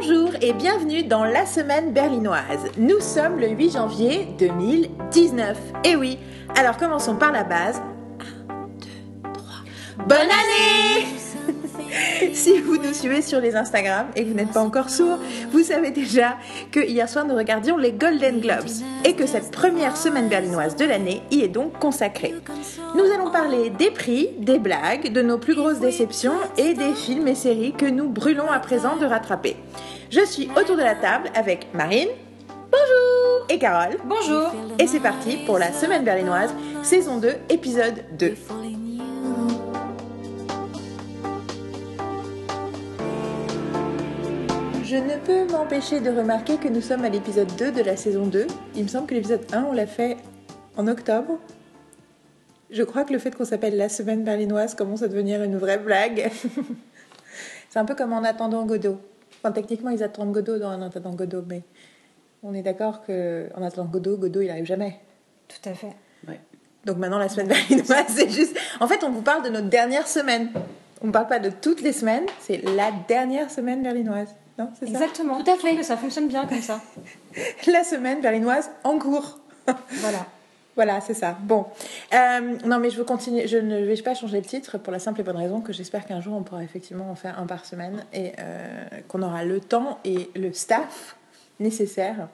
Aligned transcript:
Bonjour 0.00 0.30
et 0.42 0.52
bienvenue 0.52 1.02
dans 1.02 1.24
la 1.24 1.44
semaine 1.44 1.92
berlinoise. 1.92 2.70
Nous 2.76 3.00
sommes 3.00 3.40
le 3.40 3.48
8 3.48 3.72
janvier 3.72 4.28
2019. 4.38 5.58
Et 5.84 5.96
oui, 5.96 6.18
alors 6.56 6.76
commençons 6.76 7.16
par 7.16 7.32
la 7.32 7.42
base. 7.42 7.82
1, 8.48 8.68
2, 9.24 9.32
3. 9.32 10.06
Bonne 10.06 10.18
année 10.18 11.06
Si 12.32 12.58
vous 12.60 12.76
nous 12.76 12.92
suivez 12.92 13.22
sur 13.22 13.40
les 13.40 13.56
Instagram 13.56 14.06
et 14.16 14.24
que 14.24 14.28
vous 14.28 14.34
n'êtes 14.34 14.52
pas 14.52 14.62
encore 14.62 14.90
sourd, 14.90 15.18
vous 15.50 15.62
savez 15.62 15.90
déjà 15.90 16.36
que 16.70 16.80
hier 16.80 17.08
soir 17.08 17.24
nous 17.24 17.34
regardions 17.34 17.76
les 17.76 17.92
Golden 17.92 18.40
Globes 18.40 18.68
et 19.04 19.14
que 19.14 19.26
cette 19.26 19.50
première 19.50 19.96
semaine 19.96 20.28
berlinoise 20.28 20.76
de 20.76 20.84
l'année 20.84 21.22
y 21.30 21.42
est 21.42 21.48
donc 21.48 21.78
consacrée. 21.78 22.34
Nous 22.94 23.04
allons 23.12 23.30
parler 23.30 23.70
des 23.70 23.90
prix, 23.90 24.30
des 24.38 24.58
blagues, 24.58 25.12
de 25.12 25.22
nos 25.22 25.38
plus 25.38 25.54
grosses 25.54 25.80
déceptions 25.80 26.38
et 26.56 26.74
des 26.74 26.94
films 26.94 27.28
et 27.28 27.34
séries 27.34 27.72
que 27.72 27.86
nous 27.86 28.08
brûlons 28.08 28.50
à 28.50 28.58
présent 28.58 28.96
de 28.96 29.06
rattraper. 29.06 29.56
Je 30.10 30.24
suis 30.24 30.48
autour 30.58 30.76
de 30.76 30.82
la 30.82 30.94
table 30.94 31.30
avec 31.34 31.68
Marine. 31.74 32.08
Bonjour 32.70 33.46
Et 33.48 33.58
Carole. 33.58 33.96
Bonjour 34.04 34.52
Et 34.78 34.86
c'est 34.86 35.00
parti 35.00 35.38
pour 35.46 35.58
la 35.58 35.72
semaine 35.72 36.04
berlinoise, 36.04 36.54
saison 36.82 37.18
2, 37.18 37.32
épisode 37.50 38.04
2. 38.18 38.87
Je 44.88 44.96
ne 44.96 45.18
peux 45.18 45.44
m'empêcher 45.52 46.00
de 46.00 46.08
remarquer 46.08 46.56
que 46.56 46.66
nous 46.66 46.80
sommes 46.80 47.04
à 47.04 47.10
l'épisode 47.10 47.54
2 47.58 47.72
de 47.72 47.82
la 47.82 47.94
saison 47.94 48.24
2. 48.24 48.46
Il 48.74 48.84
me 48.84 48.88
semble 48.88 49.06
que 49.06 49.12
l'épisode 49.12 49.44
1, 49.52 49.64
on 49.64 49.72
l'a 49.72 49.86
fait 49.86 50.16
en 50.78 50.86
octobre. 50.86 51.38
Je 52.70 52.82
crois 52.84 53.04
que 53.04 53.12
le 53.12 53.18
fait 53.18 53.36
qu'on 53.36 53.44
s'appelle 53.44 53.76
la 53.76 53.90
semaine 53.90 54.24
berlinoise 54.24 54.74
commence 54.74 55.02
à 55.02 55.08
devenir 55.08 55.42
une 55.42 55.58
vraie 55.58 55.76
blague. 55.76 56.30
C'est 57.68 57.78
un 57.78 57.84
peu 57.84 57.94
comme 57.94 58.14
en 58.14 58.24
attendant 58.24 58.64
Godot. 58.64 58.98
Enfin, 59.42 59.52
techniquement, 59.52 59.90
ils 59.90 60.02
attendent 60.02 60.32
Godot 60.32 60.58
dans 60.58 60.72
En 60.72 60.80
attendant 60.80 61.12
Godot, 61.12 61.44
mais 61.46 61.64
on 62.42 62.54
est 62.54 62.62
d'accord 62.62 63.02
qu'en 63.04 63.62
attendant 63.62 63.90
Godot, 63.90 64.16
Godot, 64.16 64.40
il 64.40 64.48
arrive 64.48 64.64
jamais. 64.64 64.98
Tout 65.48 65.68
à 65.68 65.74
fait. 65.74 65.92
Donc 66.86 66.96
maintenant, 66.96 67.18
la 67.18 67.28
semaine 67.28 67.48
berlinoise, 67.48 68.06
c'est 68.08 68.30
juste. 68.30 68.58
En 68.80 68.88
fait, 68.88 69.04
on 69.04 69.10
vous 69.10 69.20
parle 69.20 69.44
de 69.44 69.50
notre 69.50 69.68
dernière 69.68 70.08
semaine. 70.08 70.48
On 71.02 71.08
ne 71.08 71.12
parle 71.12 71.26
pas 71.26 71.40
de 71.40 71.50
toutes 71.50 71.82
les 71.82 71.92
semaines, 71.92 72.24
c'est 72.40 72.62
la 72.74 72.90
dernière 73.06 73.50
semaine 73.50 73.82
berlinoise. 73.82 74.34
Non, 74.58 74.70
c'est 74.78 74.86
ça 74.86 74.92
Exactement. 74.92 75.42
Tout 75.42 75.50
à 75.50 75.56
fait. 75.56 75.82
Ça 75.82 75.96
fonctionne 75.96 76.28
bien 76.28 76.46
comme 76.46 76.60
ça. 76.60 76.80
La 77.66 77.84
semaine 77.84 78.20
berlinoise 78.20 78.70
en 78.84 78.98
cours. 78.98 79.38
Voilà. 80.00 80.26
Voilà, 80.76 81.00
c'est 81.00 81.14
ça. 81.14 81.36
Bon. 81.40 81.66
Euh, 82.14 82.56
non, 82.64 82.78
mais 82.78 82.88
je 82.90 82.96
veux 82.98 83.04
continuer. 83.04 83.48
Je 83.48 83.56
ne 83.58 83.84
vais 83.84 84.00
pas 84.00 84.14
changer 84.14 84.38
le 84.38 84.44
titre 84.46 84.78
pour 84.78 84.92
la 84.92 84.98
simple 85.00 85.20
et 85.20 85.24
bonne 85.24 85.36
raison 85.36 85.60
que 85.60 85.72
j'espère 85.72 86.06
qu'un 86.06 86.20
jour 86.20 86.34
on 86.36 86.42
pourra 86.44 86.62
effectivement 86.62 87.10
en 87.10 87.16
faire 87.16 87.38
un 87.40 87.46
par 87.46 87.64
semaine 87.64 88.04
et 88.12 88.32
euh, 88.38 88.84
qu'on 89.08 89.22
aura 89.22 89.44
le 89.44 89.58
temps 89.60 89.98
et 90.04 90.30
le 90.36 90.52
staff 90.52 91.16
nécessaire 91.58 92.28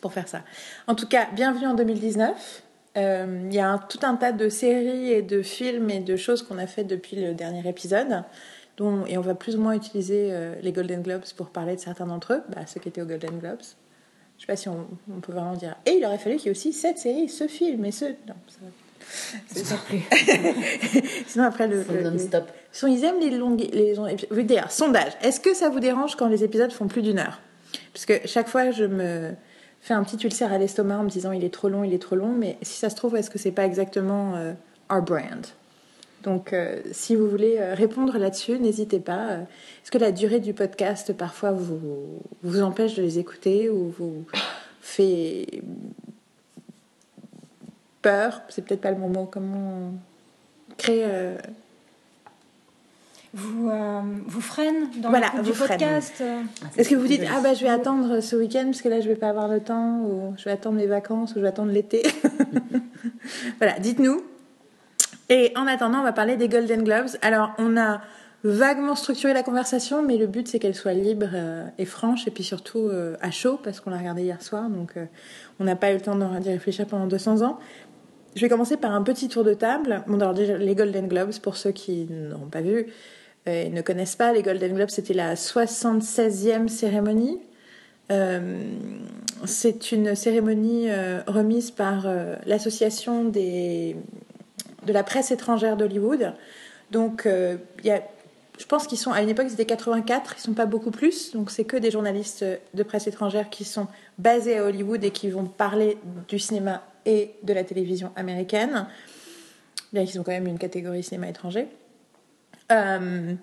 pour 0.00 0.12
faire 0.12 0.26
ça. 0.26 0.40
En 0.88 0.96
tout 0.96 1.06
cas, 1.06 1.28
bienvenue 1.32 1.68
en 1.68 1.74
2019. 1.74 2.62
Euh, 2.96 3.40
Il 3.48 3.54
y 3.54 3.60
a 3.60 3.68
un- 3.68 3.78
tout 3.78 4.00
un 4.02 4.16
tas 4.16 4.32
de 4.32 4.48
séries 4.48 5.12
et 5.12 5.22
de 5.22 5.40
films 5.42 5.88
et 5.90 6.00
de 6.00 6.16
choses 6.16 6.42
qu'on 6.42 6.58
a 6.58 6.66
fait 6.66 6.84
depuis 6.84 7.16
le 7.16 7.32
dernier 7.32 7.66
épisode. 7.68 8.24
Dont, 8.78 9.04
et 9.06 9.18
on 9.18 9.20
va 9.20 9.34
plus 9.34 9.56
ou 9.56 9.60
moins 9.60 9.74
utiliser 9.74 10.28
euh, 10.30 10.54
les 10.62 10.72
Golden 10.72 11.02
Globes 11.02 11.24
pour 11.36 11.48
parler 11.48 11.76
de 11.76 11.80
certains 11.80 12.06
d'entre 12.06 12.32
eux, 12.34 12.42
bah, 12.48 12.62
ceux 12.66 12.80
qui 12.80 12.88
étaient 12.88 13.02
aux 13.02 13.06
Golden 13.06 13.38
Globes. 13.38 13.60
Je 14.38 14.42
sais 14.42 14.46
pas 14.46 14.56
si 14.56 14.68
on, 14.68 14.86
on 15.14 15.20
peut 15.20 15.32
vraiment 15.32 15.54
dire. 15.54 15.76
Et 15.86 15.92
il 15.92 16.04
aurait 16.06 16.18
fallu 16.18 16.36
qu'il 16.36 16.46
y 16.46 16.48
ait 16.48 16.52
aussi 16.52 16.72
cette 16.72 16.98
série, 16.98 17.28
ce 17.28 17.46
film 17.46 17.84
et 17.84 17.92
ce. 17.92 18.06
Non, 18.06 18.34
ça 18.48 18.58
va. 18.62 18.68
Ça. 19.62 19.76
Sinon, 21.26 21.44
après, 21.44 21.68
le. 21.68 21.84
Le- 21.92 22.10
non-stop. 22.10 22.50
Ils 22.84 23.04
aiment 23.04 23.20
les 23.20 23.30
longues. 23.30 23.60
Les. 23.72 23.94
Oui, 24.30 24.44
D'ailleurs, 24.44 24.70
sondage. 24.70 25.12
Est-ce 25.22 25.38
que 25.40 25.54
ça 25.54 25.68
vous 25.68 25.80
dérange 25.80 26.16
quand 26.16 26.28
les 26.28 26.44
épisodes 26.44 26.72
font 26.72 26.88
plus 26.88 27.02
d'une 27.02 27.18
heure? 27.18 27.40
Parce 27.92 28.06
que 28.06 28.26
chaque 28.26 28.48
fois, 28.48 28.70
je 28.70 28.84
me 28.84 29.32
fais 29.80 29.94
un 29.94 30.02
petit 30.04 30.24
ulcère 30.24 30.52
à 30.52 30.58
l'estomac 30.58 30.98
en 30.98 31.02
me 31.04 31.10
disant 31.10 31.32
il 31.32 31.44
est 31.44 31.52
trop 31.52 31.68
long, 31.68 31.84
il 31.84 31.92
est 31.92 32.00
trop 32.02 32.16
long. 32.16 32.32
Mais 32.32 32.56
si 32.62 32.78
ça 32.78 32.90
se 32.90 32.96
trouve, 32.96 33.16
est-ce 33.16 33.30
que 33.30 33.38
c'est 33.38 33.52
pas 33.52 33.64
exactement 33.66 34.34
euh, 34.36 34.52
our 34.90 35.02
brand? 35.02 35.46
Donc, 36.22 36.52
euh, 36.52 36.80
si 36.92 37.16
vous 37.16 37.28
voulez 37.28 37.56
euh, 37.58 37.74
répondre 37.74 38.16
là-dessus, 38.18 38.58
n'hésitez 38.58 39.00
pas. 39.00 39.26
Euh, 39.30 39.40
Est-ce 39.42 39.90
que 39.90 39.98
la 39.98 40.12
durée 40.12 40.40
du 40.40 40.54
podcast, 40.54 41.12
parfois, 41.12 41.52
vous, 41.52 41.78
vous 42.42 42.62
empêche 42.62 42.94
de 42.94 43.02
les 43.02 43.18
écouter 43.18 43.68
ou 43.68 43.92
vous 43.98 44.24
fait 44.80 45.46
peur? 48.02 48.42
C'est 48.48 48.64
peut-être 48.64 48.80
pas 48.80 48.90
le 48.90 48.96
bon 48.96 49.08
mot. 49.08 49.28
Comment 49.30 49.92
créer. 50.78 51.04
euh, 51.04 51.36
Vous, 53.34 53.68
euh, 53.70 54.00
vous 54.26 54.40
freine 54.40 54.88
dans 55.00 55.10
Voilà, 55.10 55.30
vous 55.36 55.42
du 55.42 55.52
freine. 55.52 55.78
podcast. 55.78 56.22
Est-ce 56.76 56.88
que 56.90 56.94
vous 56.94 57.06
dites 57.06 57.22
ah 57.34 57.40
bah 57.42 57.54
je 57.54 57.62
vais 57.62 57.70
attendre 57.70 58.20
ce 58.20 58.36
week-end 58.36 58.64
parce 58.66 58.82
que 58.82 58.88
là 58.90 59.00
je 59.00 59.08
vais 59.08 59.14
pas 59.16 59.30
avoir 59.30 59.48
le 59.48 59.60
temps 59.60 60.00
ou 60.00 60.34
je 60.36 60.44
vais 60.44 60.50
attendre 60.50 60.78
les 60.78 60.86
vacances 60.86 61.32
ou 61.32 61.36
je 61.36 61.40
vais 61.40 61.48
attendre 61.48 61.72
l'été? 61.72 62.02
voilà, 63.58 63.78
dites-nous. 63.78 64.22
Et 65.32 65.50
en 65.56 65.66
attendant, 65.66 66.00
on 66.00 66.02
va 66.02 66.12
parler 66.12 66.36
des 66.36 66.46
Golden 66.46 66.84
Globes. 66.84 67.16
Alors 67.22 67.52
on 67.56 67.78
a 67.78 68.02
vaguement 68.44 68.94
structuré 68.94 69.32
la 69.32 69.42
conversation, 69.42 70.02
mais 70.02 70.18
le 70.18 70.26
but 70.26 70.46
c'est 70.46 70.58
qu'elle 70.58 70.74
soit 70.74 70.92
libre 70.92 71.30
euh, 71.32 71.64
et 71.78 71.86
franche 71.86 72.26
et 72.26 72.30
puis 72.30 72.44
surtout 72.44 72.80
euh, 72.80 73.16
à 73.22 73.30
chaud 73.30 73.58
parce 73.64 73.80
qu'on 73.80 73.88
l'a 73.88 73.96
regardé 73.96 74.24
hier 74.24 74.42
soir, 74.42 74.68
donc 74.68 74.98
euh, 74.98 75.06
on 75.58 75.64
n'a 75.64 75.74
pas 75.74 75.90
eu 75.92 75.94
le 75.94 76.02
temps 76.02 76.16
d'y 76.38 76.50
réfléchir 76.50 76.86
pendant 76.86 77.06
200 77.06 77.40
ans. 77.40 77.58
Je 78.36 78.42
vais 78.42 78.50
commencer 78.50 78.76
par 78.76 78.92
un 78.92 79.02
petit 79.02 79.28
tour 79.28 79.42
de 79.42 79.54
table. 79.54 80.04
Bon, 80.06 80.20
alors 80.20 80.34
déjà, 80.34 80.58
les 80.58 80.74
Golden 80.74 81.08
Globes, 81.08 81.32
pour 81.40 81.56
ceux 81.56 81.72
qui 81.72 82.08
n'auront 82.10 82.48
pas 82.48 82.60
vu 82.60 82.88
et 83.46 83.70
ne 83.70 83.80
connaissent 83.80 84.16
pas, 84.16 84.34
les 84.34 84.42
Golden 84.42 84.74
Globes, 84.74 84.90
c'était 84.90 85.14
la 85.14 85.34
76e 85.34 86.68
cérémonie. 86.68 87.40
C'est 89.44 89.92
une 89.92 90.14
cérémonie 90.14 90.88
remise 91.26 91.70
par 91.70 92.06
l'association 92.46 93.24
des 93.24 93.96
de 94.86 94.92
la 94.92 95.02
presse 95.02 95.30
étrangère 95.30 95.76
d'Hollywood. 95.76 96.34
Donc, 96.90 97.26
euh, 97.26 97.56
y 97.84 97.90
a, 97.90 98.02
je 98.58 98.66
pense 98.66 98.86
qu'ils 98.86 98.98
sont 98.98 99.12
à 99.12 99.22
une 99.22 99.28
époque 99.28 99.46
c'était 99.48 99.64
84, 99.64 100.34
ils 100.38 100.40
sont 100.40 100.52
pas 100.52 100.66
beaucoup 100.66 100.90
plus. 100.90 101.32
Donc, 101.32 101.50
c'est 101.50 101.64
que 101.64 101.76
des 101.76 101.90
journalistes 101.90 102.44
de 102.74 102.82
presse 102.82 103.06
étrangère 103.06 103.50
qui 103.50 103.64
sont 103.64 103.86
basés 104.18 104.58
à 104.58 104.64
Hollywood 104.64 105.02
et 105.04 105.10
qui 105.10 105.30
vont 105.30 105.44
parler 105.44 105.98
du 106.28 106.38
cinéma 106.38 106.82
et 107.06 107.34
de 107.42 107.52
la 107.52 107.64
télévision 107.64 108.12
américaine, 108.14 108.86
bien 109.92 110.04
qu'ils 110.04 110.20
ont 110.20 110.22
quand 110.22 110.32
même 110.32 110.46
une 110.46 110.58
catégorie 110.58 111.02
cinéma 111.02 111.28
étranger. 111.28 111.66
Euh, 112.70 113.34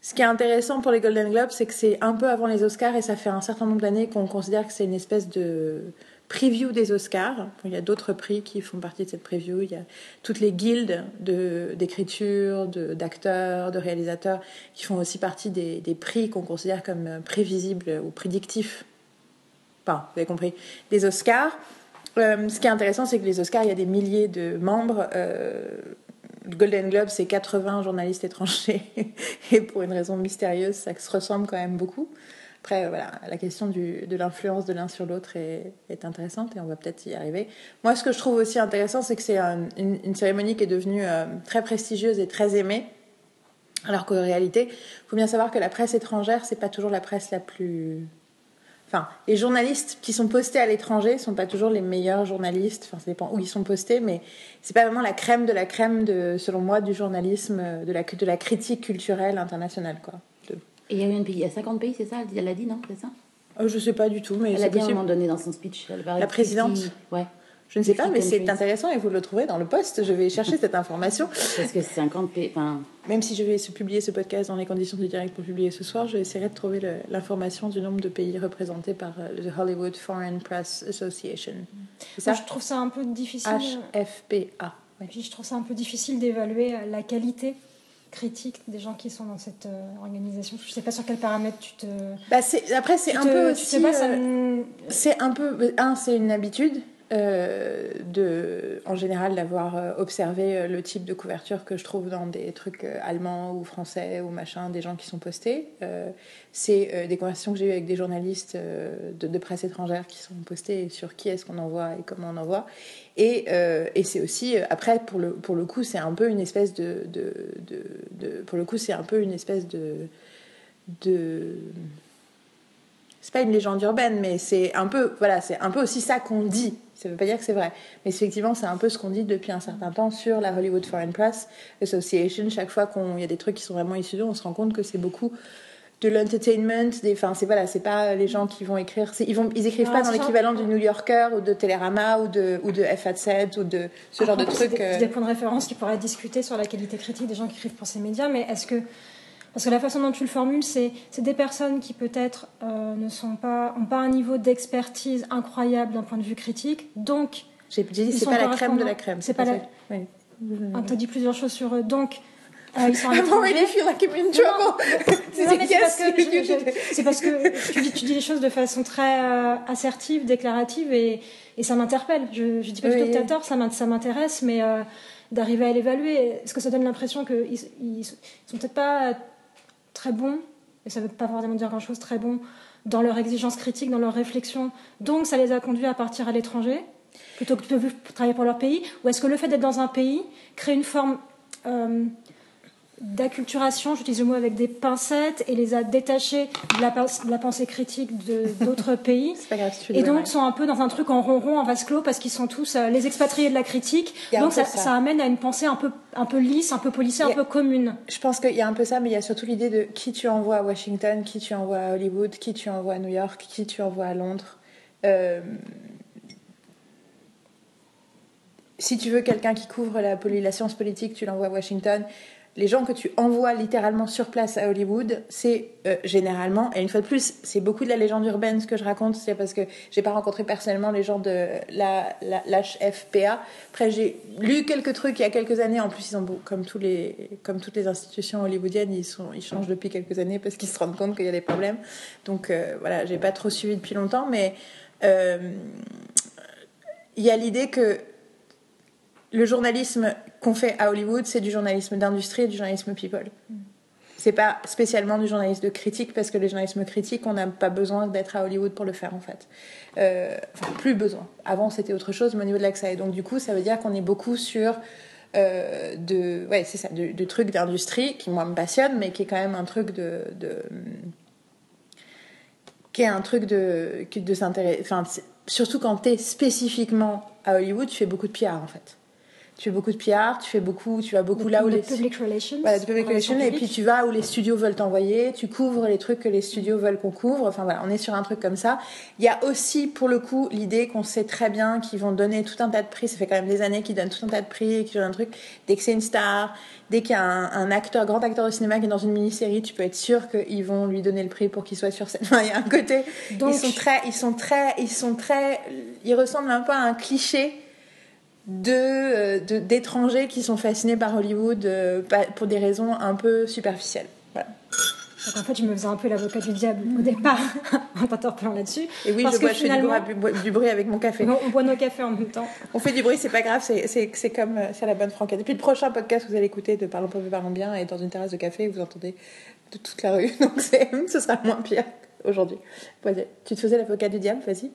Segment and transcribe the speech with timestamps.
[0.00, 2.62] ce qui est intéressant pour les Golden Globes, c'est que c'est un peu avant les
[2.62, 5.92] Oscars et ça fait un certain nombre d'années qu'on considère que c'est une espèce de
[6.34, 7.46] preview des Oscars.
[7.64, 9.62] Il y a d'autres prix qui font partie de cette preview.
[9.62, 9.84] Il y a
[10.24, 14.40] toutes les guildes de- d'écriture, d'acteurs, de, réalisateurs
[14.74, 18.84] qui font aussi partie des, des prix qu'on considère comme prévisibles ou prédictifs.
[19.86, 20.54] Enfin, vous avez compris,
[20.90, 21.56] des Oscars.
[22.18, 24.56] Euh, ce qui est intéressant, c'est que les Oscars, il y a des milliers de
[24.56, 25.08] membres.
[25.14, 25.68] Euh,
[26.48, 28.82] Golden Globe, c'est 80 journalistes étrangers.
[29.52, 32.08] Et pour une raison mystérieuse, ça se ressemble quand même beaucoup.
[32.64, 36.64] Après, euh, voilà, la question de l'influence de l'un sur l'autre est, intéressante et on
[36.64, 37.46] va peut-être y arriver.
[37.82, 40.66] Moi, ce que je trouve aussi intéressant, c'est que c'est un- une, cérémonie qui est
[40.66, 42.86] devenue euh, très prestigieuse et très aimée.
[43.86, 47.02] Alors qu'en réalité, il faut bien savoir que la presse étrangère, c'est pas toujours la
[47.02, 48.06] presse la plus
[48.86, 52.84] Enfin, les journalistes qui sont postés à l'étranger sont pas toujours les meilleurs journalistes.
[52.86, 54.22] Enfin, ça dépend où ils sont postés, mais
[54.62, 58.04] c'est pas vraiment la crème de la crème de, selon moi, du journalisme, de la,
[58.04, 60.14] de la critique culturelle internationale, quoi.
[60.90, 62.44] Et il y a eu une pays, il y a 50 pays, c'est ça Elle-
[62.44, 63.08] l'a dit, non C'est ça?
[63.60, 65.26] Euh, je sais pas du tout, mais Elle c'est a dit à un moment donné
[65.26, 65.86] dans son speech.
[65.90, 67.26] Elle La de présidente Christy- Ouais.
[67.68, 70.04] Je ne sais pas, mais c'est intéressant et vous le trouverez dans le post.
[70.04, 71.26] Je vais chercher cette information.
[71.56, 72.50] Parce que 50 pays.
[72.50, 75.70] Enfin, Même si je vais publier ce podcast dans les conditions du direct pour publier
[75.70, 79.50] ce soir, je essaierai de trouver l'information du nombre de pays représentés par euh, le
[79.60, 81.54] Hollywood Foreign Press Association.
[82.18, 83.50] C'est Moi, ça je trouve ça un peu difficile.
[83.92, 84.74] HFPA.
[85.00, 85.06] Ouais.
[85.10, 87.54] Puis je trouve ça un peu difficile d'évaluer euh, la qualité
[88.14, 91.58] critiques des gens qui sont dans cette euh, organisation Je sais pas sur quel paramètre
[91.58, 91.86] tu te.
[92.30, 92.38] Bah,
[92.76, 93.84] après, c'est un te- peu tu aussi.
[93.84, 95.74] euh, C'est un peu.
[95.78, 96.82] Un, c'est une habitude.
[97.12, 102.08] Euh, de, en général, d'avoir euh, observé euh, le type de couverture que je trouve
[102.08, 105.68] dans des trucs allemands ou français ou machin, des gens qui sont postés.
[106.52, 110.88] C'est des conversations que j'ai eues avec des journalistes de, presse étrangère qui sont postés
[110.88, 112.66] sur qui est-ce qu'on envoie et comment on envoie.
[113.16, 113.46] Et,
[113.94, 117.02] et c'est aussi, après, pour le, pour le coup, c'est un peu une espèce de,
[117.06, 117.32] de,
[118.12, 120.06] de- pour le coup, c'est un peu une espèce de.
[121.02, 121.56] de
[123.20, 126.20] c'est pas une légende urbaine, mais c'est un peu, voilà, c'est un peu aussi ça
[126.20, 126.74] qu'on dit.
[126.94, 127.72] Ça veut pas dire que c'est vrai,
[128.04, 130.86] mais effectivement, c'est un peu ce qu'on dit depuis un certain temps sur la Hollywood
[130.86, 131.48] Foreign Press
[131.82, 132.48] Association.
[132.50, 134.52] Chaque fois qu'il y a des trucs qui sont vraiment issus d'eux, on se rend
[134.52, 135.32] compte que c'est beaucoup
[136.00, 136.90] de l'entertainment.
[137.02, 139.12] Des, enfin, c'est voilà, c'est pas les gens qui vont écrire.
[139.20, 142.60] Ils vont, ils écrivent pas dans l'équivalent du New Yorker ou de Télérama ou de
[142.62, 144.70] ou de FAZ ou de ce genre de trucs.
[144.76, 147.46] des- euh, des points de référence qui pourraient discuter sur la qualité critique des gens
[147.48, 148.76] qui écrivent pour ces médias, mais est-ce que.
[149.54, 152.94] Parce que la façon dont tu le formules, c'est c'est des personnes qui peut-être euh,
[152.96, 157.44] ne sont pas, ont pas un niveau d'expertise incroyable d'un point de vue critique, donc
[157.70, 159.18] J'ai dit c'est pas la crème de la crème.
[159.22, 159.64] C'est pas la- ça.
[159.90, 160.00] Oui.
[160.74, 162.16] on t'a dit plusieurs choses sur eux, donc
[162.76, 163.66] euh, ils sont à I'm already l'étranger.
[163.72, 164.84] feel like I'm in trouble.
[165.32, 165.44] C'est
[167.04, 171.20] parce, que, tu dis, tu dis les choses de façon très euh, assertive, déclarative, et,
[171.56, 172.22] et ça m'interpelle.
[172.32, 173.08] Je, je dis pas Oui.
[173.10, 174.82] que t'as tort, ça m'int- ça m'intéresse, mais euh,
[175.30, 177.46] d'arriver à l'évaluer, est-ce que ça donne l'impression qu'ils
[177.80, 179.14] ils, ils sont peut-être pas
[180.12, 180.12] très
[180.86, 182.40] et ça veut pas forcément dire grand-chose, très bons
[182.84, 184.70] dans leur exigence critique, dans leur réflexion,
[185.00, 186.84] donc ça les a conduits à partir à l'étranger,
[187.36, 189.88] plutôt que de travailler pour leur pays, ou est-ce que le fait d'être dans un
[189.88, 190.22] pays
[190.56, 191.18] crée une forme...
[191.64, 192.04] euh,
[193.00, 197.30] d'acculturation, j'utilise le mot avec des pincettes, et les a détachés de la, pens- de
[197.30, 198.10] la pensée critique
[198.60, 199.34] d'autres pays.
[199.36, 200.26] C'est pas grave si tu Et donc ouais.
[200.26, 202.76] sont un peu dans un truc en ronron, en vase clos, parce qu'ils sont tous
[202.76, 204.14] euh, les expatriés de la critique.
[204.32, 204.78] Donc ça, ça.
[204.78, 207.34] ça amène à une pensée un peu, un peu lisse, un peu y un a-
[207.34, 207.96] peu commune.
[208.08, 209.82] Je pense qu'il y a un peu ça, mais il y a surtout l'idée de
[209.82, 213.08] qui tu envoies à Washington, qui tu envoies à Hollywood, qui tu envoies à New
[213.08, 214.58] York, qui tu envoies à Londres.
[215.04, 215.40] Euh,
[218.78, 222.04] Si tu veux quelqu'un qui couvre la science politique, tu l'envoies à Washington.
[222.56, 226.88] Les gens que tu envoies littéralement sur place à Hollywood, c'est euh, généralement, et une
[226.88, 229.52] fois de plus, c'est beaucoup de la légende urbaine ce que je raconte, c'est parce
[229.52, 232.42] que j'ai pas rencontré personnellement les gens de la, la.
[233.72, 235.80] Après, j'ai lu quelques trucs il y a quelques années.
[235.80, 239.66] En plus, ils ont comme tous les, toutes les institutions hollywoodiennes, ils sont, ils changent
[239.66, 241.78] depuis quelques années parce qu'ils se rendent compte qu'il y a des problèmes.
[242.24, 244.54] Donc euh, voilà, j'ai pas trop suivi depuis longtemps, mais
[245.02, 245.50] euh,
[247.16, 247.98] il y a l'idée que
[249.34, 253.30] le journalisme qu'on fait à Hollywood, c'est du journalisme d'industrie et du journalisme people.
[254.16, 257.68] C'est pas spécialement du journalisme de critique parce que les journalismes critiques, on n'a pas
[257.68, 259.48] besoin d'être à Hollywood pour le faire en fait.
[259.98, 261.26] Euh, enfin, plus besoin.
[261.44, 262.92] Avant, c'était autre chose, mais au niveau de l'accès.
[262.94, 264.76] Et donc, du coup, ça veut dire qu'on est beaucoup sur
[265.36, 269.22] euh, de, ouais, c'est ça, de, de trucs d'industrie qui moi me passionne, mais qui
[269.22, 270.62] est quand même un truc de, de
[272.92, 274.78] qui est un truc de, de s'intéresser.
[274.80, 275.02] Enfin,
[275.48, 278.96] surtout quand tu es spécifiquement à Hollywood, tu fais beaucoup de PR en fait.
[279.56, 281.76] Tu fais beaucoup de PR, tu fais beaucoup, tu vas beaucoup De- là où de
[281.76, 282.58] les public relations.
[282.60, 285.86] voilà, de public relations et puis tu vas où les studios veulent t'envoyer, tu couvres
[285.86, 287.46] les trucs que les studios veulent qu'on couvre.
[287.46, 288.80] Enfin voilà, on est sur un truc comme ça.
[289.20, 292.42] Il y a aussi pour le coup l'idée qu'on sait très bien qu'ils vont donner
[292.42, 293.06] tout un tas de prix.
[293.06, 295.00] Ça fait quand même des années qu'ils donnent tout un tas de prix, et qu'ils
[295.00, 295.28] donnent un truc.
[295.68, 296.52] Dès que c'est une star,
[296.90, 299.12] dès qu'il y a un, un acteur, grand acteur de cinéma qui est dans une
[299.12, 302.08] mini-série, tu peux être sûr qu'ils vont lui donner le prix pour qu'il soit sur
[302.10, 302.22] scène.
[302.24, 303.02] Enfin, il y a un côté.
[303.38, 305.60] Donc- ils sont très, ils sont très, ils sont très,
[306.04, 307.54] ils ressemblent un peu à un cliché
[308.46, 312.02] de euh, de- d'étrangers qui sont fascinés par Hollywood euh,
[312.36, 314.06] pour des raisons un peu superficielles.
[314.34, 314.48] Voilà.
[315.26, 317.40] Donc en fait, je me faisais un peu l'avocat du diable au départ
[318.02, 318.86] en t'interpellant là-dessus.
[319.06, 320.98] Et oui, Parce je que bois, je fais du bruit, finalement- du bruit avec mon
[320.98, 321.26] café.
[321.46, 322.46] On boit nos cafés en même temps.
[322.74, 325.40] On fait du bruit, c'est pas grave, c'est- comme euh, c'est la bonne franquette.
[325.40, 327.96] Et puis le prochain podcast vous allez écouter de Parlons peu, parlons bien est dans
[327.96, 329.14] une terrasse de café et vous entendez
[329.72, 330.30] de toute la rue.
[330.40, 331.84] Donc ce sera moins pire
[332.24, 332.58] aujourd'hui.
[333.02, 333.26] Vas-y.
[333.46, 334.70] Tu te faisais l'avocat du diable, vas-y.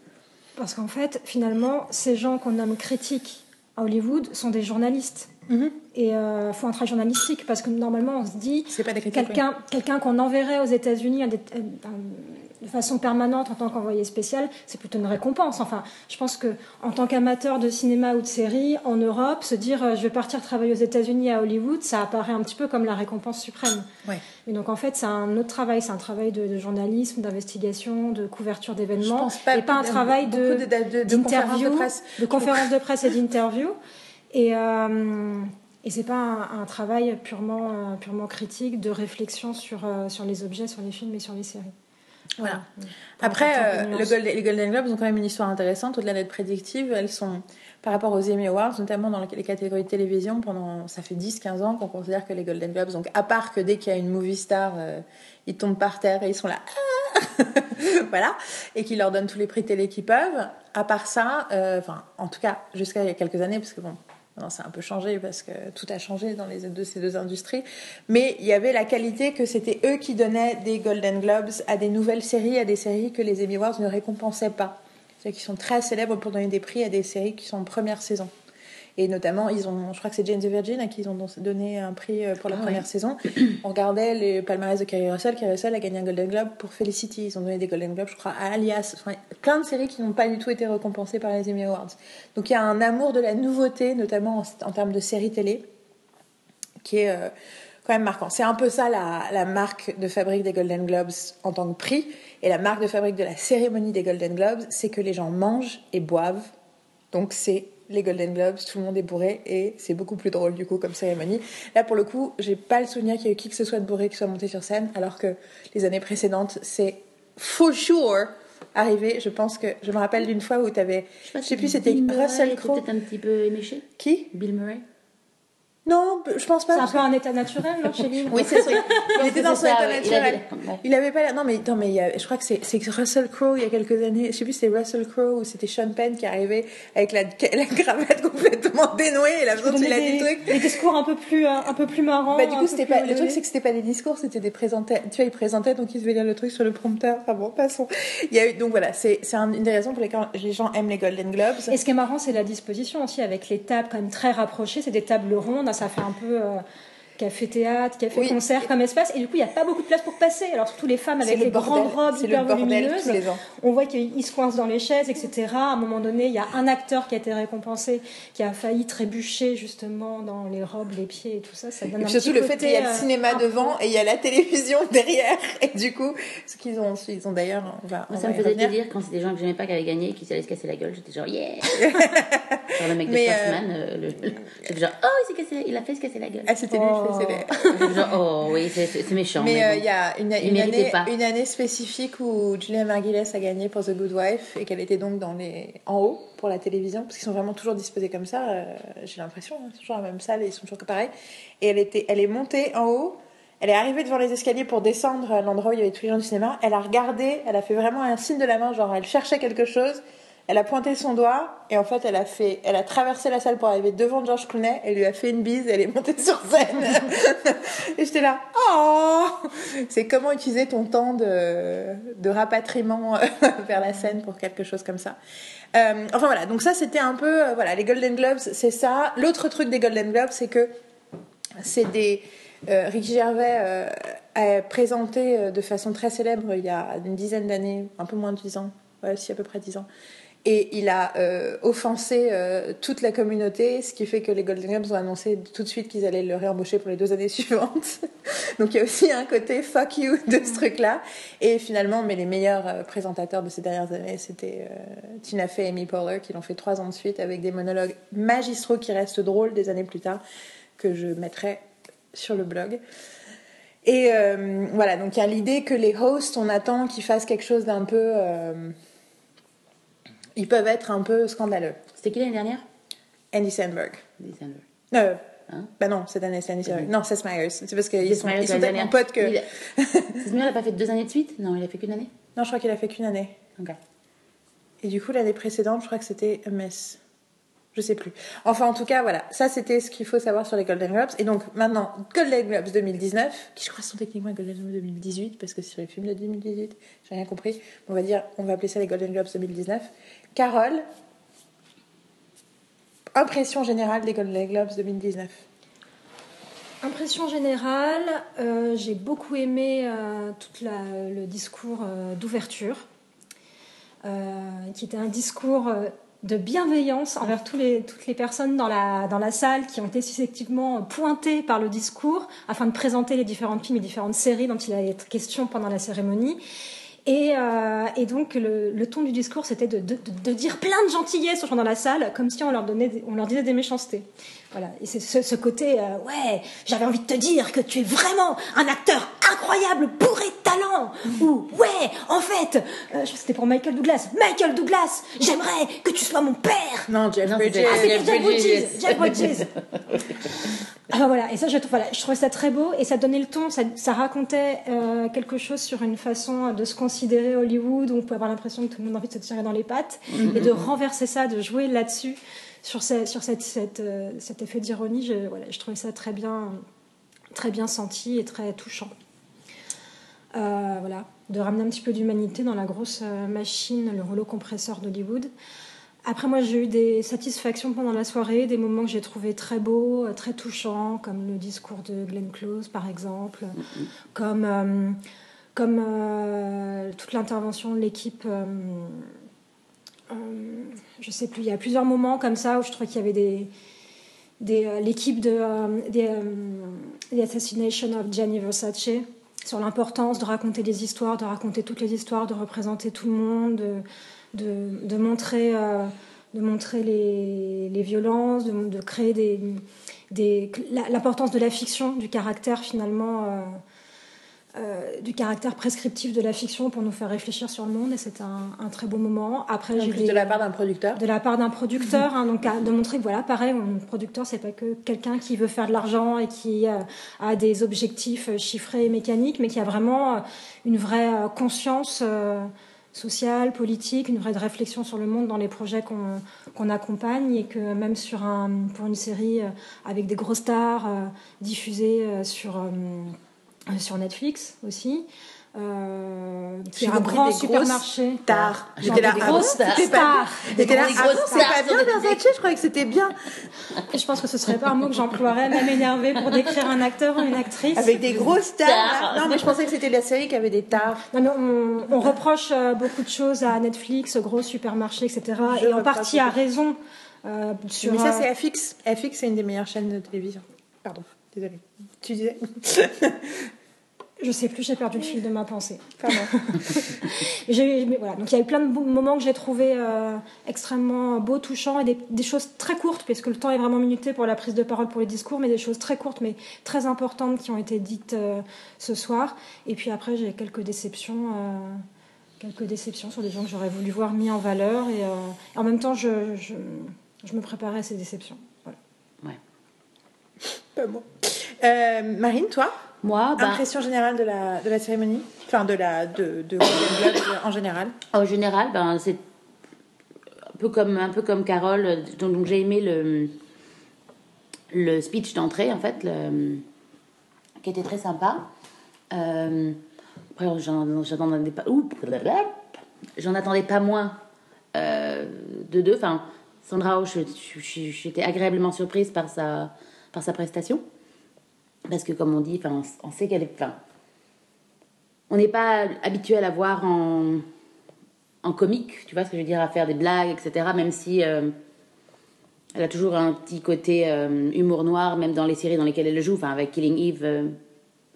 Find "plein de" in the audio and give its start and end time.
89.41-89.65, 330.57-330.91, 478.45-478.67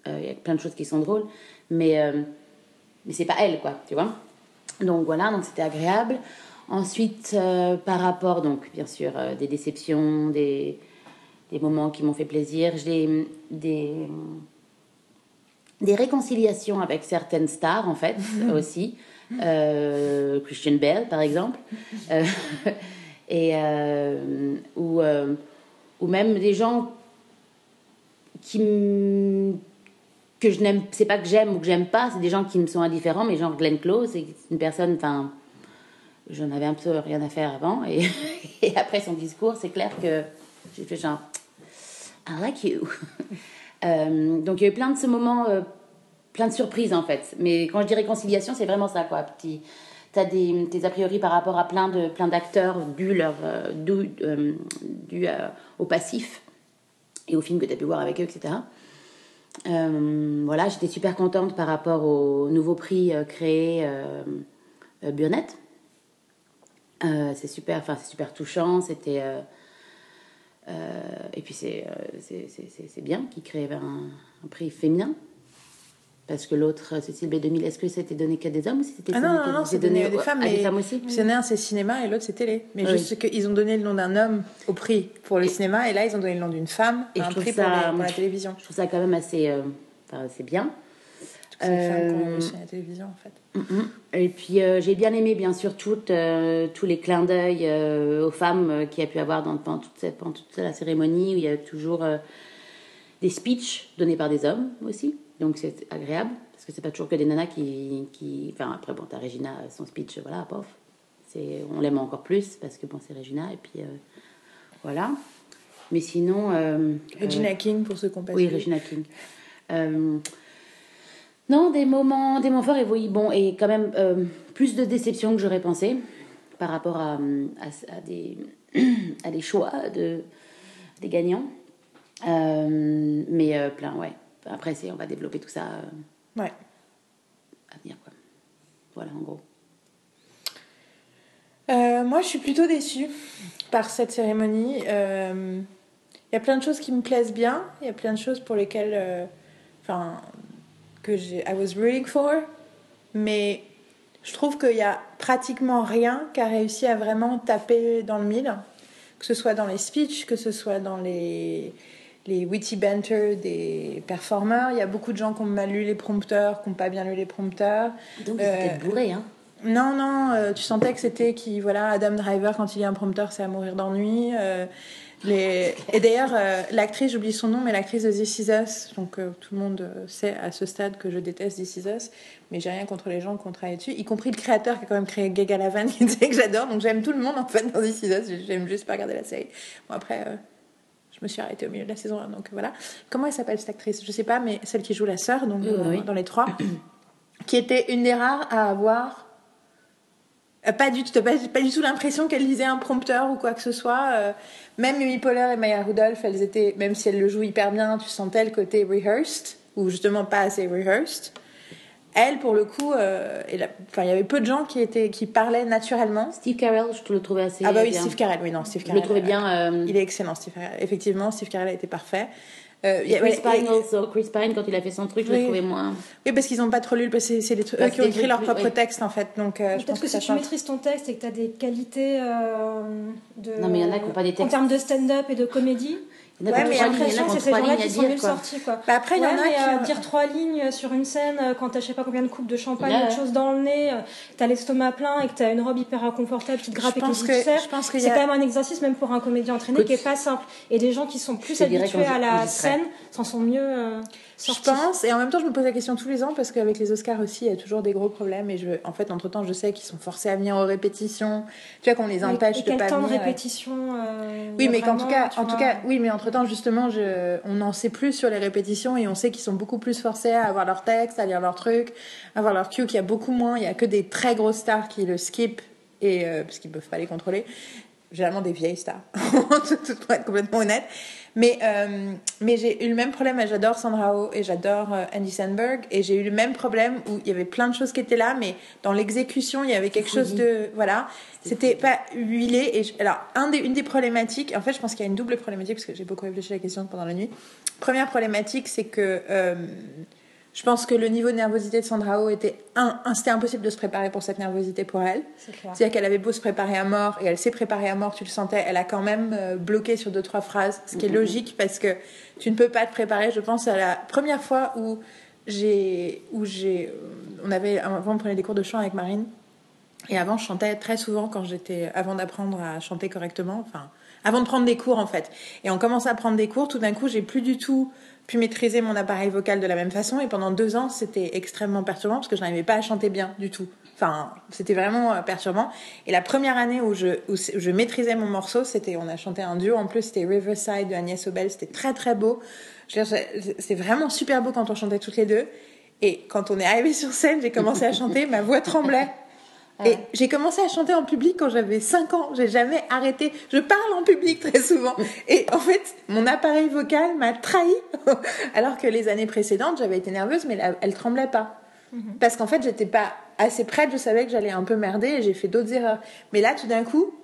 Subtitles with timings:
[0.06, 1.24] il y a plein de choses qui sont drôles,
[1.70, 1.98] mais
[3.06, 4.14] mais c'est pas elle, quoi, tu vois.
[4.80, 6.18] Donc voilà, donc c'était agréable.
[6.68, 7.36] Ensuite,
[7.84, 10.78] par rapport, donc bien sûr, des déceptions, des,
[11.54, 14.08] des moments qui m'ont fait plaisir, j'ai des
[15.80, 18.16] des réconciliations avec certaines stars en fait
[18.54, 18.96] aussi.
[19.40, 21.58] Euh, Christian Bale par exemple.
[22.10, 22.24] Euh,
[23.28, 25.00] et euh, ou
[26.00, 26.90] ou même des gens
[28.42, 28.58] qui
[30.40, 32.58] que je n'aime c'est pas que j'aime ou que j'aime pas c'est des gens qui
[32.58, 35.30] me sont indifférents mais genre Glenn Close c'est une personne enfin
[36.28, 37.84] j'en avais un peu rien à faire avant.
[37.84, 38.08] Et,
[38.62, 40.22] et après son discours c'est clair que
[40.76, 41.20] j'ai fait genre
[42.26, 42.88] I like you
[43.84, 45.60] Euh, donc il y a eu plein de ce moment, euh,
[46.32, 47.34] plein de surprises en fait.
[47.38, 49.22] Mais quand je dis réconciliation, c'est vraiment ça quoi.
[49.22, 49.60] Petit,
[50.12, 55.28] t'as des, a priori par rapport à plein de plein d'acteurs dû leur euh, dû,
[55.28, 56.42] euh, au passif
[57.28, 58.54] et au film que tu as pu voir avec eux, etc.
[59.66, 63.88] Voilà, j'étais super contente par rapport au nouveau prix créé
[65.02, 65.56] Burnett.
[67.00, 68.80] C'est super, enfin c'est super touchant.
[68.80, 69.22] C'était
[70.68, 74.08] et puis c'est euh, c'est- c'est- c'est- c'est bien qu'il crée un,
[74.44, 75.12] un prix féminin.
[76.26, 79.20] Parce que l'autre, Cécile B2000, est-ce que c'était donné qu'à des hommes ou c'était Ah
[79.20, 80.40] non, non, non, c'est donné à des femmes.
[80.40, 80.96] à des femmes aussi?
[81.00, 82.64] Parce qu'il y en a un, c'est cinéma, et l'autre, c'est télé.
[82.74, 82.92] Mais Oui.
[82.92, 86.06] juste qu'ils ont donné le nom d'un homme au prix pour le cinéma, et là,
[86.06, 88.10] ils ont donné le nom d'une femme Et un prix ça- pour, les- pour la
[88.12, 88.54] télévision.
[88.58, 89.60] Je trouve ça quand même assez, euh,
[90.10, 90.70] enfin, assez bien.
[91.60, 93.32] C'est les femmes Euh, révolutionné la télévision, en fait.
[93.58, 93.88] Mhm.
[94.12, 98.26] Et puis euh, j'ai bien aimé bien sûr toutes, euh, tous les clins d'œil euh,
[98.26, 101.34] aux femmes qu'il y a pu avoir dans, pendant, toute cette, pendant toute la cérémonie
[101.34, 102.04] où il y a toujours
[103.20, 105.16] des speeches donnés par des hommes aussi.
[105.40, 108.50] Donc c'est agréable parce que c'est pas toujours que des nanas qui, qui...
[108.52, 110.66] Enfin après bon t'as Regina son speech voilà pof.
[111.36, 113.86] On l'aime encore plus parce que bon c'est Regina et puis euh,
[114.82, 115.12] voilà.
[115.90, 118.48] Mais sinon euh, Regina euh, King, pour ceux qui ont pas oui.
[118.48, 119.04] Regina King.
[121.50, 124.84] Non, des moments, des moments forts et oui, bon, et quand même euh, plus de
[124.84, 125.96] déception que j'aurais pensé
[126.58, 128.38] par rapport à, à, à des,
[129.24, 130.22] à des choix de,
[131.02, 131.44] des gagnants.
[132.26, 134.12] Euh, mais euh, plein, ouais.
[134.46, 135.64] Après, on va développer tout ça
[136.36, 136.52] Ouais.
[137.70, 138.12] à venir, quoi.
[138.94, 139.40] Voilà, en gros.
[141.68, 143.08] Moi, je suis plutôt déçue
[143.70, 144.78] par cette cérémonie.
[144.80, 145.64] Il
[146.32, 147.64] y a plein de choses qui me plaisent bien.
[147.80, 149.28] Il y a plein de choses pour lesquelles,
[149.82, 150.20] enfin,
[151.04, 152.32] que j'ai, I was rooting for.
[153.14, 153.62] Mais
[154.24, 158.24] je trouve qu'il y a pratiquement rien qui a réussi à vraiment taper dans le
[158.24, 158.52] mille.
[159.20, 161.72] Que ce soit dans les speeches, que ce soit dans les,
[162.26, 164.70] les witty banter des performeurs.
[164.72, 166.88] Il y a beaucoup de gens qui ont mal lu les prompteurs, qui n'ont pas
[166.90, 167.92] bien lu les prompteurs.
[168.26, 169.22] Donc, Euh, c'était bourré, hein.
[169.62, 172.88] Non, non, euh, tu sentais que c'était qui, voilà, Adam Driver, quand il y a
[172.88, 174.32] un prompteur, c'est à mourir d'ennui.
[174.38, 174.66] euh,
[175.24, 175.74] les...
[175.92, 179.30] Et d'ailleurs, euh, l'actrice, j'oublie son nom, mais l'actrice de This Is Us, donc euh,
[179.40, 182.10] tout le monde euh, sait à ce stade que je déteste This Is Us,
[182.50, 184.84] mais j'ai rien contre les gens qui ont travaillé dessus, y compris le créateur qui
[184.84, 187.36] a quand même créé Gay Galavan, qui disait que j'adore, donc j'aime tout le monde
[187.38, 189.48] en fait dans This Is Us, j'aime juste pas regarder la série.
[189.88, 190.36] Bon, après, euh,
[191.12, 192.72] je me suis arrêtée au milieu de la saison 1, donc voilà.
[193.08, 194.04] Comment elle s'appelle cette actrice?
[194.04, 196.02] Je sais pas, mais celle qui joue la sœur, donc dans, oui.
[196.02, 196.46] dans les trois,
[197.46, 199.23] qui était une des rares à avoir
[200.72, 203.60] Pas du, tout, pas, pas du tout l'impression qu'elle lisait un prompteur ou quoi que
[203.60, 204.08] ce soit.
[204.14, 204.32] euh,
[204.78, 207.98] même Amy Poehler et Maya Rudolph, elles étaient, même si elles le jouent hyper bien,
[207.98, 211.32] tu sentais le côté rehearsed, ou justement pas assez rehearsed.
[212.16, 215.64] Elle, pour le coup, euh, il y avait peu de gens qui, étaient, qui parlaient
[215.64, 216.30] naturellement.
[216.30, 218.00] Steve Carell, je te le trouvais assez ah bah oui, bien.
[218.00, 219.00] Steve Carell, oui, non, Steve Je Carell.
[219.02, 219.72] le trouvais euh, bien.
[219.72, 220.78] euh, Il est excellent, Steve Carell.
[220.80, 222.28] Effectivement, Steve Carell a été parfait.
[222.84, 224.06] Euh, Chris ouais, Pine et- also.
[224.08, 225.38] Chris Pine, quand il a fait son truc, je Oui.
[225.38, 225.94] le trouvais moins.
[226.26, 228.42] Oui, parce qu'ils n'ont pas trop lu, parce que c'est eux qui ont écrit leur
[228.42, 228.70] propre oui.
[228.72, 229.28] texte, en fait.
[229.38, 230.40] Donc, euh, je pense que, ça si tu change.
[230.40, 232.82] maîtrises ton texte et que tu as des qualités euh,
[233.38, 233.52] de.
[233.60, 234.50] Non, mais il y en a qui ont pas des En textes.
[234.50, 235.96] termes de stand-up et de comédie,
[236.40, 238.16] Il y en a Ouais, mais après, c'est ces gens-là qui sont quoi.
[238.18, 238.60] sortis.
[238.60, 238.80] Quoi.
[238.88, 241.54] Bah, après, il y en a qui euh, dire trois lignes sur une scène euh,
[241.54, 243.16] quand t'as je sais pas combien de coupes de champagne, autre ouais.
[243.16, 244.00] chose dans le nez, euh,
[244.36, 247.02] t'as l'estomac plein et que t'as une robe hyper inconfortable qui te grappe Je et
[247.12, 249.86] qui te que- serre, c'est quand même un exercice même pour un comédien entraîné Écoute,
[249.86, 250.42] qui est pas simple.
[250.70, 254.00] Et des gens qui sont plus habitués à la scène s'en sont mieux
[254.36, 256.50] Je pense, et en même temps, je me pose la question tous les ans parce
[256.50, 258.50] qu'avec les Oscars aussi, il y a toujours des gros problèmes.
[258.50, 261.44] Et je, en fait, entre temps, je sais qu'ils sont forcés à venir aux répétitions.
[261.82, 264.96] Tu vois, qu'on les empêche et de pas temps de répétition euh, Oui, mais qu'en
[264.96, 268.12] tout cas, en tout cas, oui, mais entre temps, justement, je, on en sait plus
[268.12, 271.18] sur les répétitions et on sait qu'ils sont beaucoup plus forcés à avoir leur texte,
[271.18, 271.92] à lire leur truc,
[272.34, 273.56] à avoir leur cue, qu'il y a beaucoup moins.
[273.56, 275.60] Il y a que des très grosses stars qui le skip
[276.00, 277.44] et euh, parce qu'ils peuvent pas les contrôler.
[278.14, 280.84] Généralement des vieilles stars, pour être complètement honnête.
[281.36, 283.42] Mais, euh, mais j'ai eu le même problème.
[283.48, 285.80] J'adore Sandra Oh et j'adore euh, Andy Samberg.
[285.90, 288.16] Et j'ai eu le même problème où il y avait plein de choses qui étaient
[288.16, 290.42] là, mais dans l'exécution, il y avait quelque chose fouillis.
[290.42, 290.70] de.
[290.76, 291.08] Voilà.
[291.44, 292.70] C'était pas huilé.
[292.74, 295.10] Et je- alors, un des, une des problématiques, en fait, je pense qu'il y a
[295.10, 297.30] une double problématique parce que j'ai beaucoup réfléchi à la question pendant la nuit.
[297.80, 299.22] Première problématique, c'est que.
[299.28, 299.56] euh,
[300.54, 303.62] je pense que le niveau de nervosité de Sandra Oh était un, un- c'était impossible
[303.62, 305.22] de se préparer pour cette nervosité pour elle.
[305.74, 308.22] C'est-à-dire qu'elle avait beau se préparer à mort, et elle s'est préparée à mort, tu
[308.24, 311.08] le sentais, elle a quand même euh, bloqué sur deux, trois phrases, ce qui est
[311.10, 311.96] logique parce que
[312.38, 313.30] tu ne peux pas te préparer.
[313.32, 315.00] Je pense à la première fois où
[315.46, 316.22] j'ai.
[316.32, 316.92] où j'ai
[317.44, 317.78] on avait.
[317.78, 319.26] Avant, on prenait des cours de chant avec Marine,
[320.08, 321.90] et avant, je chantais très souvent quand j'étais.
[321.94, 323.90] avant d'apprendre à chanter correctement, enfin,
[324.22, 325.30] avant de prendre des cours en fait.
[325.64, 327.92] Et on commence à prendre des cours, tout d'un coup, j'ai plus du tout
[328.26, 331.82] pu maîtriser mon appareil vocal de la même façon, et pendant deux ans, c'était extrêmement
[331.82, 333.66] perturbant parce que je n'arrivais pas à chanter bien du tout.
[333.94, 335.70] Enfin, c'était vraiment euh, perturbant.
[336.06, 339.42] Et la première année où je, où je maîtrisais mon morceau, c'était, on a chanté
[339.42, 342.40] un duo en plus, c'était Riverside de Agnès Obel, c'était très très beau.
[342.88, 345.46] C'était vraiment super beau quand on chantait toutes les deux.
[346.02, 349.08] Et quand on est arrivé sur scène, j'ai commencé à chanter, ma voix tremblait.
[349.84, 352.30] Et j'ai commencé à chanter en public quand j'avais 5 ans.
[352.34, 353.32] J'ai jamais arrêté.
[353.50, 354.94] Je parle en public très souvent.
[355.28, 357.74] Et en fait, mon appareil vocal m'a trahi.
[358.54, 361.60] Alors que les années précédentes, j'avais été nerveuse, mais elle, elle tremblait pas.
[362.18, 363.90] Parce qu'en fait, j'étais pas assez prête.
[363.92, 366.00] Je savais que j'allais un peu merder et j'ai fait d'autres erreurs.
[366.32, 367.14] Mais là, tout d'un coup,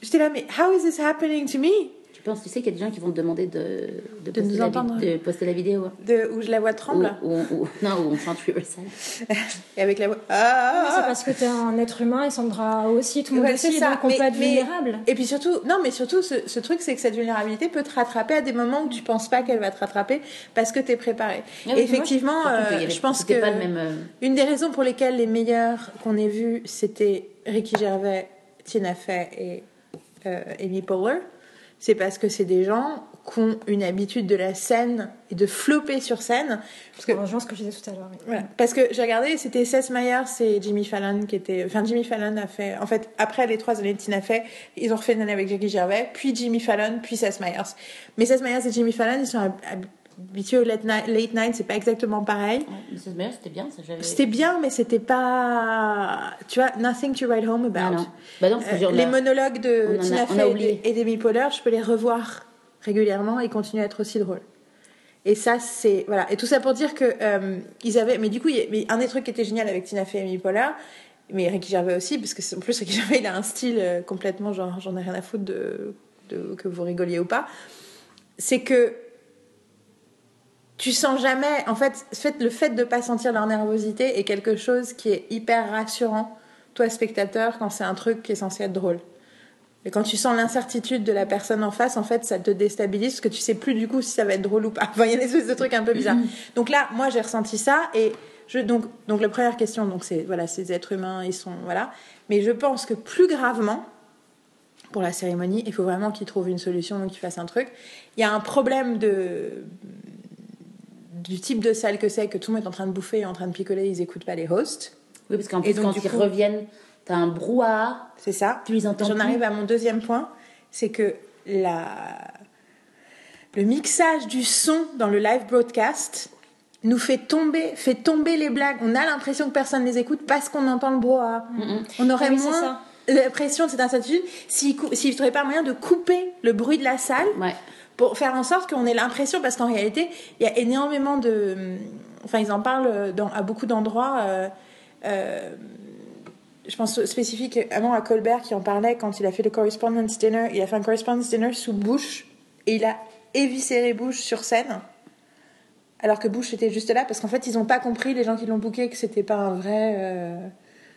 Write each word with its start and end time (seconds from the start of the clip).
j'étais 0.00 0.18
là, 0.18 0.30
mais 0.30 0.46
how 0.58 0.72
is 0.72 0.82
this 0.82 0.98
happening 1.00 1.50
to 1.50 1.58
me? 1.58 1.95
Penses, 2.26 2.42
tu 2.42 2.48
sais 2.48 2.60
qu'il 2.60 2.72
y 2.72 2.76
a 2.76 2.78
des 2.78 2.84
gens 2.84 2.90
qui 2.90 3.00
vont 3.00 3.10
te 3.10 3.16
demander 3.16 3.46
de, 3.46 3.88
de, 4.24 4.30
poster, 4.30 4.42
nous 4.42 4.58
la, 4.58 4.66
entendre. 4.66 4.98
de 5.00 5.16
poster 5.16 5.46
la 5.46 5.52
vidéo 5.52 5.88
De, 6.06 6.30
où 6.32 6.42
je 6.42 6.50
la 6.50 6.60
vois 6.60 6.74
tremble 6.74 7.14
Ou- 7.22 7.32
ou- 7.32 7.46
ou- 7.62 7.68
Non, 7.82 7.92
où 8.04 8.12
on 8.12 8.16
chante 8.16 8.38
Riverside. 8.40 8.84
et 9.76 9.82
avec 9.82 9.98
la 9.98 10.08
voix. 10.08 10.16
Oui, 10.16 10.22
c'est 10.28 10.34
Ah 10.36 11.04
parce 11.06 11.22
que 11.24 11.30
t'es 11.30 11.46
un 11.46 11.78
être 11.78 12.02
humain 12.02 12.24
et 12.24 12.30
Sandra 12.30 12.88
aussi, 12.88 13.24
tout 13.24 13.34
le 13.34 13.40
monde 13.40 13.48
Ouais, 13.48 13.54
aussi, 13.54 13.72
c'est 13.72 13.78
ça. 13.78 13.90
donc 13.90 14.04
on 14.04 14.08
Mais- 14.08 14.16
peut 14.16 14.24
être 14.24 14.38
mais- 14.38 14.56
vulnérable. 14.56 14.98
Et 15.06 15.14
puis 15.14 15.26
surtout, 15.26 15.54
non, 15.64 15.78
mais 15.82 15.90
surtout, 15.90 16.22
ce, 16.22 16.34
ce 16.46 16.60
truc, 16.60 16.80
c'est 16.80 16.94
que 16.94 17.00
cette 17.00 17.14
vulnérabilité 17.16 17.68
peut 17.68 17.82
te 17.82 17.94
rattraper 17.94 18.34
à 18.34 18.40
des 18.42 18.52
moments 18.52 18.82
où 18.82 18.88
tu 18.88 19.02
penses 19.02 19.28
pas 19.28 19.42
qu'elle 19.42 19.58
va 19.60 19.70
te 19.70 19.78
rattraper 19.80 20.20
parce 20.54 20.72
que 20.72 20.80
tu 20.80 20.92
es 20.92 20.96
préparé. 20.96 21.42
Effectivement, 21.76 22.46
euh, 22.46 22.76
avait- 22.76 22.90
je 22.90 23.00
pense 23.00 23.24
que 23.24 23.40
pas 23.40 23.50
le 23.50 23.58
même. 23.58 23.76
euh, 23.76 23.92
une 24.22 24.34
des 24.34 24.42
raisons 24.44 24.70
pour 24.70 24.82
lesquelles 24.82 25.16
les 25.16 25.26
meilleurs 25.26 25.90
qu'on 26.02 26.16
ait 26.16 26.28
vus, 26.28 26.62
c'était 26.64 27.28
Ricky 27.46 27.76
Gervais, 27.78 28.28
Tina 28.64 28.94
Fey 28.94 29.28
et 29.38 29.62
euh, 30.26 30.40
Amy 30.60 30.82
Poehler, 30.82 31.18
c'est 31.78 31.94
parce 31.94 32.18
que 32.18 32.28
c'est 32.28 32.44
des 32.44 32.64
gens 32.64 33.04
qui 33.26 33.40
ont 33.40 33.58
une 33.66 33.82
habitude 33.82 34.26
de 34.26 34.36
la 34.36 34.54
scène 34.54 35.10
et 35.30 35.34
de 35.34 35.46
flopper 35.46 36.00
sur 36.00 36.22
scène. 36.22 36.60
Parce 36.92 37.06
que 37.06 37.12
rejoint 37.12 37.40
ce 37.40 37.46
que 37.46 37.56
je 37.56 37.64
disais 37.64 37.80
tout 37.80 37.90
à 37.90 37.92
l'heure. 37.92 38.08
oui. 38.12 38.18
voilà. 38.26 38.42
Parce 38.56 38.72
que 38.72 38.82
j'ai 38.92 39.02
regardé, 39.02 39.36
c'était 39.36 39.64
Seth 39.64 39.90
Meyers 39.90 40.24
et 40.40 40.62
Jimmy 40.62 40.84
Fallon 40.84 41.26
qui 41.26 41.36
étaient. 41.36 41.64
Enfin, 41.64 41.84
Jimmy 41.84 42.04
Fallon 42.04 42.36
a 42.36 42.46
fait. 42.46 42.76
En 42.78 42.86
fait, 42.86 43.10
après 43.18 43.46
les 43.46 43.58
trois 43.58 43.78
années 43.80 43.94
de 43.94 43.98
Tina 43.98 44.20
Fey, 44.20 44.44
ils 44.76 44.92
ont 44.92 44.96
refait 44.96 45.14
une 45.14 45.22
année 45.22 45.32
avec 45.32 45.48
Jackie 45.48 45.68
Gervais, 45.68 46.08
puis 46.12 46.34
Jimmy 46.34 46.60
Fallon, 46.60 47.00
puis 47.02 47.16
Seth 47.16 47.40
Meyers. 47.40 47.74
Mais 48.16 48.26
Seth 48.26 48.42
Meyers 48.42 48.66
et 48.66 48.72
Jimmy 48.72 48.92
Fallon, 48.92 49.18
ils 49.20 49.26
sont 49.26 49.52
au 50.18 50.64
late 50.64 50.84
night, 50.84 51.06
late 51.08 51.34
night 51.34 51.54
c'est 51.54 51.66
pas 51.66 51.74
exactement 51.76 52.22
pareil. 52.24 52.60
ouais, 52.60 53.30
c'était 53.32 53.50
bien, 53.50 53.68
ça. 53.70 53.82
C'était 54.00 54.26
bien, 54.26 54.58
mais 54.60 54.70
c'était 54.70 54.98
pas. 54.98 56.34
Tu 56.48 56.60
vois, 56.60 56.70
nothing 56.78 57.14
to 57.14 57.26
write 57.26 57.46
home 57.46 57.66
about. 57.66 57.78
Ah 57.78 57.90
non. 57.90 58.06
Bah 58.40 58.50
non, 58.50 58.60
Euh, 58.60 58.90
les 58.92 59.06
monologues 59.06 59.60
de 59.60 59.98
Tina 60.00 60.22
a 60.22 60.26
Fey 60.26 60.80
et 60.84 60.92
d'Amy 60.92 61.16
Poehler, 61.16 61.48
je 61.56 61.62
peux 61.62 61.70
les 61.70 61.82
revoir 61.82 62.46
régulièrement 62.82 63.40
et 63.40 63.48
continuer 63.48 63.82
à 63.82 63.86
être 63.86 64.00
aussi 64.00 64.18
drôles. 64.18 64.42
Et 65.24 65.34
ça, 65.34 65.58
c'est 65.58 66.04
voilà. 66.06 66.30
Et 66.32 66.36
tout 66.36 66.46
ça 66.46 66.60
pour 66.60 66.72
dire 66.72 66.94
que 66.94 67.04
euh, 67.20 67.58
ils 67.82 67.98
avaient. 67.98 68.16
Mais 68.18 68.28
du 68.28 68.40
coup, 68.40 68.48
il 68.48 68.68
mais 68.70 68.86
un 68.88 68.98
des 68.98 69.08
trucs 69.08 69.24
qui 69.24 69.30
était 69.30 69.44
génial 69.44 69.68
avec 69.68 69.84
Tina 69.84 70.04
Fey 70.04 70.18
et 70.18 70.22
Amy 70.22 70.38
Poehler, 70.38 70.68
mais 71.32 71.48
Ricky 71.48 71.70
Gervais 71.70 71.96
aussi, 71.96 72.16
parce 72.18 72.32
que 72.32 72.56
en 72.56 72.60
plus 72.60 72.78
Ricky 72.78 72.92
Gervais, 72.92 73.18
il 73.18 73.26
a 73.26 73.36
un 73.36 73.42
style 73.42 73.78
euh, 73.80 74.02
complètement 74.02 74.52
genre 74.52 74.78
j'en 74.80 74.96
ai 74.96 75.02
rien 75.02 75.14
à 75.14 75.22
foutre 75.22 75.44
de, 75.44 75.94
de 76.28 76.54
que 76.54 76.68
vous 76.68 76.82
rigoliez 76.84 77.18
ou 77.18 77.24
pas. 77.24 77.46
C'est 78.38 78.60
que 78.60 78.94
tu 80.78 80.92
sens 80.92 81.20
jamais. 81.20 81.66
En 81.66 81.74
fait, 81.74 82.06
le 82.40 82.50
fait 82.50 82.70
de 82.70 82.84
pas 82.84 83.02
sentir 83.02 83.32
leur 83.32 83.46
nervosité 83.46 84.18
est 84.18 84.24
quelque 84.24 84.56
chose 84.56 84.92
qui 84.92 85.10
est 85.10 85.26
hyper 85.30 85.70
rassurant, 85.70 86.38
toi 86.74 86.88
spectateur, 86.88 87.58
quand 87.58 87.70
c'est 87.70 87.84
un 87.84 87.94
truc 87.94 88.22
qui 88.22 88.32
est 88.32 88.36
censé 88.36 88.64
être 88.64 88.72
drôle. 88.72 88.98
Et 89.84 89.90
quand 89.90 90.02
tu 90.02 90.16
sens 90.16 90.36
l'incertitude 90.36 91.04
de 91.04 91.12
la 91.12 91.26
personne 91.26 91.62
en 91.62 91.70
face, 91.70 91.96
en 91.96 92.02
fait, 92.02 92.24
ça 92.24 92.40
te 92.40 92.50
déstabilise 92.50 93.14
parce 93.14 93.20
que 93.20 93.28
tu 93.28 93.40
sais 93.40 93.54
plus 93.54 93.72
du 93.74 93.86
coup 93.86 94.02
si 94.02 94.10
ça 94.10 94.24
va 94.24 94.34
être 94.34 94.42
drôle 94.42 94.66
ou 94.66 94.70
pas. 94.70 94.82
Enfin, 94.90 95.04
il 95.04 95.12
y 95.12 95.14
a 95.14 95.18
des 95.18 95.24
espèces 95.24 95.46
de 95.46 95.54
trucs 95.54 95.74
un 95.74 95.84
peu 95.84 95.94
bizarres. 95.94 96.16
Donc 96.56 96.68
là, 96.68 96.88
moi, 96.92 97.08
j'ai 97.08 97.20
ressenti 97.20 97.56
ça 97.56 97.82
et 97.94 98.12
je 98.48 98.58
donc 98.58 98.84
donc 99.06 99.20
la 99.20 99.28
première 99.28 99.56
question, 99.56 99.86
donc 99.86 100.04
c'est 100.04 100.24
voilà, 100.24 100.46
ces 100.46 100.72
êtres 100.72 100.92
humains, 100.92 101.24
ils 101.24 101.32
sont 101.32 101.52
voilà. 101.64 101.92
Mais 102.28 102.42
je 102.42 102.50
pense 102.50 102.84
que 102.84 102.94
plus 102.94 103.28
gravement, 103.28 103.86
pour 104.90 105.02
la 105.02 105.12
cérémonie, 105.12 105.62
il 105.66 105.72
faut 105.72 105.84
vraiment 105.84 106.10
qu'ils 106.10 106.26
trouvent 106.26 106.48
une 106.48 106.58
solution, 106.58 106.98
donc 106.98 107.10
qu'ils 107.10 107.20
fassent 107.20 107.38
un 107.38 107.46
truc. 107.46 107.68
Il 108.16 108.20
y 108.20 108.24
a 108.24 108.32
un 108.32 108.40
problème 108.40 108.98
de 108.98 109.64
du 111.22 111.40
type 111.40 111.60
de 111.62 111.72
salle 111.72 111.98
que 111.98 112.08
c'est, 112.08 112.28
que 112.28 112.38
tout 112.38 112.50
le 112.50 112.56
monde 112.56 112.64
est 112.64 112.68
en 112.68 112.72
train 112.72 112.86
de 112.86 112.92
bouffer 112.92 113.20
et 113.20 113.26
en 113.26 113.32
train 113.32 113.46
de 113.46 113.52
picoler, 113.52 113.88
ils 113.88 114.00
écoutent 114.00 114.24
pas 114.24 114.34
les 114.34 114.48
hosts. 114.48 114.96
Oui, 115.30 115.36
parce 115.36 115.48
qu'en 115.48 115.60
plus, 115.62 115.74
donc, 115.74 115.84
quand 115.94 116.00
ils 116.04 116.10
coup- 116.10 116.18
reviennent, 116.18 116.66
t'as 117.04 117.14
un 117.16 117.26
brouhaha, 117.28 118.08
C'est 118.16 118.32
ça. 118.32 118.62
tu 118.66 118.72
les 118.72 118.86
entends 118.86 119.06
J'en 119.06 119.18
arrive 119.18 119.42
à 119.42 119.50
mon 119.50 119.64
deuxième 119.64 120.00
point, 120.02 120.28
c'est 120.70 120.90
que 120.90 121.14
la... 121.46 121.86
le 123.54 123.62
mixage 123.62 124.26
du 124.26 124.44
son 124.44 124.86
dans 124.98 125.08
le 125.08 125.18
live 125.18 125.46
broadcast 125.48 126.30
nous 126.84 126.98
fait 126.98 127.18
tomber, 127.18 127.72
fait 127.74 127.94
tomber 127.94 128.36
les 128.36 128.50
blagues. 128.50 128.76
On 128.82 128.94
a 128.94 129.04
l'impression 129.04 129.46
que 129.46 129.52
personne 129.54 129.84
les 129.84 129.98
écoute 129.98 130.20
parce 130.26 130.48
qu'on 130.48 130.68
entend 130.68 130.90
le 130.90 130.98
brouhaha. 130.98 131.46
On 131.98 132.10
aurait 132.10 132.26
Ah 132.28 132.32
oui, 132.34 132.38
moins 132.40 132.80
l'impression 133.08 133.66
de 133.66 133.70
cette 133.70 133.80
incertitude 133.80 134.22
s'il 134.48 134.76
ne 134.76 135.12
trouvaient 135.14 135.30
pas 135.30 135.44
moyen 135.44 135.62
de 135.62 135.72
couper 135.72 136.32
le 136.42 136.52
bruit 136.52 136.76
de 136.78 136.84
la 136.84 136.98
salle 136.98 137.26
Ouais. 137.40 137.54
Pour 137.96 138.18
faire 138.18 138.34
en 138.34 138.42
sorte 138.42 138.70
qu'on 138.70 138.86
ait 138.86 138.94
l'impression, 138.94 139.40
parce 139.40 139.56
qu'en 139.56 139.72
réalité, 139.72 140.08
il 140.40 140.46
y 140.46 140.48
a 140.48 140.58
énormément 140.58 141.16
de... 141.16 141.76
Enfin, 142.24 142.38
ils 142.38 142.52
en 142.52 142.60
parlent 142.60 143.12
dans, 143.14 143.28
à 143.28 143.42
beaucoup 143.42 143.66
d'endroits. 143.66 144.18
euh, 144.20 144.48
euh, 145.04 145.50
je 146.68 146.76
pense 146.76 147.04
spécifiquement 147.04 147.92
à 147.92 148.00
Colbert 148.00 148.40
qui 148.42 148.54
en 148.54 148.60
parlait 148.60 148.96
quand 148.96 149.20
il 149.20 149.26
a 149.26 149.32
fait 149.32 149.42
le 149.42 149.50
Correspondence 149.50 150.18
Dinner. 150.18 150.48
Il 150.52 150.60
a 150.60 150.66
fait 150.66 150.76
un 150.76 150.82
Correspondence 150.82 151.28
Dinner 151.28 151.52
sous 151.52 151.72
Bush 151.72 152.26
et 152.66 152.76
il 152.76 152.84
a 152.84 152.96
éviscéré 153.34 153.94
Bush 153.94 154.18
sur 154.18 154.44
scène. 154.44 154.80
Alors 156.00 156.18
que 156.18 156.28
Bush 156.28 156.52
était 156.52 156.70
juste 156.70 156.92
là 156.92 157.04
parce 157.04 157.20
qu'en 157.20 157.28
fait 157.28 157.46
ils 157.46 157.54
n'ont 157.54 157.64
pas 157.64 157.78
compris 157.78 158.14
les 158.14 158.24
gens 158.24 158.36
qui 158.36 158.46
l'ont 158.46 158.58
booké 158.58 158.88
que 158.90 158.96
c'était 158.96 159.22
pas 159.22 159.36
un 159.36 159.54
vrai 159.54 159.94
euh, 159.96 160.48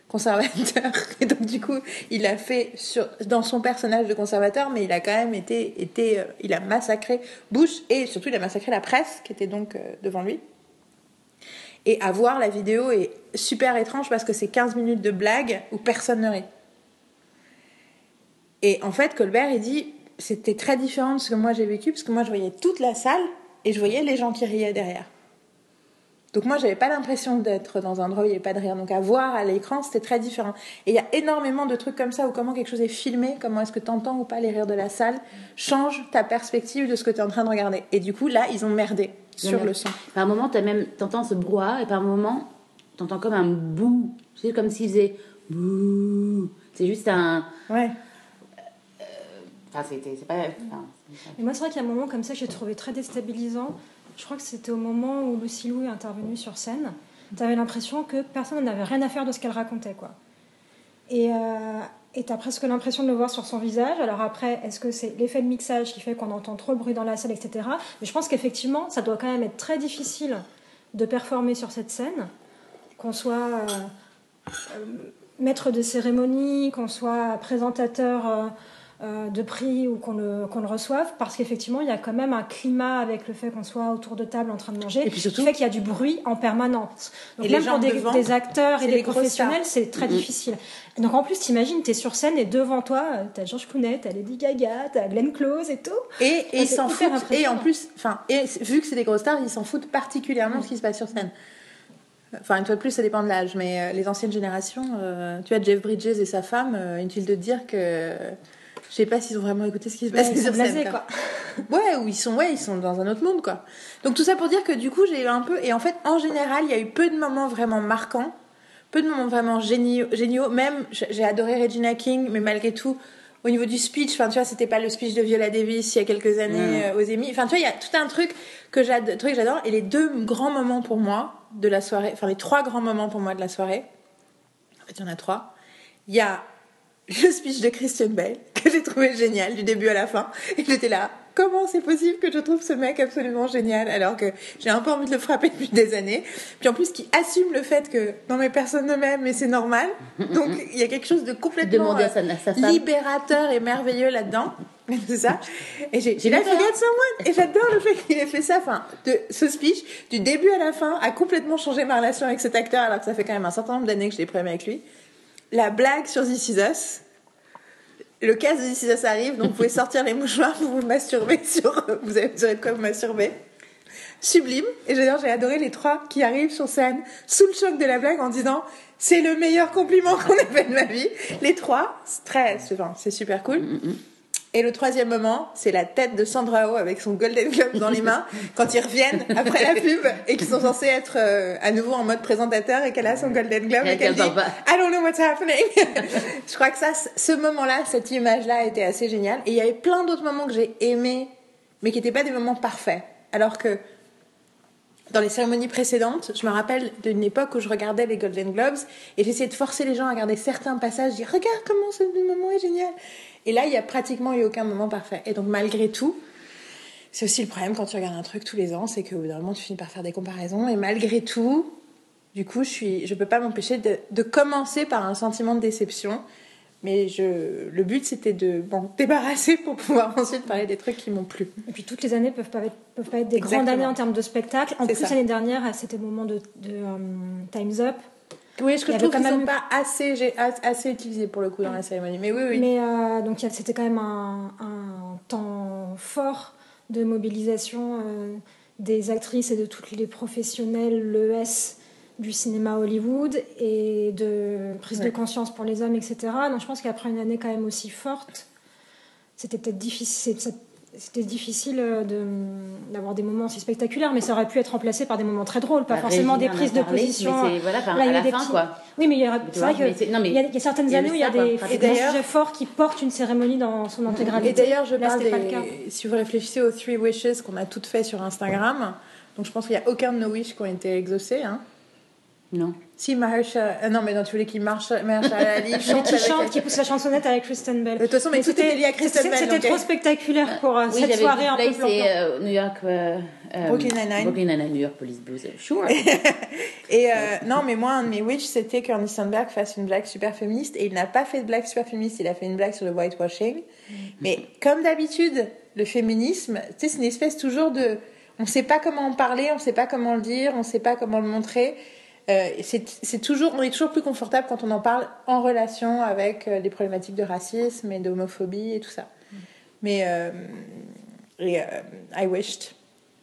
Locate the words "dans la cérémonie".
241.64-242.18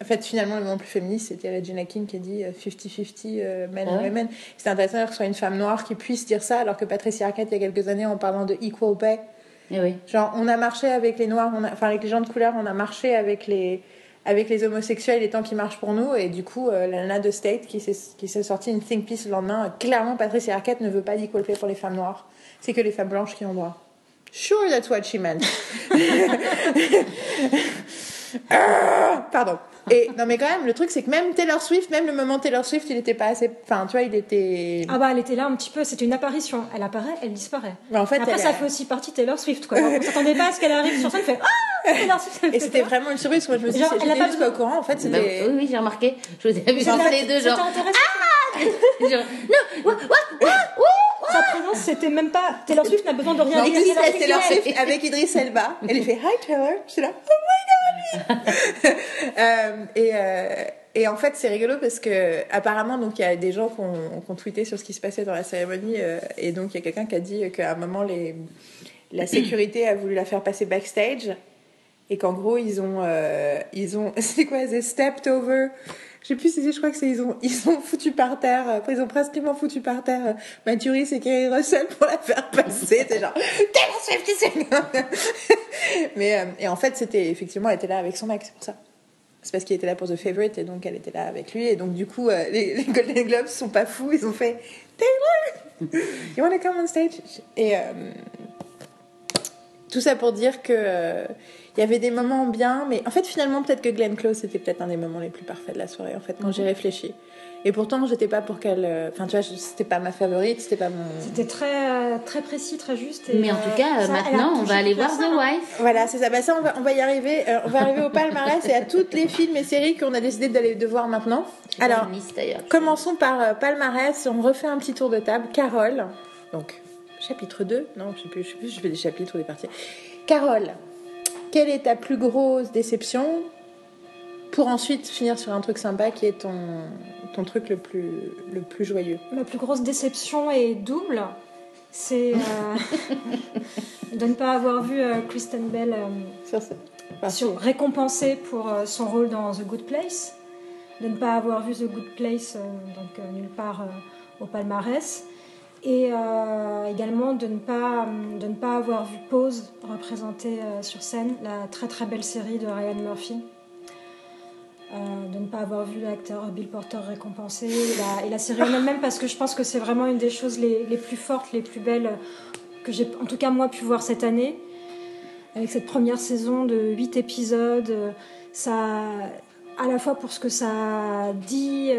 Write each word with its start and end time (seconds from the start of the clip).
En 0.03 0.05
fait, 0.05 0.25
finalement, 0.25 0.57
le 0.57 0.65
moment 0.65 0.77
plus 0.77 0.89
féministe, 0.89 1.29
c'était 1.29 1.57
Regina 1.57 1.85
King 1.85 2.07
qui 2.07 2.17
a 2.17 2.19
dit 2.19 2.45
euh, 2.45 2.51
50-50 2.51 3.21
euh, 3.39 3.67
men 3.69 3.87
Ah 3.89 3.93
and 3.93 3.97
ouais 3.99 4.09
women. 4.09 4.29
C'est 4.59 4.69
intéressant 4.69 5.05
que 5.05 5.11
ce 5.11 5.17
soit 5.17 5.27
une 5.27 5.35
femme 5.35 5.57
noire 5.57 5.85
qui 5.85 5.95
puisse 5.95 6.27
dire 6.27 6.43
ça, 6.43 6.59
alors 6.61 6.77
que 6.77 6.85
Patricia 6.85 7.27
Arquette, 7.29 7.49
il 7.53 7.61
y 7.61 7.65
a 7.65 7.71
quelques 7.71 7.89
années, 7.89 8.05
en 8.07 8.17
parlant 8.19 8.45
de 8.45 8.57
equal 8.61 8.97
pay, 8.99 9.21
Eh 9.71 9.81
oui. 9.81 9.95
genre, 10.07 10.33
on 10.37 10.49
a 10.49 10.57
marché 10.59 10.89
avec 10.89 11.19
les 11.19 11.27
noirs, 11.27 11.51
on 11.57 11.65
a- 11.65 11.73
enfin, 11.73 11.87
avec 11.89 12.03
les 12.03 12.09
gens 12.11 12.21
de 12.21 12.29
couleur, 12.29 12.53
on 12.59 12.67
a 12.67 12.75
marché 12.75 13.15
avec 13.17 13.47
les, 13.47 13.83
avec 14.27 14.49
les 14.49 14.65
homosexuels 14.65 15.21
les 15.21 15.31
temps 15.31 15.43
qui 15.43 15.55
marchent 15.55 15.79
pour 15.79 15.93
nous. 15.93 16.15
Et 16.15 16.29
du 16.29 16.43
coup, 16.45 16.69
euh, 16.69 16.87
la 16.87 16.99
nana 16.99 17.21
de 17.21 17.31
State 17.31 17.67
qui 17.67 17.81
s'est 17.81 18.43
sortie 18.43 18.71
une 18.71 18.81
think 18.81 19.07
piece 19.07 19.25
le 19.25 19.31
lendemain, 19.31 19.67
euh, 19.67 19.69
clairement, 19.79 20.17
Patricia 20.17 20.55
Arquette 20.55 20.81
ne 20.81 20.91
veut 20.91 21.03
pas 21.03 21.17
d'equal 21.17 21.45
pay 21.45 21.55
pour 21.55 21.69
les 21.69 21.75
femmes 21.75 21.95
noires. 21.95 22.29
C'est 22.61 22.73
que 22.73 22.81
les 22.81 22.91
femmes 22.91 23.09
blanches 23.09 23.37
qui 23.37 23.47
ont 23.47 23.55
droit. 23.55 23.83
Sure, 24.33 24.69
that's 24.69 24.91
what 24.91 25.03
she 25.05 25.15
meant. 25.15 25.39
Ah, 28.51 29.27
Pardon. 29.33 29.59
Et 29.91 30.11
non, 30.19 30.27
mais 30.27 30.37
quand 30.37 30.49
même, 30.49 30.67
le 30.67 30.75
truc, 30.75 30.91
c'est 30.91 31.03
que 31.03 31.11
même 31.11 31.33
Taylor 31.35 31.63
Swift, 31.63 31.91
même 31.91 32.07
le 32.07 32.13
moment 32.13 32.39
Taylor 32.41 32.65
Swift, 32.65 32.89
il 32.91 32.97
était 32.97 33.15
pas 33.15 33.27
assez. 33.27 33.51
Enfin, 33.65 33.87
tu 33.87 33.93
vois, 33.93 34.03
il 34.03 34.15
était. 34.15 34.85
Ah 34.89 34.99
bah 34.99 35.09
elle 35.13 35.19
était 35.19 35.37
là 35.37 35.47
un 35.47 35.55
petit 35.55 35.71
peu, 35.71 35.85
c'était 35.85 36.05
une 36.05 36.13
apparition. 36.13 36.65
Elle 36.75 36.83
apparaît, 36.83 37.15
elle 37.23 37.33
disparaît. 37.33 37.75
Mais 37.91 37.99
en 37.99 38.07
fait, 38.07 38.17
Après 38.21 38.33
elle 38.33 38.39
ça 38.41 38.49
a- 38.49 38.53
fait 38.53 38.65
aussi 38.65 38.85
partie 38.87 39.13
de 39.13 39.17
Taylor 39.17 39.39
Swift 39.39 39.67
quoi. 39.69 39.79
On 39.79 40.03
s'attendait 40.03 40.35
pas 40.35 40.49
à 40.49 40.53
ce 40.53 40.59
qu'elle 40.61 40.73
arrive 40.73 40.99
sur 41.01 41.11
scène, 41.11 41.21
elle 41.29 41.35
fait 41.37 41.41
ah 41.41 41.93
Taylor 41.93 42.21
Swift. 42.21 42.55
Et 42.55 42.59
c'était 42.59 42.83
vraiment 42.83 43.11
une 43.13 43.17
surprise. 43.19 43.49
Moi, 43.49 43.59
je 43.59 43.67
me 43.67 43.71
suis 43.71 43.81
dit, 43.81 43.85
Genre, 43.85 43.95
elle 43.95 44.01
a 44.03 44.05
j'étais 44.15 44.19
pas 44.19 44.27
juste 44.27 44.39
pas 44.41 44.49
au 44.49 44.53
courant. 44.53 44.79
En 44.79 44.83
fait, 44.83 44.95
Bah, 44.95 45.01
c'était. 45.03 45.45
oui, 45.49 45.55
oui, 45.57 45.69
j'ai 45.71 45.79
remarqué. 45.79 46.15
Je 46.41 46.49
vous 46.49 46.57
ai 46.59 46.61
vu 46.61 46.73
les 47.11 47.23
deux, 47.27 47.41
genre. 47.49 47.59
genre 49.01 49.23
non, 49.49 49.85
what, 49.85 49.93
what, 49.95 50.01
what, 50.41 50.49
what? 50.79 51.06
Sa 51.33 51.43
présence 51.43 51.79
c'était 51.79 52.09
même 52.09 52.31
pas 52.31 52.57
Taylor 52.67 52.87
Swift 52.87 53.05
n'a 53.05 53.13
besoin 53.13 53.35
de 53.35 53.43
rien 53.43 53.63
plus, 53.65 54.19
Taylor 54.19 54.43
Swift, 54.43 54.79
avec 54.79 55.03
Idris 55.05 55.31
Elba. 55.35 55.77
Elle 55.89 55.97
lui 55.97 56.05
fait 56.05 56.15
Hi 56.15 56.47
Taylor. 56.47 56.69
Je 56.87 56.93
suis 56.93 57.03
là, 57.03 57.11
oh 57.15 57.33
my 57.47 58.37
god. 58.37 58.97
Euh, 59.39 59.85
et, 59.95 60.11
euh, 60.15 60.65
et 60.95 61.09
en 61.09 61.17
fait, 61.17 61.33
c'est 61.37 61.49
rigolo 61.49 61.75
parce 61.81 62.01
que 62.01 62.43
apparemment, 62.51 62.97
donc 62.97 63.19
il 63.19 63.23
y 63.23 63.25
a 63.25 63.37
des 63.37 63.53
gens 63.53 63.69
qui 63.69 63.81
ont, 63.81 64.21
qui 64.25 64.31
ont 64.31 64.35
tweeté 64.35 64.65
sur 64.65 64.79
ce 64.79 64.85
qui 64.85 64.93
se 64.93 65.01
passait 65.01 65.25
dans 65.25 65.35
la 65.35 65.43
cérémonie. 65.43 65.97
euh, 65.99 66.19
et 66.39 66.53
donc, 66.53 66.73
il 66.73 66.77
y 66.77 66.79
a 66.79 66.81
quelqu'un 66.81 67.05
qui 67.07 67.15
a 67.17 67.21
dit 67.21 67.51
qu'à 67.51 67.73
un 67.73 67.75
moment, 67.75 68.03
les, 68.03 68.35
la 69.13 69.27
sécurité 69.27 69.87
a 69.89 69.95
voulu 69.95 70.15
la 70.15 70.25
faire 70.25 70.43
passer 70.43 70.65
backstage. 70.65 71.37
Et 72.09 72.19
qu'en 72.19 72.33
gros, 72.33 72.57
ils 72.57 72.81
ont. 72.81 73.01
euh, 73.03 73.59
ils 73.73 73.99
ont 73.99 74.13
c'est 74.21 74.47
quoi 74.47 74.65
They 74.67 74.83
stepped 74.83 75.27
over. 75.27 75.69
Je 76.27 76.35
sais 76.35 76.41
plus 76.41 76.53
si 76.53 76.73
je 76.73 76.77
crois 76.79 76.91
que 76.91 76.97
c'est, 76.97 77.09
ils 77.09 77.23
ont, 77.23 77.37
ils 77.43 77.69
ont 77.69 77.81
foutu 77.81 78.11
par 78.11 78.41
terre, 78.41 78.69
euh, 78.69 78.81
ils 78.93 79.01
ont 79.01 79.07
pratiquement 79.07 79.55
foutu 79.55 79.81
par 79.81 80.03
terre 80.03 80.27
euh, 80.27 80.33
Mathuris 80.67 81.13
et 81.13 81.21
Kerry 81.21 81.47
Russell 81.55 81.87
pour 81.87 82.05
la 82.05 82.19
faire 82.19 82.51
passer. 82.51 83.07
C'est 83.09 83.21
genre, 83.21 83.33
Taylor 83.33 84.01
Swift, 84.03 84.31
c'est 84.37 85.07
Mais, 86.17 86.41
euh, 86.41 86.45
et 86.59 86.67
en 86.67 86.75
fait, 86.75 86.97
c'était, 86.97 87.29
effectivement, 87.29 87.69
elle 87.69 87.77
était 87.77 87.87
là 87.87 87.99
avec 87.99 88.17
son 88.17 88.27
mec, 88.27 88.41
c'est 88.45 88.55
pour 88.55 88.65
ça. 88.65 88.75
C'est 89.41 89.53
parce 89.53 89.63
qu'il 89.63 89.77
était 89.77 89.87
là 89.87 89.95
pour 89.95 90.09
The 90.09 90.17
Favorite 90.17 90.59
et 90.59 90.65
donc 90.65 90.85
elle 90.85 90.97
était 90.97 91.13
là 91.13 91.29
avec 91.29 91.55
lui. 91.55 91.69
Et 91.69 91.77
donc, 91.77 91.95
du 91.95 92.07
coup, 92.07 92.29
euh, 92.29 92.49
les, 92.51 92.75
les 92.75 92.85
Golden 92.85 93.25
Globes 93.25 93.47
sont 93.47 93.69
pas 93.69 93.87
fous, 93.87 94.11
ils 94.13 94.27
ont 94.27 94.33
fait 94.33 94.59
Taylor, 94.97 95.93
you 96.37 96.43
wanna 96.43 96.59
come 96.59 96.77
on 96.77 96.89
stage? 96.89 97.21
Et, 97.57 97.77
euh, 97.77 97.81
tout 99.91 100.01
ça 100.01 100.17
pour 100.17 100.33
dire 100.33 100.63
que 100.63 100.73
euh, 100.77 101.27
Il 101.77 101.81
y 101.81 101.83
avait 101.83 101.99
des 101.99 102.11
moments 102.11 102.47
bien, 102.47 102.87
mais 102.89 103.03
en 103.07 103.11
fait, 103.11 103.27
finalement, 103.27 103.63
peut-être 103.63 103.83
que 103.83 103.89
Glenn 103.91 104.17
Close, 104.17 104.37
c'était 104.39 104.59
peut-être 104.59 104.81
un 104.81 104.87
des 104.89 104.97
moments 104.97 105.21
les 105.21 105.29
plus 105.29 105.45
parfaits 105.45 105.75
de 105.75 105.79
la 105.79 105.87
soirée, 105.89 106.15
en 106.17 106.21
fait, 106.21 106.37
quand 106.41 106.49
Mhm. 106.49 106.55
j'ai 106.55 106.63
réfléchi. 106.65 107.15
Et 107.65 107.73
pourtant, 107.73 108.07
j'étais 108.07 108.29
pas 108.29 108.43
pour 108.43 108.61
qu'elle. 108.61 108.85
euh, 108.85 109.11
Enfin, 109.13 109.27
tu 109.27 109.33
vois, 109.37 109.43
c'était 109.43 109.83
pas 109.85 109.99
ma 109.99 110.13
favorite, 110.13 110.61
c'était 110.61 110.77
pas 110.77 110.89
mon. 110.89 111.05
C'était 111.21 111.47
très, 111.47 112.19
très 112.21 112.41
précis, 112.41 112.77
très 112.79 112.97
juste. 112.97 113.29
et, 113.29 113.35
Mais 113.39 113.51
en 113.51 113.57
euh, 113.57 113.59
tout 113.59 113.77
cas, 113.77 114.07
ça, 114.07 114.13
maintenant, 114.13 114.53
on 114.61 114.63
va 114.63 114.77
aller 114.77 114.95
voir 114.95 115.11
The 115.19 115.23
hein. 115.23 115.37
Wife. 115.55 115.77
Voilà, 115.81 116.07
c'est 116.07 116.19
ça. 116.19 116.31
Bah, 116.31 116.43
ça, 116.43 116.57
on 116.59 116.63
va, 116.63 116.75
on 116.79 116.83
va 116.83 116.93
y 116.93 117.01
arriver. 117.01 117.43
Euh, 117.49 117.59
on 117.65 117.69
va 117.69 117.81
arriver 117.81 118.03
au 118.05 118.11
palmarès 118.11 118.65
et 118.69 118.73
à 118.75 118.83
toutes 118.83 119.13
les 119.15 119.27
films 119.27 119.57
et 119.57 119.65
séries 119.65 119.97
qu'on 119.97 120.15
a 120.15 120.21
décidé 120.21 120.49
d'aller 120.49 120.77
de 120.77 120.87
voir 120.87 121.09
maintenant. 121.09 121.45
Alors, 121.81 122.07
liste, 122.13 122.41
commençons 122.69 123.17
par 123.17 123.41
euh, 123.41 123.55
palmarès. 123.55 124.29
On 124.33 124.41
refait 124.43 124.69
un 124.69 124.79
petit 124.79 124.95
tour 124.95 125.11
de 125.11 125.19
table. 125.19 125.47
Carole, 125.53 126.07
donc 126.53 126.81
chapitre 127.21 127.65
2. 127.65 127.89
Non, 127.97 128.15
je 128.17 128.23
sais 128.23 128.29
plus, 128.29 128.45
je 128.45 128.49
sais 128.51 128.55
plus, 128.57 128.69
je 128.77 128.81
fais 128.81 128.89
des 128.91 128.95
chapitres 128.97 129.35
ou 129.35 129.39
des 129.39 129.45
parties. 129.45 129.67
Carole, 130.27 130.71
quelle 131.57 131.71
est 131.71 131.85
ta 131.85 131.97
plus 131.97 132.19
grosse 132.19 132.71
déception 132.71 133.25
pour 134.53 134.69
ensuite 134.69 135.09
finir 135.09 135.39
sur 135.39 135.53
un 135.55 135.63
truc 135.63 135.79
sympa 135.79 136.11
qui 136.11 136.27
est 136.27 136.41
ton, 136.43 136.53
ton 137.35 137.45
truc 137.45 137.71
le 137.71 137.79
plus, 137.79 138.11
le 138.53 138.61
plus 138.61 138.85
joyeux? 138.85 139.19
Ma 139.33 139.43
plus 139.43 139.57
grosse 139.57 139.81
déception 139.81 140.51
est 140.51 140.75
double. 140.75 141.23
C'est 141.91 142.35
euh, 142.35 142.37
de 144.19 144.27
ne 144.27 144.35
pas 144.35 144.53
avoir 144.53 144.83
vu 144.83 145.01
euh, 145.01 145.23
Kristen 145.31 145.69
Bell 145.69 145.95
euh, 145.95 146.07
sur 146.45 146.61
ce- 146.61 146.75
enfin, 147.17 147.31
sur- 147.31 147.57
récompensée 147.57 148.37
pour 148.37 148.71
son 148.85 149.07
rôle 149.09 149.31
dans 149.31 149.51
The 149.53 149.63
Good 149.67 149.85
Place. 149.87 150.37
De 151.01 151.09
ne 151.09 151.17
pas 151.17 151.37
avoir 151.37 151.63
vu 151.67 151.73
The 151.75 151.91
Good 151.91 152.17
Place, 152.17 152.55
donc 152.97 153.25
nulle 153.33 153.49
part 153.49 153.87
au 154.41 154.45
palmarès. 154.47 155.25
Et 155.83 156.11
euh, 156.13 156.87
également 156.87 157.35
de 157.35 157.47
ne, 157.47 157.59
pas, 157.59 158.07
euh, 158.07 158.39
de 158.39 158.47
ne 158.47 158.55
pas 158.55 158.77
avoir 158.77 159.05
vu 159.05 159.19
Pose 159.29 159.73
représentée 159.89 160.61
euh, 160.61 160.83
sur 160.83 161.03
scène, 161.03 161.35
la 161.43 161.69
très 161.71 161.87
très 161.87 162.07
belle 162.07 162.25
série 162.25 162.59
de 162.59 162.67
Ryan 162.67 162.95
Murphy. 162.95 163.37
De 164.93 165.39
ne 165.39 165.47
pas 165.47 165.59
avoir 165.59 165.85
vu 165.85 166.01
l'acteur 166.01 166.47
Bill 166.47 166.69
Porter 166.69 166.99
récompensé 167.07 167.67
et 167.67 168.31
la, 168.31 168.39
série 168.39 168.63
elle-même 168.63 169.01
parce 169.01 169.19
que 169.19 169.27
je 169.27 169.37
pense 169.37 169.55
que 169.55 169.65
c'est 169.65 169.81
vraiment 169.81 170.07
une 170.07 170.17
des 170.17 170.31
choses 170.31 170.59
les, 170.59 170.87
les 170.87 170.97
plus 170.97 171.17
fortes, 171.17 171.53
les 171.53 171.61
plus 171.61 171.81
belles 171.81 172.17
que 172.83 172.93
j'ai 172.93 173.11
en 173.21 173.27
tout 173.27 173.37
cas 173.37 173.51
moi 173.51 173.69
pu 173.69 173.85
voir 173.85 174.01
cette 174.01 174.23
année 174.23 174.59
avec 175.55 175.71
cette 175.71 175.87
première 175.87 176.19
saison 176.19 176.65
de 176.65 176.77
8 176.97 177.17
épisodes 177.17 178.15
ça 178.53 178.73
à 179.77 179.87
la 179.89 179.99
fois 179.99 180.15
pour 180.15 180.31
ce 180.31 180.39
que 180.39 180.49
ça 180.49 181.33
dit 181.35 181.91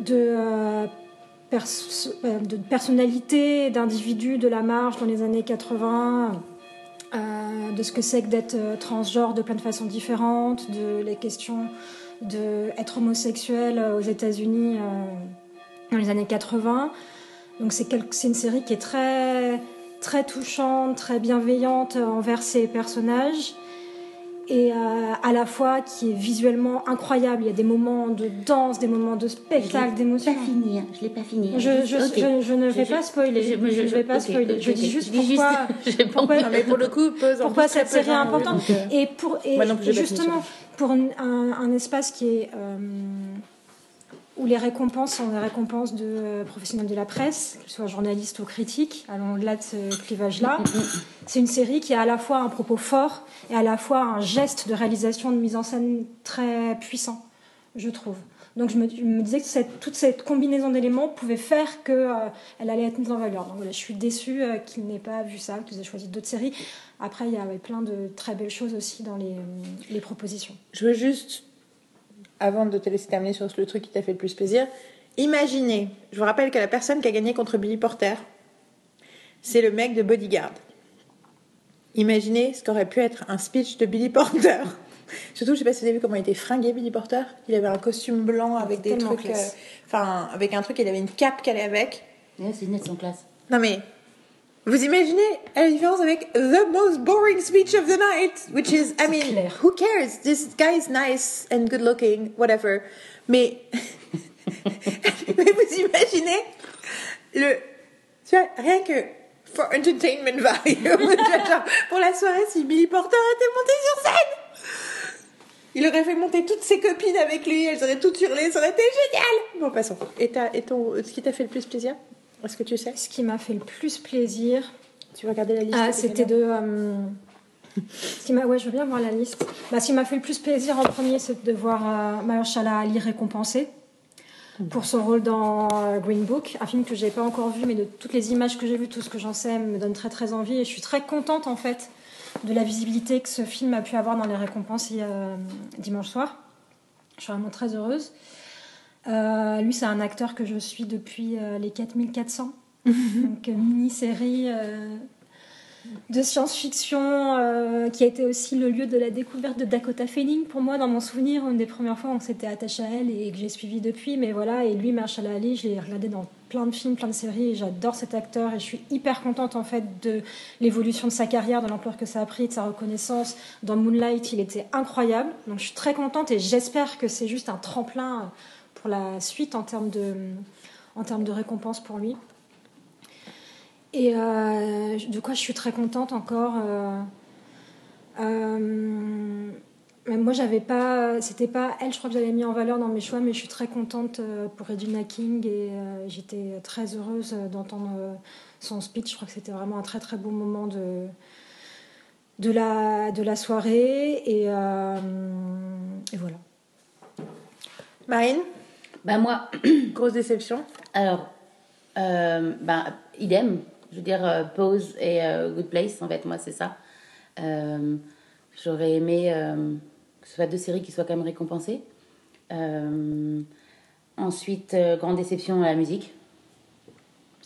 de, 0.00 0.88
euh, 1.50 2.38
de 2.40 2.56
personnalité 2.56 3.70
d'individus 3.70 4.36
de 4.36 4.48
la 4.48 4.60
marge 4.60 4.98
dans 4.98 5.06
les 5.06 5.22
années 5.22 5.42
80 5.42 6.42
euh, 7.14 7.72
de 7.72 7.82
ce 7.82 7.90
que 7.90 8.02
c'est 8.02 8.20
que 8.20 8.26
d'être 8.26 8.54
euh, 8.54 8.76
transgenre 8.76 9.32
de 9.32 9.40
plein 9.40 9.54
de 9.54 9.62
façons 9.62 9.86
différentes, 9.86 10.70
de 10.70 11.02
les 11.02 11.16
questions 11.16 11.68
d'être 12.20 12.98
homosexuel 12.98 13.80
aux 13.96 14.00
États-Unis 14.00 14.76
dans 15.92 15.98
les 15.98 16.10
années 16.10 16.26
80. 16.26 16.90
Donc 17.60 17.72
c'est 17.72 17.92
une 17.92 18.34
série 18.34 18.64
qui 18.64 18.72
est 18.72 18.78
très 18.78 19.62
très 20.00 20.24
touchante, 20.24 20.96
très 20.96 21.20
bienveillante 21.20 21.94
envers 21.94 22.42
ses 22.42 22.66
personnages 22.66 23.54
et 24.50 24.72
euh, 24.72 24.76
à 25.22 25.32
la 25.32 25.44
fois 25.46 25.80
qui 25.82 26.10
est 26.10 26.14
visuellement 26.14 26.88
incroyable. 26.88 27.42
Il 27.42 27.46
y 27.46 27.50
a 27.50 27.52
des 27.52 27.62
moments 27.64 28.08
de 28.08 28.28
danse, 28.46 28.78
des 28.78 28.86
moments 28.88 29.16
de 29.16 29.28
spectacle, 29.28 29.94
d'émotion. 29.94 30.32
pas 30.34 30.40
fini, 30.40 30.78
hein. 30.78 30.86
je 30.96 31.00
l'ai 31.02 31.08
pas 31.10 31.22
fini. 31.22 31.52
Je, 31.58 31.84
je, 31.84 31.96
Ok. 31.96 32.12
je- 32.16 32.46
je 32.46 32.54
ne 32.54 32.68
vais 32.70 32.84
pas 32.86 33.02
spoiler. 33.02 33.42
je- 33.42 33.54
ne 33.56 33.86
vais 33.88 34.04
pas 34.04 34.20
spoiler. 34.20 34.54
ok, 34.54 34.60
je 34.60 34.72
dis 34.72 34.90
juste 34.90 35.14
pourquoi. 35.14 35.50
juste- 35.84 36.10
pourquoi-. 36.10 36.42
Non, 36.42 36.48
mais 36.50 36.62
pour 36.62 36.76
le 36.78 36.88
coup, 36.88 37.10
pourquoi 37.40 37.68
cette 37.68 37.88
série 37.88 38.10
est 38.10 38.14
importante 38.14 38.62
et 38.90 39.06
pour 39.16 39.38
et, 39.44 39.56
Moi 39.56 39.66
non 39.66 39.76
et 39.86 39.92
justement 39.92 40.42
pour 40.76 40.90
un, 40.92 41.08
un- 41.18 41.52
un 41.60 41.72
espace 41.72 42.10
qui 42.12 42.26
est 42.28 42.50
euh, 42.56 42.76
où 44.38 44.46
les 44.46 44.56
récompenses 44.56 45.14
sont 45.14 45.28
des 45.28 45.38
récompenses 45.38 45.94
de 45.94 46.04
euh, 46.04 46.44
professionnels 46.44 46.86
de 46.86 46.94
la 46.94 47.04
presse, 47.04 47.58
qu'ils 47.62 47.72
soient 47.72 47.86
journalistes 47.86 48.38
ou 48.38 48.44
critiques, 48.44 49.04
allons 49.08 49.34
au-delà 49.34 49.56
de 49.56 49.62
ce 49.62 49.96
clivage-là. 50.06 50.58
C'est 51.26 51.40
une 51.40 51.46
série 51.46 51.80
qui 51.80 51.92
a 51.94 52.02
à 52.02 52.06
la 52.06 52.18
fois 52.18 52.38
un 52.38 52.48
propos 52.48 52.76
fort 52.76 53.26
et 53.50 53.54
à 53.54 53.62
la 53.62 53.76
fois 53.76 54.00
un 54.02 54.20
geste 54.20 54.68
de 54.68 54.74
réalisation, 54.74 55.30
de 55.32 55.36
mise 55.36 55.56
en 55.56 55.62
scène 55.62 56.04
très 56.24 56.78
puissant, 56.80 57.24
je 57.76 57.90
trouve. 57.90 58.16
Donc 58.56 58.70
je 58.70 58.76
me, 58.76 58.88
je 58.88 59.02
me 59.02 59.22
disais 59.22 59.38
que 59.40 59.46
cette- 59.46 59.78
toute 59.78 59.94
cette 59.94 60.24
combinaison 60.24 60.70
d'éléments 60.70 61.06
pouvait 61.08 61.36
faire 61.36 61.84
qu'elle 61.84 62.70
allait 62.70 62.86
être 62.86 62.98
mise 62.98 63.12
en 63.12 63.18
valeur. 63.18 63.44
Donc 63.44 63.56
voilà, 63.56 63.70
je 63.70 63.76
suis 63.76 63.94
déçue 63.94 64.42
euh, 64.42 64.56
qu'il 64.56 64.84
n'ait 64.86 64.98
pas 64.98 65.22
vu 65.22 65.38
ça, 65.38 65.58
qu'ils 65.64 65.78
aient 65.78 65.84
choisi 65.84 66.08
d'autres 66.08 66.26
séries. 66.26 66.52
Après, 66.98 67.28
il 67.28 67.34
y 67.34 67.36
avait 67.36 67.58
plein 67.58 67.82
de 67.82 68.08
très 68.16 68.34
belles 68.34 68.50
choses 68.50 68.74
aussi 68.74 69.04
dans 69.04 69.16
les, 69.16 69.26
euh, 69.32 69.42
les 69.90 70.00
propositions. 70.00 70.56
Je 70.72 70.86
veux 70.86 70.92
juste, 70.92 71.44
avant 72.40 72.66
de 72.66 72.78
te 72.78 72.88
laisser 72.88 73.08
terminer 73.08 73.32
sur 73.32 73.48
le 73.56 73.66
truc 73.66 73.82
qui 73.82 73.90
t'a 73.90 74.02
fait 74.02 74.12
le 74.12 74.18
plus 74.18 74.34
plaisir, 74.34 74.66
imaginez, 75.16 75.88
je 76.12 76.18
vous 76.18 76.24
rappelle 76.24 76.50
que 76.50 76.58
la 76.58 76.68
personne 76.68 77.00
qui 77.00 77.08
a 77.08 77.10
gagné 77.10 77.34
contre 77.34 77.58
Billy 77.58 77.76
Porter, 77.76 78.14
c'est 79.42 79.60
le 79.60 79.70
mec 79.70 79.94
de 79.94 80.02
Bodyguard. 80.02 80.52
Imaginez 81.94 82.52
ce 82.54 82.62
qu'aurait 82.62 82.88
pu 82.88 83.00
être 83.00 83.24
un 83.28 83.38
speech 83.38 83.78
de 83.78 83.86
Billy 83.86 84.08
Porter. 84.08 84.62
Surtout, 85.34 85.54
je 85.54 85.60
sais 85.60 85.64
pas 85.64 85.72
si 85.72 85.80
vous 85.80 85.86
avez 85.86 85.94
vu 85.94 86.00
comment 86.00 86.16
il 86.16 86.20
était 86.20 86.34
fringué 86.34 86.72
Billy 86.72 86.90
Porter. 86.90 87.22
Il 87.48 87.54
avait 87.54 87.66
un 87.66 87.78
costume 87.78 88.24
blanc 88.24 88.56
avec 88.56 88.82
des 88.82 88.98
trucs, 88.98 89.26
euh, 89.26 89.48
enfin 89.86 90.28
avec 90.32 90.52
un 90.52 90.62
truc, 90.62 90.78
il 90.78 90.86
avait 90.86 90.98
une 90.98 91.08
cape 91.08 91.42
qu'elle 91.42 91.56
est 91.56 91.62
avec. 91.62 92.04
C'est 92.52 92.66
net 92.66 92.84
son 92.84 92.94
classe. 92.94 93.24
Non 93.50 93.58
mais, 93.58 93.80
vous 94.68 94.84
imaginez 94.84 95.40
à 95.54 95.62
la 95.62 95.70
différence 95.70 96.00
avec 96.00 96.30
the 96.34 96.66
most 96.70 97.00
boring 97.00 97.40
speech 97.40 97.74
of 97.74 97.86
the 97.86 97.98
night, 97.98 98.48
which 98.52 98.70
is, 98.70 98.94
I 98.98 99.08
mean, 99.08 99.32
clair. 99.32 99.50
who 99.62 99.72
cares? 99.72 100.18
This 100.18 100.54
guy 100.58 100.76
is 100.76 100.88
nice 100.90 101.46
and 101.50 101.68
good 101.70 101.80
looking, 101.80 102.34
whatever. 102.36 102.82
Mais, 103.28 103.62
mais 105.36 105.52
vous 105.52 105.74
imaginez 105.78 106.44
le, 107.34 107.54
tu 108.28 108.36
vois, 108.36 108.48
rien 108.58 108.82
que 108.82 109.04
for 109.54 109.66
entertainment 109.74 110.38
value, 110.38 110.84
pour 111.88 111.98
la 111.98 112.12
soirée, 112.12 112.44
si 112.50 112.64
Billy 112.64 112.86
Porter 112.86 113.16
était 113.36 113.50
monté 113.56 113.72
sur 113.86 114.02
scène, 114.02 114.64
il 115.76 115.86
aurait 115.86 116.04
fait 116.04 116.14
monter 116.14 116.44
toutes 116.44 116.62
ses 116.62 116.78
copines 116.80 117.16
avec 117.16 117.46
lui, 117.46 117.64
elles 117.64 117.82
auraient 117.82 117.98
toutes 117.98 118.20
hurlé, 118.20 118.50
ça 118.50 118.58
aurait 118.58 118.70
été 118.70 118.82
génial. 118.82 119.60
Bon, 119.60 119.70
passons. 119.70 119.96
Et, 120.18 120.30
et 120.52 120.62
ton, 120.62 120.94
ce 120.96 121.10
qui 121.10 121.22
t'a 121.22 121.32
fait 121.32 121.44
le 121.44 121.48
plus 121.48 121.64
plaisir? 121.64 121.94
Est-ce 122.44 122.56
que 122.56 122.62
tu 122.62 122.76
sais? 122.76 122.92
Ce 122.96 123.08
qui 123.08 123.22
m'a 123.22 123.38
fait 123.38 123.54
le 123.54 123.60
plus 123.60 123.98
plaisir, 123.98 124.62
Tu 125.16 125.26
veux 125.26 125.32
regarder 125.32 125.54
la 125.54 125.62
liste 125.62 125.76
Ah, 125.78 125.92
c'était 125.92 126.24
de. 126.24 126.36
euh, 126.36 126.94
ce 127.90 128.26
qui 128.26 128.32
m'a- 128.32 128.46
ouais, 128.46 128.58
je 128.58 128.66
veux 128.66 128.70
bien 128.70 128.84
voir 128.84 129.00
la 129.00 129.10
liste. 129.10 129.44
Bah, 129.72 129.80
ce 129.80 129.86
qui 129.86 129.92
m'a 129.92 130.04
fait 130.04 130.16
le 130.16 130.22
plus 130.22 130.38
plaisir 130.38 130.78
en 130.78 130.82
premier, 130.84 131.18
c'est 131.18 131.42
de 131.44 131.52
voir 131.52 131.82
euh, 132.20 132.22
Mahershala 132.22 132.78
Ali 132.80 132.98
récompensé 132.98 133.68
pour 134.70 134.84
son 134.84 135.04
rôle 135.04 135.22
dans 135.22 135.68
euh, 135.72 135.98
Green 135.98 136.24
Book, 136.24 136.56
un 136.60 136.66
film 136.66 136.84
que 136.84 136.94
j'ai 136.94 137.10
pas 137.10 137.22
encore 137.22 137.50
vu, 137.50 137.64
mais 137.64 137.74
de 137.74 137.84
toutes 137.84 138.12
les 138.12 138.32
images 138.32 138.58
que 138.58 138.66
j'ai 138.66 138.76
vues, 138.76 138.88
tout 138.88 139.02
ce 139.02 139.08
que 139.08 139.18
j'en 139.18 139.32
sais 139.32 139.58
me 139.58 139.78
donne 139.78 139.92
très 139.92 140.08
très 140.08 140.32
envie. 140.32 140.56
Et 140.58 140.64
je 140.64 140.68
suis 140.68 140.80
très 140.82 141.00
contente 141.00 141.46
en 141.46 141.56
fait 141.56 141.90
de 142.44 142.52
la 142.52 142.62
visibilité 142.64 143.20
que 143.20 143.28
ce 143.28 143.42
film 143.42 143.72
a 143.74 143.82
pu 143.82 143.96
avoir 143.96 144.16
dans 144.16 144.26
les 144.26 144.36
récompenses 144.36 144.90
euh, 144.92 145.36
dimanche 145.78 146.08
soir. 146.08 146.36
Je 147.18 147.22
suis 147.24 147.32
vraiment 147.32 147.50
très 147.50 147.74
heureuse. 147.74 148.12
Euh, 149.08 149.60
lui, 149.62 149.72
c'est 149.72 149.86
un 149.86 150.00
acteur 150.00 150.34
que 150.34 150.44
je 150.44 150.58
suis 150.58 150.84
depuis 150.84 151.38
euh, 151.38 151.58
les 151.58 151.70
4400. 151.70 152.52
Donc, 152.86 153.48
euh, 153.48 153.52
mini-série 153.52 154.48
de 156.10 156.22
science-fiction 156.22 157.90
qui 157.92 158.04
a 158.04 158.06
été 158.06 158.24
aussi 158.26 158.56
le 158.56 158.68
lieu 158.68 158.86
de 158.86 158.98
la 158.98 159.08
découverte 159.08 159.58
de 159.58 159.64
Dakota 159.64 160.06
Fanning 160.06 160.44
pour 160.44 160.60
moi, 160.60 160.76
dans 160.76 160.88
mon 160.88 161.00
souvenir. 161.00 161.48
Une 161.48 161.56
des 161.56 161.66
premières 161.66 161.98
fois 161.98 162.10
où 162.10 162.14
on 162.14 162.20
s'était 162.20 162.46
attaché 162.46 162.82
à 162.82 162.86
elle 163.00 163.10
et 163.10 163.30
que 163.30 163.38
j'ai 163.38 163.48
suivi 163.48 163.80
depuis. 163.80 164.18
Mais 164.18 164.32
voilà, 164.32 164.64
et 164.64 164.74
lui, 164.74 164.92
Marshall 164.92 165.26
Ali, 165.26 165.56
je 165.56 165.68
l'ai 165.68 165.80
regardé 165.80 166.08
dans 166.08 166.26
plein 166.48 166.66
de 166.66 166.74
films, 166.74 166.96
plein 166.96 167.08
de 167.08 167.12
séries 167.12 167.50
et 167.50 167.54
j'adore 167.54 167.94
cet 167.94 168.14
acteur 168.14 168.54
et 168.54 168.58
je 168.58 168.64
suis 168.64 168.80
hyper 168.90 169.22
contente 169.22 169.54
en 169.54 169.64
fait 169.64 169.84
de 170.02 170.22
l'évolution 170.60 171.08
de 171.08 171.12
sa 171.12 171.26
carrière, 171.26 171.62
de 171.62 171.68
l'ampleur 171.68 171.96
que 171.96 172.06
ça 172.06 172.20
a 172.20 172.26
pris, 172.26 172.48
de 172.48 172.52
sa 172.52 172.64
reconnaissance. 172.64 173.36
Dans 173.62 173.76
Moonlight, 173.76 174.32
il 174.32 174.40
était 174.40 174.66
incroyable. 174.72 175.30
Donc 175.46 175.58
je 175.58 175.64
suis 175.64 175.74
très 175.74 175.94
contente 175.94 176.30
et 176.30 176.38
j'espère 176.38 176.98
que 176.98 177.08
c'est 177.08 177.28
juste 177.28 177.48
un 177.48 177.56
tremplin 177.56 178.32
la 178.88 179.20
suite 179.20 179.54
en 179.54 179.62
termes 179.62 179.90
de, 179.90 180.14
en 180.96 181.04
termes 181.04 181.24
de 181.24 181.32
récompense 181.32 181.82
pour 181.82 181.98
lui. 181.98 182.16
Et 183.92 184.14
euh, 184.14 184.98
de 185.08 185.20
quoi 185.20 185.34
je 185.34 185.40
suis 185.40 185.54
très 185.54 185.72
contente 185.72 186.12
encore. 186.12 186.54
euh, 186.56 187.00
euh, 188.20 189.50
moi, 190.06 190.32
j'avais 190.32 190.60
pas, 190.60 191.20
c'était 191.20 191.46
pas 191.46 191.76
elle, 191.80 191.92
je 191.92 191.98
crois 191.98 192.08
que 192.08 192.14
j'avais 192.14 192.32
mis 192.32 192.44
en 192.44 192.52
valeur 192.52 192.78
dans 192.78 192.88
mes 192.88 193.00
choix, 193.00 193.20
mais 193.20 193.32
je 193.34 193.38
suis 193.38 193.48
très 193.48 193.66
contente 193.66 194.20
pour 194.56 194.66
Regina 194.66 195.04
King 195.04 195.46
et 195.46 195.70
j'étais 196.06 196.60
très 196.62 196.96
heureuse 196.96 197.36
d'entendre 197.52 198.16
son 198.58 198.80
speech. 198.80 199.10
Je 199.10 199.16
crois 199.16 199.26
que 199.26 199.32
c'était 199.32 199.52
vraiment 199.52 199.76
un 199.76 199.82
très 199.82 200.00
très 200.00 200.16
beau 200.16 200.30
moment 200.30 200.66
de 200.66 201.06
de 202.38 202.50
la 202.50 203.10
de 203.10 203.22
la 203.22 203.36
soirée 203.36 204.12
et, 204.24 204.44
et 204.44 206.16
voilà. 206.16 206.38
Marine, 208.06 208.38
Bah 209.08 209.16
moi, 209.16 209.50
grosse 209.94 210.12
déception. 210.12 210.64
alors, 210.92 211.30
euh, 211.96 212.52
bah, 212.60 212.84
idem. 213.18 213.60
Je 213.90 213.96
veux 213.96 214.02
dire, 214.02 214.22
euh, 214.22 214.44
Pose 214.44 214.94
et 215.00 215.24
euh, 215.24 215.50
Good 215.50 215.70
Place, 215.70 216.02
en 216.02 216.08
fait, 216.08 216.26
moi, 216.26 216.36
c'est 216.36 216.52
ça. 216.52 216.76
Euh, 217.40 217.96
J'aurais 218.62 218.92
aimé 218.92 219.32
euh, 219.32 219.54
que 220.20 220.28
ce 220.28 220.34
soit 220.34 220.46
deux 220.46 220.58
séries 220.58 220.82
qui 220.82 220.92
soient 220.92 221.04
quand 221.04 221.16
même 221.16 221.24
récompensées. 221.24 221.80
Euh, 222.52 223.40
ensuite, 224.18 224.74
euh, 224.74 224.96
grande 224.98 225.16
déception 225.16 225.62
à 225.62 225.66
la 225.66 225.74
musique. 225.74 226.12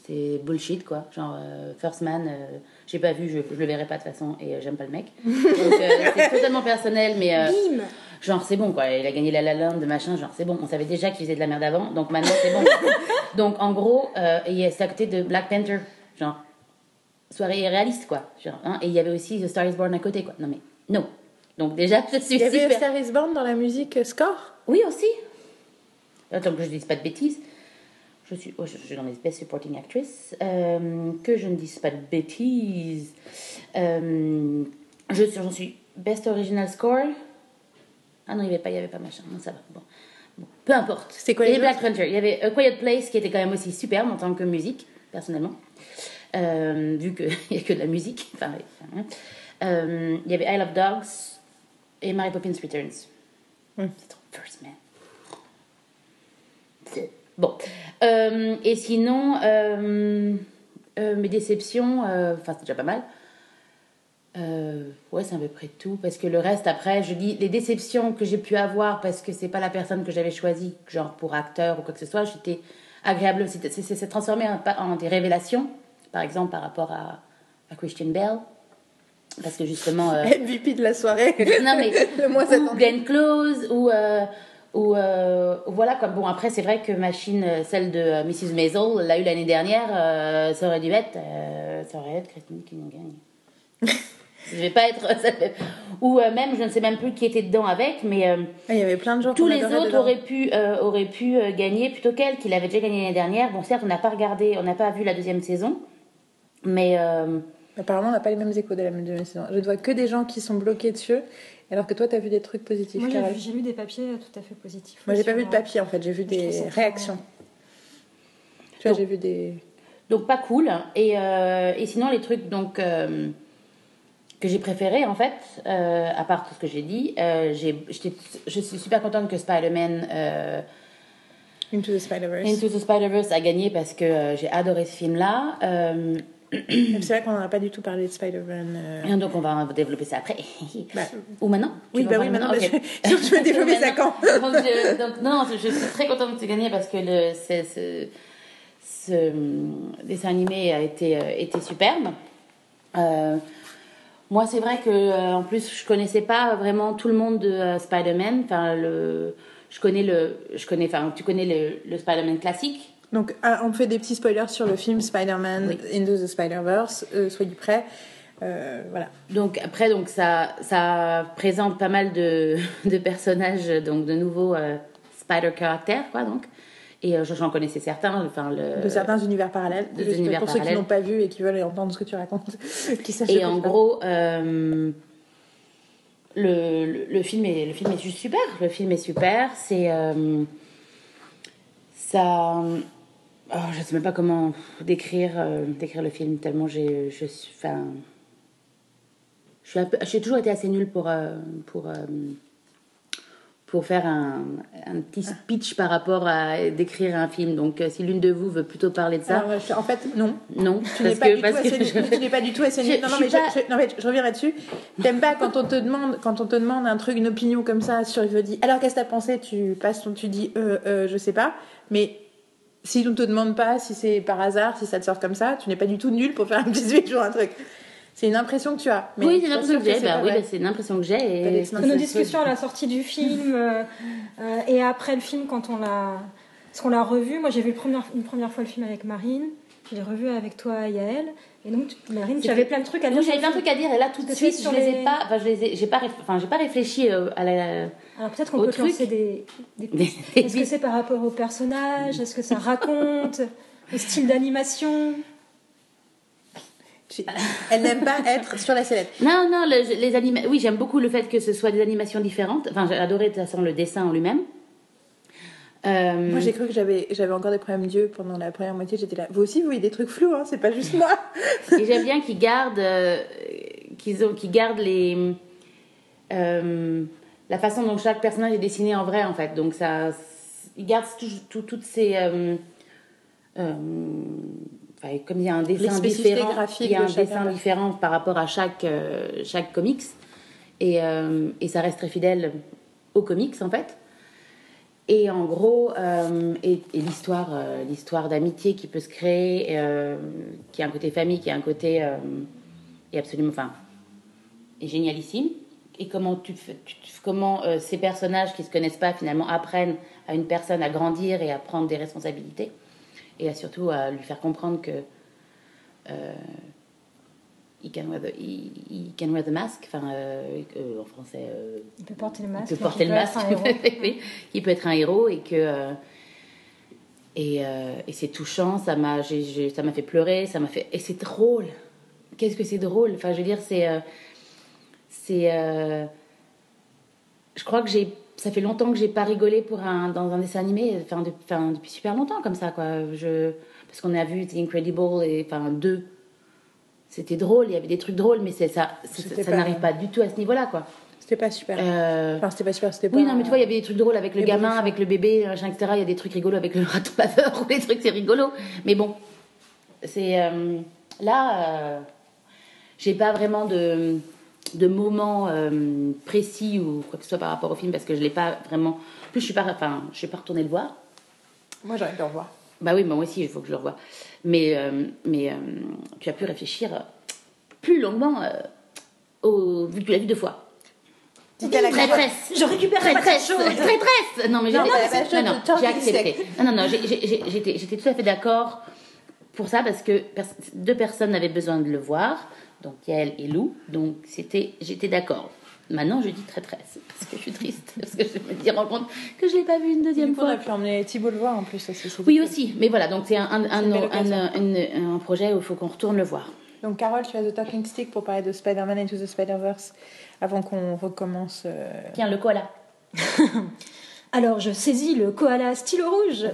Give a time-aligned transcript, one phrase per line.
[0.05, 1.07] C'est bullshit quoi.
[1.15, 2.59] Genre euh, First Man, euh,
[2.89, 4.85] j'ai pas vu, je, je le verrai pas de toute façon et euh, j'aime pas
[4.85, 5.13] le mec.
[5.25, 7.85] Donc euh, c'est totalement personnel, mais euh, Bim
[8.23, 8.89] genre c'est bon quoi.
[8.89, 10.59] Il a gagné la La Land de machin, genre c'est bon.
[10.63, 12.65] On savait déjà qu'il faisait de la merde avant, donc maintenant c'est bon.
[13.37, 15.81] donc en gros, euh, il c'est à côté de Black Panther,
[16.19, 16.37] genre
[17.31, 18.23] soirée réaliste quoi.
[18.43, 20.35] Genre, hein, et il y avait aussi The Star Is Born à côté quoi.
[20.39, 20.59] Non mais
[20.89, 21.07] non.
[21.59, 22.77] Donc déjà je suis Il y avait super.
[22.79, 24.53] Star is Born dans la musique euh, score?
[24.67, 25.07] Oui, aussi.
[26.31, 27.39] Attends que je ne dise pas de bêtises.
[28.31, 30.35] Je suis, oh, je suis dans les Best Supporting Actress.
[30.43, 33.13] Euh, que je ne dise pas de bêtises.
[33.77, 34.65] Euh,
[35.11, 37.07] je j'en suis Best Original Score.
[38.29, 39.23] Ah non, il n'y avait pas, il y avait pas machin.
[39.31, 39.59] Non, ça va.
[39.75, 39.81] Bon.
[40.39, 41.13] Bon, peu importe.
[41.17, 42.07] C'est quoi les Black Panther.
[42.07, 44.45] Il y avait A Quiet Place qui était quand même aussi superbe en tant que
[44.45, 45.53] musique, personnellement.
[46.35, 48.31] Euh, vu qu'il n'y a que de la musique.
[48.35, 48.65] Enfin, ouais,
[48.97, 49.05] hein.
[49.63, 51.39] Euh, il y avait I Love Dogs
[52.01, 53.07] et Mary Poppins Returns.
[53.77, 54.73] C'est trop First Man.
[57.39, 57.57] Bon.
[58.03, 60.35] Euh, et sinon, euh,
[60.97, 63.03] mes déceptions, enfin, c'est déjà pas mal.
[64.39, 65.99] Euh, ouais, c'est à peu près tout.
[66.01, 69.33] Parce que le reste, après, je dis les déceptions que j'ai pu avoir parce que
[69.33, 72.25] c'est pas la personne que j'avais choisie, genre pour acteur ou quoi que ce soit,
[72.25, 72.61] j'étais
[73.05, 73.47] agréable.
[73.49, 75.67] C'est transformé en, en des révélations,
[76.13, 77.21] par exemple par rapport à,
[77.71, 78.39] à Christian Bell.
[79.43, 80.13] Parce que justement.
[80.13, 81.35] euh, MVP de la soirée.
[81.63, 81.91] non, mais.
[82.19, 82.75] le mois ou.
[82.77, 83.91] Glenn Close, ou.
[83.91, 84.25] euh,
[84.75, 88.55] ou euh, voilà, comme bon, après, c'est vrai que Machine, euh, celle de euh, Mrs.
[88.55, 91.17] Maisel, l'a eu l'année dernière, euh, ça aurait dû être.
[91.17, 93.13] euh, ça aurait être Christine qui nous gagne.
[94.53, 95.07] Je vais pas être.
[96.01, 98.29] Ou euh, même, je ne sais même plus qui était dedans avec, mais.
[98.29, 98.39] euh,
[98.69, 100.01] Ah, Il y avait plein de gens tous les autres dedans.
[100.01, 103.53] auraient pu, euh, auraient pu euh, gagner plutôt qu'elle, qu'il avait déjà gagné l'année dernière.
[103.53, 105.79] Bon, certes, on n'a pas regardé, on n'a pas vu la deuxième saison,
[106.65, 106.97] mais.
[106.99, 107.39] euh,
[107.79, 109.47] Apparemment, on n'a pas les mêmes échos de la deuxième saison.
[109.51, 111.21] Je ne vois que des gens qui sont bloqués dessus,
[111.71, 113.01] alors que toi, tu as vu des trucs positifs.
[113.01, 115.01] Moi, j'ai vu- des papiers tout à fait positifs.
[115.07, 117.17] Moi, j'ai pas vu de papier en fait, j'ai vu des réactions.
[118.79, 119.55] Tu vois, j'ai vu des.
[120.11, 120.69] Donc pas cool.
[120.95, 123.29] Et, euh, et sinon les trucs donc euh,
[124.43, 125.33] que j'ai préférés en fait,
[125.67, 130.09] euh, à part tout ce que j'ai dit, euh, je suis super contente que Spider-Man
[130.13, 130.61] euh,
[131.73, 132.47] Into the Spider-Verse.
[132.49, 135.57] Into the Spider-Verse a gagné parce que euh, j'ai adoré ce film-là.
[136.53, 138.79] C'est vrai qu'on n'en a pas du tout parlé de Spider-Man.
[139.09, 140.37] et donc on va développer ça après.
[140.95, 141.01] Bah,
[141.41, 141.71] Ou maintenant?
[141.95, 142.71] oui, bah oui, maintenant, Ok.
[142.71, 144.15] bah, je, je veux développer ça quand?
[144.21, 147.33] Donc, je- donc, non, je suis très contente que tu aies gagné parce que le,
[147.33, 152.09] ce, hum, dessin animé a été, été superbe.
[152.99, 153.37] Euh,
[154.33, 157.51] moi, c'est vrai que euh, en plus, je connaissais pas vraiment tout le monde de
[157.51, 158.45] euh, Spider-Man.
[158.47, 159.37] Enfin, le,
[159.69, 162.95] je connais le, je connais, enfin, tu connais le, le Spider-Man classique.
[163.13, 165.79] Donc, ah, on fait des petits spoilers sur le film Spider-Man Oui.
[165.95, 167.09] Into the Spider-Verse.
[167.15, 167.85] Euh, soyez prêts.
[168.41, 169.09] Voilà.
[169.31, 172.57] Donc après, donc ça, ça présente pas mal de,
[172.87, 174.57] de personnages, donc de nouveaux
[175.17, 176.25] Spider caractères, quoi.
[176.25, 176.47] Donc,
[177.03, 178.25] et euh, j'en connaissais certains.
[178.25, 179.89] Enfin, le, De certains univers parallèles.
[179.97, 182.15] Juste univers pour ceux qui n'ont pas vu et qui veulent entendre ce que tu
[182.15, 182.57] racontes.
[183.03, 184.93] qui Et de en gros, euh,
[186.37, 188.41] le, le, le film est, le film est juste super.
[188.61, 189.51] Le film est super.
[189.57, 189.91] C'est.
[189.91, 190.45] euh,
[191.95, 192.63] ça.
[192.63, 195.33] oh, je sais même pas comment décrire,
[195.79, 197.53] décrire le film, tellement j'ai, je suis.
[197.57, 197.85] Enfin.
[199.65, 201.11] Je suis un peu- j'ai toujours été assez nulle pour.
[201.67, 201.89] pour
[203.73, 204.43] pour faire un,
[204.87, 207.57] un petit speech par rapport à décrire un film.
[207.57, 209.99] Donc, euh, si l'une de vous veut plutôt parler de ça, Alors, je- en fait,
[210.15, 210.35] non.
[210.55, 210.83] non.
[210.99, 212.11] Tu n'es pas, que- du parce tout que assez je-.
[212.11, 212.63] Tu n'es pas du tout.
[212.65, 214.55] Je- Non, non, mais pas- je- non, mais je reviens là-dessus.
[215.03, 217.81] T'aimes pas quand on te demande, quand on te demande un truc, une opinion comme
[217.81, 218.59] ça sur je dis.
[218.61, 219.39] Alors qu'est-ce que t'as pensé?
[219.39, 221.55] Tu passes ton, tu dis, euh, euh, je sais pas.
[221.91, 222.19] Mais
[222.85, 225.57] si on te demande pas, si c'est par hasard, si ça te sort comme ça,
[225.59, 227.53] tu n'es pas du tout nul pour faire un petit speech sur un truc.
[228.15, 229.11] C'est une impression que tu as.
[229.17, 229.95] Mais oui, je c'est suis pas l'impression que j'ai.
[229.95, 231.15] c'est Bah, oui, bah, c'est une impression que j'ai.
[231.61, 231.61] Et...
[231.73, 233.83] Nos c'est- discussions à la sortie du film euh,
[234.41, 236.19] euh, et après le film quand on l'a
[236.81, 239.45] qu'on l'a revu moi j'ai vu une première, une première fois le film avec Marine
[239.91, 241.27] je l'ai revu avec toi Yael
[241.67, 243.69] et donc Marine tu avais plein de trucs à dire j'avais le plein de trucs
[243.69, 245.65] à dire et là tout de suite sur je les ai pas, enfin je les
[245.65, 247.83] ai, j'ai pas, enfin j'ai pas réfléchi euh, à la.
[248.19, 248.87] alors peut-être qu'on peut truc.
[248.87, 249.45] lancer des,
[250.37, 252.21] est-ce que c'est par rapport au personnage?
[252.21, 253.43] Est-ce que ça raconte?
[253.93, 255.13] Au style d'animation?
[257.71, 259.11] Elle n'aime pas être sur la sellette.
[259.21, 260.51] Non non le- les animations.
[260.51, 262.69] Oui j'aime beaucoup le fait que ce soit des animations différentes.
[262.71, 264.41] Enfin j'ai adoré de toute façon le dessin en lui-même.
[265.85, 268.97] Euh, Moi, j'ai cru que j'avais, j'avais encore des problèmes d'yeux pendant la première moitié.
[268.97, 269.27] J'étais là.
[269.31, 271.09] Vous aussi, vous voyez des trucs flous, hein, c'est pas juste moi.
[271.77, 273.19] et j'aime bien qu'ils gardent, euh,
[273.99, 275.35] qu'ils ont, gardent les,
[276.33, 277.03] euh,
[277.51, 279.55] la façon dont chaque personnage est dessiné en vrai en fait.
[279.57, 280.11] Donc ça,
[280.77, 282.15] ils gardent tout- tout- toutes ces,
[285.03, 286.51] enfin, comme il y a un dessin différent,
[286.81, 288.87] il y a un dessin différent par rapport à chaque
[289.45, 290.03] chaque comics
[290.81, 290.99] et,
[291.61, 292.53] et ça reste très fidèle
[293.15, 293.97] aux comics en fait.
[295.09, 300.17] Et en gros, euh, et, l'histoire, euh, l'histoire d'amitié qui peut se créer, euh,
[300.71, 301.97] qui a un côté famille, qui a un côté
[303.13, 303.73] est absolument, enfin,
[304.81, 305.49] est génialissime.
[305.99, 306.55] Et comment tu,
[307.23, 309.97] comment ces personnages qui se connaissent pas finalement apprennent
[310.27, 312.73] à une personne à grandir et à prendre des responsabilités,
[313.39, 315.03] et à surtout à lui faire comprendre que
[317.83, 321.41] il can wear the, he, can wear the mask, enfin euh, euh, en français.
[321.43, 322.71] Euh, il peut porter le masque.
[322.71, 323.39] Il peut porter le masque.
[324.55, 325.93] il peut être un héros et que
[327.35, 328.79] et, et c'est touchant.
[328.79, 330.47] Ça m'a, ça m'a fait pleurer.
[330.47, 331.67] Ça m'a fait et c'est drôle.
[332.37, 333.13] Qu'est-ce que c'est drôle?
[333.15, 333.89] Enfin, je veux dire, c'est
[335.09, 336.09] c'est.
[337.57, 338.13] je crois que j'ai.
[338.43, 341.91] Ça fait longtemps que j'ai pas rigolé pour un, dans un dessin animé, enfin, depuis
[341.91, 343.13] super longtemps comme ça, quoi.
[343.13, 343.53] Je,
[343.87, 346.07] parce qu'on a vu The Incredible et enfin deux
[347.09, 350.09] c'était drôle, il y avait des trucs drôles, mais ça, ça, ça n'arrive pas du
[350.09, 350.87] tout à ce niveau-là, quoi.
[351.21, 351.77] C'était pas super.
[351.79, 352.39] Euh...
[352.39, 353.19] Enfin, c'était pas super, c'était pas.
[353.19, 354.99] Oui, non, mais tu vois, il y avait des trucs drôles avec le gamin, avec
[354.99, 355.93] le bébé, etc.
[355.93, 358.51] Il y a des trucs rigolos avec le raton laveur ou les trucs, c'est rigolo.
[358.85, 359.15] Mais bon,
[360.03, 360.43] c'est.
[360.43, 360.79] Euh,
[361.21, 362.01] là, euh,
[362.97, 364.17] j'ai pas vraiment de,
[364.75, 368.15] de moment euh, précis ou quoi que ce soit par rapport au film parce que
[368.15, 368.91] je l'ai pas vraiment.
[368.91, 369.65] En plus, je suis pas.
[369.69, 370.95] Enfin, je suis pas retournée le voir.
[371.85, 372.51] Moi, j'arrive de le revoir.
[372.81, 373.97] Bah oui, moi aussi, il faut que je le revoie.
[374.45, 375.57] Mais, euh, mais euh,
[376.19, 377.05] tu as pu réfléchir
[377.81, 378.43] plus longuement
[379.43, 380.69] au, vu que tu l'as vu deux fois.
[381.59, 382.53] Traîtresse.
[382.57, 383.47] Je récupère traîtresse.
[383.47, 384.51] Traîtresse.
[384.51, 385.43] Non, mais j'ai accepté.
[386.59, 388.83] Non, non, non, j'étais tout à fait d'accord
[389.55, 390.23] pour ça parce que
[390.75, 392.49] deux personnes avaient besoin de le voir,
[392.83, 395.51] donc Yael et Lou, donc c'était, j'étais d'accord.
[395.91, 398.87] Maintenant, je dis traîtresse parce que je suis triste, parce que je me dis rends
[398.87, 399.09] compte
[399.39, 400.45] que je l'ai pas vu une deuxième fois.
[400.45, 402.09] On a pu emmener Thibault le voir en plus aussi.
[402.27, 402.75] Oui, aussi.
[402.79, 406.23] Mais voilà, donc c'est un, un, un, un, projet où il faut qu'on retourne le
[406.23, 406.51] voir.
[406.83, 409.93] Donc, Carole, tu as The Talking Stick pour parler de Spider-Man Into the Spider-Verse
[410.41, 411.63] avant qu'on recommence.
[411.67, 412.71] Euh, Tiens, le koala.
[414.33, 416.47] Alors, je saisis le koala stylo rouge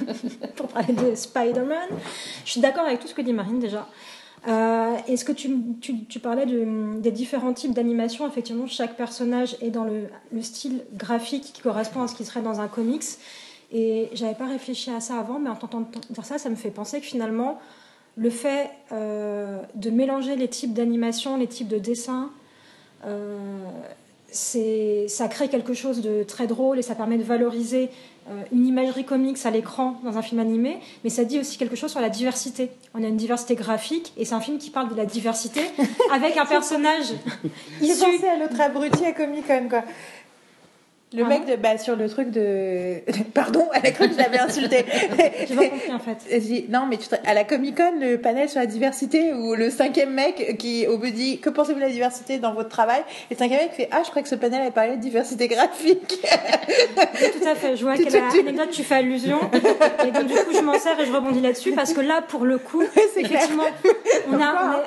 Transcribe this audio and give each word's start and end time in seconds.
pour 0.56 0.68
parler 0.68 0.94
de 0.94 1.14
Spider-Man. 1.14 1.88
Je 2.44 2.50
suis 2.50 2.60
d'accord 2.60 2.84
avec 2.84 3.00
tout 3.00 3.08
ce 3.08 3.14
que 3.14 3.22
dit 3.22 3.32
Marine 3.32 3.58
déjà. 3.58 3.86
Euh, 4.46 4.96
Est-ce 5.08 5.24
que 5.24 5.32
tu, 5.32 6.18
parlais 6.20 6.46
de, 6.46 7.00
des 7.00 7.10
différents 7.10 7.52
types 7.52 7.72
d'animation 7.72 8.26
Effectivement, 8.26 8.66
chaque 8.66 8.96
personnage 8.96 9.56
est 9.60 9.70
dans 9.70 9.84
le, 9.84 10.08
le, 10.32 10.42
style 10.42 10.82
graphique 10.94 11.52
qui 11.54 11.62
correspond 11.62 12.02
à 12.02 12.08
ce 12.08 12.14
qui 12.14 12.24
serait 12.24 12.42
dans 12.42 12.60
un 12.60 12.68
comics. 12.68 13.04
Et 13.72 14.08
j'avais 14.12 14.34
pas 14.34 14.46
réfléchi 14.46 14.90
à 14.90 15.00
ça 15.00 15.18
avant, 15.18 15.38
mais 15.38 15.50
en 15.50 15.56
t'entendant 15.56 15.88
dire 16.10 16.24
ça, 16.24 16.38
ça 16.38 16.50
me 16.50 16.54
fait 16.54 16.70
penser 16.70 17.00
que 17.00 17.06
finalement, 17.06 17.58
le 18.16 18.30
fait 18.30 18.70
euh, 18.92 19.60
de 19.74 19.90
mélanger 19.90 20.36
les 20.36 20.48
types 20.48 20.72
d'animation, 20.72 21.36
les 21.36 21.46
types 21.46 21.68
de 21.68 21.78
dessins, 21.78 22.30
euh, 23.04 23.38
ça 24.30 25.28
crée 25.28 25.48
quelque 25.48 25.74
chose 25.74 26.00
de 26.00 26.22
très 26.22 26.46
drôle 26.46 26.78
et 26.78 26.82
ça 26.82 26.94
permet 26.94 27.18
de 27.18 27.22
valoriser 27.22 27.90
une 28.52 28.66
imagerie 28.66 29.04
comics 29.04 29.38
à 29.44 29.50
l'écran 29.50 30.00
dans 30.04 30.16
un 30.16 30.22
film 30.22 30.40
animé, 30.40 30.78
mais 31.02 31.10
ça 31.10 31.24
dit 31.24 31.38
aussi 31.38 31.58
quelque 31.58 31.76
chose 31.76 31.90
sur 31.90 32.00
la 32.00 32.08
diversité. 32.08 32.70
On 32.94 33.02
a 33.04 33.06
une 33.06 33.16
diversité 33.16 33.54
graphique 33.54 34.12
et 34.16 34.24
c'est 34.24 34.34
un 34.34 34.40
film 34.40 34.58
qui 34.58 34.70
parle 34.70 34.88
de 34.88 34.94
la 34.94 35.04
diversité 35.06 35.60
avec 36.12 36.36
un 36.36 36.46
personnage. 36.46 37.06
Il 37.82 37.90
est 37.90 38.00
pensé 38.00 38.26
à 38.26 38.38
l'autre 38.38 38.60
abruti 38.60 39.04
à 39.04 39.12
Comic 39.12 39.46
Con, 39.46 39.68
quoi. 39.68 39.82
Le 41.14 41.24
mec 41.24 41.46
de, 41.46 41.56
bah, 41.56 41.78
sur 41.78 41.94
le 41.94 42.08
truc 42.08 42.30
de. 42.30 42.96
Pardon, 43.34 43.68
elle 43.72 43.86
a 43.86 43.90
cru 43.92 44.08
que 44.08 44.14
je 44.14 44.18
l'avais 44.18 44.38
insulté. 44.38 44.84
J'ai 45.48 45.54
pas 45.54 45.68
compris 45.68 45.92
en 45.92 45.98
fait. 45.98 46.68
Non, 46.68 46.86
mais 46.88 46.96
tu 46.96 47.08
à 47.24 47.34
la 47.34 47.44
Comic 47.44 47.76
Con, 47.76 47.92
le 48.00 48.16
panel 48.16 48.48
sur 48.48 48.60
la 48.60 48.66
diversité 48.66 49.32
où 49.32 49.54
le 49.54 49.70
cinquième 49.70 50.12
mec 50.12 50.56
qui 50.58 50.86
au 50.86 50.98
bout 50.98 51.10
dit 51.10 51.38
que 51.38 51.50
pensez-vous 51.50 51.78
de 51.78 51.84
la 51.84 51.90
diversité 51.90 52.38
dans 52.38 52.52
votre 52.52 52.68
travail? 52.68 53.02
Et 53.30 53.34
le 53.34 53.38
cinquième 53.38 53.60
mec 53.60 53.72
fait 53.72 53.88
Ah, 53.92 54.02
je 54.04 54.10
crois 54.10 54.22
que 54.22 54.28
ce 54.28 54.34
panel 54.34 54.60
avait 54.60 54.70
parlé 54.70 54.96
de 54.96 55.00
diversité 55.00 55.46
graphique. 55.46 56.20
Tout 56.20 57.48
à 57.48 57.54
fait. 57.54 57.76
Je 57.76 57.82
vois 57.84 57.92
à 57.94 57.96
quelle 57.96 58.16
anecdote 58.16 58.70
tu 58.72 58.82
fais 58.82 58.96
allusion. 58.96 59.38
Et 60.06 60.10
donc 60.10 60.26
du 60.26 60.34
coup, 60.34 60.52
je 60.52 60.62
m'en 60.62 60.78
sers 60.78 60.98
et 60.98 61.06
je 61.06 61.12
rebondis 61.12 61.40
là-dessus 61.40 61.72
parce 61.72 61.92
que 61.92 62.00
là, 62.00 62.22
pour 62.22 62.44
le 62.44 62.58
coup, 62.58 62.82
effectivement, 62.82 63.64
on 64.32 64.40
a. 64.40 64.82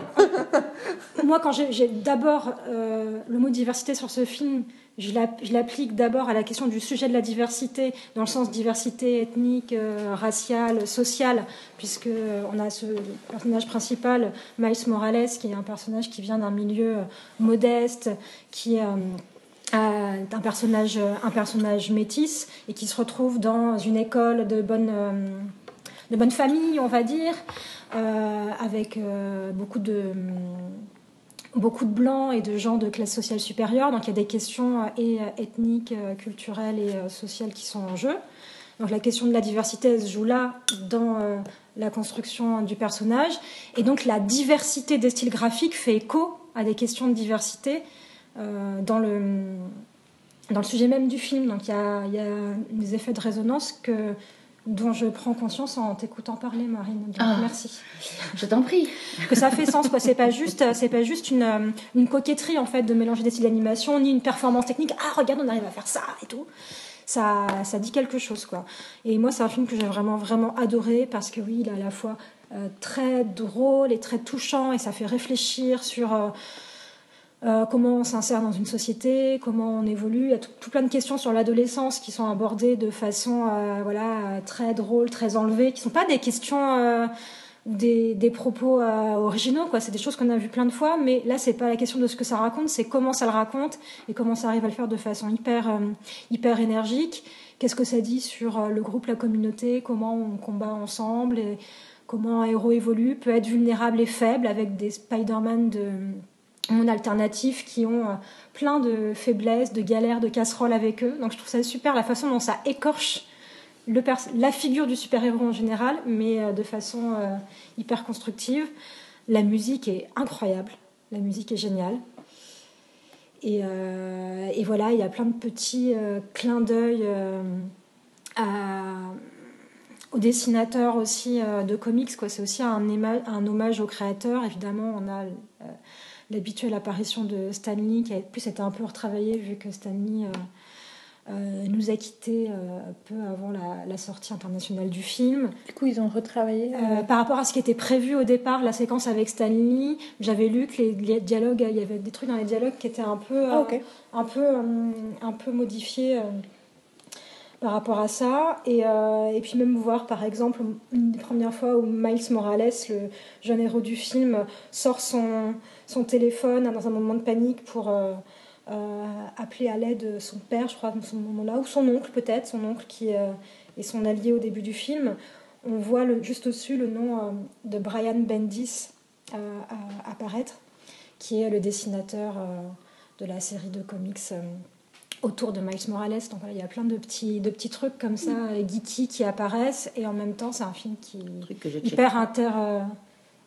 Moi, 1.23 1.39
quand 1.39 1.51
j'ai 1.51 1.87
d'abord 1.87 2.53
euh, 2.67 3.19
le 3.27 3.39
mot 3.39 3.49
diversité 3.49 3.95
sur 3.95 4.09
ce 4.09 4.25
film 4.25 4.63
je 4.97 5.53
l'applique 5.53 5.95
d'abord 5.95 6.27
à 6.27 6.33
la 6.33 6.41
question 6.41 6.65
du 6.67 6.79
sujet 6.79 7.07
de 7.07 7.13
la 7.13 7.21
diversité, 7.21 7.93
dans 8.15 8.21
le 8.21 8.27
sens 8.27 8.49
diversité 8.49 9.21
ethnique, 9.21 9.73
euh, 9.73 10.15
raciale, 10.15 10.87
sociale, 10.87 11.45
puisque 11.77 12.07
euh, 12.07 12.43
on 12.51 12.57
a 12.57 12.71
ce 12.71 12.87
personnage 13.29 13.67
principal, 13.67 14.33
Miles 14.57 14.75
Morales, 14.87 15.29
qui 15.39 15.51
est 15.51 15.53
un 15.53 15.61
personnage 15.61 16.09
qui 16.09 16.21
vient 16.21 16.39
d'un 16.39 16.49
milieu 16.49 16.97
euh, 16.97 17.03
modeste, 17.39 18.09
qui 18.49 18.79
a 18.79 18.95
un 19.73 20.39
personnage, 20.41 20.97
un 20.97 21.93
métis 21.93 22.47
et 22.67 22.73
qui 22.73 22.87
se 22.87 22.95
retrouve 22.95 23.39
dans 23.39 23.77
une 23.77 23.97
école 23.97 24.47
de 24.47 24.61
bonne, 24.61 24.89
de 26.09 26.15
bonne 26.15 26.31
famille, 26.31 26.79
on 26.79 26.87
va 26.87 27.03
dire, 27.03 27.33
avec 27.91 28.97
beaucoup 29.53 29.79
de 29.79 30.13
beaucoup 31.57 31.85
de 31.85 31.91
blancs 31.91 32.33
et 32.33 32.41
de 32.41 32.57
gens 32.57 32.77
de 32.77 32.89
classe 32.89 33.13
sociale 33.13 33.39
supérieure. 33.39 33.91
Donc 33.91 34.05
il 34.05 34.07
y 34.07 34.11
a 34.11 34.15
des 34.15 34.25
questions 34.25 34.83
euh, 34.83 34.87
euh, 34.99 35.29
ethniques, 35.37 35.91
euh, 35.91 36.15
culturelles 36.15 36.79
et 36.79 37.09
sociales 37.09 37.53
qui 37.53 37.65
sont 37.65 37.79
en 37.79 37.95
jeu. 37.95 38.15
Donc 38.79 38.89
la 38.91 38.99
question 38.99 39.25
de 39.25 39.33
la 39.33 39.41
diversité 39.41 39.99
se 39.99 40.07
joue 40.07 40.23
là 40.23 40.59
dans 40.89 41.17
la 41.77 41.89
construction 41.89 42.61
du 42.61 42.75
personnage. 42.75 43.33
Et 43.75 43.81
donc 43.81 44.05
la 44.05 44.19
diversité 44.19 44.99
des 44.99 45.09
styles 45.09 45.31
graphiques 45.31 45.75
fait 45.75 45.95
écho 45.95 46.37
à 46.53 46.63
des 46.63 46.75
questions 46.75 47.07
de 47.07 47.13
diversité 47.13 47.81
dans, 48.35 48.99
le, 48.99 49.47
dans 50.51 50.59
le 50.59 50.65
sujet 50.65 50.87
même 50.87 51.07
du 51.07 51.17
film. 51.17 51.47
Donc 51.47 51.67
il 51.67 51.71
y 51.71 51.73
a, 51.73 52.05
y 52.05 52.19
a 52.19 52.27
des 52.69 52.93
effets 52.93 53.13
de 53.13 53.19
résonance 53.19 53.71
que 53.71 54.13
dont 54.67 54.91
je 54.91 55.05
prends 55.05 55.33
conscience 55.33 55.77
en 55.77 55.95
t'écoutant 55.95 56.35
parler, 56.35 56.65
Marine. 56.65 57.01
Ah, 57.17 57.37
merci. 57.39 57.79
Je 58.35 58.45
t'en 58.45 58.61
prie. 58.61 58.87
Que 59.29 59.35
ça 59.35 59.49
fait 59.49 59.65
sens, 59.65 59.87
quoi. 59.87 59.99
C'est 59.99 60.13
pas 60.13 60.29
juste, 60.29 60.63
c'est 60.73 60.89
pas 60.89 61.03
juste 61.03 61.31
une, 61.31 61.41
euh, 61.41 61.69
une, 61.95 62.07
coquetterie 62.07 62.57
en 62.57 62.65
fait 62.65 62.83
de 62.83 62.93
mélanger 62.93 63.23
des 63.23 63.29
styles 63.29 63.43
d'animation, 63.43 63.99
ni 63.99 64.11
une 64.11 64.21
performance 64.21 64.65
technique. 64.65 64.91
Ah, 64.99 65.13
regarde, 65.17 65.39
on 65.43 65.47
arrive 65.47 65.65
à 65.65 65.71
faire 65.71 65.87
ça 65.87 66.01
et 66.21 66.25
tout. 66.25 66.45
Ça, 67.05 67.47
ça 67.63 67.79
dit 67.79 67.91
quelque 67.91 68.19
chose, 68.19 68.45
quoi. 68.45 68.65
Et 69.05 69.17
moi, 69.17 69.31
c'est 69.31 69.43
un 69.43 69.49
film 69.49 69.65
que 69.65 69.77
j'ai 69.77 69.85
vraiment, 69.85 70.17
vraiment 70.17 70.53
adoré 70.55 71.07
parce 71.09 71.31
que 71.31 71.39
oui, 71.39 71.59
il 71.61 71.69
est 71.69 71.71
à 71.71 71.77
la 71.77 71.89
fois 71.89 72.17
euh, 72.53 72.67
très 72.81 73.23
drôle 73.23 73.93
et 73.93 73.99
très 73.99 74.19
touchant 74.19 74.73
et 74.73 74.77
ça 74.77 74.91
fait 74.91 75.05
réfléchir 75.05 75.83
sur 75.83 76.13
euh, 76.13 76.29
euh, 77.43 77.65
comment 77.65 77.97
on 77.97 78.03
s'insère 78.03 78.41
dans 78.41 78.51
une 78.51 78.65
société, 78.65 79.39
comment 79.43 79.79
on 79.79 79.85
évolue. 79.85 80.25
Il 80.25 80.31
y 80.31 80.33
a 80.33 80.39
tout, 80.39 80.69
plein 80.71 80.81
de 80.81 80.89
questions 80.89 81.17
sur 81.17 81.31
l'adolescence 81.31 81.99
qui 81.99 82.11
sont 82.11 82.27
abordées 82.27 82.75
de 82.75 82.89
façon 82.89 83.47
euh, 83.47 83.81
voilà, 83.83 84.41
très 84.45 84.73
drôle, 84.73 85.09
très 85.09 85.37
enlevée, 85.37 85.71
qui 85.71 85.81
ne 85.81 85.83
sont 85.83 85.89
pas 85.91 86.05
des 86.05 86.17
questions, 86.17 86.77
euh, 86.79 87.05
des, 87.67 88.31
propos 88.33 88.81
originaux. 88.81 89.67
Quoi. 89.67 89.79
C'est 89.79 89.91
des 89.91 89.99
choses 89.99 90.15
qu'on 90.15 90.29
a 90.31 90.37
vues 90.37 90.49
plein 90.49 90.65
de 90.65 90.71
fois, 90.71 90.97
mais 90.97 91.21
là, 91.25 91.37
c'est 91.37 91.53
pas 91.53 91.69
la 91.69 91.75
question 91.75 91.99
de 91.99 92.07
ce 92.07 92.15
que 92.15 92.23
ça 92.23 92.37
raconte, 92.37 92.69
c'est 92.69 92.85
comment 92.85 93.13
ça 93.13 93.25
le 93.25 93.31
raconte 93.31 93.77
et 94.09 94.13
comment 94.13 94.35
ça 94.35 94.47
arrive 94.47 94.65
à 94.65 94.67
le 94.67 94.73
faire 94.73 94.87
de 94.87 94.97
façon 94.97 95.29
hyper, 95.29 95.79
hyper 96.31 96.59
énergique. 96.59 97.23
qu'est-ce 97.59 97.75
que 97.75 97.83
ça 97.83 98.01
dit 98.01 98.21
sur 98.21 98.67
le 98.67 98.81
groupe, 98.81 99.05
la 99.05 99.15
communauté, 99.15 99.81
comment 99.81 100.15
on 100.15 100.37
combat 100.37 100.73
ensemble 100.73 101.39
comment 102.07 102.41
un 102.41 102.45
héros 102.45 102.71
évolue, 102.71 103.15
peut 103.15 103.35
être 103.35 103.47
vulnérable 103.47 103.99
et 103.99 104.05
faible 104.05 104.47
avec 104.47 104.77
des 104.77 104.91
Spider-Man 104.91 105.69
de 105.69 105.91
mon 106.69 106.87
alternatif 106.87 107.65
qui 107.65 107.85
ont 107.85 108.17
plein 108.53 108.79
de 108.79 109.13
faiblesses, 109.13 109.73
de 109.73 109.81
galères, 109.81 110.19
de 110.19 110.27
casseroles 110.27 110.73
avec 110.73 111.03
eux. 111.03 111.17
Donc 111.19 111.31
je 111.31 111.37
trouve 111.37 111.49
ça 111.49 111.63
super 111.63 111.93
la 111.93 112.03
façon 112.03 112.29
dont 112.29 112.39
ça 112.39 112.57
écorche 112.65 113.25
la 114.35 114.51
figure 114.51 114.85
du 114.85 114.97
super-héros 114.97 115.47
en 115.47 115.51
général, 115.53 115.95
mais 116.05 116.51
de 116.51 116.63
façon 116.63 117.13
hyper 117.77 118.03
constructive. 118.03 118.67
La 119.29 119.43
musique 119.43 119.87
est 119.87 120.09
incroyable, 120.17 120.73
la 121.13 121.19
musique 121.19 121.53
est 121.53 121.57
géniale. 121.57 121.97
Et, 123.43 123.61
euh, 123.63 124.51
voilà, 124.65 124.91
il 124.91 124.99
y 124.99 125.03
a 125.03 125.09
plein 125.09 125.25
de 125.25 125.33
petits 125.33 125.93
euh, 125.95 126.19
clins 126.33 126.61
d'œil 126.61 127.01
euh, 127.03 127.41
aux 130.11 130.19
dessinateurs 130.19 130.95
aussi 130.95 131.39
de 131.39 131.75
comics. 131.75 132.11
C'est 132.27 132.41
aussi 132.41 132.63
un, 132.63 132.81
un, 133.27 133.47
hommage 133.47 133.79
aux 133.79 133.85
créateurs. 133.85 134.43
Évidemment, 134.45 134.95
on 134.97 135.07
a 135.09 135.25
l'habituelle 136.29 136.73
apparition 136.73 137.23
de 137.23 137.51
Stanley 137.51 138.03
qui 138.03 138.13
a 138.13 138.19
plus 138.19 138.47
été 138.47 138.61
un 138.61 138.71
peu 138.71 138.83
retravaillé 138.83 139.37
vu 139.37 139.55
que 139.55 139.71
Stanley 139.71 140.27
euh, 141.29 141.65
nous 141.69 141.89
a 141.89 141.97
quittés 141.97 142.47
euh, 142.49 142.79
peu 143.03 143.15
avant 143.29 143.51
la, 143.51 143.97
sortie 143.97 144.33
internationale 144.33 144.89
du 144.89 145.01
film. 145.01 145.49
Du 145.65 145.73
coup, 145.73 145.85
ils 145.85 145.99
ont 145.99 146.07
retravaillé 146.07 146.71
euh, 146.73 147.03
Par 147.03 147.17
rapport 147.17 147.37
à 147.37 147.43
ce 147.43 147.51
qui 147.51 147.59
était 147.59 147.73
prévu 147.73 148.15
au 148.15 148.23
départ, 148.23 148.63
la 148.63 148.71
séquence 148.71 149.07
avec 149.07 149.27
Stanley, 149.27 149.97
j'avais 150.21 150.47
lu 150.47 150.67
que 150.67 150.81
les, 150.81 151.19
dialogues, 151.19 151.65
il 151.69 151.75
y 151.75 151.81
avait 151.81 151.97
des 151.97 152.11
trucs 152.11 152.29
dans 152.29 152.37
les 152.37 152.45
dialogues 152.45 152.77
qui 152.79 152.87
étaient 152.87 153.01
un 153.01 153.17
peu, 153.17 153.45
ah, 153.51 153.67
un 154.13 154.23
peu, 154.23 154.45
un 155.21 155.31
peu 155.33 155.51
modifiés 155.51 156.21
par 157.59 157.73
rapport 157.73 157.99
à 157.99 158.07
ça. 158.07 158.57
Et, 158.65 158.83
et, 159.33 159.41
puis 159.41 159.57
même 159.57 159.75
voir, 159.75 160.05
par 160.07 160.23
exemple, 160.23 160.61
une 160.93 161.11
des 161.11 161.19
premières 161.19 161.53
fois 161.53 161.75
où 161.75 161.81
Miles 161.81 162.21
Morales, 162.29 162.71
le 162.87 163.09
jeune 163.41 163.59
héros 163.59 163.81
du 163.81 163.97
film, 163.97 164.45
sort 164.71 165.01
son, 165.01 165.55
son 165.87 166.03
téléphone 166.03 166.71
dans 166.71 166.87
un 166.87 166.91
moment 166.91 167.15
de 167.15 167.21
panique 167.21 167.65
pour 167.65 167.89
euh, 168.69 169.25
appeler 169.37 169.69
à 169.69 169.77
l'aide 169.77 170.19
son 170.19 170.39
père, 170.39 170.67
je 170.67 170.75
crois, 170.75 170.91
dans 170.91 171.01
ce 171.01 171.15
moment-là, 171.15 171.57
ou 171.57 171.65
son 171.65 171.87
oncle 171.87 172.11
peut-être, 172.11 172.47
son 172.47 172.61
oncle 172.65 172.83
qui 172.89 173.15
euh, 173.15 173.31
est 173.77 173.83
son 173.83 174.03
allié 174.03 174.33
au 174.33 174.39
début 174.39 174.61
du 174.61 174.73
film. 174.73 175.15
On 175.65 175.77
voit 175.77 176.03
le, 176.03 176.21
juste 176.21 176.47
au-dessus 176.47 176.75
le 176.75 176.87
nom 176.87 177.17
euh, 177.17 177.31
de 177.63 177.79
Brian 177.79 178.19
Bendis 178.19 178.89
apparaître, 180.05 180.59
qui 181.19 181.41
est 181.41 181.49
le 181.49 181.59
dessinateur 181.59 182.35
de 183.19 183.25
la 183.25 183.41
série 183.41 183.67
de 183.67 183.81
comics 183.81 184.33
autour 185.21 185.51
de 185.51 185.59
Miles 185.59 185.89
Morales. 185.89 186.21
Donc 186.31 186.39
il 186.49 186.55
y 186.55 186.61
a 186.61 186.67
plein 186.67 186.85
de 186.85 186.95
petits, 186.95 187.41
de 187.41 187.49
petits 187.49 187.69
trucs 187.69 187.97
comme 187.97 188.15
ça, 188.15 188.55
geeky, 188.65 189.09
qui 189.09 189.25
apparaissent. 189.25 189.91
Et 189.97 190.07
en 190.07 190.13
même 190.13 190.33
temps, 190.33 190.53
c'est 190.53 190.63
un 190.63 190.71
film 190.71 190.95
qui 191.01 191.19
est 191.49 191.85
hyper 191.85 192.15
inter, 192.15 192.51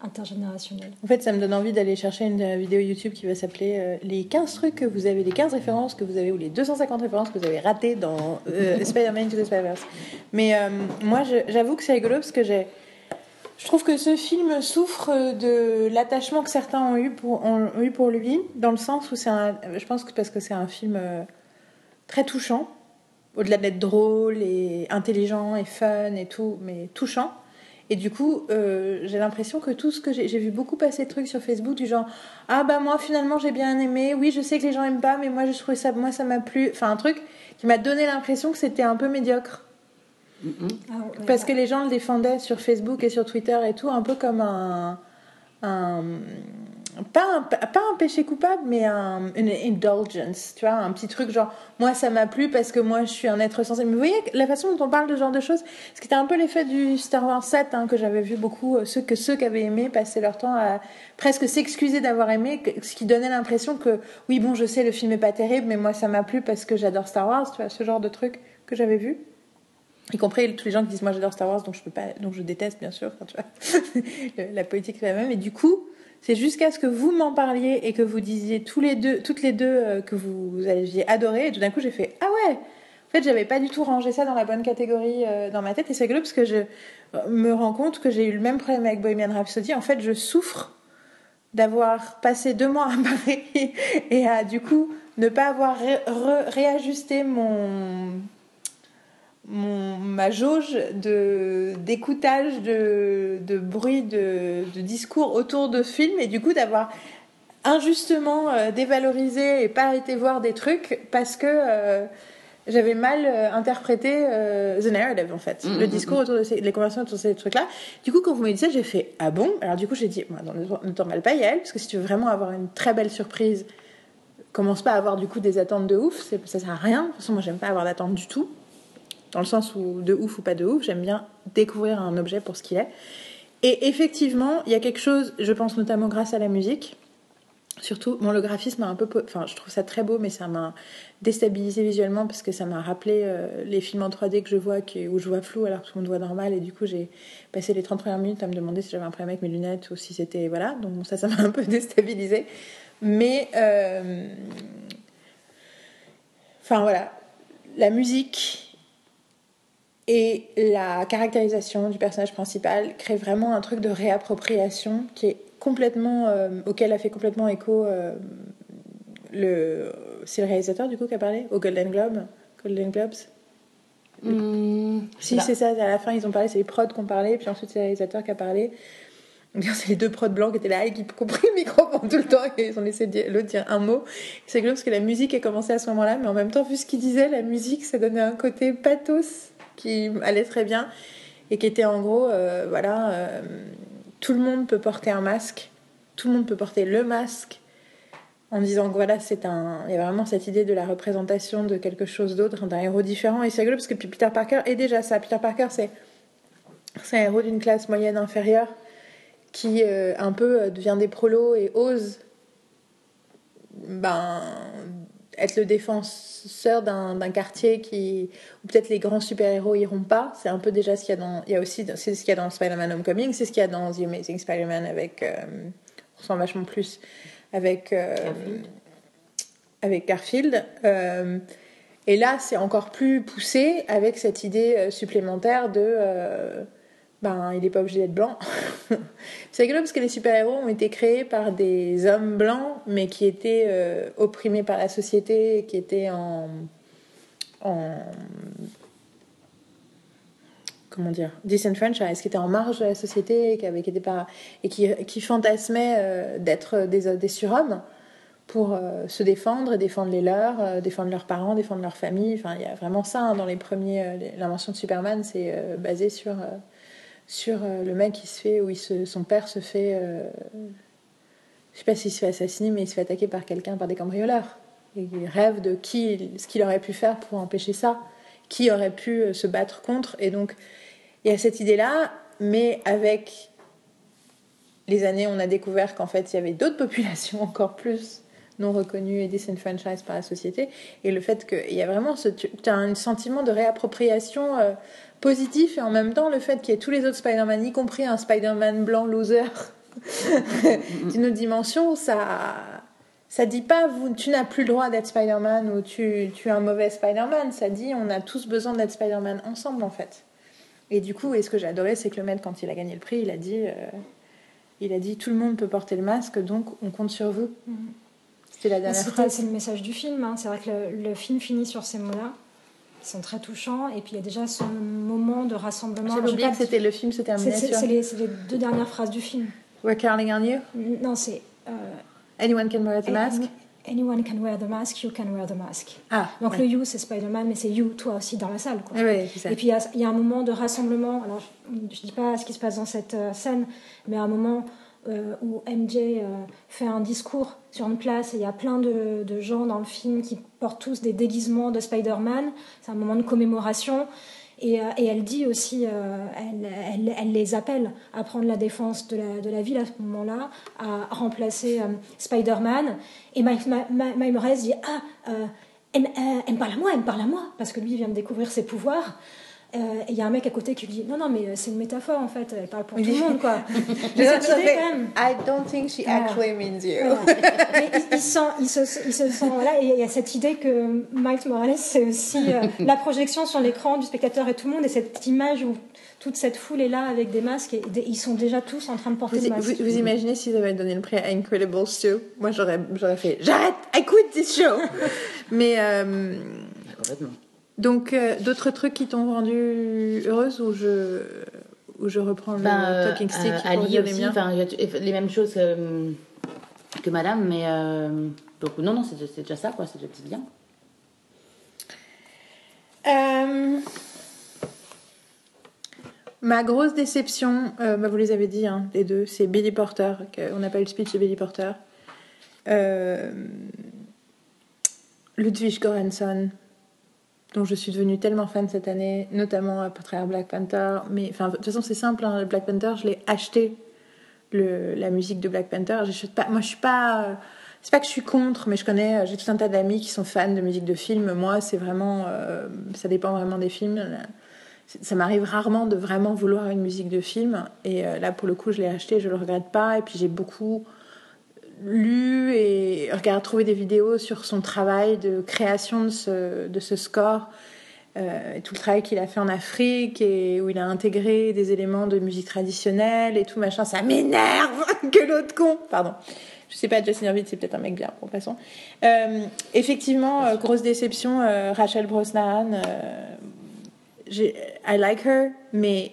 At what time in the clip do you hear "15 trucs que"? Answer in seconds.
4.25-4.85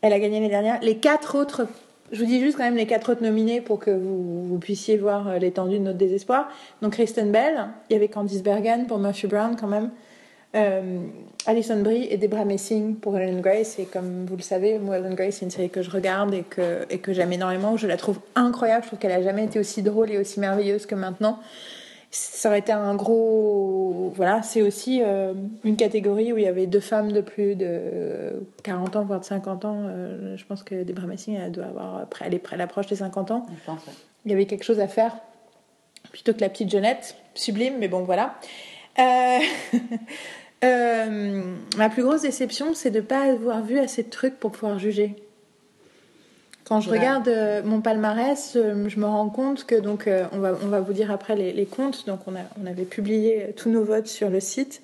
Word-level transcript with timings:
elle 0.00 0.14
a 0.14 0.18
gagné 0.18 0.36
l'année 0.36 0.48
dernière. 0.48 0.80
Les 0.80 0.96
quatre 0.96 1.36
autres, 1.36 1.66
je 2.12 2.20
vous 2.20 2.26
dis 2.26 2.40
juste 2.40 2.56
quand 2.56 2.64
même 2.64 2.76
les 2.76 2.86
quatre 2.86 3.12
autres 3.12 3.22
nominés 3.22 3.60
pour 3.60 3.78
que 3.78 3.90
vous, 3.90 4.58
puissiez 4.60 4.96
voir 4.96 5.28
euh, 5.28 5.38
l'étendue 5.38 5.78
de 5.78 5.84
notre 5.84 5.98
désespoir. 5.98 6.48
Donc 6.82 6.92
Kristen 6.92 7.30
Bell, 7.30 7.68
il 7.88 7.92
y 7.92 7.96
avait 7.96 8.08
Candice 8.08 8.42
Bergen 8.42 8.86
pour 8.86 8.98
Murphy 8.98 9.26
Brown 9.26 9.56
quand 9.58 9.68
même. 9.68 9.90
Euh, 10.54 11.00
Alison 11.46 11.82
Brie 11.82 12.06
et 12.10 12.16
Debra 12.16 12.44
Messing 12.44 12.96
pour 12.96 13.16
Ellen 13.18 13.40
Grace. 13.40 13.78
Et 13.78 13.84
comme 13.84 14.24
vous 14.26 14.36
le 14.36 14.42
savez, 14.42 14.78
moi, 14.78 14.96
Ellen 14.96 15.14
Grace, 15.14 15.36
c'est 15.36 15.44
une 15.44 15.50
série 15.50 15.70
que 15.70 15.82
je 15.82 15.90
regarde 15.90 16.32
et 16.34 16.42
que, 16.42 16.86
et 16.90 16.98
que 16.98 17.12
j'aime 17.12 17.32
énormément. 17.32 17.76
Je 17.76 17.86
la 17.86 17.96
trouve 17.96 18.18
incroyable. 18.34 18.82
Je 18.84 18.88
trouve 18.88 18.98
qu'elle 18.98 19.12
a 19.12 19.22
jamais 19.22 19.44
été 19.44 19.58
aussi 19.58 19.82
drôle 19.82 20.10
et 20.10 20.18
aussi 20.18 20.40
merveilleuse 20.40 20.86
que 20.86 20.94
maintenant. 20.94 21.38
Ça 22.10 22.48
aurait 22.48 22.60
été 22.60 22.72
un 22.72 22.94
gros. 22.94 24.12
Voilà, 24.16 24.42
c'est 24.42 24.62
aussi 24.62 25.02
euh, 25.02 25.34
une 25.62 25.76
catégorie 25.76 26.32
où 26.32 26.38
il 26.38 26.44
y 26.44 26.48
avait 26.48 26.66
deux 26.66 26.80
femmes 26.80 27.12
de 27.12 27.20
plus 27.20 27.54
de 27.54 28.46
40 28.62 28.96
ans, 28.96 29.04
voire 29.04 29.20
de 29.20 29.24
50 29.26 29.64
ans. 29.66 29.82
Euh, 29.84 30.36
je 30.36 30.44
pense 30.46 30.62
que 30.62 30.84
Debra 30.84 31.06
Messing, 31.06 31.36
elle 31.36 31.52
doit 31.52 31.66
avoir. 31.66 32.06
Elle 32.24 32.32
est 32.32 32.38
près 32.38 32.54
à 32.54 32.56
l'approche 32.56 32.86
des 32.86 32.96
50 32.96 33.30
ans. 33.30 33.46
Je 33.50 33.64
pense, 33.66 33.86
ouais. 33.86 33.92
Il 34.24 34.30
y 34.30 34.34
avait 34.34 34.46
quelque 34.46 34.64
chose 34.64 34.80
à 34.80 34.88
faire 34.88 35.16
plutôt 36.10 36.32
que 36.32 36.40
la 36.40 36.48
petite 36.48 36.70
Jeannette. 36.70 37.16
Sublime, 37.34 37.74
mais 37.78 37.88
bon, 37.88 38.04
voilà. 38.04 38.34
Euh, 38.98 39.38
ma 41.76 41.88
plus 41.90 42.02
grosse 42.02 42.22
déception, 42.22 42.74
c'est 42.74 42.90
de 42.90 43.00
ne 43.00 43.04
pas 43.04 43.30
avoir 43.30 43.62
vu 43.62 43.78
assez 43.78 44.02
de 44.02 44.10
trucs 44.10 44.38
pour 44.40 44.50
pouvoir 44.50 44.78
juger. 44.78 45.14
Quand 46.68 46.80
je 46.80 46.90
regarde 46.90 47.28
euh, 47.28 47.62
mon 47.64 47.80
palmarès, 47.80 48.54
euh, 48.56 48.88
je 48.88 49.00
me 49.00 49.06
rends 49.06 49.30
compte 49.30 49.64
que 49.64 49.74
donc 49.74 50.06
euh, 50.06 50.26
on 50.32 50.38
va 50.38 50.56
on 50.62 50.68
va 50.68 50.80
vous 50.80 50.92
dire 50.92 51.10
après 51.10 51.34
les, 51.34 51.52
les 51.52 51.66
comptes. 51.66 52.06
Donc 52.06 52.20
on 52.26 52.34
a 52.36 52.40
on 52.62 52.66
avait 52.66 52.84
publié 52.84 53.54
tous 53.56 53.70
nos 53.70 53.82
votes 53.84 54.06
sur 54.06 54.28
le 54.28 54.40
site. 54.40 54.82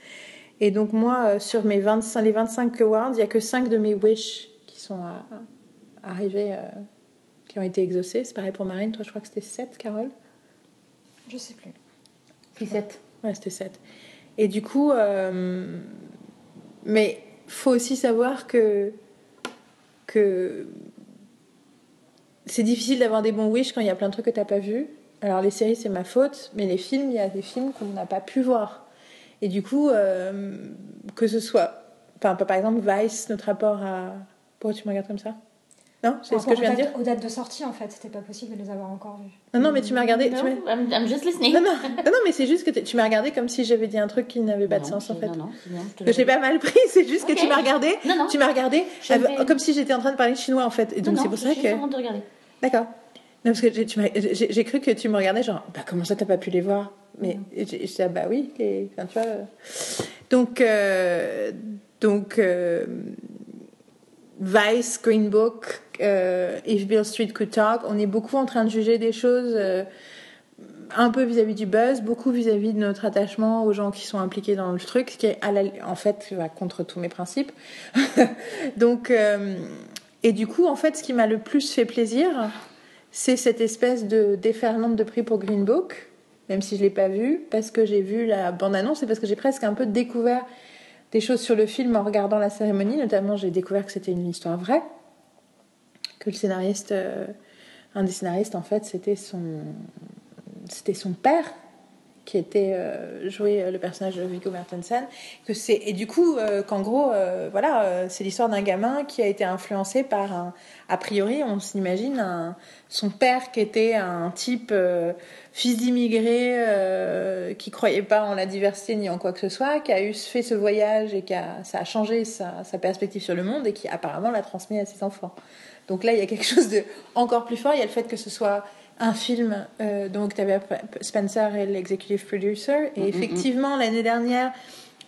Et 0.60 0.70
donc 0.70 0.92
moi 0.92 1.24
euh, 1.26 1.38
sur 1.40 1.64
mes 1.64 1.80
25 1.80 2.22
les 2.22 2.32
25 2.32 2.80
awards, 2.80 3.10
il 3.14 3.18
y 3.18 3.22
a 3.22 3.26
que 3.26 3.40
5 3.40 3.68
de 3.68 3.76
mes 3.76 3.94
wish 3.94 4.48
qui 4.66 4.80
sont 4.80 4.96
à- 5.02 5.24
à- 6.02 6.10
arrivés 6.10 6.52
euh, 6.52 6.58
qui 7.48 7.58
ont 7.58 7.62
été 7.62 7.82
exaucés. 7.82 8.24
C'est 8.24 8.34
pareil 8.34 8.52
pour 8.52 8.64
Marine, 8.64 8.92
toi 8.92 9.04
je 9.04 9.10
crois 9.10 9.20
que 9.20 9.26
c'était 9.28 9.40
7 9.42 9.76
Carole. 9.76 10.08
Je 11.28 11.36
sais 11.36 11.54
plus. 11.54 11.70
17. 12.60 13.00
Ouais, 13.24 13.34
c'était 13.34 13.50
7. 13.50 13.80
Et 14.38 14.48
du 14.48 14.62
coup, 14.62 14.90
euh, 14.92 15.78
mais 16.84 17.20
faut 17.46 17.70
aussi 17.72 17.96
savoir 17.96 18.46
que, 18.46 18.92
que 20.06 20.66
c'est 22.46 22.62
difficile 22.62 22.98
d'avoir 22.98 23.22
des 23.22 23.32
bons 23.32 23.48
wish 23.48 23.72
quand 23.72 23.80
il 23.80 23.86
y 23.86 23.90
a 23.90 23.94
plein 23.94 24.08
de 24.08 24.12
trucs 24.12 24.26
que 24.26 24.30
t'as 24.30 24.44
pas 24.44 24.58
vus. 24.58 24.88
Alors 25.22 25.40
les 25.40 25.50
séries, 25.50 25.76
c'est 25.76 25.88
ma 25.88 26.04
faute, 26.04 26.50
mais 26.54 26.66
les 26.66 26.76
films, 26.76 27.10
il 27.10 27.16
y 27.16 27.18
a 27.18 27.28
des 27.28 27.42
films 27.42 27.72
qu'on 27.72 27.86
n'a 27.86 28.06
pas 28.06 28.20
pu 28.20 28.42
voir. 28.42 28.86
Et 29.40 29.48
du 29.48 29.62
coup, 29.62 29.88
euh, 29.88 30.56
que 31.14 31.26
ce 31.26 31.40
soit, 31.40 31.84
enfin, 32.18 32.34
par 32.34 32.56
exemple, 32.56 32.80
Vice, 32.80 33.28
notre 33.28 33.46
rapport 33.46 33.82
à. 33.82 34.12
Pourquoi 34.58 34.74
tu 34.74 34.86
me 34.86 34.90
regardes 34.90 35.06
comme 35.06 35.18
ça? 35.18 35.34
Non, 36.04 36.18
c'est 36.22 36.38
ce 36.38 36.46
que 36.46 36.54
je 36.54 36.60
viens 36.60 36.70
de 36.72 36.76
dire 36.76 36.88
Aux 36.98 37.02
dates 37.02 37.22
de 37.22 37.28
sortie, 37.28 37.64
en 37.64 37.72
fait, 37.72 37.90
c'était 37.90 38.08
pas 38.10 38.20
possible 38.20 38.56
de 38.56 38.62
les 38.62 38.70
avoir 38.70 38.90
encore 38.90 39.18
vues. 39.22 39.32
Non, 39.54 39.60
non, 39.60 39.72
mais 39.72 39.80
tu 39.80 39.94
m'as 39.94 40.02
regardé. 40.02 40.28
tu 40.30 40.36
I'm, 40.36 40.92
I'm 40.92 41.08
just 41.08 41.24
listening. 41.24 41.52
Non, 41.54 41.60
non, 41.62 41.72
non, 41.72 42.02
non, 42.04 42.18
mais 42.24 42.32
c'est 42.32 42.46
juste 42.46 42.64
que 42.64 42.70
t'es- 42.70 42.82
tu 42.82 42.96
m'as 42.96 43.04
regardé 43.04 43.30
comme 43.30 43.48
si 43.48 43.64
j'avais 43.64 43.86
dit 43.88 43.98
un 43.98 44.06
truc 44.06 44.28
qui 44.28 44.40
n'avait 44.40 44.68
pas 44.68 44.78
de 44.80 44.84
sens 44.86 45.10
en 45.10 45.14
je- 45.14 45.20
fait. 45.20 45.26
Non, 45.28 45.48
non, 45.70 45.80
je 46.06 46.12
j'ai 46.12 46.24
pas 46.24 46.38
mal 46.38 46.58
pris, 46.58 46.78
c'est 46.88 47.08
juste 47.08 47.26
que 47.26 47.32
tu 47.32 47.46
m'as 47.48 47.56
regardé. 47.56 47.88
Non, 48.06 48.16
non. 48.16 48.26
Tu 48.28 48.38
m'as 48.38 48.48
regardé 48.48 48.84
Je 49.02 49.12
avec- 49.14 49.46
comme 49.46 49.58
si 49.58 49.72
j'étais 49.72 49.94
en 49.94 49.98
train 50.00 50.12
de 50.12 50.16
parler 50.16 50.34
chinois 50.36 50.64
en 50.64 50.70
fait. 50.70 50.92
Et 50.96 51.00
donc 51.00 51.16
Non, 51.16 51.22
c'est 51.22 51.28
pour 51.28 51.38
je 51.38 51.42
ça 51.44 51.54
que. 51.54 51.68
D'accord. 52.62 52.86
Non, 53.46 53.52
parce 53.52 53.60
que 53.60 53.72
j'ai- 53.72 53.86
tu 53.86 54.00
m'as- 54.00 54.08
j'ai 54.14 54.52
j'ai 54.52 54.64
cru 54.64 54.80
que 54.80 54.90
tu 54.90 55.08
me 55.08 55.16
regardais 55.16 55.42
genre, 55.42 55.62
bah 55.74 55.80
comment 55.86 56.04
ça 56.04 56.16
t'as 56.16 56.24
pas 56.26 56.38
pu 56.38 56.50
les 56.50 56.60
voir? 56.62 56.92
Mais 57.20 57.38
j'ai- 57.56 57.64
j'ai 57.66 57.78
dit, 57.86 57.96
ah, 58.02 58.08
bah 58.08 58.22
oui, 58.28 58.50
les... 58.58 58.90
enfin, 58.96 59.06
tu 59.06 59.18
vois. 59.18 59.28
euh. 59.28 59.42
Donc, 60.30 60.60
euh, 60.60 61.52
donc 62.00 62.38
euh, 62.38 62.86
Vice, 64.40 64.98
Green 65.02 65.28
Book, 65.28 65.80
euh, 66.00 66.58
If 66.66 66.86
Bill 66.86 67.04
Street 67.04 67.28
Could 67.28 67.50
Talk, 67.50 67.82
on 67.86 67.98
est 67.98 68.06
beaucoup 68.06 68.36
en 68.36 68.46
train 68.46 68.64
de 68.64 68.70
juger 68.70 68.98
des 68.98 69.12
choses. 69.12 69.54
euh, 69.54 69.84
un 70.96 71.10
peu 71.10 71.22
vis-à-vis 71.22 71.54
du 71.54 71.66
buzz, 71.66 72.00
beaucoup 72.00 72.30
vis-à-vis 72.30 72.72
de 72.72 72.78
notre 72.78 73.04
attachement 73.04 73.64
aux 73.64 73.72
gens 73.72 73.90
qui 73.90 74.06
sont 74.06 74.18
impliqués 74.18 74.56
dans 74.56 74.72
le 74.72 74.78
truc, 74.78 75.10
ce 75.10 75.18
qui 75.18 75.26
est 75.26 75.40
en 75.84 75.94
fait 75.94 76.34
contre 76.56 76.82
tous 76.82 77.00
mes 77.00 77.08
principes. 77.08 77.52
Donc, 78.76 79.10
euh, 79.10 79.56
et 80.22 80.32
du 80.32 80.46
coup, 80.46 80.66
en 80.66 80.76
fait, 80.76 80.96
ce 80.96 81.02
qui 81.02 81.12
m'a 81.12 81.26
le 81.26 81.38
plus 81.38 81.72
fait 81.72 81.84
plaisir, 81.84 82.28
c'est 83.10 83.36
cette 83.36 83.60
espèce 83.60 84.06
de 84.06 84.36
déferlement 84.36 84.88
de 84.88 85.04
prix 85.04 85.22
pour 85.22 85.38
Green 85.38 85.64
Book, 85.64 86.08
même 86.48 86.62
si 86.62 86.76
je 86.76 86.82
l'ai 86.82 86.90
pas 86.90 87.08
vu, 87.08 87.42
parce 87.50 87.70
que 87.70 87.84
j'ai 87.84 88.00
vu 88.00 88.26
la 88.26 88.52
bande-annonce 88.52 89.02
et 89.02 89.06
parce 89.06 89.18
que 89.18 89.26
j'ai 89.26 89.36
presque 89.36 89.64
un 89.64 89.74
peu 89.74 89.86
découvert 89.86 90.44
des 91.12 91.20
choses 91.20 91.40
sur 91.40 91.56
le 91.56 91.66
film 91.66 91.96
en 91.96 92.02
regardant 92.02 92.38
la 92.38 92.50
cérémonie. 92.50 92.96
Notamment, 92.96 93.36
j'ai 93.36 93.50
découvert 93.50 93.86
que 93.86 93.92
c'était 93.92 94.12
une 94.12 94.26
histoire 94.26 94.58
vraie, 94.58 94.82
que 96.24 96.30
le 96.30 96.36
scénariste, 96.36 96.92
euh, 96.92 97.26
un 97.94 98.02
des 98.02 98.12
scénaristes, 98.12 98.54
en 98.54 98.62
fait, 98.62 98.84
c'était 98.84 99.16
son, 99.16 99.60
c'était 100.68 100.94
son 100.94 101.12
père 101.12 101.44
qui 102.24 102.38
était 102.38 102.72
euh, 102.74 103.28
joué 103.28 103.62
euh, 103.62 103.70
le 103.70 103.78
personnage 103.78 104.16
de 104.16 104.22
Viggo 104.22 104.50
Mortensen 104.50 105.04
que 105.46 105.54
c'est 105.54 105.80
et 105.84 105.92
du 105.92 106.06
coup 106.06 106.36
euh, 106.36 106.62
qu'en 106.62 106.80
gros 106.80 107.12
euh, 107.12 107.48
voilà 107.50 108.08
c'est 108.08 108.24
l'histoire 108.24 108.48
d'un 108.48 108.62
gamin 108.62 109.04
qui 109.04 109.22
a 109.22 109.26
été 109.26 109.44
influencé 109.44 110.02
par 110.02 110.32
un 110.32 110.54
a 110.88 110.96
priori 110.96 111.42
on 111.42 111.60
s'imagine 111.60 112.54
son 112.88 113.10
père 113.10 113.50
qui 113.50 113.60
était 113.60 113.94
un 113.94 114.30
type 114.30 114.72
fils 115.52 115.76
d'immigré 115.76 117.54
qui 117.58 117.70
croyait 117.70 118.02
pas 118.02 118.22
en 118.24 118.34
la 118.34 118.46
diversité 118.46 118.96
ni 118.96 119.08
en 119.08 119.18
quoi 119.18 119.32
que 119.32 119.40
ce 119.40 119.48
soit 119.48 119.80
qui 119.80 119.92
a 119.92 120.02
eu 120.02 120.14
fait 120.14 120.42
ce 120.42 120.54
voyage 120.54 121.14
et 121.14 121.22
qui 121.22 121.34
a 121.34 121.62
ça 121.64 121.78
a 121.78 121.84
changé 121.84 122.24
sa, 122.24 122.64
sa 122.64 122.78
perspective 122.78 123.22
sur 123.22 123.34
le 123.34 123.42
monde 123.42 123.66
et 123.66 123.72
qui 123.72 123.88
apparemment 123.88 124.30
l'a 124.30 124.42
transmis 124.42 124.78
à 124.78 124.86
ses 124.86 125.02
enfants 125.02 125.34
donc 125.88 126.04
là 126.04 126.12
il 126.12 126.18
y 126.18 126.22
a 126.22 126.26
quelque 126.26 126.46
chose 126.46 126.68
de 126.68 126.82
encore 127.14 127.44
plus 127.44 127.56
fort 127.56 127.72
il 127.74 127.78
y 127.78 127.82
a 127.82 127.86
le 127.86 127.90
fait 127.90 128.08
que 128.08 128.16
ce 128.16 128.30
soit 128.30 128.64
un 128.98 129.12
film, 129.12 129.66
euh, 129.80 130.08
donc 130.08 130.34
tu 130.34 130.40
avais 130.40 130.60
Spencer 131.00 131.54
et 131.56 131.66
l'executive 131.66 132.24
producer, 132.26 132.92
et 132.96 133.00
Mm, 133.00 133.04
mm, 133.04 133.08
effectivement, 133.08 133.76
l'année 133.76 134.02
dernière, 134.02 134.52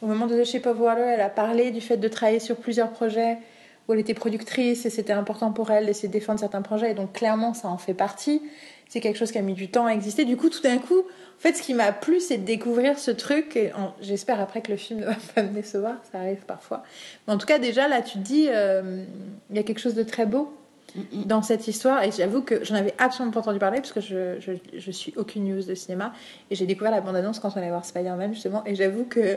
au 0.02 0.06
moment 0.06 0.26
de 0.26 0.40
The 0.40 0.44
Shape 0.44 0.66
of 0.66 0.78
Water, 0.78 1.06
elle 1.06 1.20
a 1.20 1.28
parlé 1.28 1.70
du 1.70 1.80
fait 1.80 1.96
de 1.96 2.08
travailler 2.08 2.40
sur 2.40 2.56
plusieurs 2.56 2.90
projets 2.90 3.38
où 3.88 3.92
elle 3.92 4.00
était 4.00 4.14
productrice 4.14 4.84
et 4.84 4.90
c'était 4.90 5.12
important 5.12 5.52
pour 5.52 5.70
elle 5.70 5.86
d'essayer 5.86 6.08
de 6.08 6.12
défendre 6.12 6.40
certains 6.40 6.62
projets, 6.62 6.90
et 6.90 6.94
donc 6.94 7.12
clairement, 7.12 7.54
ça 7.54 7.68
en 7.68 7.78
fait 7.78 7.94
partie. 7.94 8.42
C'est 8.88 9.00
quelque 9.00 9.16
chose 9.16 9.32
qui 9.32 9.38
a 9.38 9.42
mis 9.42 9.54
du 9.54 9.68
temps 9.68 9.86
à 9.86 9.90
exister. 9.90 10.24
Du 10.24 10.36
coup, 10.36 10.48
tout 10.48 10.62
d'un 10.62 10.78
coup, 10.78 11.00
en 11.00 11.40
fait, 11.40 11.54
ce 11.54 11.62
qui 11.62 11.74
m'a 11.74 11.90
plu, 11.90 12.20
c'est 12.20 12.38
de 12.38 12.44
découvrir 12.44 13.00
ce 13.00 13.10
truc. 13.10 13.56
Et 13.56 13.72
j'espère 14.00 14.40
après 14.40 14.62
que 14.62 14.70
le 14.70 14.76
film 14.76 15.00
ne 15.00 15.06
va 15.06 15.16
pas 15.34 15.42
me 15.42 15.48
décevoir, 15.48 15.94
ça 16.12 16.18
arrive 16.18 16.44
parfois. 16.46 16.84
Mais 17.26 17.34
en 17.34 17.38
tout 17.38 17.48
cas, 17.48 17.58
déjà, 17.58 17.88
là, 17.88 18.00
tu 18.00 18.18
te 18.18 18.22
dis, 18.22 18.46
euh, 18.48 19.02
il 19.50 19.56
y 19.56 19.58
a 19.58 19.64
quelque 19.64 19.80
chose 19.80 19.94
de 19.94 20.04
très 20.04 20.24
beau 20.24 20.52
dans 21.12 21.42
cette 21.42 21.66
histoire 21.68 22.02
et 22.02 22.10
j'avoue 22.10 22.42
que 22.42 22.64
j'en 22.64 22.74
avais 22.74 22.94
absolument 22.98 23.32
pas 23.32 23.40
entendu 23.40 23.58
parler 23.58 23.78
parce 23.80 23.92
que 23.92 24.00
je, 24.00 24.38
je, 24.40 24.52
je 24.76 24.90
suis 24.90 25.12
aucune 25.16 25.44
news 25.44 25.62
de 25.62 25.74
cinéma 25.74 26.12
et 26.50 26.54
j'ai 26.54 26.66
découvert 26.66 26.90
la 26.92 27.00
bande-annonce 27.00 27.38
quand 27.38 27.50
on 27.54 27.58
allait 27.58 27.68
voir 27.70 27.84
Spider-Man 27.84 28.32
justement 28.34 28.62
et 28.66 28.74
j'avoue 28.74 29.04
que 29.04 29.36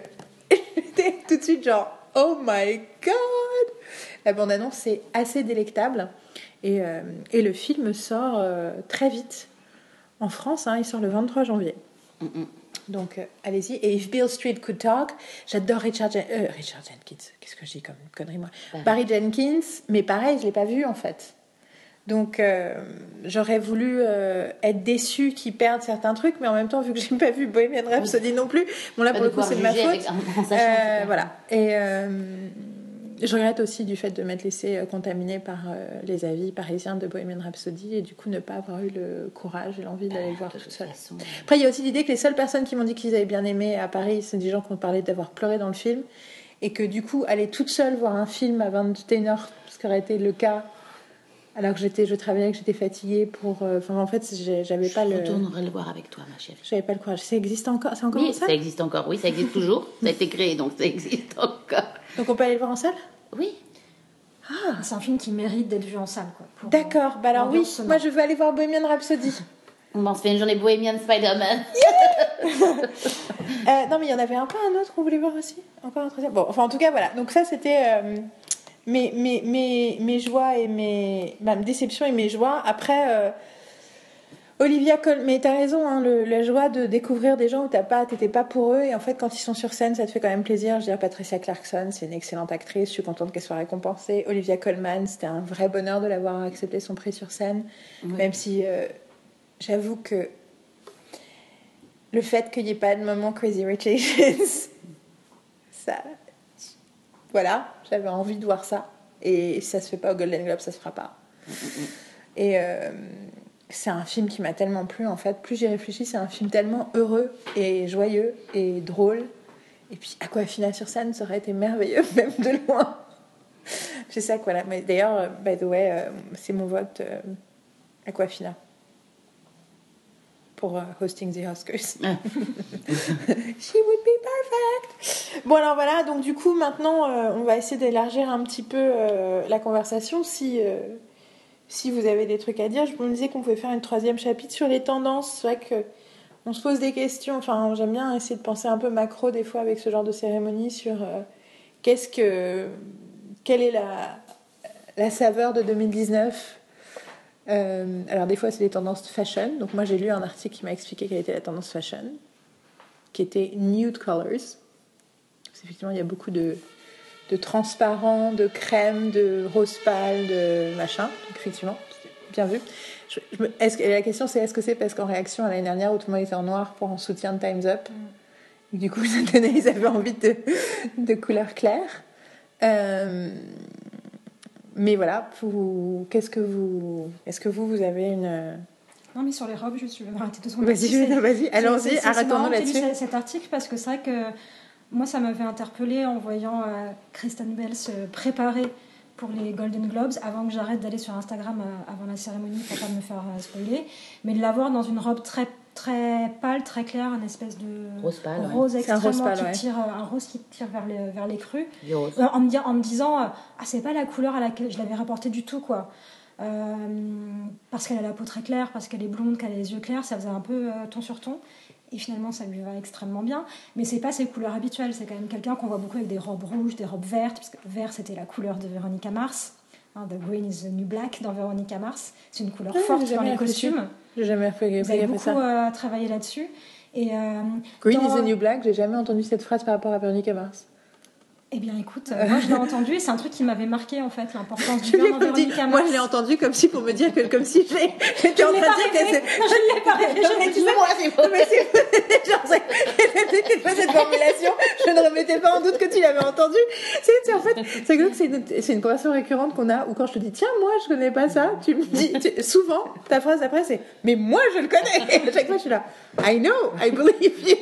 j'étais 0.52 1.16
tout 1.28 1.38
de 1.38 1.44
suite 1.44 1.64
genre 1.64 1.92
oh 2.16 2.38
my 2.42 2.78
god! 3.04 3.74
La 4.26 4.34
bande-annonce 4.34 4.88
est 4.88 5.02
assez 5.14 5.44
délectable 5.44 6.10
et, 6.64 6.82
euh, 6.82 7.02
et 7.32 7.42
le 7.42 7.54
film 7.54 7.94
sort 7.94 8.36
euh, 8.40 8.72
très 8.88 9.10
vite 9.10 9.48
en 10.20 10.30
France 10.30 10.68
hein, 10.68 10.78
il 10.78 10.86
sort 10.86 11.00
le 11.02 11.10
23 11.10 11.44
janvier. 11.44 11.76
Donc 12.88 13.18
euh, 13.18 13.24
allez-y. 13.44 13.76
Et 13.76 13.94
If 13.96 14.10
Bill 14.10 14.28
Street 14.28 14.56
Could 14.56 14.78
Talk 14.80 15.12
j'adore 15.48 15.80
Richard, 15.80 16.12
Jen- 16.12 16.26
euh, 16.32 16.48
Richard 16.56 16.82
Jenkins 16.84 17.24
qu'est-ce 17.40 17.56
que 17.56 17.66
je 17.66 17.72
dis 17.74 17.82
comme 17.82 17.96
connerie 18.16 18.38
moi? 18.38 18.50
Barry 18.84 19.08
Jenkins 19.08 19.60
mais 19.90 20.04
pareil 20.04 20.38
je 20.40 20.44
l'ai 20.46 20.52
pas 20.52 20.66
vu 20.66 20.86
en 20.86 20.94
fait 20.96 21.36
donc 22.10 22.40
euh, 22.40 22.74
j'aurais 23.24 23.60
voulu 23.60 24.00
euh, 24.00 24.50
être 24.62 24.84
déçue 24.84 25.32
qu'ils 25.34 25.56
perdent 25.56 25.82
certains 25.82 26.14
trucs, 26.14 26.36
mais 26.42 26.48
en 26.50 26.54
même 26.54 26.68
temps, 26.68 26.82
vu 26.82 26.94
que 26.94 27.00
j'ai 27.00 27.16
pas 27.16 27.32
vu 27.32 27.48
Bohemian 27.48 27.90
Rhapsody 27.90 28.34
non 28.34 28.48
plus, 28.48 28.66
bon 28.98 29.04
là 29.04 29.14
pour 29.14 29.24
le 29.24 29.30
coup 29.30 29.42
c'est 29.42 29.56
de 29.56 29.62
ma 29.62 29.74
faute. 29.74 30.06
Euh, 30.52 31.04
voilà. 31.06 31.38
Et 31.50 31.76
je 33.22 33.36
regrette 33.36 33.60
aussi 33.60 33.84
du 33.84 33.98
fait 33.98 34.12
de 34.12 34.24
m'être 34.24 34.44
laissée 34.44 34.82
contaminer 34.90 35.40
par 35.40 35.60
les 36.04 36.24
avis 36.24 36.54
parisiens 36.54 36.96
de 36.96 37.06
Bohemian 37.06 37.40
Rhapsody 37.42 37.96
et 37.96 38.02
du 38.02 38.16
coup 38.16 38.30
ne 38.30 38.40
pas 38.40 38.56
avoir 38.56 38.82
eu 38.82 38.90
le 38.90 39.30
courage 39.34 39.78
et 39.78 39.84
l'envie 39.84 40.08
d'aller 40.08 40.32
le 40.32 40.38
voir 40.38 40.52
toute 40.52 40.64
toute 40.64 40.72
seule. 40.72 40.88
façon, 40.88 41.16
Après, 41.42 41.58
il 41.58 41.62
y 41.62 41.66
a 41.66 41.70
aussi 41.70 41.82
l'idée 41.82 42.04
que 42.04 42.10
les 42.10 42.18
seules 42.18 42.36
personnes 42.36 42.64
qui 42.64 42.78
m'ont 42.78 42.86
dit 42.86 42.96
qu'ils 42.96 43.16
avaient 43.16 43.26
bien 43.26 43.44
aimé 43.44 43.76
à 43.76 43.90
Paris, 43.90 44.22
c'est 44.22 44.38
des 44.38 44.50
gens 44.50 44.62
qui 44.62 44.72
ont 44.72 44.78
parlé 44.78 45.02
d'avoir 45.02 45.32
pleuré 45.32 45.58
dans 45.58 45.68
le 45.68 45.74
film. 45.74 46.02
Et 46.62 46.72
que 46.72 46.84
du 46.84 47.04
coup, 47.04 47.24
aller 47.28 47.50
toute 47.50 47.70
seule 47.70 47.96
voir 47.96 48.16
un 48.16 48.26
film 48.26 48.62
à 48.62 48.70
21h, 48.70 49.40
ce 49.68 49.80
qui 49.80 49.86
aurait 49.86 50.00
été 50.00 50.18
le 50.18 50.32
cas, 50.32 50.66
alors 51.56 51.74
que 51.74 51.80
j'étais, 51.80 52.06
je 52.06 52.16
travaillais, 52.16 52.52
que 52.52 52.58
j'étais 52.58 52.74
fatiguée 52.74 53.26
pour. 53.26 53.58
euh, 53.64 53.80
Enfin, 53.80 53.96
en 53.98 54.08
fait, 54.08 54.24
j'avais 54.64 54.90
pas 54.90 55.06
je 55.06 55.10
le. 55.12 55.18
retournerai 55.18 55.62
le 55.64 55.70
voir 55.70 55.90
avec 55.90 56.10
toi, 56.10 56.24
ma 56.32 56.38
chérie. 56.40 56.58
J'avais 56.64 56.82
pas 56.82 56.94
le 56.94 57.00
courage. 57.00 57.20
Ça 57.22 57.36
existe 57.36 57.68
encore 57.68 57.92
C'est 57.96 58.06
encore 58.06 58.22
Oui, 58.22 58.30
en 58.30 58.34
salle? 58.34 58.48
ça 58.48 58.54
existe 58.54 58.82
encore. 58.82 59.06
Oui, 59.08 59.18
ça 59.18 59.28
existe 59.28 59.52
toujours. 59.54 59.88
Ça 60.02 60.08
a 60.08 60.12
été 60.12 60.28
créé, 60.30 60.56
donc 60.56 60.72
ça 60.78 60.86
existe 60.86 61.38
encore. 61.38 61.84
Donc 62.18 62.30
on 62.30 62.36
peut 62.36 62.44
aller 62.44 62.54
le 62.54 62.60
voir 62.60 62.72
en 62.72 62.76
salle? 62.76 62.94
Oui. 63.38 63.54
C'est 64.82 64.96
un 64.96 65.00
film 65.00 65.18
qui 65.20 65.32
mérite 65.32 65.68
d'être 65.68 65.84
vu 65.86 65.96
en 65.98 66.08
salle. 66.08 66.26
Quoi, 66.36 66.70
D'accord, 66.72 67.18
bah 67.22 67.30
alors 67.30 67.50
oui, 67.52 67.68
moi 67.86 68.00
je 68.00 68.10
veux 68.10 68.20
aller 68.20 68.34
voir 68.34 68.52
Bohemian 68.54 68.88
Rhapsody. 68.88 69.32
On 69.94 70.16
se 70.16 70.22
fait 70.22 70.32
une 70.32 70.38
journée 70.38 70.56
bohémienne 70.56 71.00
Spider-Man. 71.00 71.60
Euh, 73.68 73.86
non, 73.90 74.00
mais 74.00 74.06
il 74.08 74.10
y 74.10 74.14
en 74.14 74.20
avait 74.20 74.36
un 74.36 74.46
pas 74.46 74.58
un 74.72 74.80
autre 74.80 74.94
qu'on 74.94 75.04
voulait 75.04 75.18
voir 75.18 75.34
aussi 75.36 75.58
Encore 75.84 76.04
un 76.04 76.10
troisième 76.10 76.32
Bon, 76.32 76.46
enfin 76.48 76.64
en 76.64 76.70
tout 76.70 76.78
cas, 76.78 76.92
voilà. 76.92 77.10
Donc 77.16 77.30
ça, 77.32 77.44
c'était 77.44 77.78
euh, 77.88 78.16
mes, 78.90 79.12
mes, 79.12 79.42
mes, 79.42 79.98
mes 80.02 80.20
joies 80.20 80.58
et 80.58 80.68
mes... 80.68 81.38
Ma 81.42 81.56
déception 81.56 82.06
et 82.06 82.12
mes 82.12 82.30
joies. 82.30 82.62
Après, 82.66 83.06
euh, 83.10 83.32
Olivia 84.62 84.98
Colman, 84.98 85.26
mais 85.26 85.40
t'as 85.40 85.56
raison, 85.56 85.88
hein, 85.88 86.02
le, 86.02 86.26
la 86.26 86.44
joie 86.44 86.68
de 86.68 86.86
découvrir 86.86 87.38
des 87.38 87.48
gens 87.48 87.66
où 87.66 87.68
t'as 87.70 87.84
pas, 87.84 88.06
t'étais 88.06 88.28
pas 88.28 88.44
pour 88.44 88.74
eux, 88.74 88.84
et 88.84 88.94
en 88.94 89.00
fait 89.00 89.16
quand 89.18 89.34
ils 89.34 89.40
sont 89.40 89.54
sur 89.54 89.72
scène, 89.72 89.96
ça 89.96 90.06
te 90.06 90.12
fait 90.12 90.20
quand 90.20 90.28
même 90.28 90.44
plaisir. 90.44 90.76
Je 90.76 90.80
veux 90.80 90.92
dire, 90.92 91.00
Patricia 91.00 91.40
Clarkson, 91.40 91.88
c'est 91.92 92.08
une 92.08 92.14
excellente 92.14 92.52
actrice, 92.52 92.90
je 92.90 92.94
suis 92.94 93.04
contente 93.04 93.32
qu'elle 93.32 93.42
soit 93.42 93.56
récompensée. 93.56 94.26
Olivia 94.28 94.58
Colman, 94.58 95.08
c'était 95.08 95.28
un 95.28 95.40
vrai 95.40 95.70
bonheur 95.70 96.02
de 96.02 96.08
l'avoir 96.08 96.44
accepté 96.44 96.82
son 96.82 96.94
prix 96.94 97.14
sur 97.14 97.32
scène, 97.32 97.64
même 98.04 98.34
si 98.34 98.66
euh, 98.66 98.88
j'avoue 99.62 99.96
que 99.96 100.30
le 102.12 102.22
fait 102.22 102.52
qu'il 102.52 102.66
n'y 102.66 102.72
ait 102.72 102.76
pas 102.76 102.96
de 102.96 103.04
moment 103.06 103.32
Crazy 103.32 103.64
Rich 103.64 103.88
Asians, 103.88 104.46
ça, 105.72 106.04
voilà, 107.32 107.74
j'avais 107.90 108.10
envie 108.10 108.38
de 108.38 108.46
voir 108.46 108.64
ça, 108.66 108.90
et 109.22 109.62
ça 109.62 109.82
se 109.82 109.90
fait 109.90 109.98
pas 109.98 110.14
au 110.14 110.16
Golden 110.16 110.46
Globe, 110.46 110.60
ça 110.60 110.72
se 110.72 110.78
fera 110.78 110.92
pas. 110.92 111.16
Et 112.36 112.60
euh, 112.60 112.92
c'est 113.70 113.90
un 113.90 114.06
film 114.06 114.28
qui 114.28 114.42
m'a 114.42 114.54
tellement 114.54 114.86
plu 114.86 115.08
en 115.08 115.18
fait. 115.18 115.42
Plus 115.42 115.56
j'y 115.56 115.68
réfléchis, 115.68 116.06
c'est 116.06 116.18
un 116.18 116.28
film 116.28 116.50
tellement 116.50 116.90
heureux 116.96 117.32
et 117.56 117.88
joyeux 117.88 118.34
et 118.54 118.82
drôle. 118.82 119.26
Et 119.92 119.96
puis 119.96 120.18
Aquafina 120.20 120.74
sur 120.74 120.88
scène, 120.88 121.14
ça 121.14 121.24
aurait 121.24 121.38
été 121.38 121.54
merveilleux, 121.54 122.04
même 122.16 122.32
de 122.40 122.68
loin. 122.68 122.98
C'est 124.10 124.22
ça. 124.22 124.38
Mais 124.68 124.82
d'ailleurs, 124.82 125.18
euh, 125.18 125.28
by 125.28 125.58
the 125.58 125.64
way, 125.64 125.92
euh, 125.92 126.10
c'est 126.34 126.54
mon 126.54 126.66
vote 126.66 127.02
euh, 127.02 127.20
Aquafina 128.06 128.56
pour 130.60 130.78
euh, 130.78 130.82
hosting 131.00 131.32
the 131.32 131.48
Oscars. 131.50 131.98
Ah. 132.04 132.18
She 133.60 133.76
would 133.76 134.04
be 134.04 134.18
perfect. 134.22 135.46
Bon 135.46 135.56
alors 135.56 135.76
voilà, 135.76 136.04
donc 136.04 136.22
du 136.22 136.34
coup 136.34 136.54
maintenant 136.54 137.10
euh, 137.10 137.32
on 137.36 137.44
va 137.44 137.56
essayer 137.56 137.78
d'élargir 137.78 138.30
un 138.30 138.44
petit 138.44 138.64
peu 138.64 138.78
euh, 138.78 139.48
la 139.48 139.60
conversation. 139.60 140.22
Si 140.24 140.60
euh, 140.62 140.80
si 141.70 141.92
vous 141.92 142.06
avez 142.06 142.26
des 142.26 142.38
trucs 142.38 142.60
à 142.60 142.68
dire, 142.68 142.86
je 142.86 143.02
me 143.02 143.10
disais 143.10 143.30
qu'on 143.30 143.42
pouvait 143.42 143.56
faire 143.56 143.72
une 143.72 143.82
troisième 143.82 144.20
chapitre 144.20 144.54
sur 144.54 144.68
les 144.68 144.84
tendances. 144.84 145.32
C'est 145.32 145.48
vrai 145.48 145.60
que 145.60 145.86
on 146.46 146.52
se 146.52 146.62
pose 146.62 146.80
des 146.80 146.92
questions. 146.92 147.38
Enfin, 147.38 147.74
j'aime 147.76 147.94
bien 147.94 148.14
essayer 148.16 148.36
de 148.36 148.42
penser 148.42 148.68
un 148.68 148.78
peu 148.78 148.90
macro 148.90 149.32
des 149.32 149.46
fois 149.46 149.62
avec 149.62 149.80
ce 149.80 149.90
genre 149.90 150.04
de 150.04 150.12
cérémonie 150.12 150.72
sur 150.72 150.98
qu'est-ce 151.84 152.10
que 152.10 152.68
quelle 153.46 153.62
est 153.62 153.72
la 153.72 154.18
la 154.98 155.10
saveur 155.10 155.54
de 155.54 155.62
2019. 155.62 156.59
Euh, 157.50 158.04
alors 158.10 158.28
des 158.28 158.36
fois 158.36 158.52
c'est 158.52 158.64
les 158.64 158.70
tendances 158.70 159.08
fashion. 159.10 159.58
Donc 159.60 159.74
moi 159.74 159.86
j'ai 159.86 159.98
lu 159.98 160.10
un 160.10 160.22
article 160.22 160.56
qui 160.56 160.66
m'a 160.66 160.72
expliqué 160.72 161.08
quelle 161.08 161.20
était 161.20 161.34
la 161.34 161.42
tendance 161.42 161.72
fashion, 161.72 162.04
qui 163.14 163.22
était 163.22 163.52
nude 163.56 163.98
colors. 163.98 164.26
Parce 164.26 165.62
qu'effectivement 165.62 165.92
il 165.92 165.98
y 165.98 166.02
a 166.02 166.06
beaucoup 166.06 166.32
de 166.32 166.58
de 167.32 167.38
transparent, 167.38 168.34
de 168.34 168.48
crème, 168.48 169.12
de 169.12 169.48
rose 169.54 169.78
pâle, 169.86 170.26
de 170.28 170.76
machin. 170.76 171.04
Donc 171.04 171.38
effectivement, 171.38 171.78
bien 172.34 172.46
vu. 172.46 172.60
Est-ce 173.60 173.88
la 173.88 174.02
question 174.02 174.28
c'est 174.28 174.40
est-ce 174.40 174.54
que 174.54 174.62
c'est 174.62 174.76
parce 174.76 174.94
qu'en 174.94 175.06
réaction 175.06 175.46
à 175.46 175.50
l'année 175.50 175.64
dernière 175.64 175.94
où 175.94 175.98
tout 175.98 176.08
le 176.08 176.14
monde 176.14 176.26
était 176.26 176.36
en 176.36 176.44
noir 176.44 176.74
pour 176.76 176.90
en 176.90 176.98
soutien 176.98 177.34
de 177.34 177.40
Time's 177.40 177.66
Up 177.66 177.90
du 178.74 178.90
coup 178.90 179.04
cette 179.06 179.36
année 179.36 179.54
ils 179.56 179.68
avaient 179.68 179.88
envie 179.88 180.14
de, 180.14 180.36
de 180.98 181.14
couleurs 181.16 181.54
claires. 181.54 182.04
Euh, 182.62 183.30
mais 184.80 184.96
voilà, 184.96 185.30
qu'est-ce 186.10 186.30
que 186.30 186.40
vous, 186.40 187.08
est-ce 187.26 187.40
que 187.40 187.50
vous 187.50 187.68
vous 187.68 187.82
avez 187.82 188.08
une 188.08 188.58
Non, 189.16 189.24
mais 189.24 189.32
sur 189.32 189.46
les 189.48 189.56
robes, 189.56 189.76
je 189.78 190.04
vais 190.04 190.12
m'arrêter 190.12 190.40
deux 190.44 190.50
secondes. 190.50 190.66
Vas-y, 190.66 191.06
vas-y, 191.20 191.50
allons-y, 191.50 191.98
lu 192.50 192.52
là-dessus. 192.58 192.80
ce- 192.94 193.00
cet 193.00 193.14
article 193.14 193.48
parce 193.52 193.68
que 193.68 193.78
c'est 193.78 193.90
vrai 193.96 194.00
que 194.04 194.36
moi, 194.92 195.06
ça 195.06 195.20
m'avait 195.20 195.44
interpellée 195.44 196.06
en 196.06 196.18
voyant 196.18 196.62
euh, 196.64 196.90
Kristen 197.14 197.54
Bell 197.54 197.76
se 197.76 197.92
préparer 198.12 198.64
pour 199.18 199.30
les 199.30 199.52
Golden 199.52 199.88
Globes 199.88 200.14
avant 200.24 200.48
que 200.48 200.54
j'arrête 200.54 200.80
d'aller 200.80 200.98
sur 200.98 201.14
Instagram 201.14 201.62
euh, 201.62 201.92
avant 201.92 202.06
la 202.10 202.16
cérémonie 202.16 202.60
pour 202.68 202.80
pas 202.80 202.88
me 202.88 203.02
faire 203.02 203.24
euh, 203.36 203.40
spoiler. 203.40 203.86
Mais 204.24 204.34
de 204.34 204.40
la 204.42 204.52
voir 204.52 204.72
dans 204.72 204.82
une 204.82 204.98
robe 204.98 205.22
très 205.22 205.48
très 205.76 206.30
pâle, 206.42 206.64
très 206.64 206.84
claire, 206.84 207.12
un 207.14 207.22
espèce 207.22 207.58
de 207.58 207.88
Rose 208.02 208.20
pâle, 208.20 208.42
ouais. 208.42 208.48
C'est 208.48 208.48
un 208.50 208.50
rose 208.60 208.76
extrêmement 208.76 209.24
pâle, 209.24 209.52
qui 209.52 209.60
tire, 209.60 209.78
euh, 209.80 210.00
un 210.02 210.04
rose 210.04 210.26
qui 210.26 210.40
tire 210.40 210.68
vers 210.68 210.86
les, 210.86 211.10
vers 211.12 211.28
les 211.28 211.40
rose. 211.94 212.14
Euh, 212.20 212.26
en 212.34 212.40
me, 212.40 212.50
disant- 212.50 212.66
en 212.66 212.74
me 212.74 212.82
disant 212.82 213.20
euh, 213.20 213.26
ah 213.58 213.64
c'est 213.66 213.82
pas 213.82 213.94
la 213.94 214.06
couleur 214.06 214.36
à 214.36 214.40
laquelle 214.40 214.72
je 214.72 214.78
l'avais 214.78 214.96
rapporté 214.96 215.30
du 215.30 215.44
tout 215.44 215.60
quoi. 215.62 215.90
Euh, 216.42 216.76
parce 217.70 217.88
qu'elle 217.88 217.98
a 217.98 218.02
la 218.02 218.12
peau 218.14 218.24
très 218.24 218.42
claire 218.42 218.72
parce 218.72 218.88
qu'elle 218.88 219.04
est 219.04 219.08
blonde 219.10 219.38
qu'elle 219.38 219.52
a 219.52 219.56
les 219.56 219.74
yeux 219.74 219.82
clairs 219.82 220.06
ça 220.06 220.16
faisait 220.16 220.30
un 220.30 220.40
peu 220.40 220.70
euh, 220.70 220.86
ton 220.90 221.02
sur 221.02 221.20
ton. 221.20 221.40
Et 221.92 221.98
finalement 221.98 222.32
ça 222.32 222.46
lui 222.46 222.62
va 222.62 222.76
extrêmement 222.78 223.24
bien. 223.24 223.46
Mais 223.76 223.84
c'est 223.84 224.00
pas 224.00 224.12
ses 224.12 224.28
couleurs 224.28 224.54
habituelles. 224.54 224.94
C'est 224.94 225.06
quand 225.06 225.16
même 225.16 225.28
quelqu'un 225.28 225.56
qu'on 225.56 225.68
voit 225.68 225.80
beaucoup 225.80 225.98
avec 225.98 226.08
des 226.08 226.20
robes 226.20 226.44
rouges 226.44 226.76
des 226.76 226.86
robes 226.86 227.04
vertes 227.06 227.38
parce 227.38 227.50
que 227.50 227.58
vert 227.66 227.92
c'était 227.94 228.16
la 228.16 228.26
couleur 228.26 228.58
de 228.58 228.68
Véronica 228.68 229.12
Mars 229.12 229.54
hein, 229.96 230.08
the 230.10 230.18
green 230.20 230.46
is 230.46 230.64
the 230.64 230.72
new 230.72 230.86
black 230.86 231.22
dans 231.22 231.34
Véronica 231.34 231.78
Mars 231.80 232.14
c'est 232.32 232.44
une 232.44 232.52
couleur 232.52 232.74
Ah, 232.76 232.80
forte 232.80 233.12
dans 233.14 233.22
les 233.22 233.36
costumes 233.36 233.88
J'ai 234.18 234.24
jamais 234.26 234.52
fait, 234.52 234.82
vous 234.82 234.92
avez 234.92 235.08
beaucoup 235.08 235.20
ça. 235.20 235.68
euh, 235.68 235.72
travaillé 235.72 236.08
là-dessus 236.08 236.48
et 236.94 237.12
euh, 237.16 237.42
Green 237.82 238.00
dans- 238.00 238.16
is 238.18 238.20
the 238.22 238.24
new 238.24 238.36
black. 238.36 238.64
J'ai 238.64 238.74
jamais 238.74 238.96
entendu 238.98 239.22
cette 239.24 239.44
phrase 239.44 239.64
par 239.64 239.76
rapport 239.76 239.94
à 239.94 240.00
Véronica 240.00 240.34
Mars. 240.34 240.68
Eh 241.52 241.60
bien 241.60 241.74
écoute 241.80 242.12
euh, 242.12 242.26
moi 242.30 242.38
je 242.44 242.48
l'ai 242.48 242.54
entendu 242.54 242.94
et 242.94 243.00
c'est 243.00 243.10
un 243.10 243.16
truc 243.18 243.32
qui 243.32 243.44
m'avait 243.44 243.66
marqué 243.66 244.02
en 244.02 244.10
fait 244.12 244.28
l'importance 244.36 244.82
du 244.84 244.92
Je 244.92 244.98
l'ai 244.98 245.10
vert 245.10 245.18
dans 245.20 245.68
Moi, 245.68 245.82
je 245.88 245.92
l'ai 245.92 245.98
entendu 246.00 246.38
comme 246.38 246.54
si 246.54 246.68
pour 246.68 246.82
me 246.82 246.92
dire 246.92 247.12
que 247.14 247.22
comme 247.28 247.44
si 247.46 247.66
j'étais 247.68 248.44
en 248.44 248.50
Je 248.50 248.54
l'ai 248.54 248.62
train 248.62 248.76
de 248.76 248.92
dire 248.94 249.22
que 249.22 249.48
je 249.50 249.56
ne 249.56 249.76
l'ai 249.76 249.82
pas 249.82 249.94
rêvé. 249.94 250.22
Moi, 250.22 250.30
c'est 251.00 251.16
pas- 251.16 251.28
mais 251.32 251.48
c'est 251.50 251.68
cette 253.82 253.92
formulation. 253.92 254.52
Je 254.86 254.92
ne 254.92 255.00
remettais 255.10 255.40
pas 255.40 255.58
en 255.58 255.62
doute 255.62 255.78
que 255.78 255.86
tu 255.86 256.02
l'avais 256.02 256.24
entendu. 256.24 256.58
C'est, 257.02 257.34
en 257.34 257.40
fait, 257.40 257.56
c'est 257.86 257.98
que 257.98 258.14
c'est 258.14 258.26
une, 258.26 258.44
une 258.76 258.82
conversation 258.82 259.12
récurrente 259.12 259.56
qu'on 259.56 259.70
a 259.70 259.86
où 259.88 259.94
quand 259.94 260.08
je 260.08 260.14
te 260.14 260.20
dis 260.20 260.32
tiens 260.32 260.48
moi 260.62 260.72
je 260.84 260.90
connais 260.94 261.12
pas 261.12 261.30
ça, 261.30 261.54
tu 261.66 261.76
me 261.76 261.84
dis 261.84 262.14
tu- 262.14 262.44
souvent 262.44 262.86
ta 263.08 263.22
phrase 263.22 263.42
après 263.42 263.64
c'est 263.64 263.80
mais 264.04 264.16
moi 264.16 264.42
je 264.56 264.62
le 264.62 264.68
connais. 264.68 265.16
Et 265.16 265.28
à 265.28 265.32
chaque 265.32 265.48
fois 265.48 265.56
je 265.58 265.62
suis 265.62 265.70
là 265.70 265.84
I 266.28 266.40
know, 266.40 266.74
I 266.84 266.92
believe 266.92 267.48
you. 267.48 267.56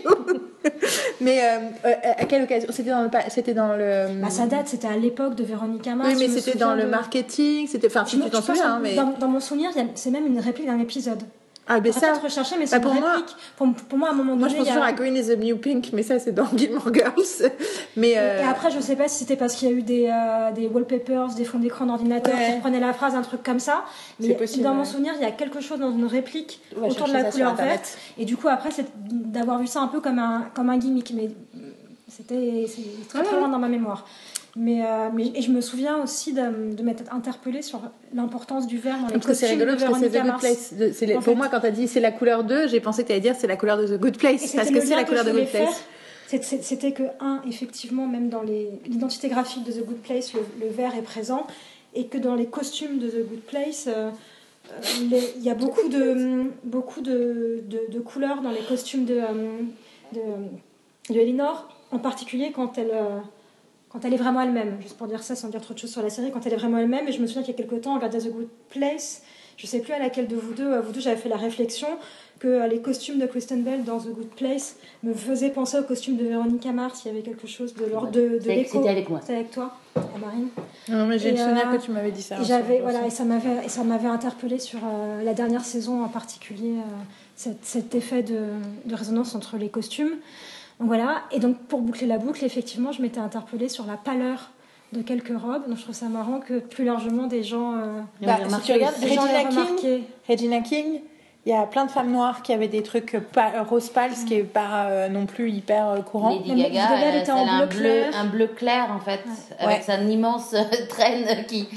mais 1.22 1.40
euh, 1.44 1.58
euh, 1.86 1.94
à 2.18 2.26
quelle 2.26 2.44
occasion? 2.44 2.70
C'était 2.72 2.90
dans 2.90 3.04
le, 3.04 3.10
c'était 3.30 3.54
dans 3.54 3.74
le. 3.76 4.08
Bah, 4.22 4.30
ça 4.30 4.46
date, 4.48 4.68
c'était 4.68 4.88
à 4.88 4.98
l'époque 4.98 5.36
de 5.36 5.44
Véronica 5.44 5.96
Mars. 5.96 6.10
oui 6.10 6.16
mais 6.20 6.28
c'était 6.40 6.58
dans 6.58 6.76
le 6.76 6.88
marketing. 6.88 7.68
C'était 7.68 7.88
enfin 7.88 8.06
si 8.06 8.20
tu 8.20 8.30
t'en 8.30 8.42
souviens 8.42 8.74
en- 8.74 8.76
hein, 8.76 8.80
mais 8.82 8.96
dans, 8.96 9.12
dans 9.20 9.28
mon 9.28 9.40
souvenir, 9.40 9.70
c'est 9.96 10.12
même 10.12 10.26
une 10.28 10.40
réplique 10.40 10.68
d'un 10.68 10.80
épisode. 10.80 11.22
Ah 11.70 11.80
mais 11.82 11.92
Ça, 11.92 12.00
ça. 12.00 12.14
recherché, 12.20 12.56
mais 12.58 12.66
bah, 12.66 12.80
pour 12.80 12.94
moi-. 12.94 13.18
Pour, 13.58 13.74
pour 13.74 13.98
moi, 14.00 14.10
à 14.10 14.12
un 14.12 14.16
moment 14.16 14.36
Moi, 14.36 14.48
donné, 14.48 14.60
je 14.60 14.64
pense 14.64 14.68
y 14.68 14.70
a- 14.70 14.74
toujours 14.74 14.88
à 14.88 14.94
Green 14.94 15.16
is 15.16 15.28
the 15.28 15.38
New 15.38 15.58
Pink, 15.58 15.90
mais 15.94 16.04
ça, 16.04 16.18
c'est 16.20 16.32
dans 16.32 16.48
Gilmore 16.58 16.94
Girls. 16.94 17.52
Mais 17.96 18.12
Et, 18.12 18.18
euh, 18.18 18.42
et 18.42 18.46
après, 18.46 18.72
je 18.72 18.80
sais 18.80 18.96
pas 18.96 19.08
si 19.08 19.20
c'était 19.20 19.36
parce 19.36 19.56
qu'il 19.56 19.70
y 19.70 19.72
a 19.72 19.76
eu 19.76 19.82
des, 19.84 20.08
euh, 20.12 20.52
des 20.54 20.68
wallpapers, 20.68 21.28
des 21.36 21.44
fonds 21.46 21.60
d'écran 21.60 21.86
d'ordinateur 21.86 22.34
Ouais. 22.34 22.46
qui 22.46 22.52
reprenaient 22.56 22.80
la 22.80 22.94
phrase, 22.94 23.16
un 23.16 23.22
truc 23.22 23.44
comme 23.44 23.60
ça. 23.60 23.84
Mais 24.20 24.34
possible, 24.34 24.64
dans 24.64 24.74
mon 24.74 24.86
souvenir, 24.86 25.14
il 25.18 25.22
y 25.22 25.26
a 25.26 25.32
quelque 25.32 25.60
chose 25.62 25.80
dans 25.80 25.92
une 25.92 26.06
réplique 26.06 26.62
autour 26.82 27.08
de 27.08 27.14
la 27.14 27.24
couleur 27.26 27.56
verte. 27.56 27.98
Et 28.18 28.26
du 28.26 28.38
coup, 28.38 28.48
après, 28.48 28.72
c'est 28.72 28.86
d'avoir 28.96 29.60
vu 29.60 29.68
ça 29.68 29.82
un 29.82 29.88
peu 29.88 30.00
comme 30.00 30.20
un, 30.20 30.46
comme 30.54 30.70
un 30.70 30.78
gimmick. 30.78 31.14
Mais 31.16 31.30
c'était 32.10 32.66
c'est 32.68 33.08
très 33.10 33.24
très 33.24 33.36
loin 33.38 33.50
dans 33.50 33.60
ma 33.60 33.68
mémoire. 33.68 34.06
Mais, 34.60 34.84
euh, 34.84 35.10
mais 35.14 35.28
et 35.36 35.44
je 35.44 35.52
me 35.52 35.62
souviens 35.62 36.02
aussi 36.02 36.34
de, 36.34 36.74
de 36.74 36.82
m'être 36.82 37.04
interpellée 37.14 37.62
sur 37.62 37.80
l'importance 38.16 38.66
du 38.66 38.80
vert 38.80 38.98
dans 39.00 39.06
les 39.08 39.14
parce 39.14 39.26
que 39.28 39.34
c'est 39.36 39.46
costumes 39.46 39.60
rigolo 39.60 39.78
de 39.78 39.86
parce 39.86 40.00
que 40.00 40.10
c'est 40.10 40.20
The 40.20 40.24
Good. 40.24 40.40
Place. 40.40 40.74
De- 40.74 41.14
pour 41.14 41.24
fait. 41.24 41.36
moi, 41.36 41.48
quand 41.50 41.60
t'as 41.60 41.70
dit 41.70 41.88
c'est 41.88 42.00
la 42.00 42.12
couleur 42.12 42.44
2, 42.44 42.68
j'ai 42.68 42.80
pensé 42.80 43.04
que 43.04 43.10
t'allais 43.10 43.20
dire 43.20 43.36
c'est 43.38 43.46
la 43.46 43.56
couleur 43.56 43.78
de 43.78 43.86
The 43.86 44.00
Good 44.00 44.18
Place. 44.18 44.54
Parce 44.56 44.72
que 44.72 44.82
c'est 44.82 44.96
la 44.96 45.04
couleur 45.04 45.26
de 45.26 45.32
Good 45.32 45.48
Place. 45.48 45.84
C'était 46.28 46.92
que, 46.92 47.04
un, 47.20 47.42
effectivement, 47.48 48.08
même 48.08 48.30
dans 48.30 48.42
l'identité 48.42 49.30
graphique 49.30 49.64
de 49.64 49.72
The 49.72 49.86
Good 49.86 49.98
Place, 50.02 50.34
le, 50.34 50.42
le 50.60 50.68
vert 50.72 50.94
est 50.98 51.02
présent, 51.04 51.46
et 51.94 52.08
que 52.08 52.18
dans 52.18 52.36
les 52.36 52.48
costumes 52.48 52.98
de 53.00 53.08
The 53.10 53.30
Good 53.30 53.42
Place, 53.42 53.88
euh, 53.88 54.10
euh, 54.72 55.20
il 55.38 55.44
y 55.44 55.50
a 55.50 55.54
beaucoup 55.56 55.88
de, 55.88 56.46
beaucoup 56.64 57.02
de, 57.02 57.62
de- 57.66 57.94
de 57.94 58.00
couleurs 58.00 58.42
dans 58.42 58.52
les 58.52 58.60
costumes 58.68 59.06
de, 59.06 59.22
de, 60.14 61.14
de 61.14 61.20
Elinor, 61.20 61.70
en 61.92 62.00
particulier 62.00 62.52
quand 62.54 62.78
elle, 62.78 62.92
quand 63.90 64.04
elle 64.06 64.14
est 64.14 64.18
vraiment 64.18 64.42
elle-même. 64.42 64.78
Juste 64.82 64.98
pour 64.98 65.08
dire 65.08 65.24
ça, 65.24 65.36
sans 65.36 65.50
dire 65.50 65.62
trop 65.62 65.74
de 65.74 65.80
choses 65.80 65.92
sur 65.92 66.02
la 66.02 66.10
série, 66.10 66.32
quand 66.32 66.46
elle 66.46 66.54
est 66.54 66.58
vraiment 66.58 66.78
elle-même, 66.78 67.08
et 67.08 67.12
je 67.12 67.22
me 67.22 67.28
souviens 67.28 67.44
qu'il 67.44 67.56
y 67.56 67.58
a 67.58 67.64
quelques 67.64 67.82
temps, 67.82 67.92
on 67.92 67.96
regardait 67.96 68.20
The 68.20 68.32
Good 68.32 68.50
Place, 68.70 69.24
je 69.58 69.66
sais 69.66 69.80
plus 69.80 69.94
à 69.94 70.00
laquelle 70.00 70.28
de 70.28 70.36
vous 70.36 70.54
deux, 70.54 70.74
à 70.74 70.82
vous 70.82 70.92
deux, 70.92 71.00
j'avais 71.00 71.16
fait 71.16 71.30
la 71.30 71.38
réflexion 71.38 71.88
que 72.40 72.48
euh, 72.48 72.68
les 72.68 72.80
costumes 72.80 73.18
de 73.18 73.26
Kristen 73.26 73.64
Bell 73.64 73.84
dans 73.84 73.98
The 73.98 74.10
Good 74.10 74.30
Place 74.36 74.76
me 75.02 75.14
faisaient 75.14 75.50
penser 75.50 75.80
aux 75.80 75.84
costumes 75.84 76.18
de 76.18 76.26
Véronica 76.26 76.72
Mars. 76.72 77.02
Il 77.04 77.08
y 77.08 77.12
avait 77.12 77.24
quelque 77.24 77.48
chose 77.48 77.74
de 77.74 77.86
l'ordre 77.86 78.12
de, 78.12 78.38
de 78.38 78.48
l'écho. 78.48 78.78
C'était 78.78 78.90
avec 78.90 79.10
moi. 79.10 79.20
C'était 79.22 79.34
avec 79.34 79.50
toi, 79.50 79.74
à 79.96 80.18
Marine. 80.20 80.50
Non, 80.88 81.08
mais 81.08 81.18
j'ai 81.18 81.32
le 81.32 81.38
souvenir 81.38 81.68
euh, 81.68 81.76
que 81.78 81.82
tu 81.82 81.90
m'avais 81.90 82.12
dit 82.12 82.22
ça. 82.22 82.36
Hein, 82.38 82.44
j'avais 82.44 82.82
voilà 82.82 83.08
et 83.08 83.10
ça 83.10 83.24
m'avait 83.24 83.66
et 83.66 83.70
ça 83.70 83.84
m'avait 83.84 84.08
interpellé 84.08 84.60
sur 84.60 84.80
euh, 84.84 85.24
la 85.24 85.34
dernière 85.34 85.66
saison 85.66 86.04
en 86.04 86.10
particulier 86.10 86.76
euh, 86.78 87.04
cet, 87.36 87.66
cet 87.66 87.96
effet 87.96 88.22
de, 88.22 88.38
de 88.86 88.96
résonance 88.96 89.34
entre 89.34 89.58
les 89.58 89.70
costumes. 89.70 90.12
Donc 90.80 90.88
voilà 90.90 91.24
et 91.32 91.40
donc 91.40 91.58
pour 91.68 91.82
boucler 91.82 92.06
la 92.08 92.18
boucle 92.18 92.44
effectivement 92.46 92.92
je 92.92 93.02
m'étais 93.02 93.20
interpellée 93.20 93.70
sur 93.70 93.86
la 93.86 93.98
pâleur 93.98 94.52
de 94.94 95.02
quelques 95.02 95.30
robes 95.38 95.68
donc 95.68 95.78
je 95.78 95.84
trouve 95.84 95.96
ça 95.96 96.08
marrant 96.08 96.40
que 96.40 96.60
plus 96.60 96.86
largement 96.86 97.28
des 97.28 97.44
gens 97.44 97.74
euh, 97.76 98.02
Bah, 98.22 98.34
a 98.34 98.38
si 98.38 98.44
remarqué 98.44 98.66
tu 98.68 98.74
regardes- 98.74 99.00
des 99.00 99.14
gens 99.14 99.22
Regina 99.24 99.44
King. 99.76 100.04
Regina 100.30 100.60
King, 100.62 101.02
il 101.46 101.52
y 101.52 101.56
a 101.56 101.64
plein 101.64 101.86
de 101.86 101.92
femmes 101.92 102.12
noires 102.12 102.42
qui 102.42 102.54
avaient 102.54 102.68
des 102.68 102.84
trucs 102.84 103.16
rose 103.70 103.90
pâle, 103.90 104.14
ce 104.16 104.26
qui 104.26 104.36
est 104.36 104.44
pas 104.44 104.86
euh, 104.88 105.10
non 105.10 105.26
plus 105.26 105.50
hyper 105.50 105.88
euh, 105.90 106.02
courant. 106.02 106.30
Lady 106.30 106.50
Gaga, 106.56 106.70
Gaga, 106.70 106.90
elle 106.96 107.04
elle, 107.16 107.22
était 107.22 107.32
elle 107.32 107.38
en 107.38 107.48
a 107.48 107.52
un 107.52 107.66
bleu 107.66 108.04
un 108.14 108.26
bleu 108.26 108.48
clair 108.48 108.88
en 108.96 109.00
fait, 109.00 109.22
avec 109.60 109.88
Ouais. 109.88 110.12
immense 110.12 110.54
traîne 110.90 111.46
qui, 111.48 111.68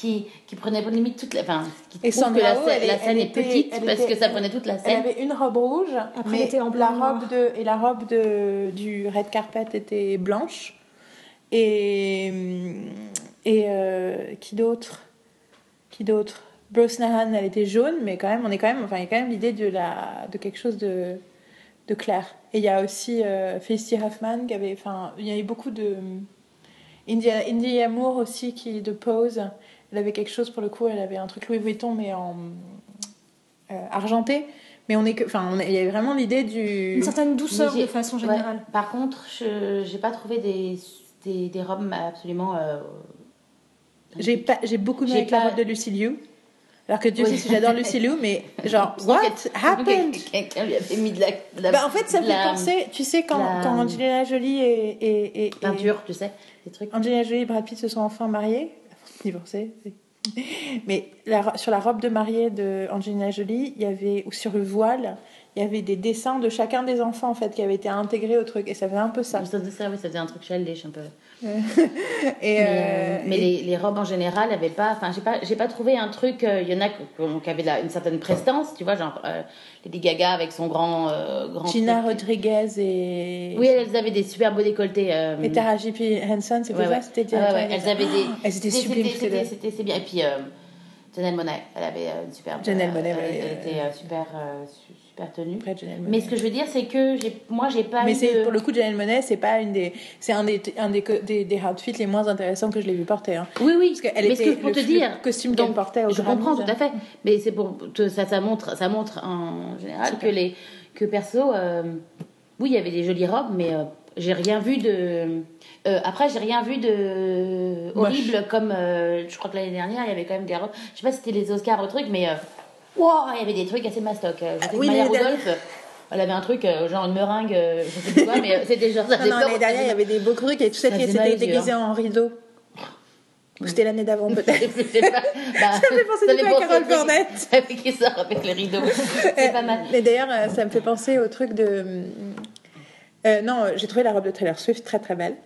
qui, 0.00 0.26
qui 0.46 0.56
prenait 0.56 0.80
limite 0.90 1.18
toute 1.18 1.34
la. 1.34 1.42
Enfin, 1.42 1.64
qui 1.90 1.98
Et 2.02 2.10
trouve 2.10 2.32
que 2.34 2.40
la, 2.40 2.54
elle 2.54 2.86
la 2.86 2.94
est- 2.94 2.98
scène 2.98 3.08
elle 3.10 3.18
est 3.18 3.22
était- 3.24 3.42
petite 3.42 3.68
elle 3.72 3.84
parce 3.84 4.00
était- 4.00 4.14
que 4.14 4.18
ça 4.18 4.28
prenait 4.30 4.48
toute 4.50 4.66
la 4.66 4.74
Elle 4.74 4.80
scène. 4.80 5.00
avait 5.00 5.22
une 5.22 5.32
robe 5.32 5.56
rouge, 5.58 5.94
Après, 5.94 6.22
mais 6.30 6.40
elle 6.40 6.46
était 6.46 6.60
en 6.60 6.70
la 6.72 6.88
robe 6.88 7.28
de 7.28 7.50
et 7.56 7.64
la 7.64 7.76
robe 7.76 8.06
de 8.08 8.70
du 8.70 9.08
red 9.08 9.28
carpet 9.30 9.66
était 9.74 10.16
blanche. 10.16 10.74
Et 11.52 12.32
et 13.44 13.64
euh, 13.68 14.34
qui 14.40 14.54
d'autre? 14.54 15.02
Qui 15.90 16.04
d'autre? 16.04 16.42
Brosnahan, 16.70 17.32
elle 17.34 17.44
était 17.46 17.66
jaune, 17.66 17.96
mais 18.02 18.16
quand 18.16 18.28
même, 18.28 18.42
on 18.46 18.50
est 18.50 18.58
quand 18.58 18.68
même, 18.72 18.84
enfin, 18.84 18.96
il 18.98 19.00
y 19.00 19.02
a 19.02 19.06
quand 19.08 19.18
même 19.18 19.30
l'idée 19.30 19.52
de 19.52 19.66
la 19.66 20.28
de 20.30 20.38
quelque 20.38 20.58
chose 20.58 20.76
de 20.78 21.16
de 21.88 21.94
clair. 21.94 22.24
Et 22.52 22.58
il 22.58 22.64
y 22.64 22.68
a 22.68 22.82
aussi 22.82 23.22
euh, 23.24 23.58
Felicity 23.60 23.96
Huffman 23.96 24.46
qui 24.46 24.54
avait, 24.54 24.72
enfin, 24.72 25.12
il 25.18 25.26
y 25.26 25.32
avait 25.32 25.42
beaucoup 25.42 25.70
de 25.70 25.96
India, 27.08 27.34
India 27.48 27.88
Moore 27.88 28.16
aussi 28.18 28.54
qui 28.54 28.80
de 28.82 28.92
Pose. 28.92 29.42
Elle 29.92 29.98
avait 29.98 30.12
quelque 30.12 30.30
chose 30.30 30.50
pour 30.50 30.62
le 30.62 30.68
coup, 30.68 30.86
elle 30.88 30.98
avait 30.98 31.16
un 31.16 31.26
truc 31.26 31.48
Louis 31.48 31.58
Vuitton 31.58 31.94
mais 31.94 32.12
en 32.14 32.36
euh, 33.70 33.74
argenté. 33.90 34.46
Mais 34.88 34.96
on 34.96 35.04
est 35.04 35.14
que, 35.14 35.24
enfin, 35.24 35.50
il 35.64 35.70
y 35.72 35.78
avait 35.78 35.90
vraiment 35.90 36.14
l'idée 36.14 36.42
du. 36.42 36.94
Une 36.96 37.02
certaine 37.02 37.36
douceur 37.36 37.74
de 37.76 37.86
façon 37.86 38.16
ouais. 38.16 38.22
générale. 38.22 38.62
Par 38.72 38.90
contre, 38.90 39.24
je 39.38 39.82
j'ai 39.84 39.98
pas 39.98 40.10
trouvé 40.10 40.38
des, 40.38 40.78
des, 41.24 41.48
des 41.48 41.62
robes 41.62 41.88
absolument. 41.92 42.56
euh, 42.56 42.80
J'ai 44.18 44.36
pas, 44.36 44.58
j'ai 44.64 44.78
beaucoup 44.78 45.04
aimé 45.04 45.12
J'ai 45.12 45.18
avec 45.18 45.30
la 45.30 45.40
pas- 45.42 45.48
robe 45.50 45.58
de 45.58 45.62
Lucy 45.62 45.90
Liu. 45.90 46.18
Alors 46.88 46.98
que 46.98 47.08
Dieu 47.08 47.24
Oui. 47.24 47.30
sait 47.30 47.36
si 47.36 47.48
j'adore 47.48 47.72
Lucy 47.72 48.00
Liu, 48.00 48.14
mais 48.20 48.42
genre 48.64 48.96
what 49.06 49.20
happened? 49.54 50.12
que 50.12 50.30
Quelqu'un 50.32 50.64
lui 50.64 50.74
avait 50.74 50.96
mis 50.96 51.12
de 51.12 51.20
la. 51.20 51.30
de 51.30 51.62
la- 51.62 51.70
Bah, 51.70 51.86
en 51.86 51.90
fait, 51.90 52.08
ça 52.08 52.20
me 52.20 52.26
fait 52.26 52.32
la 52.32 52.50
penser, 52.50 52.86
tu 52.90 53.04
sais, 53.04 53.22
quand, 53.22 53.38
la- 53.38 53.60
quand 53.62 53.78
Angelina 53.78 54.24
Jolie 54.24 54.58
et, 54.60 54.88
et, 54.90 55.24
et- 55.44 55.46
et- 55.46 55.50
Peinture, 55.60 56.02
tu 56.04 56.12
sais, 56.14 56.32
des 56.66 56.72
trucs. 56.72 56.92
Angelina 56.92 57.22
Jolie 57.22 57.42
et 57.42 57.44
Brad 57.46 57.64
Pitt 57.64 57.78
se 57.78 57.86
sont 57.86 58.00
enfin 58.00 58.26
mariés, 58.26 58.72
divorcés. 59.22 59.74
oui. 59.84 59.94
Mais 60.86 61.10
sur 61.56 61.70
la 61.70 61.80
robe 61.80 62.00
de 62.00 62.08
mariée 62.08 62.50
de 62.50 62.88
Angelina 62.90 63.30
Jolie, 63.30 63.72
il 63.76 63.82
y 63.82 63.86
avait 63.86 64.22
ou 64.26 64.32
sur 64.32 64.52
le 64.52 64.62
voile, 64.62 65.16
il 65.56 65.62
y 65.62 65.64
avait 65.64 65.82
des 65.82 65.96
dessins 65.96 66.38
de 66.38 66.48
chacun 66.48 66.82
des 66.82 67.00
enfants 67.00 67.30
en 67.30 67.34
fait 67.34 67.54
qui 67.54 67.62
avaient 67.62 67.74
été 67.74 67.88
intégrés 67.88 68.36
au 68.36 68.44
truc 68.44 68.68
et 68.68 68.74
ça 68.74 68.86
faisait 68.86 68.98
un 68.98 69.08
peu 69.08 69.22
ça. 69.22 69.44
Ça, 69.44 69.58
faisait 69.58 69.70
ça 69.70 69.90
faisait 69.90 70.18
un 70.18 70.26
truc 70.26 70.42
childish 70.42 70.84
un 70.84 70.90
peu. 70.90 71.00
Et, 72.42 72.58
Mais, 72.58 72.60
euh, 72.60 72.64
euh, 72.68 73.18
mais 73.26 73.36
et- 73.36 73.40
les, 73.40 73.62
les 73.62 73.76
robes 73.76 73.98
en 73.98 74.04
général 74.04 74.52
avaient 74.52 74.68
pas. 74.68 74.92
Enfin, 74.92 75.10
j'ai 75.14 75.20
pas, 75.22 75.36
j'ai 75.42 75.56
pas 75.56 75.68
trouvé 75.68 75.96
un 75.96 76.08
truc. 76.08 76.44
euh, 76.44 76.62
Il 76.62 76.72
y 76.72 76.76
en 76.76 76.80
a 76.80 76.88
qui, 76.88 77.50
avaient 77.50 77.62
la- 77.62 77.80
une 77.80 77.88
certaine 77.90 78.18
prestance, 78.18 78.74
tu 78.76 78.84
vois, 78.84 78.96
genre 78.96 79.20
euh, 79.24 79.42
Lady 79.84 80.00
Gaga 80.00 80.30
avec 80.32 80.52
son 80.52 80.66
grand. 80.66 81.08
euh, 81.08 81.48
grand 81.48 81.66
Gina 81.66 82.00
truc. 82.02 82.06
Rodriguez 82.20 82.66
et, 82.78 83.54
Oui, 83.58 83.66
elles 83.68 83.96
avaient 83.96 84.10
des 84.10 84.22
super 84.22 84.54
beaux 84.54 84.62
décolletés. 84.62 85.08
euh, 85.14 85.42
et 85.42 85.50
Tara 85.50 85.76
J.P. 85.76 86.22
Henson, 86.28 86.60
c'était 86.62 86.78
ouais, 86.78 86.84
ça 86.84 86.90
ouais. 86.90 87.00
C'était 87.02 87.36
Ah 87.36 87.54
ouais, 87.54 87.68
elles 87.70 87.88
avaient 87.88 88.04
des. 88.04 88.26
Elles 88.44 88.56
étaient 88.56 88.70
sublimes 88.70 89.06
c'était- 89.06 89.82
bien. 89.82 89.96
Et 89.96 90.00
puis 90.00 90.22
euh, 90.22 90.38
Janelle 91.16 91.34
Monáe, 91.36 91.52
elle 91.74 91.84
avait 91.84 92.06
euh, 92.08 92.24
une 92.26 92.32
superbe. 92.32 92.64
Janelle 92.64 92.90
euh, 92.90 92.92
Monáe, 92.92 93.08
elle, 93.18 93.34
elle 93.34 93.44
euh, 93.44 93.60
était 93.70 93.80
euh, 93.80 93.92
super, 93.92 94.26
euh, 94.34 94.64
su- 94.66 94.92
super 95.20 95.32
tenue. 95.32 95.56
Après, 95.56 95.76
Janelle 95.76 95.98
Monáe. 95.98 96.10
Mais 96.10 96.20
ce 96.20 96.28
que 96.28 96.36
je 96.36 96.42
veux 96.42 96.50
dire, 96.50 96.64
c'est 96.66 96.84
que 96.84 97.16
moi, 97.48 97.68
j'ai 97.68 97.84
pas. 97.84 98.04
Mais 98.04 98.14
c'est 98.14 98.34
de- 98.34 98.42
pour 98.42 98.52
le 98.52 98.60
coup 98.60 98.72
Janelle 98.72 98.96
Monáe, 98.96 99.22
c'est 99.22 99.36
pas 99.36 99.60
une 99.60 99.72
des, 99.72 99.92
c'est 100.18 100.32
un 100.32 100.44
des, 100.44 100.60
un 100.78 100.88
des, 100.90 101.04
des, 101.22 101.44
des 101.44 101.60
outfits 101.60 101.92
les 101.92 102.06
moins 102.06 102.26
intéressants 102.28 102.70
que 102.70 102.80
je 102.80 102.86
l'ai 102.86 102.94
vu 102.94 103.04
porter. 103.04 103.36
Hein. 103.36 103.46
Oui, 103.60 103.74
oui. 103.78 103.88
Parce 103.90 104.00
qu'elle 104.14 104.26
était 104.30 104.44
que 104.44 104.50
pour 104.60 104.68
le- 104.70 104.74
te 104.74 104.80
le 104.80 104.86
dire, 104.86 105.20
costume 105.22 105.54
qu'elle 105.54 105.72
portait 105.72 106.04
au 106.04 106.10
je 106.10 106.22
comprends 106.22 106.56
tout 106.56 106.62
hein. 106.62 106.66
à 106.68 106.74
fait. 106.76 106.90
Mais 107.24 107.38
c'est 107.38 107.52
pour 107.52 107.76
ça, 108.08 108.26
ça 108.26 108.40
montre, 108.40 108.76
ça 108.76 108.88
montre 108.88 109.20
en 109.24 109.78
général 109.78 110.18
que 110.18 110.26
les 110.26 110.54
que 110.94 111.04
perso, 111.04 111.52
euh, 111.54 111.82
oui, 112.58 112.70
il 112.70 112.74
y 112.74 112.78
avait 112.78 112.90
des 112.90 113.04
jolies 113.04 113.26
robes, 113.26 113.52
mais 113.56 113.72
euh, 113.72 113.84
j'ai 114.16 114.32
rien 114.32 114.58
vu 114.58 114.76
de. 114.78 114.88
euh, 115.86 116.00
après, 116.04 116.28
j'ai 116.28 116.40
rien 116.40 116.62
vu 116.62 116.78
de 116.78 117.96
horrible 117.96 118.44
comme 118.50 118.72
euh, 118.76 119.24
je 119.28 119.38
crois 119.38 119.50
que 119.50 119.56
l'année 119.56 119.70
dernière, 119.70 120.02
il 120.04 120.08
y 120.08 120.12
avait 120.12 120.24
quand 120.24 120.34
même 120.34 120.46
des 120.46 120.56
robes. 120.56 120.70
Je 120.94 121.00
sais 121.00 121.06
pas 121.06 121.12
si 121.12 121.18
c'était 121.24 121.32
les 121.38 121.50
Oscars 121.52 121.82
ou 121.82 121.86
truc, 121.86 122.06
mais 122.10 122.28
euh, 122.28 122.32
wow, 122.96 123.32
il 123.34 123.38
y 123.40 123.42
avait 123.42 123.54
des 123.54 123.66
trucs 123.66 123.84
assez 123.86 124.00
mastoc. 124.00 124.42
Euh, 124.42 124.56
Je 124.58 124.64
sais 124.64 124.70
que 124.70 124.76
oui, 124.76 124.86
Maya 124.88 125.04
l'année 125.04 125.18
Rudolph, 125.18 125.48
elle 126.10 126.20
avait 126.20 126.32
un 126.32 126.40
truc 126.40 126.64
euh, 126.64 126.88
genre 126.88 127.04
une 127.04 127.14
meringue, 127.14 127.54
euh, 127.54 127.84
je 127.84 128.00
sais 128.00 128.12
plus 128.12 128.24
quoi, 128.24 128.40
mais 128.40 128.56
euh, 128.56 128.64
c'était 128.66 128.92
genre 128.92 129.06
ça 129.08 129.18
Non, 129.18 129.26
non, 129.26 129.38
l'année 129.38 129.58
dernière, 129.58 129.82
il 129.82 129.88
y 129.88 129.90
avait 129.90 130.04
des 130.04 130.18
beaux 130.18 130.34
trucs 130.34 130.60
et 130.60 130.70
tout 130.70 130.76
ça 130.76 130.90
qui 130.90 131.04
yeux, 131.04 131.36
déguisé 131.36 131.72
en 131.72 131.92
rideau. 131.92 132.30
Ou 133.60 133.66
c'était 133.66 133.84
l'année 133.84 134.04
d'avant 134.04 134.28
peut-être. 134.28 134.74
Bah, 135.02 135.22
Ça 135.60 135.92
me 135.92 135.98
fait 135.98 136.04
penser 136.04 136.34
du 136.34 136.42
coup 136.42 136.56
à 136.56 136.60
Carole 136.60 136.84
Burnett. 136.84 137.48
Avec 137.52 137.66
qui 137.82 137.92
sort 137.92 138.18
avec 138.18 138.42
les 138.42 138.52
rideaux. 138.54 138.80
C'est 139.36 139.52
pas 139.52 139.60
mal. 139.60 139.80
Mais 139.92 140.00
d'ailleurs, 140.00 140.28
euh, 140.30 140.48
ça 140.48 140.64
me 140.64 140.70
fait 140.70 140.80
penser 140.80 141.18
au 141.18 141.28
truc 141.28 141.52
de. 141.52 142.04
Euh, 143.26 143.42
non, 143.42 143.64
euh, 143.64 143.72
j'ai 143.76 143.86
trouvé 143.86 144.02
la 144.02 144.12
robe 144.12 144.24
de 144.24 144.30
Taylor 144.30 144.58
Swift 144.58 144.82
très 144.82 144.98
très 144.98 145.14
belle. 145.14 145.36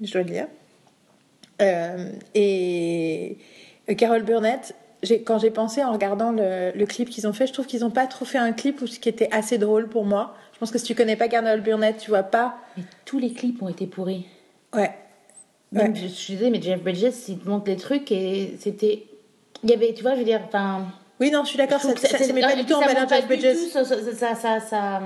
Je 0.00 0.12
dois 0.12 0.22
le 0.22 0.30
dire. 0.30 0.46
Euh, 1.60 2.12
et 2.36 3.36
euh, 3.90 3.94
Carole 3.94 4.22
Burnett, 4.22 4.76
quand 5.24 5.38
j'ai 5.38 5.50
pensé 5.50 5.82
en 5.84 5.92
regardant 5.92 6.32
le, 6.32 6.72
le 6.74 6.86
clip 6.86 7.08
qu'ils 7.10 7.26
ont 7.28 7.32
fait, 7.32 7.46
je 7.46 7.52
trouve 7.52 7.66
qu'ils 7.66 7.80
n'ont 7.80 7.90
pas 7.90 8.06
trop 8.06 8.24
fait 8.24 8.38
un 8.38 8.52
clip 8.52 8.80
où 8.82 8.86
ce 8.86 8.98
qui 8.98 9.08
était 9.08 9.28
assez 9.32 9.58
drôle 9.58 9.88
pour 9.88 10.04
moi. 10.04 10.34
Je 10.54 10.58
pense 10.58 10.70
que 10.72 10.78
si 10.78 10.84
tu 10.86 10.94
connais 10.94 11.14
pas 11.16 11.28
Carole 11.28 11.60
Burnett, 11.60 11.98
tu 11.98 12.10
vois 12.10 12.24
pas. 12.24 12.56
Mais 12.76 12.82
tous 13.04 13.18
les 13.18 13.32
clips 13.32 13.62
ont 13.62 13.68
été 13.68 13.86
pourris. 13.86 14.26
Ouais. 14.74 14.90
Même, 15.70 15.92
Ouais. 15.92 15.94
je, 15.96 16.02
je 16.02 16.12
suis 16.12 16.32
désolée, 16.34 16.50
mais 16.50 16.62
Jeff 16.62 16.82
Bridges, 16.82 17.12
il 17.28 17.38
te 17.38 17.48
montre 17.48 17.66
les 17.70 17.76
trucs 17.76 18.10
et 18.10 18.56
c'était. 18.58 19.04
Il 19.62 19.70
y 19.70 19.74
avait, 19.74 19.92
tu 19.94 20.02
vois, 20.02 20.14
je 20.14 20.18
veux 20.20 20.24
dire, 20.24 20.40
enfin. 20.46 20.86
Oui, 21.20 21.30
non, 21.30 21.42
je 21.44 21.48
suis 21.50 21.58
d'accord, 21.58 21.80
ça, 21.80 21.94
ça, 21.96 22.18
ça 22.18 22.32
met 22.32 22.40
pas 22.40 22.54
du 22.56 22.64
tout 22.64 22.74
en 22.74 22.80
ça 22.80 22.86
valeur 22.86 23.08
Jeff 23.08 23.26
Bridges. 23.26 23.56
tout 23.72 23.84
sa, 23.84 24.34
sa, 24.34 24.60
sa, 24.60 25.00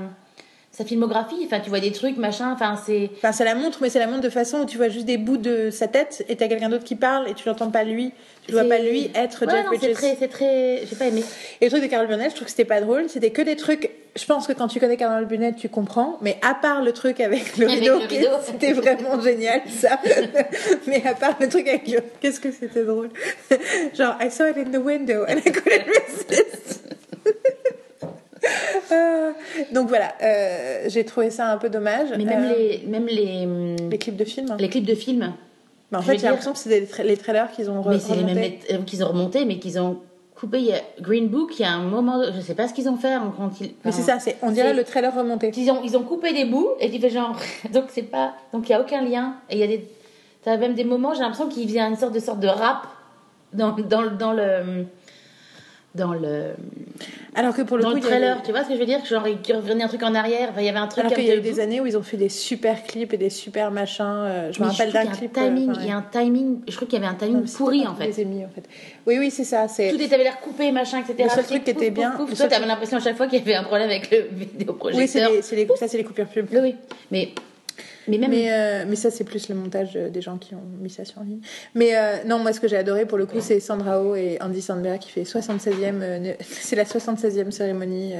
sa- 0.72 0.84
filmographie. 0.84 1.42
Enfin, 1.44 1.60
tu 1.60 1.68
vois 1.70 1.80
des 1.80 1.92
trucs, 1.92 2.16
machin, 2.16 2.50
enfin, 2.52 2.80
c'est. 2.84 3.10
Enfin, 3.18 3.30
ça 3.32 3.44
la 3.44 3.54
montre, 3.54 3.78
mais 3.82 3.90
c'est 3.90 3.98
la 3.98 4.06
montre 4.06 4.22
de 4.22 4.30
façon 4.30 4.58
où 4.62 4.64
tu 4.66 4.76
vois 4.78 4.88
juste 4.88 5.06
des 5.06 5.18
bouts 5.18 5.36
de 5.36 5.70
sa 5.70 5.86
tête 5.86 6.24
et 6.28 6.36
t'as 6.36 6.48
quelqu'un 6.48 6.68
d'autre 6.68 6.84
qui 6.84 6.96
parle 6.96 7.28
et 7.28 7.34
tu 7.34 7.46
l'entends 7.48 7.70
pas 7.70 7.84
lui. 7.84 8.12
Tu 8.46 8.52
vois 8.54 8.64
pas 8.64 8.78
lui 8.78 9.08
être 9.14 9.46
Ouais, 9.46 9.52
Jeff 9.52 9.64
non, 9.66 9.70
c'est 9.72 9.78
Bridges. 9.78 9.92
très, 9.94 10.16
c'est 10.18 10.26
très. 10.28 10.82
J'ai 10.88 10.96
pas 10.96 11.06
aimé. 11.06 11.22
Et 11.60 11.66
le 11.66 11.70
truc 11.70 11.82
de 11.82 11.86
Carole 11.88 12.08
Burnett, 12.08 12.30
je 12.30 12.34
trouve 12.34 12.46
que 12.46 12.50
c'était 12.50 12.64
pas 12.64 12.80
drôle. 12.80 13.08
C'était 13.08 13.30
que 13.30 13.42
des 13.42 13.54
trucs. 13.54 13.90
Je 14.16 14.24
pense 14.26 14.46
que 14.48 14.52
quand 14.52 14.66
tu 14.68 14.80
connais 14.80 14.96
Carole 14.96 15.26
Burnett, 15.26 15.54
tu 15.56 15.68
comprends. 15.68 16.18
Mais 16.22 16.38
à 16.42 16.54
part 16.54 16.82
le 16.82 16.92
truc 16.92 17.20
avec 17.20 17.56
le 17.56 17.66
rideau, 17.68 18.00
le 18.00 18.06
rideau. 18.06 18.28
c'était 18.44 18.72
vraiment 18.72 19.20
génial 19.20 19.60
ça. 19.70 20.00
mais 20.88 21.06
à 21.06 21.14
part 21.14 21.36
le 21.40 21.48
truc 21.48 21.68
avec 21.68 21.86
le. 21.86 22.00
Qu'est-ce 22.20 22.40
que 22.40 22.50
c'était 22.50 22.82
drôle? 22.84 23.10
Genre, 23.94 24.16
I 24.20 24.28
saw 24.30 24.46
it 24.48 24.56
in 24.56 24.70
the 24.72 24.82
window 24.84 25.24
and 25.28 25.36
I 25.46 25.52
couldn't 25.52 25.86
resist. 25.86 26.82
Euh, 28.90 29.30
donc 29.72 29.88
voilà, 29.88 30.12
euh, 30.22 30.84
j'ai 30.88 31.04
trouvé 31.04 31.30
ça 31.30 31.46
un 31.52 31.58
peu 31.58 31.68
dommage. 31.70 32.08
Mais 32.18 32.24
même 32.24 32.44
Euh, 32.44 32.54
les, 32.56 32.82
même 32.86 33.06
les, 33.06 33.44
hum, 33.46 33.76
les 33.90 33.98
clips 33.98 34.16
de 34.16 34.24
films. 34.24 34.54
les 34.58 34.68
clips 34.68 34.84
de 34.86 34.94
films. 34.94 35.32
Bah, 35.90 35.98
en 35.98 36.02
fait, 36.02 36.18
j'ai 36.18 36.26
l'impression 36.26 36.52
que 36.52 36.58
c'est 36.58 36.80
tra- 36.82 37.04
les 37.04 37.16
trailers 37.16 37.50
qu'ils 37.52 37.70
ont 37.70 37.80
re- 37.82 37.90
Mais 37.90 37.98
c'est 37.98 38.16
les 38.16 38.24
mêmes 38.24 38.36
remontés. 38.38 38.84
qu'ils 38.86 39.04
ont 39.04 39.08
remonté, 39.08 39.44
mais 39.44 39.58
qu'ils 39.58 39.78
ont 39.78 39.98
coupé. 40.34 40.58
Il 40.58 40.64
y 40.66 40.72
a 40.72 40.80
Green 41.00 41.28
Book, 41.28 41.52
il 41.58 41.62
y 41.62 41.64
a 41.64 41.70
un 41.72 41.82
moment, 41.82 42.22
je 42.34 42.40
sais 42.40 42.54
pas 42.54 42.66
ce 42.66 42.74
qu'ils 42.74 42.88
ont 42.88 42.96
fait 42.96 43.14
quand 43.36 43.60
ils. 43.60 43.74
Mais 43.84 43.92
c'est 43.92 44.02
ça, 44.02 44.18
c'est, 44.18 44.36
on 44.42 44.50
dirait 44.50 44.74
le 44.74 44.84
trailer 44.84 45.14
remonté. 45.14 45.52
Ils 45.56 45.70
ont, 45.70 45.80
ils 45.84 45.96
ont 45.96 46.02
coupé 46.02 46.32
des 46.32 46.44
bouts 46.46 46.70
et 46.80 46.90
tu 46.90 46.98
fais 46.98 47.10
genre. 47.10 47.36
Donc 47.72 47.84
c'est 47.88 48.02
pas. 48.02 48.32
Donc 48.52 48.68
il 48.68 48.72
y 48.72 48.74
a 48.74 48.80
aucun 48.80 49.02
lien. 49.02 49.34
Et 49.50 49.54
il 49.54 49.58
y 49.60 49.62
a 49.62 49.66
des. 49.66 49.86
T'as 50.42 50.56
même 50.56 50.74
des 50.74 50.84
moments, 50.84 51.14
j'ai 51.14 51.20
l'impression 51.20 51.48
qu'il 51.48 51.68
vient 51.68 51.88
une 51.88 51.96
sorte 51.96 52.12
de 52.14 52.18
sorte 52.20 52.40
de 52.40 52.48
rap 52.48 52.88
dans, 53.52 53.70
dans, 53.72 54.10
dans 54.10 54.32
le. 54.32 54.86
Dans 55.94 56.14
le, 56.14 56.54
Alors 57.34 57.54
que 57.54 57.60
pour 57.60 57.76
le 57.76 57.82
dans 57.82 57.90
coup, 57.90 57.96
le 57.96 58.00
il 58.00 58.04
y 58.04 58.06
avait- 58.06 58.16
trailer, 58.16 58.42
tu 58.42 58.50
vois 58.50 58.62
ce 58.64 58.68
que 58.68 58.74
je 58.74 58.78
veux 58.78 58.86
dire? 58.86 59.04
Genre, 59.04 59.26
il 59.28 59.54
revenait 59.54 59.84
un 59.84 59.88
truc 59.88 60.02
en 60.02 60.14
arrière, 60.14 60.48
enfin, 60.50 60.62
il 60.62 60.64
y 60.64 60.68
avait 60.70 60.78
un 60.78 60.86
truc 60.86 61.04
Alors 61.04 61.12
qu'il 61.14 61.26
y 61.26 61.30
a 61.30 61.36
eu 61.36 61.42
des 61.42 61.60
années 61.60 61.82
où 61.82 61.86
ils 61.86 61.98
ont 61.98 62.02
fait 62.02 62.16
des 62.16 62.30
super 62.30 62.82
clips 62.84 63.12
et 63.12 63.18
des 63.18 63.28
super 63.28 63.70
machins. 63.70 64.02
euh, 64.06 64.50
je 64.52 64.62
me 64.62 64.68
rappelle 64.68 64.90
d'un 64.90 65.04
clip. 65.04 65.36
euh, 65.36 65.44
timing, 65.44 65.66
pareil. 65.66 65.84
il 65.86 65.88
y 65.90 65.92
a 65.92 65.96
un 65.98 66.06
timing, 66.10 66.60
je 66.66 66.74
trouve 66.74 66.88
qu'il 66.88 66.98
y 66.98 67.02
avait 67.04 67.10
un 67.10 67.12
Non, 67.12 67.18
timing 67.18 67.46
c'était 67.46 67.58
pourri 67.58 67.86
en 67.86 67.94
fait. 67.94 68.06
les 68.06 68.20
émis, 68.22 68.42
en 68.42 68.48
fait. 68.48 68.64
Oui, 69.06 69.16
oui, 69.18 69.30
c'est 69.30 69.44
ça. 69.44 69.66
Tout 69.66 69.82
était 69.82 70.14
avait 70.14 70.24
l'air 70.24 70.40
coupé, 70.40 70.72
machin, 70.72 71.00
etc. 71.00 71.14
Le 71.24 71.28
seul 71.28 71.44
truc 71.44 71.64
qui 71.64 71.70
était 71.72 71.90
bien- 71.90 72.12
pouf. 72.12 72.34
Toi, 72.34 72.46
t'avais 72.48 72.66
l'impression 72.66 72.96
à 72.96 73.00
chaque 73.00 73.16
fois 73.18 73.26
qu'il 73.26 73.40
y 73.40 73.42
avait 73.42 73.54
un 73.54 73.64
problème 73.64 73.90
avec 73.90 74.10
le 74.10 74.28
vidéoprojecteur. 74.32 75.30
Oui, 75.30 75.40
c'est, 75.42 75.66
ça, 75.76 75.88
c'est 75.88 75.96
les 75.98 76.04
coupures 76.04 76.26
pub. 76.26 76.46
Oui. 76.54 76.74
Mais, 77.10 77.32
mais 78.08 78.18
même. 78.18 78.30
Mais, 78.30 78.52
euh, 78.52 78.84
mais 78.88 78.96
ça, 78.96 79.10
c'est 79.10 79.24
plus 79.24 79.48
le 79.48 79.54
montage 79.54 79.92
euh, 79.96 80.08
des 80.08 80.20
gens 80.20 80.36
qui 80.38 80.54
ont 80.54 80.62
mis 80.80 80.90
ça 80.90 81.04
sur 81.04 81.20
ligne. 81.22 81.40
Mais 81.74 81.96
euh, 81.96 82.24
non, 82.26 82.38
moi, 82.38 82.52
ce 82.52 82.60
que 82.60 82.68
j'ai 82.68 82.76
adoré 82.76 83.06
pour 83.06 83.18
le 83.18 83.26
coup, 83.26 83.40
c'est 83.40 83.60
Sandra 83.60 84.02
Oh 84.02 84.14
et 84.16 84.38
Andy 84.40 84.60
Sandberg 84.62 84.98
qui 84.98 85.10
fait 85.10 85.22
76e. 85.22 86.02
euh, 86.02 86.18
ne- 86.18 86.32
c'est 86.40 86.76
la 86.76 86.84
76e 86.84 87.50
cérémonie. 87.50 88.14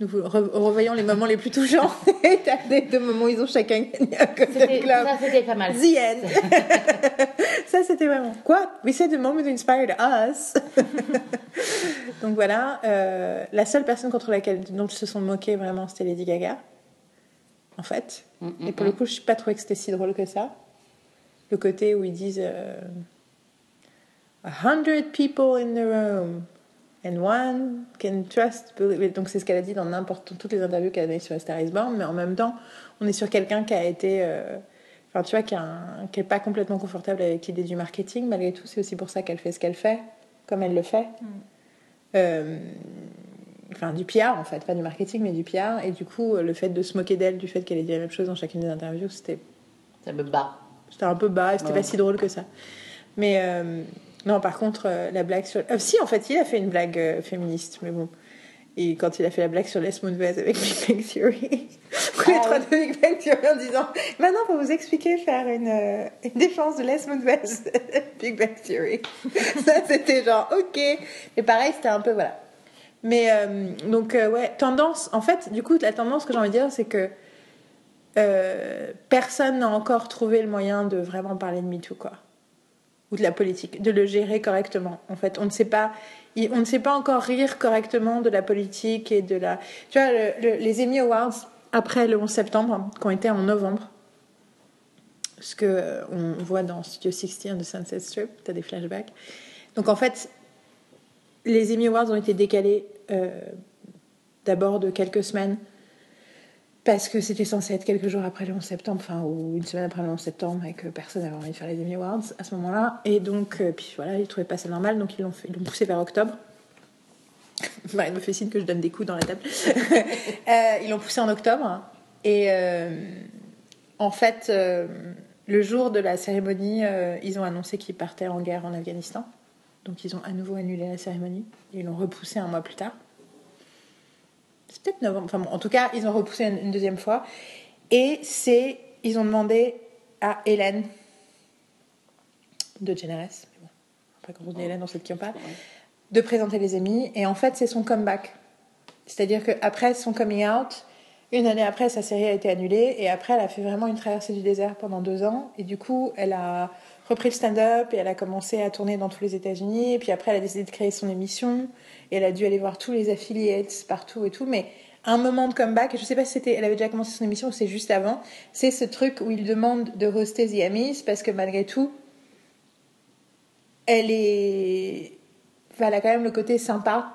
nous 0.00 0.06
re- 0.06 0.50
revoyons 0.52 0.94
les 0.94 1.02
moments 1.02 1.26
les 1.26 1.36
plus 1.36 1.50
touchants. 1.50 1.90
et 2.24 2.38
t'as 2.44 2.58
des 2.68 2.82
deux 2.82 3.00
moments 3.00 3.24
où 3.24 3.28
ils 3.28 3.40
ont 3.40 3.46
chacun 3.46 3.80
gagné 3.80 4.16
un 4.18 4.26
ça, 4.26 5.18
c'était 5.20 5.42
pas 5.42 5.54
mal. 5.54 5.72
The 5.74 5.96
end. 5.98 6.28
ça, 7.66 7.82
c'était 7.82 8.06
vraiment. 8.06 8.32
Quoi? 8.44 8.70
We 8.84 8.94
said 8.94 9.10
the 9.10 9.18
moment 9.18 9.46
inspired 9.46 9.94
us. 10.00 10.54
Donc 12.22 12.34
voilà. 12.34 12.80
la 13.52 13.66
seule 13.66 13.84
personne 13.84 14.10
contre 14.10 14.30
laquelle 14.30 14.60
dont 14.70 14.86
ils 14.86 14.96
se 14.96 15.06
sont 15.06 15.20
moqués 15.20 15.56
vraiment, 15.56 15.88
c'était 15.88 16.04
Lady 16.04 16.24
Gaga. 16.24 16.58
En 17.76 17.82
fait. 17.82 18.24
Mm, 18.40 18.68
Et 18.68 18.72
pour 18.72 18.86
le 18.86 18.92
coup, 18.92 19.06
je 19.06 19.14
n'ai 19.18 19.24
pas 19.24 19.34
trouvé 19.34 19.54
que 19.54 19.60
c'était 19.60 19.74
si 19.74 19.90
drôle 19.90 20.14
que 20.14 20.24
ça. 20.24 20.54
Le 21.50 21.56
côté 21.56 21.94
où 21.94 22.04
ils 22.04 22.12
disent 22.12 22.40
euh, 22.42 22.80
A 24.44 24.50
hundred 24.64 25.12
people 25.12 25.56
in 25.60 25.74
the 25.74 25.84
room. 25.86 26.42
And 27.04 27.16
one 27.22 27.84
can 28.00 28.24
trust. 28.28 28.74
Donc 29.14 29.28
c'est 29.28 29.38
ce 29.38 29.44
qu'elle 29.44 29.56
a 29.56 29.62
dit 29.62 29.72
dans 29.72 29.84
n'importe 29.84 30.36
toutes 30.36 30.52
les 30.52 30.60
interviews 30.62 30.90
qu'elle 30.90 31.04
a 31.04 31.06
données 31.06 31.20
sur 31.20 31.34
A 31.34 31.38
Star 31.38 31.60
Is 31.60 31.70
Born, 31.70 31.96
mais 31.96 32.04
en 32.04 32.12
même 32.12 32.34
temps, 32.34 32.54
on 33.00 33.06
est 33.06 33.12
sur 33.12 33.30
quelqu'un 33.30 33.64
qui 33.64 33.74
a 33.74 33.84
été. 33.84 34.18
euh, 34.22 34.58
Enfin 35.10 35.20
enfin 35.20 35.22
tu 35.42 35.56
vois, 35.56 36.06
qui 36.12 36.20
n'est 36.20 36.26
pas 36.26 36.38
complètement 36.38 36.78
confortable 36.78 37.22
avec 37.22 37.46
l'idée 37.46 37.62
du 37.62 37.76
marketing, 37.76 38.28
malgré 38.28 38.52
tout, 38.52 38.66
c'est 38.66 38.80
aussi 38.80 38.94
pour 38.94 39.08
ça 39.08 39.22
qu'elle 39.22 39.38
fait 39.38 39.52
ce 39.52 39.58
qu'elle 39.58 39.74
fait, 39.74 40.00
comme 40.46 40.62
elle 40.62 40.74
le 40.74 40.82
fait. 40.82 41.06
Mm. 41.22 41.26
Euh, 42.16 42.58
enfin, 43.72 43.92
du 43.92 44.04
PR 44.04 44.36
en 44.38 44.44
fait, 44.44 44.64
pas 44.64 44.74
du 44.74 44.82
marketing, 44.82 45.22
mais 45.22 45.32
du 45.32 45.44
PR. 45.44 45.84
Et 45.84 45.90
du 45.92 46.04
coup, 46.04 46.36
le 46.36 46.52
fait 46.54 46.68
de 46.70 46.82
se 46.82 46.96
moquer 46.96 47.16
d'elle, 47.16 47.38
du 47.38 47.48
fait 47.48 47.62
qu'elle 47.62 47.78
ait 47.78 47.82
dit 47.82 47.92
la 47.92 47.98
même 47.98 48.10
chose 48.10 48.26
dans 48.28 48.34
chacune 48.34 48.60
des 48.60 48.68
interviews, 48.68 49.08
c'était 49.08 49.38
Ça 50.04 50.12
me 50.12 50.22
bat. 50.22 50.56
c'était 50.90 51.04
un 51.04 51.14
peu 51.14 51.28
bas 51.28 51.54
et 51.54 51.58
c'était 51.58 51.70
Ouais. 51.72 51.78
pas 51.78 51.82
si 51.82 51.96
drôle 51.96 52.16
que 52.16 52.28
ça. 52.28 52.44
Mais 53.16 53.40
euh, 53.42 53.82
non, 54.26 54.40
par 54.40 54.58
contre, 54.58 54.82
euh, 54.86 55.10
la 55.10 55.22
blague 55.22 55.44
sur. 55.44 55.62
euh, 55.70 55.78
si, 55.78 56.00
en 56.00 56.06
fait, 56.06 56.28
il 56.30 56.38
a 56.38 56.44
fait 56.44 56.58
une 56.58 56.68
blague 56.68 56.98
euh, 56.98 57.22
féministe, 57.22 57.78
mais 57.82 57.90
bon. 57.90 58.08
Et 58.80 58.94
quand 58.94 59.18
il 59.18 59.24
a 59.26 59.30
fait 59.32 59.40
la 59.40 59.48
blague 59.48 59.66
sur 59.66 59.80
Les 59.80 59.90
Moonves 60.04 60.22
avec 60.22 60.56
Big 60.86 60.86
Bang 60.88 61.04
Theory, 61.04 61.40
les 61.50 62.34
Ah 62.36 62.40
trois 62.44 62.58
de 62.60 62.64
Big 62.66 63.00
Bang 63.02 63.18
Theory 63.18 63.48
en 63.52 63.56
disant 63.56 63.86
Maintenant, 64.20 64.38
pour 64.46 64.56
vous 64.56 64.70
expliquer, 64.70 65.16
faire 65.18 65.48
une, 65.48 65.66
une 66.22 66.38
défense 66.38 66.76
de 66.76 66.84
Les 66.84 66.98
Moonves, 67.08 67.64
Big 68.20 68.38
Bang 68.38 68.54
Theory. 68.62 69.00
ça, 69.64 69.82
c'était 69.84 70.22
genre, 70.22 70.48
ok. 70.56 70.78
Mais 71.36 71.42
pareil, 71.42 71.72
c'était 71.74 71.88
un 71.88 72.00
peu, 72.00 72.12
voilà. 72.12 72.38
Mais 73.02 73.28
euh, 73.30 73.70
donc, 73.88 74.14
euh, 74.14 74.28
ouais, 74.30 74.52
tendance, 74.58 75.08
en 75.12 75.20
fait, 75.20 75.52
du 75.52 75.62
coup, 75.62 75.78
la 75.80 75.92
tendance 75.92 76.24
que 76.24 76.32
j'ai 76.32 76.38
envie 76.38 76.48
de 76.48 76.54
dire, 76.54 76.72
c'est 76.72 76.84
que 76.84 77.08
euh, 78.16 78.92
personne 79.08 79.60
n'a 79.60 79.68
encore 79.68 80.08
trouvé 80.08 80.42
le 80.42 80.48
moyen 80.48 80.84
de 80.84 80.96
vraiment 80.96 81.36
parler 81.36 81.60
de 81.60 81.66
MeToo, 81.66 81.94
quoi. 81.94 82.12
Ou 83.10 83.16
de 83.16 83.22
la 83.22 83.32
politique, 83.32 83.80
de 83.80 83.90
le 83.90 84.04
gérer 84.04 84.40
correctement. 84.42 85.00
En 85.08 85.16
fait, 85.16 85.38
on 85.38 85.44
ne 85.44 85.50
sait 85.50 85.64
pas, 85.64 85.92
on 86.36 86.56
ne 86.56 86.64
sait 86.64 86.80
pas 86.80 86.94
encore 86.94 87.22
rire 87.22 87.58
correctement 87.58 88.20
de 88.20 88.28
la 88.28 88.42
politique 88.42 89.12
et 89.12 89.22
de 89.22 89.36
la. 89.36 89.58
Tu 89.90 89.98
vois, 89.98 90.10
le- 90.12 90.32
le- 90.42 90.56
les 90.56 90.82
Emmy 90.84 90.98
Awards, 90.98 91.48
après 91.72 92.06
le 92.06 92.18
11 92.18 92.28
septembre, 92.30 92.90
qui 93.00 93.06
ont 93.06 93.10
été 93.10 93.30
en 93.30 93.38
novembre, 93.38 93.88
ce 95.40 95.54
que 95.54 96.00
on 96.10 96.32
voit 96.42 96.62
dans 96.64 96.82
Studio 96.82 97.12
60 97.12 97.56
de 97.58 97.64
Sunset 97.64 98.00
Strip, 98.00 98.44
tu 98.44 98.50
as 98.50 98.54
des 98.54 98.62
flashbacks. 98.62 99.12
Donc 99.76 99.88
en 99.88 99.96
fait, 99.96 100.28
les 101.48 101.74
Emmy 101.74 101.88
Awards 101.88 102.10
ont 102.10 102.14
été 102.14 102.34
décalés 102.34 102.84
euh, 103.10 103.40
d'abord 104.44 104.78
de 104.78 104.90
quelques 104.90 105.24
semaines 105.24 105.56
parce 106.84 107.08
que 107.08 107.20
c'était 107.20 107.44
censé 107.44 107.74
être 107.74 107.84
quelques 107.84 108.08
jours 108.08 108.22
après 108.24 108.46
le 108.46 108.54
11 108.54 108.62
septembre, 108.62 109.00
enfin, 109.00 109.22
ou 109.22 109.56
une 109.56 109.64
semaine 109.64 109.84
après 109.84 110.02
le 110.02 110.08
11 110.08 110.18
septembre, 110.18 110.64
et 110.64 110.72
que 110.72 110.88
personne 110.88 111.22
n'avait 111.22 111.36
envie 111.36 111.50
de 111.50 111.56
faire 111.56 111.68
les 111.68 111.78
Emmy 111.82 111.96
Awards 111.96 112.22
à 112.38 112.44
ce 112.44 112.54
moment-là. 112.54 113.00
Et 113.04 113.20
donc, 113.20 113.60
euh, 113.60 113.72
puis 113.72 113.92
voilà, 113.96 114.18
ils 114.18 114.26
trouvaient 114.26 114.46
pas 114.46 114.56
ça 114.56 114.70
normal, 114.70 114.98
donc 114.98 115.18
ils 115.18 115.22
l'ont 115.22 115.32
poussé 115.64 115.84
vers 115.84 115.98
octobre. 115.98 116.34
Marine 117.94 118.14
me 118.14 118.20
fait 118.20 118.32
signe 118.32 118.48
que 118.48 118.60
je 118.60 118.64
donne 118.64 118.80
des 118.80 118.90
coups 118.90 119.06
dans 119.06 119.16
la 119.16 119.22
table. 119.22 119.40
Euh, 120.48 120.78
ils 120.82 120.88
l'ont 120.88 120.98
poussé 120.98 121.20
en 121.20 121.28
octobre. 121.28 121.82
Et 122.24 122.48
en 123.98 124.10
fait, 124.10 124.50
le 125.46 125.62
jour 125.62 125.90
de 125.90 126.00
la 126.00 126.16
cérémonie, 126.16 126.84
ils 127.22 127.38
ont 127.38 127.44
annoncé 127.44 127.76
qu'ils 127.76 127.94
partaient 127.94 128.28
en 128.28 128.40
guerre 128.40 128.64
en 128.64 128.72
Afghanistan. 128.72 129.26
Donc 129.84 130.04
ils 130.04 130.14
ont 130.16 130.22
à 130.24 130.32
nouveau 130.32 130.56
annulé 130.56 130.88
la 130.88 130.98
cérémonie. 130.98 131.44
Ils 131.72 131.84
l'ont 131.84 131.96
repoussé 131.96 132.38
un 132.38 132.48
mois 132.48 132.62
plus 132.62 132.74
tard. 132.74 132.92
C'est 134.68 134.82
peut-être 134.82 135.02
novembre. 135.02 135.26
Enfin 135.26 135.38
bon, 135.38 135.50
en 135.50 135.58
tout 135.58 135.68
cas, 135.70 135.90
ils 135.94 136.06
ont 136.06 136.12
repoussé 136.12 136.44
une, 136.44 136.70
deuxième 136.70 136.98
fois. 136.98 137.24
Et 137.90 138.20
c'est, 138.22 138.78
ils 139.02 139.18
ont 139.18 139.24
demandé 139.24 139.74
à 140.20 140.40
Hélène 140.44 140.84
de 142.80 142.94
Generes, 142.94 143.28
mais 143.30 143.60
bon, 143.62 143.68
après 144.22 144.34
quand 144.34 144.44
on 144.46 144.52
dit 144.52 144.62
Hélène, 144.62 144.82
on 144.82 144.86
sait 144.86 144.98
de 144.98 145.04
qui 145.04 145.12
on 145.12 145.16
parle, 145.16 145.34
de 146.10 146.20
présenter 146.20 146.58
les 146.58 146.76
Emmy. 146.76 147.10
Et 147.14 147.24
en 147.24 147.34
fait, 147.34 147.56
c'est 147.56 147.66
son 147.66 147.82
comeback. 147.82 148.34
C'est-à-dire 149.06 149.42
qu'après 149.42 149.94
son 149.94 150.12
coming 150.12 150.46
out, 150.46 150.84
une 151.32 151.46
année 151.46 151.62
après, 151.62 151.88
sa 151.88 152.02
série 152.02 152.24
a 152.24 152.32
été 152.32 152.50
annulée. 152.50 152.96
Et 152.98 153.08
après, 153.08 153.34
elle 153.34 153.40
a 153.40 153.48
fait 153.48 153.62
vraiment 153.62 153.86
une 153.86 153.96
traversée 153.96 154.32
du 154.32 154.42
désert 154.42 154.76
pendant 154.76 155.00
deux 155.00 155.22
ans. 155.22 155.50
Et 155.56 155.64
du 155.64 155.78
coup, 155.78 156.12
elle 156.16 156.32
a 156.32 156.70
repris 157.08 157.30
le 157.30 157.34
stand-up 157.34 157.92
et 157.92 157.96
elle 157.96 158.08
a 158.08 158.14
commencé 158.14 158.62
à 158.62 158.70
tourner 158.70 158.96
dans 158.96 159.08
tous 159.08 159.22
les 159.22 159.34
États-Unis. 159.34 159.94
Et 159.94 159.98
puis 159.98 160.12
après, 160.12 160.32
elle 160.32 160.38
a 160.38 160.40
décidé 160.40 160.64
de 160.64 160.70
créer 160.70 160.90
son 160.90 161.08
émission. 161.08 161.68
Et 162.10 162.16
elle 162.16 162.24
a 162.24 162.32
dû 162.32 162.44
aller 162.44 162.58
voir 162.58 162.78
tous 162.78 162.92
les 162.92 163.10
affiliates 163.10 163.84
partout 163.88 164.24
et 164.24 164.30
tout. 164.30 164.46
Mais 164.46 164.66
un 165.04 165.16
moment 165.16 165.48
de 165.48 165.54
comeback, 165.54 165.96
je 165.98 166.04
sais 166.04 166.14
pas 166.14 166.24
si 166.24 166.32
c'était, 166.32 166.52
elle 166.52 166.64
avait 166.64 166.76
déjà 166.76 166.88
commencé 166.88 167.12
son 167.12 167.24
émission 167.24 167.48
ou 167.48 167.52
c'est 167.52 167.66
juste 167.66 167.90
avant, 167.90 168.20
c'est 168.52 168.70
ce 168.70 168.84
truc 168.84 169.20
où 169.20 169.30
il 169.30 169.44
demande 169.44 169.96
de 169.96 170.06
hoster 170.06 170.46
The 170.46 170.70
Emmys 170.70 171.02
parce 171.04 171.22
que 171.22 171.30
malgré 171.30 171.64
tout, 171.64 171.92
elle 173.86 174.10
est. 174.10 175.12
enfin, 175.72 175.86
elle 175.86 175.94
a 175.94 176.00
quand 176.00 176.10
même 176.10 176.24
le 176.24 176.30
côté 176.30 176.58
sympa. 176.58 177.14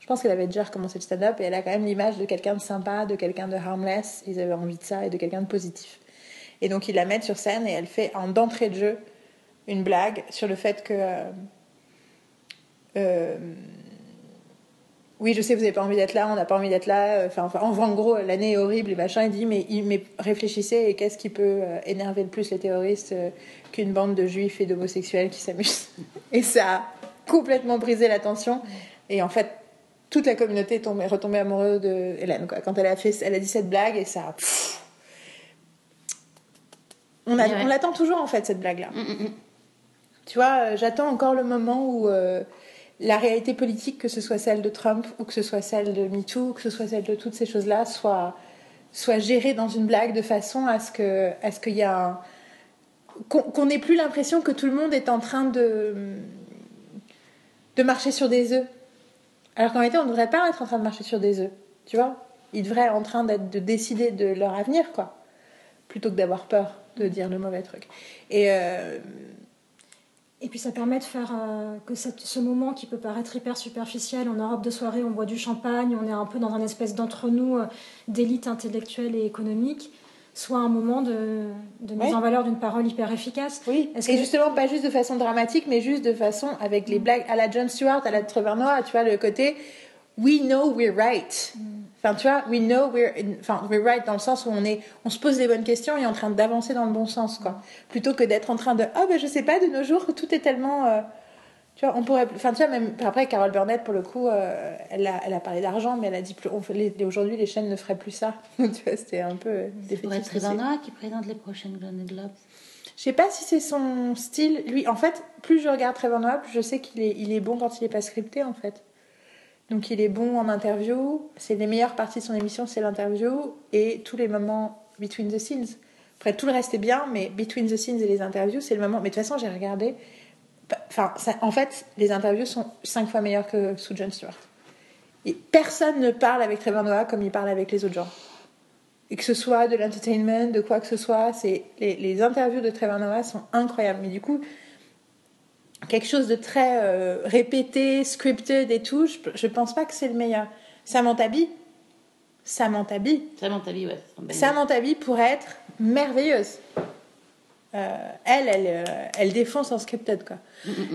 Je 0.00 0.06
pense 0.06 0.22
qu'elle 0.22 0.30
avait 0.30 0.46
déjà 0.46 0.62
recommencé 0.62 0.98
le 0.98 1.02
stand-up 1.02 1.40
et 1.40 1.44
elle 1.44 1.54
a 1.54 1.62
quand 1.62 1.72
même 1.72 1.84
l'image 1.84 2.16
de 2.16 2.24
quelqu'un 2.24 2.54
de 2.54 2.60
sympa, 2.60 3.04
de 3.06 3.16
quelqu'un 3.16 3.48
de 3.48 3.56
harmless. 3.56 4.22
Ils 4.26 4.40
avaient 4.40 4.54
envie 4.54 4.78
de 4.78 4.82
ça 4.82 5.04
et 5.04 5.10
de 5.10 5.16
quelqu'un 5.16 5.42
de 5.42 5.48
positif. 5.48 5.98
Et 6.62 6.68
donc 6.68 6.88
ils 6.88 6.94
la 6.94 7.04
mettent 7.04 7.24
sur 7.24 7.36
scène 7.36 7.66
et 7.66 7.72
elle 7.72 7.86
fait 7.86 8.10
en 8.14 8.28
d'entrée 8.28 8.68
de 8.70 8.74
jeu 8.74 8.98
une 9.68 9.82
blague 9.82 10.24
sur 10.30 10.48
le 10.48 10.54
fait 10.54 10.82
que. 10.82 10.94
euh, 10.94 11.30
euh, 12.96 13.36
oui, 15.18 15.32
je 15.32 15.40
sais, 15.40 15.54
vous 15.54 15.62
n'avez 15.62 15.72
pas 15.72 15.82
envie 15.82 15.96
d'être 15.96 16.12
là, 16.12 16.28
on 16.30 16.34
n'a 16.34 16.44
pas 16.44 16.56
envie 16.58 16.68
d'être 16.68 16.84
là. 16.84 17.24
Enfin, 17.26 17.44
enfin, 17.44 17.60
en 17.60 17.94
gros, 17.94 18.18
l'année 18.18 18.52
est 18.52 18.56
horrible 18.58 18.90
et 18.90 18.94
machin. 18.94 19.22
Il 19.24 19.30
dit, 19.30 19.46
mais, 19.46 19.66
mais 19.84 20.02
réfléchissez, 20.18 20.84
et 20.88 20.94
qu'est-ce 20.94 21.16
qui 21.16 21.30
peut 21.30 21.60
euh, 21.62 21.78
énerver 21.86 22.22
le 22.22 22.28
plus 22.28 22.50
les 22.50 22.58
terroristes 22.58 23.12
euh, 23.12 23.30
qu'une 23.72 23.92
bande 23.94 24.14
de 24.14 24.26
juifs 24.26 24.60
et 24.60 24.66
d'homosexuels 24.66 25.30
qui 25.30 25.40
s'amusent? 25.40 25.88
Et 26.32 26.42
ça 26.42 26.66
a 26.74 26.82
complètement 27.26 27.78
brisé 27.78 28.08
la 28.08 28.18
tension. 28.18 28.60
Et 29.08 29.22
en 29.22 29.30
fait, 29.30 29.46
toute 30.10 30.26
la 30.26 30.34
communauté 30.34 30.74
est 30.76 30.80
tombée, 30.80 31.06
retombée 31.06 31.38
amoureuse 31.38 31.80
de 31.80 32.16
Hélène, 32.18 32.46
quoi. 32.46 32.60
Quand 32.60 32.76
elle 32.76 32.86
a, 32.86 32.96
fait, 32.96 33.14
elle 33.22 33.34
a 33.34 33.38
dit 33.38 33.48
cette 33.48 33.70
blague, 33.70 33.96
et 33.96 34.04
ça 34.04 34.28
a- 34.28 34.32
pff. 34.34 34.82
On, 37.26 37.38
a- 37.38 37.46
Ouais, 37.46 37.52
ouais. 37.54 37.60
on 37.62 37.66
l'attend 37.66 37.92
toujours, 37.92 38.20
en 38.20 38.26
fait, 38.26 38.46
cette 38.46 38.60
blague-là. 38.60 38.88
Mm, 38.94 38.98
mm, 39.00 39.24
mm. 39.26 39.32
Tu 40.26 40.38
vois, 40.38 40.58
euh, 40.60 40.76
j'attends 40.76 41.08
encore 41.08 41.34
le 41.34 41.44
moment 41.44 41.86
où 41.88 42.08
euh, 42.08 42.42
la 43.00 43.16
réalité 43.18 43.54
politique, 43.54 43.98
que 43.98 44.08
ce 44.08 44.20
soit 44.20 44.38
celle 44.38 44.60
de 44.62 44.68
Trump 44.68 45.06
ou 45.18 45.24
que 45.24 45.32
ce 45.32 45.42
soit 45.42 45.62
celle 45.62 45.92
de 45.94 46.08
MeToo, 46.08 46.52
que 46.52 46.60
ce 46.62 46.70
soit 46.70 46.86
celle 46.88 47.04
de 47.04 47.14
toutes 47.14 47.34
ces 47.34 47.46
choses-là, 47.46 47.84
soit, 47.84 48.36
soit 48.92 49.18
gérée 49.18 49.54
dans 49.54 49.68
une 49.68 49.86
blague 49.86 50.14
de 50.14 50.22
façon 50.22 50.66
à 50.66 50.78
ce 50.80 50.90
que, 50.90 51.30
à 51.42 51.52
ce 51.52 51.60
qu'il 51.60 51.74
y 51.76 51.82
a 51.82 52.06
un- 52.06 52.20
qu'on 53.28 53.66
n'ait 53.66 53.78
plus 53.78 53.94
l'impression 53.96 54.40
que 54.42 54.50
tout 54.52 54.66
le 54.66 54.72
monde 54.72 54.92
est 54.92 55.08
en 55.08 55.20
train 55.20 55.44
de 55.44 55.94
de 57.76 57.82
marcher 57.82 58.10
sur 58.10 58.28
des 58.28 58.52
œufs. 58.52 58.66
Alors 59.54 59.72
qu'en 59.72 59.78
réalité, 59.80 59.98
on 59.98 60.04
ne 60.04 60.08
devrait 60.08 60.30
pas 60.30 60.48
être 60.48 60.60
en 60.62 60.66
train 60.66 60.78
de 60.78 60.82
marcher 60.82 61.04
sur 61.04 61.20
des 61.20 61.40
œufs. 61.40 61.50
Tu 61.86 61.96
vois 61.96 62.16
Ils 62.52 62.62
devraient 62.62 62.82
être 62.86 62.94
en 62.94 63.02
train 63.02 63.24
d'être 63.24 63.50
de 63.50 63.58
décider 63.58 64.10
de 64.10 64.26
leur 64.26 64.54
avenir, 64.54 64.92
quoi, 64.92 65.15
plutôt 65.88 66.10
que 66.10 66.14
d'avoir 66.16 66.46
peur 66.46 66.74
de 66.96 67.08
dire 67.08 67.28
le 67.28 67.38
mauvais 67.38 67.62
truc. 67.62 67.88
Et 68.30 68.46
euh, 68.50 68.98
Et 70.42 70.48
puis 70.50 70.58
ça 70.58 70.70
permet 70.70 70.98
de 70.98 71.04
faire 71.04 71.32
euh, 71.34 71.76
que 71.86 71.94
cette- 71.94 72.20
ce 72.20 72.38
moment 72.38 72.74
qui 72.74 72.84
peut 72.84 72.98
paraître 72.98 73.34
hyper 73.36 73.56
superficiel, 73.56 74.28
en 74.28 74.34
Europe 74.34 74.62
de 74.62 74.68
soirée, 74.70 75.02
on 75.02 75.10
boit 75.10 75.24
du 75.24 75.38
champagne, 75.38 75.96
on 76.00 76.06
est 76.06 76.12
un 76.12 76.26
peu 76.26 76.38
dans 76.38 76.52
un 76.52 76.60
espèce 76.62 76.94
d'entre-nous 76.94 77.56
euh, 77.56 77.64
d'élite 78.06 78.46
intellectuelle 78.46 79.14
et 79.16 79.24
économique, 79.24 79.90
soit 80.34 80.58
un 80.58 80.68
moment 80.68 81.00
de, 81.00 81.46
de 81.80 81.94
mise 81.94 82.08
Ouais. 82.10 82.14
en 82.14 82.20
valeur 82.20 82.44
d'une 82.44 82.58
parole 82.58 82.86
hyper 82.86 83.10
efficace. 83.10 83.62
Oui, 83.66 83.90
et 83.96 84.00
que- 84.00 84.12
justement 84.18 84.50
pas 84.52 84.66
juste 84.66 84.84
de 84.84 84.90
façon 84.90 85.16
dramatique, 85.16 85.64
mais 85.68 85.80
juste 85.80 86.04
de 86.04 86.12
façon 86.12 86.48
avec 86.60 86.90
les 86.90 86.98
blagues 86.98 87.24
à 87.30 87.36
la 87.36 87.50
Jon 87.50 87.68
Stewart, 87.68 88.02
à 88.06 88.10
la 88.10 88.22
Trevor 88.22 88.56
Noah, 88.56 88.82
tu 88.82 88.92
vois, 88.92 89.04
le 89.04 89.16
côté 89.16 89.56
we 90.18 90.40
know 90.42 90.70
we're 90.74 90.94
right. 90.94 91.54
Enfin, 92.06 92.14
tu 92.14 92.28
vois, 92.28 92.44
we 92.48 92.60
know 92.60 92.88
we're, 92.92 93.12
in- 93.18 93.34
enfin, 93.40 93.66
we're 93.68 93.82
right 93.84 94.06
dans 94.06 94.12
le 94.12 94.20
sens 94.20 94.46
où 94.46 94.50
on 94.50 94.64
est, 94.64 94.80
on 95.04 95.10
se 95.10 95.18
pose 95.18 95.38
les 95.38 95.48
bonnes 95.48 95.64
questions 95.64 95.96
et 95.96 96.06
en 96.06 96.12
train 96.12 96.30
d'avancer 96.30 96.72
dans 96.72 96.84
le 96.84 96.92
bon 96.92 97.06
sens, 97.06 97.38
quoi. 97.38 97.60
Plutôt 97.88 98.14
que 98.14 98.22
d'être 98.22 98.48
en 98.50 98.54
train 98.56 98.76
de, 98.76 98.84
oh 98.96 99.06
ben 99.08 99.18
je 99.18 99.26
sais 99.26 99.42
pas, 99.42 99.58
de 99.58 99.66
nos 99.66 99.82
jours 99.82 100.06
tout 100.14 100.32
est 100.32 100.38
tellement, 100.38 100.86
euh, 100.86 101.00
tu 101.74 101.84
vois, 101.84 101.96
on 101.96 102.04
pourrait, 102.04 102.28
enfin 102.34 102.50
tu 102.52 102.58
vois 102.58 102.68
même 102.68 102.94
après 103.04 103.26
Carol 103.26 103.50
Burnett 103.50 103.82
pour 103.82 103.92
le 103.92 104.02
coup, 104.02 104.28
euh, 104.28 104.76
elle 104.88 105.06
a, 105.08 105.20
elle 105.26 105.34
a 105.34 105.40
parlé 105.40 105.60
d'argent, 105.60 105.96
mais 105.96 106.06
elle 106.06 106.14
a 106.14 106.22
dit 106.22 106.34
plus, 106.34 106.48
aujourd'hui 106.48 107.36
les 107.36 107.46
chaînes 107.46 107.68
ne 107.68 107.76
feraient 107.76 107.98
plus 107.98 108.12
ça. 108.12 108.34
tu 108.56 108.64
vois, 108.64 108.96
c'était 108.96 109.20
un 109.22 109.34
peu 109.34 109.48
euh, 109.48 109.68
Ça 109.88 109.96
pourrait 110.02 110.16
être. 110.18 110.54
Noah 110.56 110.78
qui 110.84 110.90
présente 110.92 111.26
les 111.26 111.34
prochaines 111.34 111.72
Golden 111.72 112.06
Globes. 112.06 112.30
Je 112.96 113.02
sais 113.02 113.12
pas 113.12 113.28
si 113.30 113.42
c'est 113.44 113.60
son 113.60 114.14
style. 114.14 114.62
Lui, 114.68 114.86
en 114.88 114.96
fait, 114.96 115.22
plus 115.42 115.58
je 115.60 115.68
regarde 115.68 115.94
Trevor 115.96 116.20
Noah, 116.20 116.38
plus 116.38 116.52
je 116.52 116.60
sais 116.62 116.80
qu'il 116.80 117.02
est, 117.02 117.14
il 117.18 117.32
est 117.32 117.40
bon 117.40 117.58
quand 117.58 117.78
il 117.80 117.84
est 117.84 117.88
pas 117.90 118.00
scripté, 118.00 118.42
en 118.42 118.54
fait. 118.54 118.82
Donc 119.70 119.90
il 119.90 120.00
est 120.00 120.08
bon 120.08 120.38
en 120.38 120.48
interview. 120.48 121.28
C'est 121.36 121.56
les 121.56 121.66
meilleures 121.66 121.96
parties 121.96 122.20
de 122.20 122.24
son 122.24 122.34
émission, 122.34 122.66
c'est 122.66 122.80
l'interview 122.80 123.54
et 123.72 124.02
tous 124.04 124.16
les 124.16 124.28
moments 124.28 124.86
between 124.98 125.28
the 125.28 125.38
scenes. 125.38 125.76
Après, 126.18 126.34
tout 126.34 126.46
le 126.46 126.52
reste 126.52 126.72
est 126.74 126.78
bien, 126.78 127.06
mais 127.12 127.28
between 127.28 127.66
the 127.66 127.76
scenes 127.76 128.00
et 128.00 128.06
les 128.06 128.22
interviews, 128.22 128.60
c'est 128.60 128.74
le 128.74 128.80
moment. 128.80 129.00
Mais 129.00 129.10
de 129.10 129.14
toute 129.14 129.22
façon, 129.22 129.38
j'ai 129.38 129.48
regardé. 129.48 129.94
Enfin, 130.88 131.12
en 131.42 131.50
fait, 131.50 131.84
les 131.98 132.10
interviews 132.10 132.46
sont 132.46 132.66
cinq 132.82 133.06
fois 133.08 133.20
meilleures 133.20 133.46
que 133.46 133.76
sous 133.76 133.94
Jon 133.96 134.10
Stewart. 134.10 134.36
Et 135.24 135.34
personne 135.34 136.00
ne 136.00 136.10
parle 136.10 136.42
avec 136.42 136.60
Trevor 136.60 136.84
Noah 136.84 137.04
comme 137.04 137.22
il 137.22 137.30
parle 137.30 137.48
avec 137.48 137.70
les 137.70 137.84
autres 137.84 137.94
gens. 137.94 138.08
Et 139.10 139.16
que 139.16 139.22
ce 139.22 139.34
soit 139.34 139.68
de 139.68 139.76
l'entertainment, 139.76 140.50
de 140.50 140.60
quoi 140.60 140.80
que 140.80 140.86
ce 140.86 140.96
soit, 140.96 141.32
c'est 141.32 141.64
les, 141.78 141.96
les 141.96 142.22
interviews 142.22 142.60
de 142.60 142.70
Trevor 142.70 142.98
Noah 142.98 143.22
sont 143.22 143.42
incroyables. 143.52 144.00
Mais 144.02 144.08
du 144.08 144.20
coup, 144.20 144.40
quelque 145.88 146.06
chose 146.06 146.28
de 146.28 146.36
très 146.36 146.80
euh, 146.82 147.18
répété, 147.24 148.04
scripted 148.04 148.70
et 148.70 148.82
tout, 148.82 149.06
je, 149.06 149.18
je 149.34 149.46
pense 149.46 149.74
pas 149.74 149.84
que 149.84 149.94
c'est 149.94 150.08
le 150.08 150.14
meilleur. 150.14 150.46
Samantha 150.84 151.28
Bee, 151.28 151.48
Samantha 152.46 153.00
Bee, 153.00 153.24
Samantha 153.40 153.72
Bee, 153.72 153.86
ouais. 153.88 154.32
Samantha 154.32 154.76
pourrait 155.00 155.32
être 155.32 155.56
merveilleuse. 155.80 156.58
euh, 157.74 157.96
elle, 158.24 158.48
elle, 158.48 158.66
euh, 158.66 159.08
elle 159.18 159.32
défonce 159.32 159.72
en 159.72 159.78
scripted, 159.78 160.24
quoi. 160.24 160.38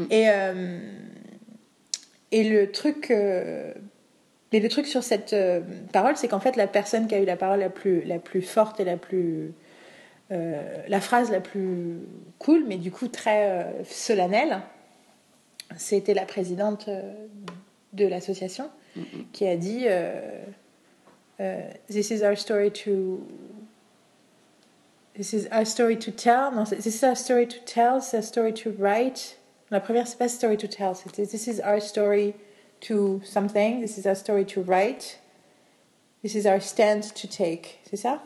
Et, 0.10 0.30
euh, 0.30 0.80
et 2.32 2.46
le 2.46 2.72
truc. 2.72 3.10
mais 3.10 4.60
le 4.60 4.70
truc 4.70 4.88
sur 4.88 5.04
cette 5.04 5.36
parole, 5.92 6.16
c'est 6.16 6.30
qu'en 6.30 6.40
fait, 6.40 6.56
la 6.56 6.68
personne 6.68 7.08
qui 7.08 7.16
a 7.16 7.20
eu 7.20 7.26
la 7.26 7.36
parole 7.36 7.60
la 7.60 7.70
plus, 7.70 8.02
la 8.04 8.18
plus 8.18 8.42
forte 8.42 8.80
et 8.80 8.86
la 8.86 8.96
plus. 8.96 9.52
la 10.30 11.02
phrase 11.02 11.32
la 11.32 11.42
plus 11.42 11.98
cool, 12.40 12.64
mais 12.66 12.78
du 12.78 12.92
coup 12.92 13.10
très 13.10 13.68
solennelle, 13.84 14.62
c'était 15.78 16.14
la 16.14 16.26
présidente 16.26 16.88
euh, 16.88 17.14
de 17.94 18.06
l'association 18.06 18.70
qui 19.32 19.48
a 19.48 19.56
dit 19.56 19.84
euh, 19.86 20.44
euh, 21.40 21.62
This 21.90 22.12
is 22.12 22.24
our 22.24 22.38
story 22.38 22.72
to. 22.72 23.22
This 25.16 25.34
is 25.34 25.48
our 25.52 25.66
story 25.66 25.98
to 26.00 26.12
tell. 26.12 26.52
Non, 26.54 26.64
this 26.64 26.86
is 26.86 27.04
our 27.04 27.16
story 27.16 27.48
to 27.48 27.58
tell, 27.66 28.02
c'est 28.02 28.18
our 28.18 28.24
story 28.24 28.54
to 28.54 28.72
write. 28.78 29.38
La 29.70 29.80
première, 29.80 30.08
c'est 30.08 30.18
pas 30.18 30.30
story 30.30 30.58
to 30.58 30.68
tell, 30.68 30.96
c'était 30.96 31.26
This 31.26 31.48
is 31.48 31.62
our 31.62 31.82
story 31.82 32.34
to 32.82 33.22
something. 33.24 33.82
This 33.82 33.98
is 33.98 34.06
our 34.06 34.16
story 34.16 34.46
to 34.46 34.62
write. 34.62 35.20
This 36.22 36.36
is 36.36 36.46
our 36.46 36.60
stand 36.60 37.14
to 37.16 37.28
take. 37.28 37.80
C'est 37.90 37.98
ça? 37.98 38.22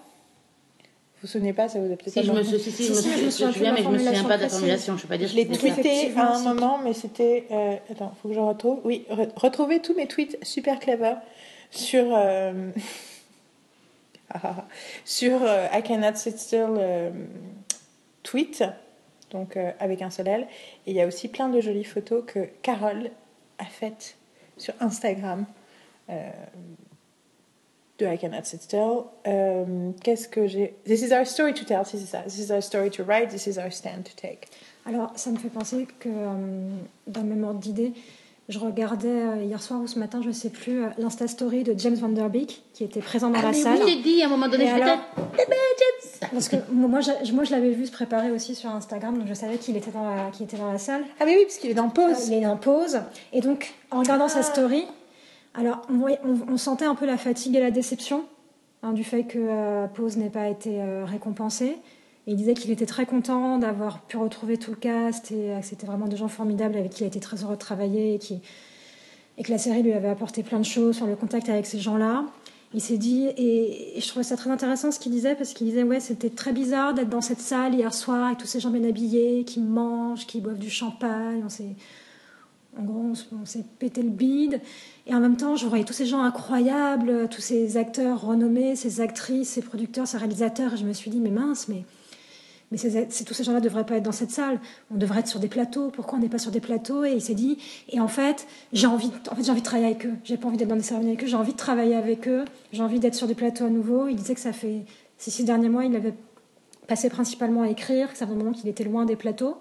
Vous 1.15 1.21
vous 1.21 1.27
souvenez 1.27 1.53
pas 1.53 1.67
Ça 1.69 1.79
vous 1.79 1.91
a 1.91 1.95
peut-être 1.95 2.09
Si, 2.13 2.19
pas 2.19 2.25
je 2.25 2.31
me, 2.31 2.43
suis, 2.43 2.59
si, 2.59 2.71
Si, 2.71 2.83
je 2.85 2.91
me 2.91 2.95
si, 2.95 3.09
je 3.09 3.25
me 3.25 3.25
je 3.25 3.29
souviens 3.31 3.47
me 3.47 3.53
souviens, 3.53 3.73
mais 3.73 3.83
je 3.83 3.87
me 3.89 3.97
souviens 3.97 4.23
pas 4.25 4.37
de 4.37 4.43
la 4.43 4.49
formulation. 4.49 4.97
Je 4.97 5.01
peux 5.03 5.07
pas 5.07 5.17
dire 5.17 5.27
Je 5.27 5.35
l'ai 5.35 5.47
tweeté 5.47 6.13
à 6.15 6.33
un 6.35 6.39
moment, 6.43 6.77
mais 6.83 6.93
c'était. 6.93 7.45
euh, 7.51 7.75
attends, 7.91 8.13
faut 8.21 8.27
que 8.29 8.33
je 8.35 8.39
retrouve. 8.39 8.79
Oui, 8.83 9.05
re- 9.09 9.29
retrouvez 9.35 9.79
tous 9.81 9.93
mes 9.95 10.07
tweets 10.07 10.37
super 10.43 10.79
clever 10.79 11.15
sur. 11.71 12.03
euh, 12.15 12.69
sur 15.05 15.39
euh, 15.43 15.67
I 15.73 15.81
Cannot 15.83 16.15
Sit 16.15 16.37
Still 16.37 16.65
euh, 16.77 17.09
tweet, 18.23 18.63
donc 19.31 19.55
euh, 19.57 19.71
avec 19.79 20.01
un 20.01 20.09
seul 20.09 20.27
L. 20.27 20.47
Et 20.85 20.91
il 20.91 20.95
y 20.95 21.01
a 21.01 21.07
aussi 21.07 21.27
plein 21.27 21.49
de 21.49 21.61
jolies 21.61 21.83
photos 21.85 22.23
que 22.27 22.39
Carole 22.61 23.09
a 23.57 23.65
faites 23.65 24.15
sur 24.57 24.73
Instagram. 24.79 25.45
De 27.99 28.05
I 28.05 28.17
Cannot 28.17 28.43
Sit 28.43 28.61
Still. 28.61 29.03
Euh, 29.27 29.91
Qu'est-ce 30.03 30.27
que 30.27 30.47
j'ai? 30.47 30.75
This 30.85 31.01
is 31.01 31.13
our 31.13 31.25
story 31.25 31.53
to 31.53 31.63
tell, 31.65 31.85
si 31.85 31.97
c'est 31.97 32.05
ça. 32.05 32.19
This 32.23 32.39
is 32.39 32.51
our 32.51 32.61
story 32.61 32.89
to 32.91 33.03
write, 33.03 33.29
this 33.29 33.47
is 33.47 33.57
our 33.57 33.71
stand 33.71 34.03
to 34.03 34.11
take. 34.15 34.47
Alors, 34.85 35.11
ça 35.15 35.31
me 35.31 35.37
fait 35.37 35.49
penser 35.49 35.87
que, 35.99 36.09
euh, 36.09 36.69
dans 37.07 37.21
le 37.21 37.27
même 37.27 37.43
ordre 37.43 37.59
d'idée, 37.59 37.93
je 38.49 38.59
regardais 38.59 39.07
euh, 39.07 39.43
hier 39.43 39.59
soir 39.63 39.81
ou 39.81 39.87
ce 39.87 39.97
matin, 39.97 40.21
je 40.21 40.27
ne 40.27 40.33
sais 40.33 40.49
plus, 40.51 40.83
euh, 40.83 40.89
l'Insta 40.99 41.27
Story 41.27 41.63
de 41.63 41.73
James 41.79 41.95
Van 41.95 42.09
Der 42.09 42.29
Beek, 42.29 42.61
qui 42.73 42.83
était 42.83 42.99
présent 42.99 43.29
dans 43.31 43.39
Ah, 43.39 43.43
la 43.43 43.51
mais 43.51 43.53
salle. 43.57 43.79
oui, 43.83 43.93
j'ai 43.97 44.03
dit 44.03 44.21
à 44.21 44.25
un 44.27 44.29
moment 44.29 44.47
donné, 44.47 44.65
Et 44.65 44.67
je 44.67 44.73
alors 44.73 44.99
Eh 45.17 45.45
ben, 45.49 45.55
James 45.79 46.29
Parce 46.31 46.49
que 46.49 46.57
moi, 46.71 46.99
je, 46.99 47.31
moi, 47.31 47.43
je 47.45 47.51
l'avais 47.51 47.71
vu 47.71 47.87
se 47.87 47.91
préparer 47.91 48.29
aussi 48.29 48.53
sur 48.53 48.69
Instagram, 48.69 49.17
donc 49.17 49.27
je 49.27 49.33
savais 49.33 49.57
qu'il 49.57 49.75
était, 49.77 49.89
dans 49.89 50.03
la- 50.07 50.29
qu'il 50.31 50.45
était 50.45 50.57
dans 50.57 50.71
la 50.71 50.77
salle. 50.77 51.01
Ah, 51.19 51.25
mais 51.25 51.35
oui, 51.37 51.43
parce 51.45 51.57
qu'il 51.57 51.71
est 51.71 51.75
dans 51.75 51.89
pause. 51.89 52.27
Il 52.27 52.33
est 52.35 52.45
en 52.45 52.57
pause. 52.57 52.99
Et 53.33 53.41
donc, 53.41 53.73
en 53.89 54.01
regardant 54.01 54.27
sa 54.27 54.43
story, 54.43 54.85
alors 55.57 55.81
on, 55.89 56.57
sentait 56.57 56.85
un 56.85 56.95
peu 56.95 57.05
la 57.05 57.17
fatigue 57.17 57.55
et 57.55 57.59
la 57.59 57.71
déception 57.71 58.25
hein, 58.83 58.93
du 58.93 59.03
fait 59.03 59.23
que 59.23 59.39
euh, 59.39 59.87
Pause 59.87 60.17
n'ait 60.17 60.29
pas 60.29 60.49
été 60.49 60.81
euh, 60.81 61.05
récompensé. 61.05 61.77
Il 62.27 62.35
disait 62.35 62.55
qu'il 62.55 62.71
était 62.71 62.87
très 62.87 63.05
content 63.05 63.59
d'avoir 63.59 64.01
pu 64.01 64.17
retrouver 64.17 64.57
tout 64.57 64.71
le 64.71 64.77
cast 64.77 65.31
et 65.31 65.51
euh, 65.51 65.59
que 65.59 65.65
c'était 65.65 65.87
vraiment 65.87 66.07
des 66.07 66.17
gens 66.17 66.27
formidables 66.27 66.75
avec 66.75 66.91
qui 66.91 67.01
il 67.01 67.03
a 67.05 67.07
été 67.07 67.19
très 67.19 67.43
heureux 67.43 67.55
de 67.55 67.59
travailler 67.59 68.15
et, 69.37 69.43
que 69.43 69.51
la 69.51 69.57
série 69.57 69.83
lui 69.83 69.93
avait 69.93 70.09
apporté 70.09 70.43
plein 70.43 70.59
de 70.59 70.65
choses 70.65 70.97
sur 70.97 71.05
le 71.05 71.15
contact 71.15 71.49
avec 71.49 71.65
ces 71.65 71.79
gens-là. 71.79 72.25
Il 72.73 72.81
s'est 72.81 72.97
dit, 72.97 73.27
et, 73.37 73.93
je 73.97 74.07
trouvais 74.07 74.23
ça 74.23 74.35
très 74.35 74.49
intéressant 74.49 74.91
ce 74.91 74.99
qu'il 74.99 75.11
disait, 75.11 75.35
parce 75.35 75.53
qu'il 75.53 75.67
disait, 75.67 75.83
ouais, 75.83 75.99
c'était 75.99 76.29
très 76.29 76.51
bizarre 76.51 76.93
d'être 76.93 77.09
dans 77.09 77.21
cette 77.21 77.39
salle 77.39 77.73
hier 77.73 77.93
soir 77.93 78.25
avec 78.25 78.37
tous 78.37 78.47
ces 78.47 78.59
gens 78.59 78.69
bien 78.69 78.83
habillés, 78.83 79.45
qui 79.45 79.61
mangent, 79.61 80.25
qui 80.25 80.41
boivent 80.41 80.57
du 80.57 80.69
champagne, 80.69 81.41
on 81.45 81.49
en 82.79 82.83
gros, 82.83 83.11
on 83.41 83.45
s'est 83.45 83.63
pété 83.79 84.01
le 84.01 84.09
bide. 84.09 84.61
Et 85.07 85.15
en 85.15 85.19
même 85.19 85.37
temps, 85.37 85.55
je 85.55 85.65
voyais 85.67 85.83
tous 85.83 85.93
ces 85.93 86.05
gens 86.05 86.21
incroyables, 86.21 87.29
tous 87.29 87.41
ces 87.41 87.77
acteurs 87.77 88.21
renommés, 88.21 88.75
ces 88.75 89.01
actrices, 89.01 89.49
ces 89.49 89.61
producteurs, 89.61 90.07
ces 90.07 90.17
réalisateurs, 90.17 90.73
et 90.73 90.77
je 90.77 90.85
me 90.85 90.93
suis 90.93 91.11
dit, 91.11 91.19
mais 91.19 91.29
mince, 91.31 91.67
mais 91.67 91.83
mais 92.71 92.79
ces- 92.79 93.07
tous 93.23 93.35
ces 93.35 93.43
gens-là 93.43 93.59
ne 93.59 93.63
devraient 93.63 93.85
pas 93.85 93.97
être 93.97 94.03
dans 94.03 94.11
cette 94.11 94.31
salle. 94.31 94.59
On 94.91 94.97
devrait 94.97 95.19
être 95.19 95.27
sur 95.27 95.39
des 95.39 95.47
plateaux. 95.47 95.91
Pourquoi 95.91 96.17
on 96.17 96.21
n'est 96.21 96.29
pas 96.29 96.39
sur 96.39 96.49
des 96.49 96.59
plateaux? 96.59 97.05
Et 97.05 97.13
il 97.13 97.21
s'est 97.21 97.35
dit, 97.35 97.59
et 97.89 97.99
en 97.99 98.07
fait, 98.07 98.47
j'ai 98.73 98.87
envie, 98.87 99.11
en 99.31 99.35
fait, 99.35 99.49
envie 99.51 99.61
de 99.61 99.65
travailler 99.65 99.85
avec 99.85 100.07
eux. 100.07 100.13
J'ai 100.23 100.35
pas 100.35 100.47
envie 100.47 100.57
d'être 100.57 100.69
dans 100.69 100.75
des 100.75 100.81
cérémonies 100.81 101.11
avec 101.11 101.23
eux. 101.23 101.27
J'ai 101.27 101.37
envie 101.37 101.51
de 101.51 101.57
travailler 101.57 101.95
avec 101.95 102.27
eux. 102.27 102.43
J'ai 102.73 102.81
envie 102.81 102.99
d'être 102.99 103.13
sur 103.13 103.27
des 103.27 103.35
plateaux 103.35 103.65
à 103.65 103.69
nouveau. 103.69 104.07
Il 104.07 104.15
disait 104.15 104.33
que 104.33 104.39
ça 104.41 104.51
fait 104.51 104.81
ces 105.19 105.29
six 105.29 105.43
derniers 105.43 105.69
mois, 105.69 105.85
il 105.85 105.95
avait 105.95 106.15
passé 106.87 107.09
principalement 107.09 107.61
à 107.61 107.69
écrire, 107.69 108.11
que 108.11 108.17
ça 108.17 108.25
fait 108.25 108.33
un 108.33 108.35
moment 108.35 108.51
qu'il 108.51 108.67
était 108.67 108.83
loin 108.83 109.05
des 109.05 109.15
plateaux. 109.15 109.57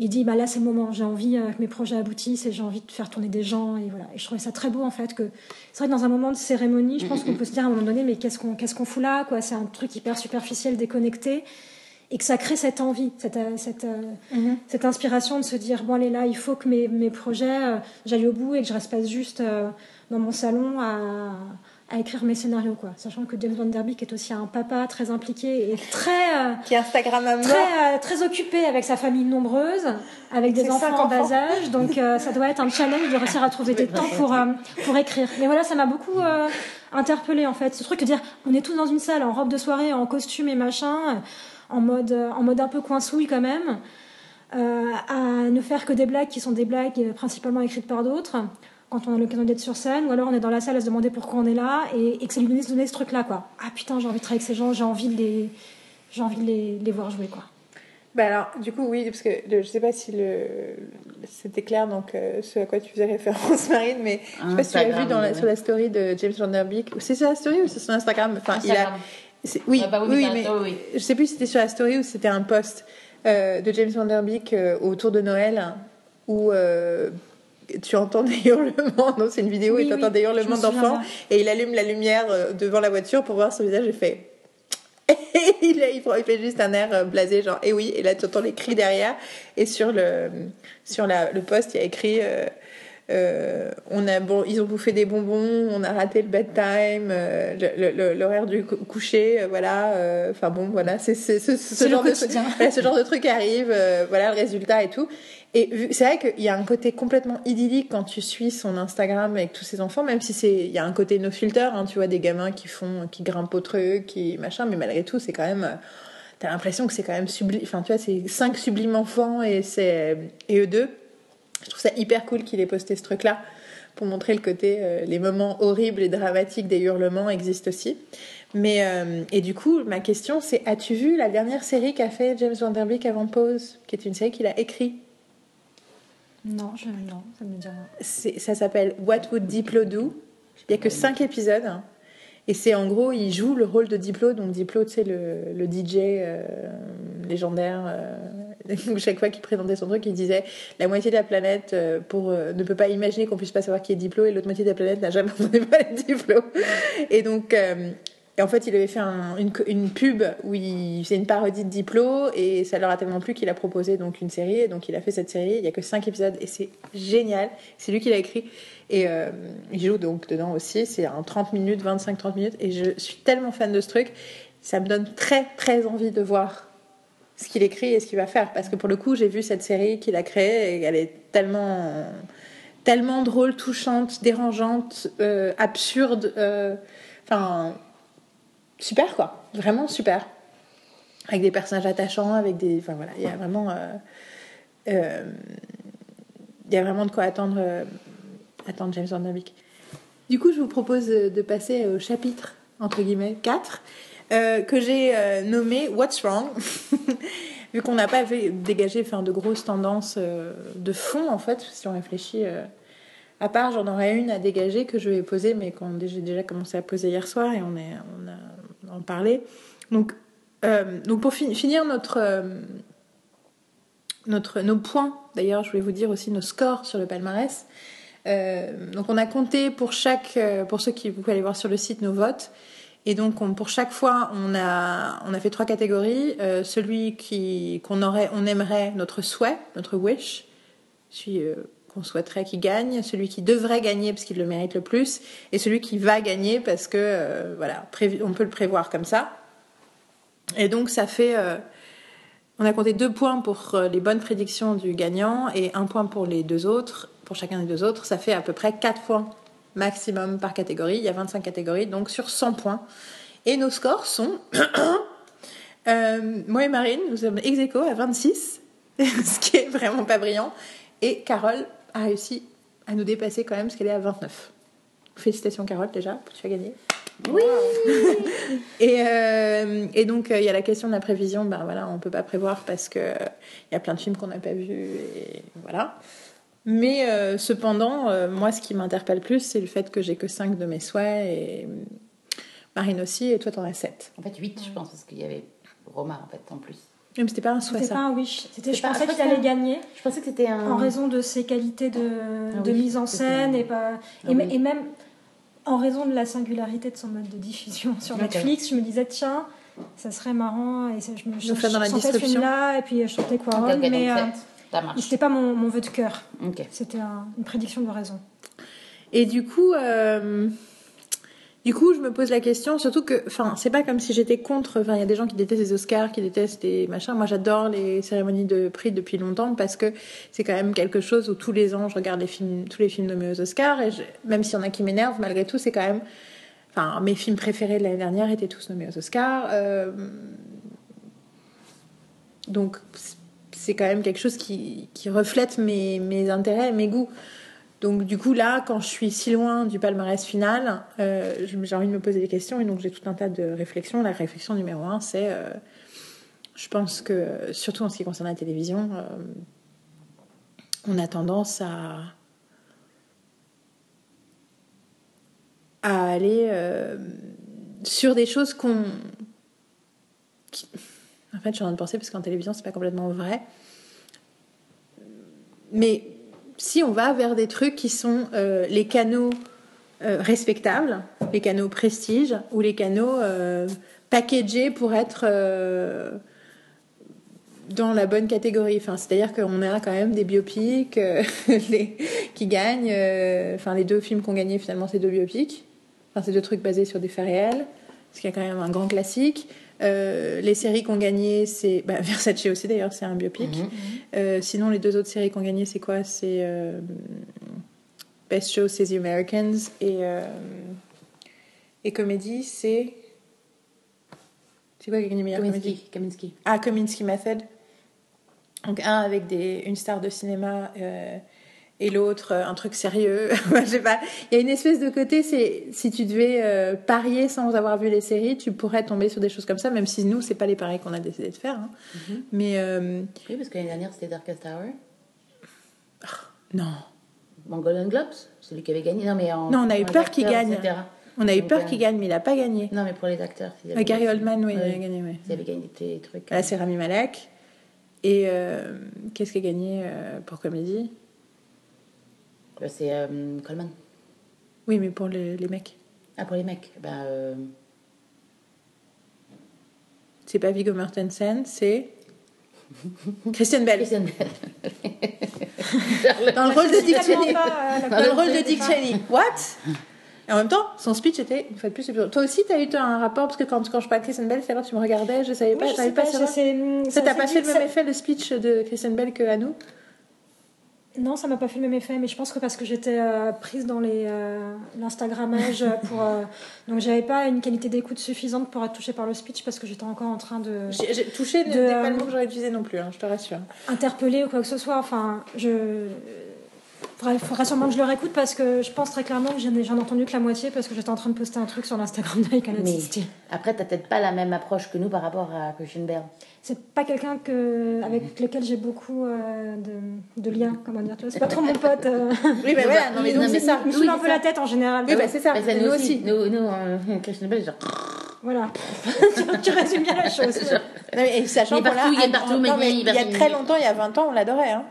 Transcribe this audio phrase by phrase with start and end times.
[0.00, 0.92] Il dit, bah là c'est le moment.
[0.92, 3.76] J'ai envie euh, que mes projets aboutissent et j'ai envie de faire tourner des gens
[3.76, 4.06] et voilà.
[4.14, 5.30] Et je trouvais ça très beau en fait que
[5.72, 7.66] c'est vrai que dans un moment de cérémonie, je pense qu'on peut se dire à
[7.66, 9.40] un moment donné, mais qu'est-ce qu'on qu'est-ce qu'on fout là quoi?
[9.40, 11.42] C'est un truc hyper superficiel, déconnecté
[12.10, 15.94] et que ça crée cette envie, cette, euh, euh, cette inspiration de se dire bon
[15.94, 18.90] allez là, il faut que mes, mes projets j'aille au bout et que je reste
[18.90, 19.42] pas juste
[20.10, 21.32] dans mon salon à,
[21.90, 22.90] à écrire mes scénarios quoi.
[22.96, 26.54] Sachant que James Van Der Beek est aussi un papa très impliqué et très euh,
[26.64, 27.44] Qui est Instagram à mort.
[27.44, 29.86] très, euh, très occupé avec sa famille nombreuse,
[30.30, 31.70] avec des enfants en bas âge.
[31.70, 34.46] Donc euh, ça doit être un challenge de réussir à trouver des temps pour, euh,
[34.84, 35.28] pour écrire.
[35.40, 36.48] Mais voilà, ça m'a beaucoup euh,
[36.92, 37.74] interpellé en fait.
[37.74, 40.04] Ce truc de dire, on est tous dans une salle en robe de soirée, en
[40.06, 41.22] costume et machin,
[41.70, 43.78] en mode, en mode un peu coinsouille quand même,
[44.54, 48.36] euh, à ne faire que des blagues qui sont des blagues principalement écrites par d'autres.
[48.90, 50.80] Quand on a l'occasion d'être sur scène, ou alors on est dans la salle à
[50.80, 53.22] se demander pourquoi on est là, et, et que ça lui donne, donner ce truc-là,
[53.24, 53.46] quoi.
[53.60, 55.50] Ah putain, j'ai envie de travailler avec ces gens, j'ai envie de les,
[56.10, 57.42] j'ai envie de les, les voir jouer, quoi.
[58.14, 60.46] Bah alors, du coup, oui, parce que le- je sais pas si le
[61.30, 64.64] c'était clair, donc euh, ce à quoi tu faisais référence, Marine, mais je sais pas
[64.64, 65.34] si tu l'as vu Instagram, dans la, ouais.
[65.34, 66.90] sur la story de James Van Der Beek.
[66.98, 68.34] C'est sur la story ou c'est sur Instagram?
[68.40, 68.92] Enfin, il a.
[69.44, 71.68] C'est- Oui, Ah bah oui, oui, mais oui, je sais plus si c'était sur la
[71.68, 72.86] story ou c'était un post
[73.26, 75.74] euh, de James Van Der Beek euh, autour de Noël
[76.26, 77.10] où euh,
[77.82, 79.16] tu entends des hurlements.
[79.18, 81.00] Non, c'est une vidéo Oui, et tu entends oui, des hurlements d'enfants
[81.30, 84.18] et il allume la lumière euh, devant la voiture pour voir son visage et fait.
[85.62, 88.14] Il, il fait- il fait juste un air euh, blasé, genre, et oui, et là
[88.14, 89.14] tu entends les cris derrière,
[89.56, 90.28] et sur le,
[90.84, 92.44] sur la, le poste, il y a écrit euh,
[93.10, 98.14] euh, on a, bon, Ils ont bouffé des bonbons, on a raté le bedtime, euh,
[98.14, 99.94] l'horaire du cou- coucher, euh, voilà,
[100.30, 101.32] enfin bon, voilà, c'est ce,
[101.88, 102.10] genre de,
[102.58, 103.74] voilà, ce genre de truc arrive,
[104.10, 105.08] voilà le résultat et tout.
[105.54, 109.34] Et c'est vrai qu'il y a un côté complètement idyllique quand tu suis son Instagram
[109.34, 111.86] avec tous ses enfants, même si c'est il y a un côté no filter, hein,
[111.86, 115.18] tu vois des gamins qui font qui grimpent au truc, qui machin, mais malgré tout
[115.18, 115.76] c'est quand même euh,
[116.38, 117.60] t'as l'impression que c'est quand même sublime.
[117.62, 120.18] Enfin tu vois c'est cinq sublimes enfants et c'est
[120.50, 120.90] et eux deux.
[121.64, 123.40] Je trouve ça hyper cool qu'il ait posté ce truc là
[123.96, 127.96] pour montrer le côté euh, les moments horribles et dramatiques des hurlements existent aussi.
[128.52, 132.36] Mais euh, et du coup ma question c'est as-tu vu la dernière série qu'a fait
[132.36, 134.96] James Van Der Beek avant Pause, qui est une série qu'il a écrit
[136.44, 137.86] Non, je, non, ça me dit rien.
[138.00, 140.14] C'est- ça s'appelle What Would Diplo Do?
[140.68, 141.64] Il n'y a que 5 épisodes.
[142.46, 144.32] Et c'est en gros, il joue le rôle de Diplo.
[144.32, 146.42] Donc Diplo, tu sais, le, le DJ euh,
[147.28, 147.84] légendaire.
[147.86, 148.16] euh,
[148.90, 150.44] où chaque fois qu'il présentait son truc, il disait
[150.78, 153.62] la moitié de la planète euh, pour, euh, ne peut pas imaginer qu'on puisse pas
[153.62, 156.02] savoir qui est Diplo et l'autre moitié de la planète n'a jamais entendu parler de
[156.02, 156.40] Diplo.
[157.10, 157.90] Et donc, euh,
[158.38, 161.68] et en fait, il avait fait un- une, pub où il faisait une parodie de
[161.68, 164.60] Diplo et ça leur a tellement plu qu'il a proposé donc une série.
[164.60, 165.56] Et donc, il a fait cette série.
[165.58, 167.50] Il y a que 5 épisodes et c'est génial.
[167.78, 168.44] C'est lui qui l'a écrit.
[168.90, 169.30] Et euh,
[169.72, 170.86] il joue donc dedans aussi.
[170.86, 172.54] C'est en 30 minutes, 25-30 minutes.
[172.60, 174.12] Et je suis tellement fan de ce truc.
[174.62, 176.68] Ça me donne très, très envie de voir
[177.36, 178.52] ce qu'il écrit et ce qu'il va faire.
[178.52, 181.12] Parce que pour le coup, j'ai vu cette série qu'il a créée et elle est
[181.32, 182.04] tellement,
[182.84, 186.32] tellement drôle, touchante, dérangeante, euh, absurde.
[186.36, 186.76] euh,
[187.30, 187.74] Enfin,
[188.78, 189.44] super quoi.
[189.54, 190.26] Vraiment super.
[191.28, 192.78] Avec des personnages attachants, avec des.
[192.78, 193.70] Enfin voilà, il y a vraiment.
[193.70, 193.94] euh,
[194.88, 195.24] euh,
[196.68, 197.84] il y a vraiment de quoi attendre, euh,
[198.66, 199.54] attendre James Van Der Beek.
[200.28, 203.82] Du coup, je vous propose de passer au chapitre, entre guillemets, 4,
[204.30, 206.48] euh, que j'ai euh, nommé What's Wrong?
[207.74, 211.60] Vu qu'on n'a pas fait dégager enfin, de grosses tendances euh, de fond, en fait,
[211.60, 212.44] si on réfléchit.
[213.40, 216.42] à part, j'en aurais une à dégager que je vais poser, mais qu'on j'ai déjà
[216.42, 218.36] commencé à poser hier soir et on, est, on a
[219.02, 219.42] parlé.
[219.90, 220.14] Donc,
[220.64, 222.60] euh, donc pour fi- finir notre, euh,
[224.26, 227.66] notre, nos points, d'ailleurs, je voulais vous dire aussi nos scores sur le palmarès.
[228.26, 230.38] Euh, donc on a compté pour chaque,
[230.68, 232.50] pour ceux qui vous pouvez aller voir sur le site nos votes.
[233.06, 236.36] Et donc on- pour chaque fois on a, on a fait trois catégories.
[236.64, 240.44] Celui qui qu'on aurait, on aimerait notre souhait, notre wish,
[241.08, 241.54] celui euh,
[241.92, 245.20] qu'on souhaiterait qu'il gagne, celui qui devrait gagner parce qu'il le mérite le plus,
[245.52, 247.86] et celui qui va gagner parce que euh, voilà,
[248.22, 249.30] on peut le prévoir comme ça.
[250.56, 251.56] Et donc ça fait, euh,
[252.58, 256.06] on a compté deux points pour euh, les bonnes prédictions du gagnant et un point
[256.06, 258.04] pour les deux autres, pour chacun des deux autres.
[258.04, 259.30] Ça fait à peu près quatre points
[259.74, 260.96] maximum par catégorie.
[260.96, 262.82] Il y a 25 catégories, donc sur 100 points.
[263.46, 264.38] Et nos scores sont
[265.86, 268.60] moi et Marine, nous sommes ex aequo à 26,
[268.98, 270.52] ce qui est vraiment pas brillant.
[271.00, 271.66] Et Carole
[271.98, 272.42] a réussi
[272.86, 274.52] à nous dépasser quand même, parce qu'elle est à 29.
[275.16, 276.72] Félicitations Carole déjà, tu as gagné.
[277.28, 277.42] Oui
[278.80, 281.44] Et, euh, et donc, euh, il y a la question de la prévision.
[281.44, 283.14] Ben voilà, on peut pas prévoir parce que euh,
[283.70, 284.70] il y a plein de films qu'on n'a pas vus.
[284.70, 285.98] Et voilà.
[286.70, 290.28] Mais euh, cependant, euh, moi, ce qui m'interpelle plus, c'est le fait que j'ai que
[290.28, 291.68] 5 de mes souhaits et
[292.76, 294.12] Marine aussi, et toi, t'en as 7.
[294.18, 295.44] En fait, 8, je pense, parce qu'il y avait
[295.86, 296.76] Romain, en fait, en plus.
[297.22, 298.46] Mais c'était pas un souhait, C'était pas un wish.
[298.52, 300.70] C'était, je pensais je qu'il allait gagner Je pensais que c'était un.
[300.70, 302.00] en raison de ses qualités de,
[302.56, 303.92] Ah de oui, mise en scène et, pas,
[304.24, 304.54] Ah et, me- oui.
[304.54, 304.78] et même
[305.66, 308.16] en raison de la singularité de son mode de diffusion sur.
[308.16, 309.44] Netflix, je me disais tiens,
[309.96, 312.82] ça serait marrant et ça, je me Nous faire dans la je ce film-là et
[312.82, 314.24] puis je chantais ok, mais euh, 7.
[314.70, 315.00] Ça marche.
[315.00, 316.22] c'était pas mon, mon vœu de cœur.
[316.46, 316.66] Ok.
[316.70, 318.18] C'était un- une prédiction de raison.
[319.12, 320.48] Et du coup, euh,
[321.68, 324.38] du coup, je me pose la question, surtout que, enfin, c'est pas comme si j'étais
[324.38, 324.80] contre.
[324.80, 327.12] Enfin, il y a des gens qui détestent les Oscars, qui détestent les machins.
[327.12, 329.92] Moi, j'adore les cérémonies de prix depuis longtemps parce que
[330.32, 333.32] c'est quand même quelque chose où tous les ans, je regarde tous les films nommés
[333.32, 333.90] aux Oscars et
[334.24, 336.00] même s'il y en a qui m'énervent, malgré tout, c'est quand même.
[336.70, 339.48] Enfin, mes films préférés de l'année dernière étaient tous nommés aux Oscars.
[339.52, 339.92] euh,
[342.48, 342.78] donc,
[343.52, 347.10] c'est quand même quelque chose qui, reflète mes, intérêts mes goûts.
[347.80, 351.86] Donc du coup là, quand je suis si loin du palmarès final, euh, j'ai envie
[351.86, 354.02] de me poser des questions et donc j'ai tout un tas de réflexions.
[354.02, 355.50] La réflexion numéro un, c'est, euh,
[356.56, 359.02] je pense que surtout en ce qui concerne la télévision, euh,
[360.88, 362.00] on a tendance à
[365.82, 366.50] à aller
[367.84, 368.82] sur des choses qu'on
[371.34, 373.42] en fait je suis en train de penser parce qu'en télévision c'est pas complètement vrai
[375.70, 376.17] mais
[376.58, 379.30] si on va vers des trucs qui sont euh, les canaux
[380.02, 381.02] euh, respectables,
[381.32, 383.68] les canaux prestige ou les canaux euh,
[384.10, 385.24] packagés pour être
[387.70, 388.78] dans la bonne catégorie.
[388.78, 390.98] Enfin, c'est-à-dire qu'on a quand même des biopics
[392.34, 392.94] qui gagnent.
[393.54, 395.64] Enfin, les deux films qui ont gagné finalement, c'est deux biopics.
[396.10, 397.66] Enfin, c'est deux trucs basés sur des faits réels,
[398.12, 399.48] ce qui est quand même un grand classique.
[399.80, 403.56] Euh, les séries qui ont gagné, c'est bah, Versace aussi d'ailleurs, c'est un biopic.
[403.56, 403.70] Mhm.
[404.16, 406.04] Euh, sinon, les deux autres séries qui ont gagné, c'est quoi?
[406.04, 406.80] C'est euh,
[408.28, 409.70] Best Show, c'est The Americans.
[409.80, 409.98] Et,
[411.84, 412.94] et comédie, c'est.
[414.80, 415.88] C'est quoi qui a gagné meilleure comédie?
[415.90, 416.34] Kaminski.
[416.44, 417.42] Ah, Kominsky Method.
[418.64, 420.72] Donc, un avec des, une star de cinéma
[421.80, 423.28] et l'autre euh, un truc sérieux.
[423.54, 424.00] Je sais pas.
[424.30, 427.78] Il y a une espèce de côté, c'est si tu devais euh, parier sans avoir
[427.78, 430.34] vu les séries, tu pourrais tomber sur des choses comme ça, même si nous, c'est
[430.34, 431.54] pas les paris qu'on a décidé de faire.
[431.54, 431.70] hein.
[432.08, 432.22] Mhm.
[432.32, 434.72] Mais euh, Oui, parce que l'année dernière, c'était Darkest Hour.
[436.54, 436.64] non.
[437.46, 439.06] Bon, Golden Globes, celui qui avait gagné.
[439.06, 439.50] Non, mais en.
[439.50, 440.52] Non, on a eu peur qu'il gagne.
[440.52, 440.74] etc.
[441.16, 442.68] On a eu peur qu'il gagne, mais il n'a pas gagné.
[442.72, 443.52] Non, mais pour les acteurs.
[443.72, 445.18] avaient- Gary Oldman, oui, il a gagné, oui.
[445.24, 446.28] S'ils avaient gagné des trucs.
[446.30, 447.28] Là, c'est Rami Malek.
[448.04, 448.78] Et euh,
[449.14, 449.84] qu'est-ce qu'il a gagné
[450.26, 450.92] pour comédie?
[452.66, 453.70] C'est euh, Coleman.
[454.66, 455.76] Oui, mais pour le- les mecs.
[456.16, 456.72] Ah, pour les mecs.
[456.82, 457.34] Bah, euh,
[460.26, 461.88] C'est pas Viggo Mortensen, c'est.
[463.32, 463.78] Christian Bell.
[463.78, 464.00] Christian.
[466.34, 467.34] Dans le rôle de Dick Cheney.
[467.34, 468.62] euh, Dans le rôle de Dick.
[468.62, 469.00] Cheney.
[469.08, 469.22] What?
[470.28, 471.86] Et en même temps, son speech était une fois de plus.
[472.10, 474.42] Toi aussi, t'as eu un rapport parce que quand, quand je parlais de Christian Bell,
[474.46, 477.00] c'est là tu me regardais, je savais Oui, pas, je sais pas pas, c'est- Ça
[477.00, 479.54] t'a pas fait le même ça- effet le speech de Christian Bell que à nous?
[480.96, 482.98] Non, ça m'a pas fait le même effet, mais je pense que parce que j'étais
[482.98, 486.22] euh, prise dans les euh, l'Instagrammage pour euh,
[486.66, 489.66] donc j'avais pas une qualité d'écoute suffisante pour être touchée par le speech parce que
[489.66, 492.24] j'étais encore en train de J'ai touché De, n'est pas euh, le mot que j'aurais
[492.24, 493.38] utilisé non plus, hein, je te rassure.
[493.68, 494.78] interpeller ou quoi que ce soit.
[494.78, 495.88] Enfin, je
[497.06, 499.54] il faudrait sûrement que je le réécoute parce que je pense très clairement que j'en
[499.54, 501.46] ai, j'en ai entendu que la moitié parce que j'étais en train de poster un
[501.46, 503.04] truc sur l'Instagram Style.
[503.30, 506.02] après, t'as peut-être pas la même approche que nous par rapport à Bale.
[506.48, 510.96] C'est pas quelqu'un que avec lequel j'ai beaucoup euh, de, de liens, comment dire.
[510.96, 511.84] tu vois, C'est pas trop mon pote.
[511.84, 512.10] euh.
[512.44, 513.58] Oui, mais voilà, non, mais donc Non, mais c'est ça.
[513.64, 514.12] Il me saoule un peu ça.
[514.14, 514.86] la tête en général.
[514.88, 515.34] Oui, bah, c'est ça.
[515.34, 516.00] Bah, ça, nous nous aussi.
[516.02, 517.54] Nous, nous euh, Christian Bale, genre.
[518.22, 518.48] Voilà.
[519.14, 520.40] tu, tu résumes bien la chose.
[520.40, 520.60] genre-
[520.96, 522.86] Non, mais, et sachant Il est qu'on partout, l'a- il est partout, non, mais il
[522.86, 524.52] y a très longtemps, il y a 20 ans, on l'adorait.
[524.52, 524.64] Hein.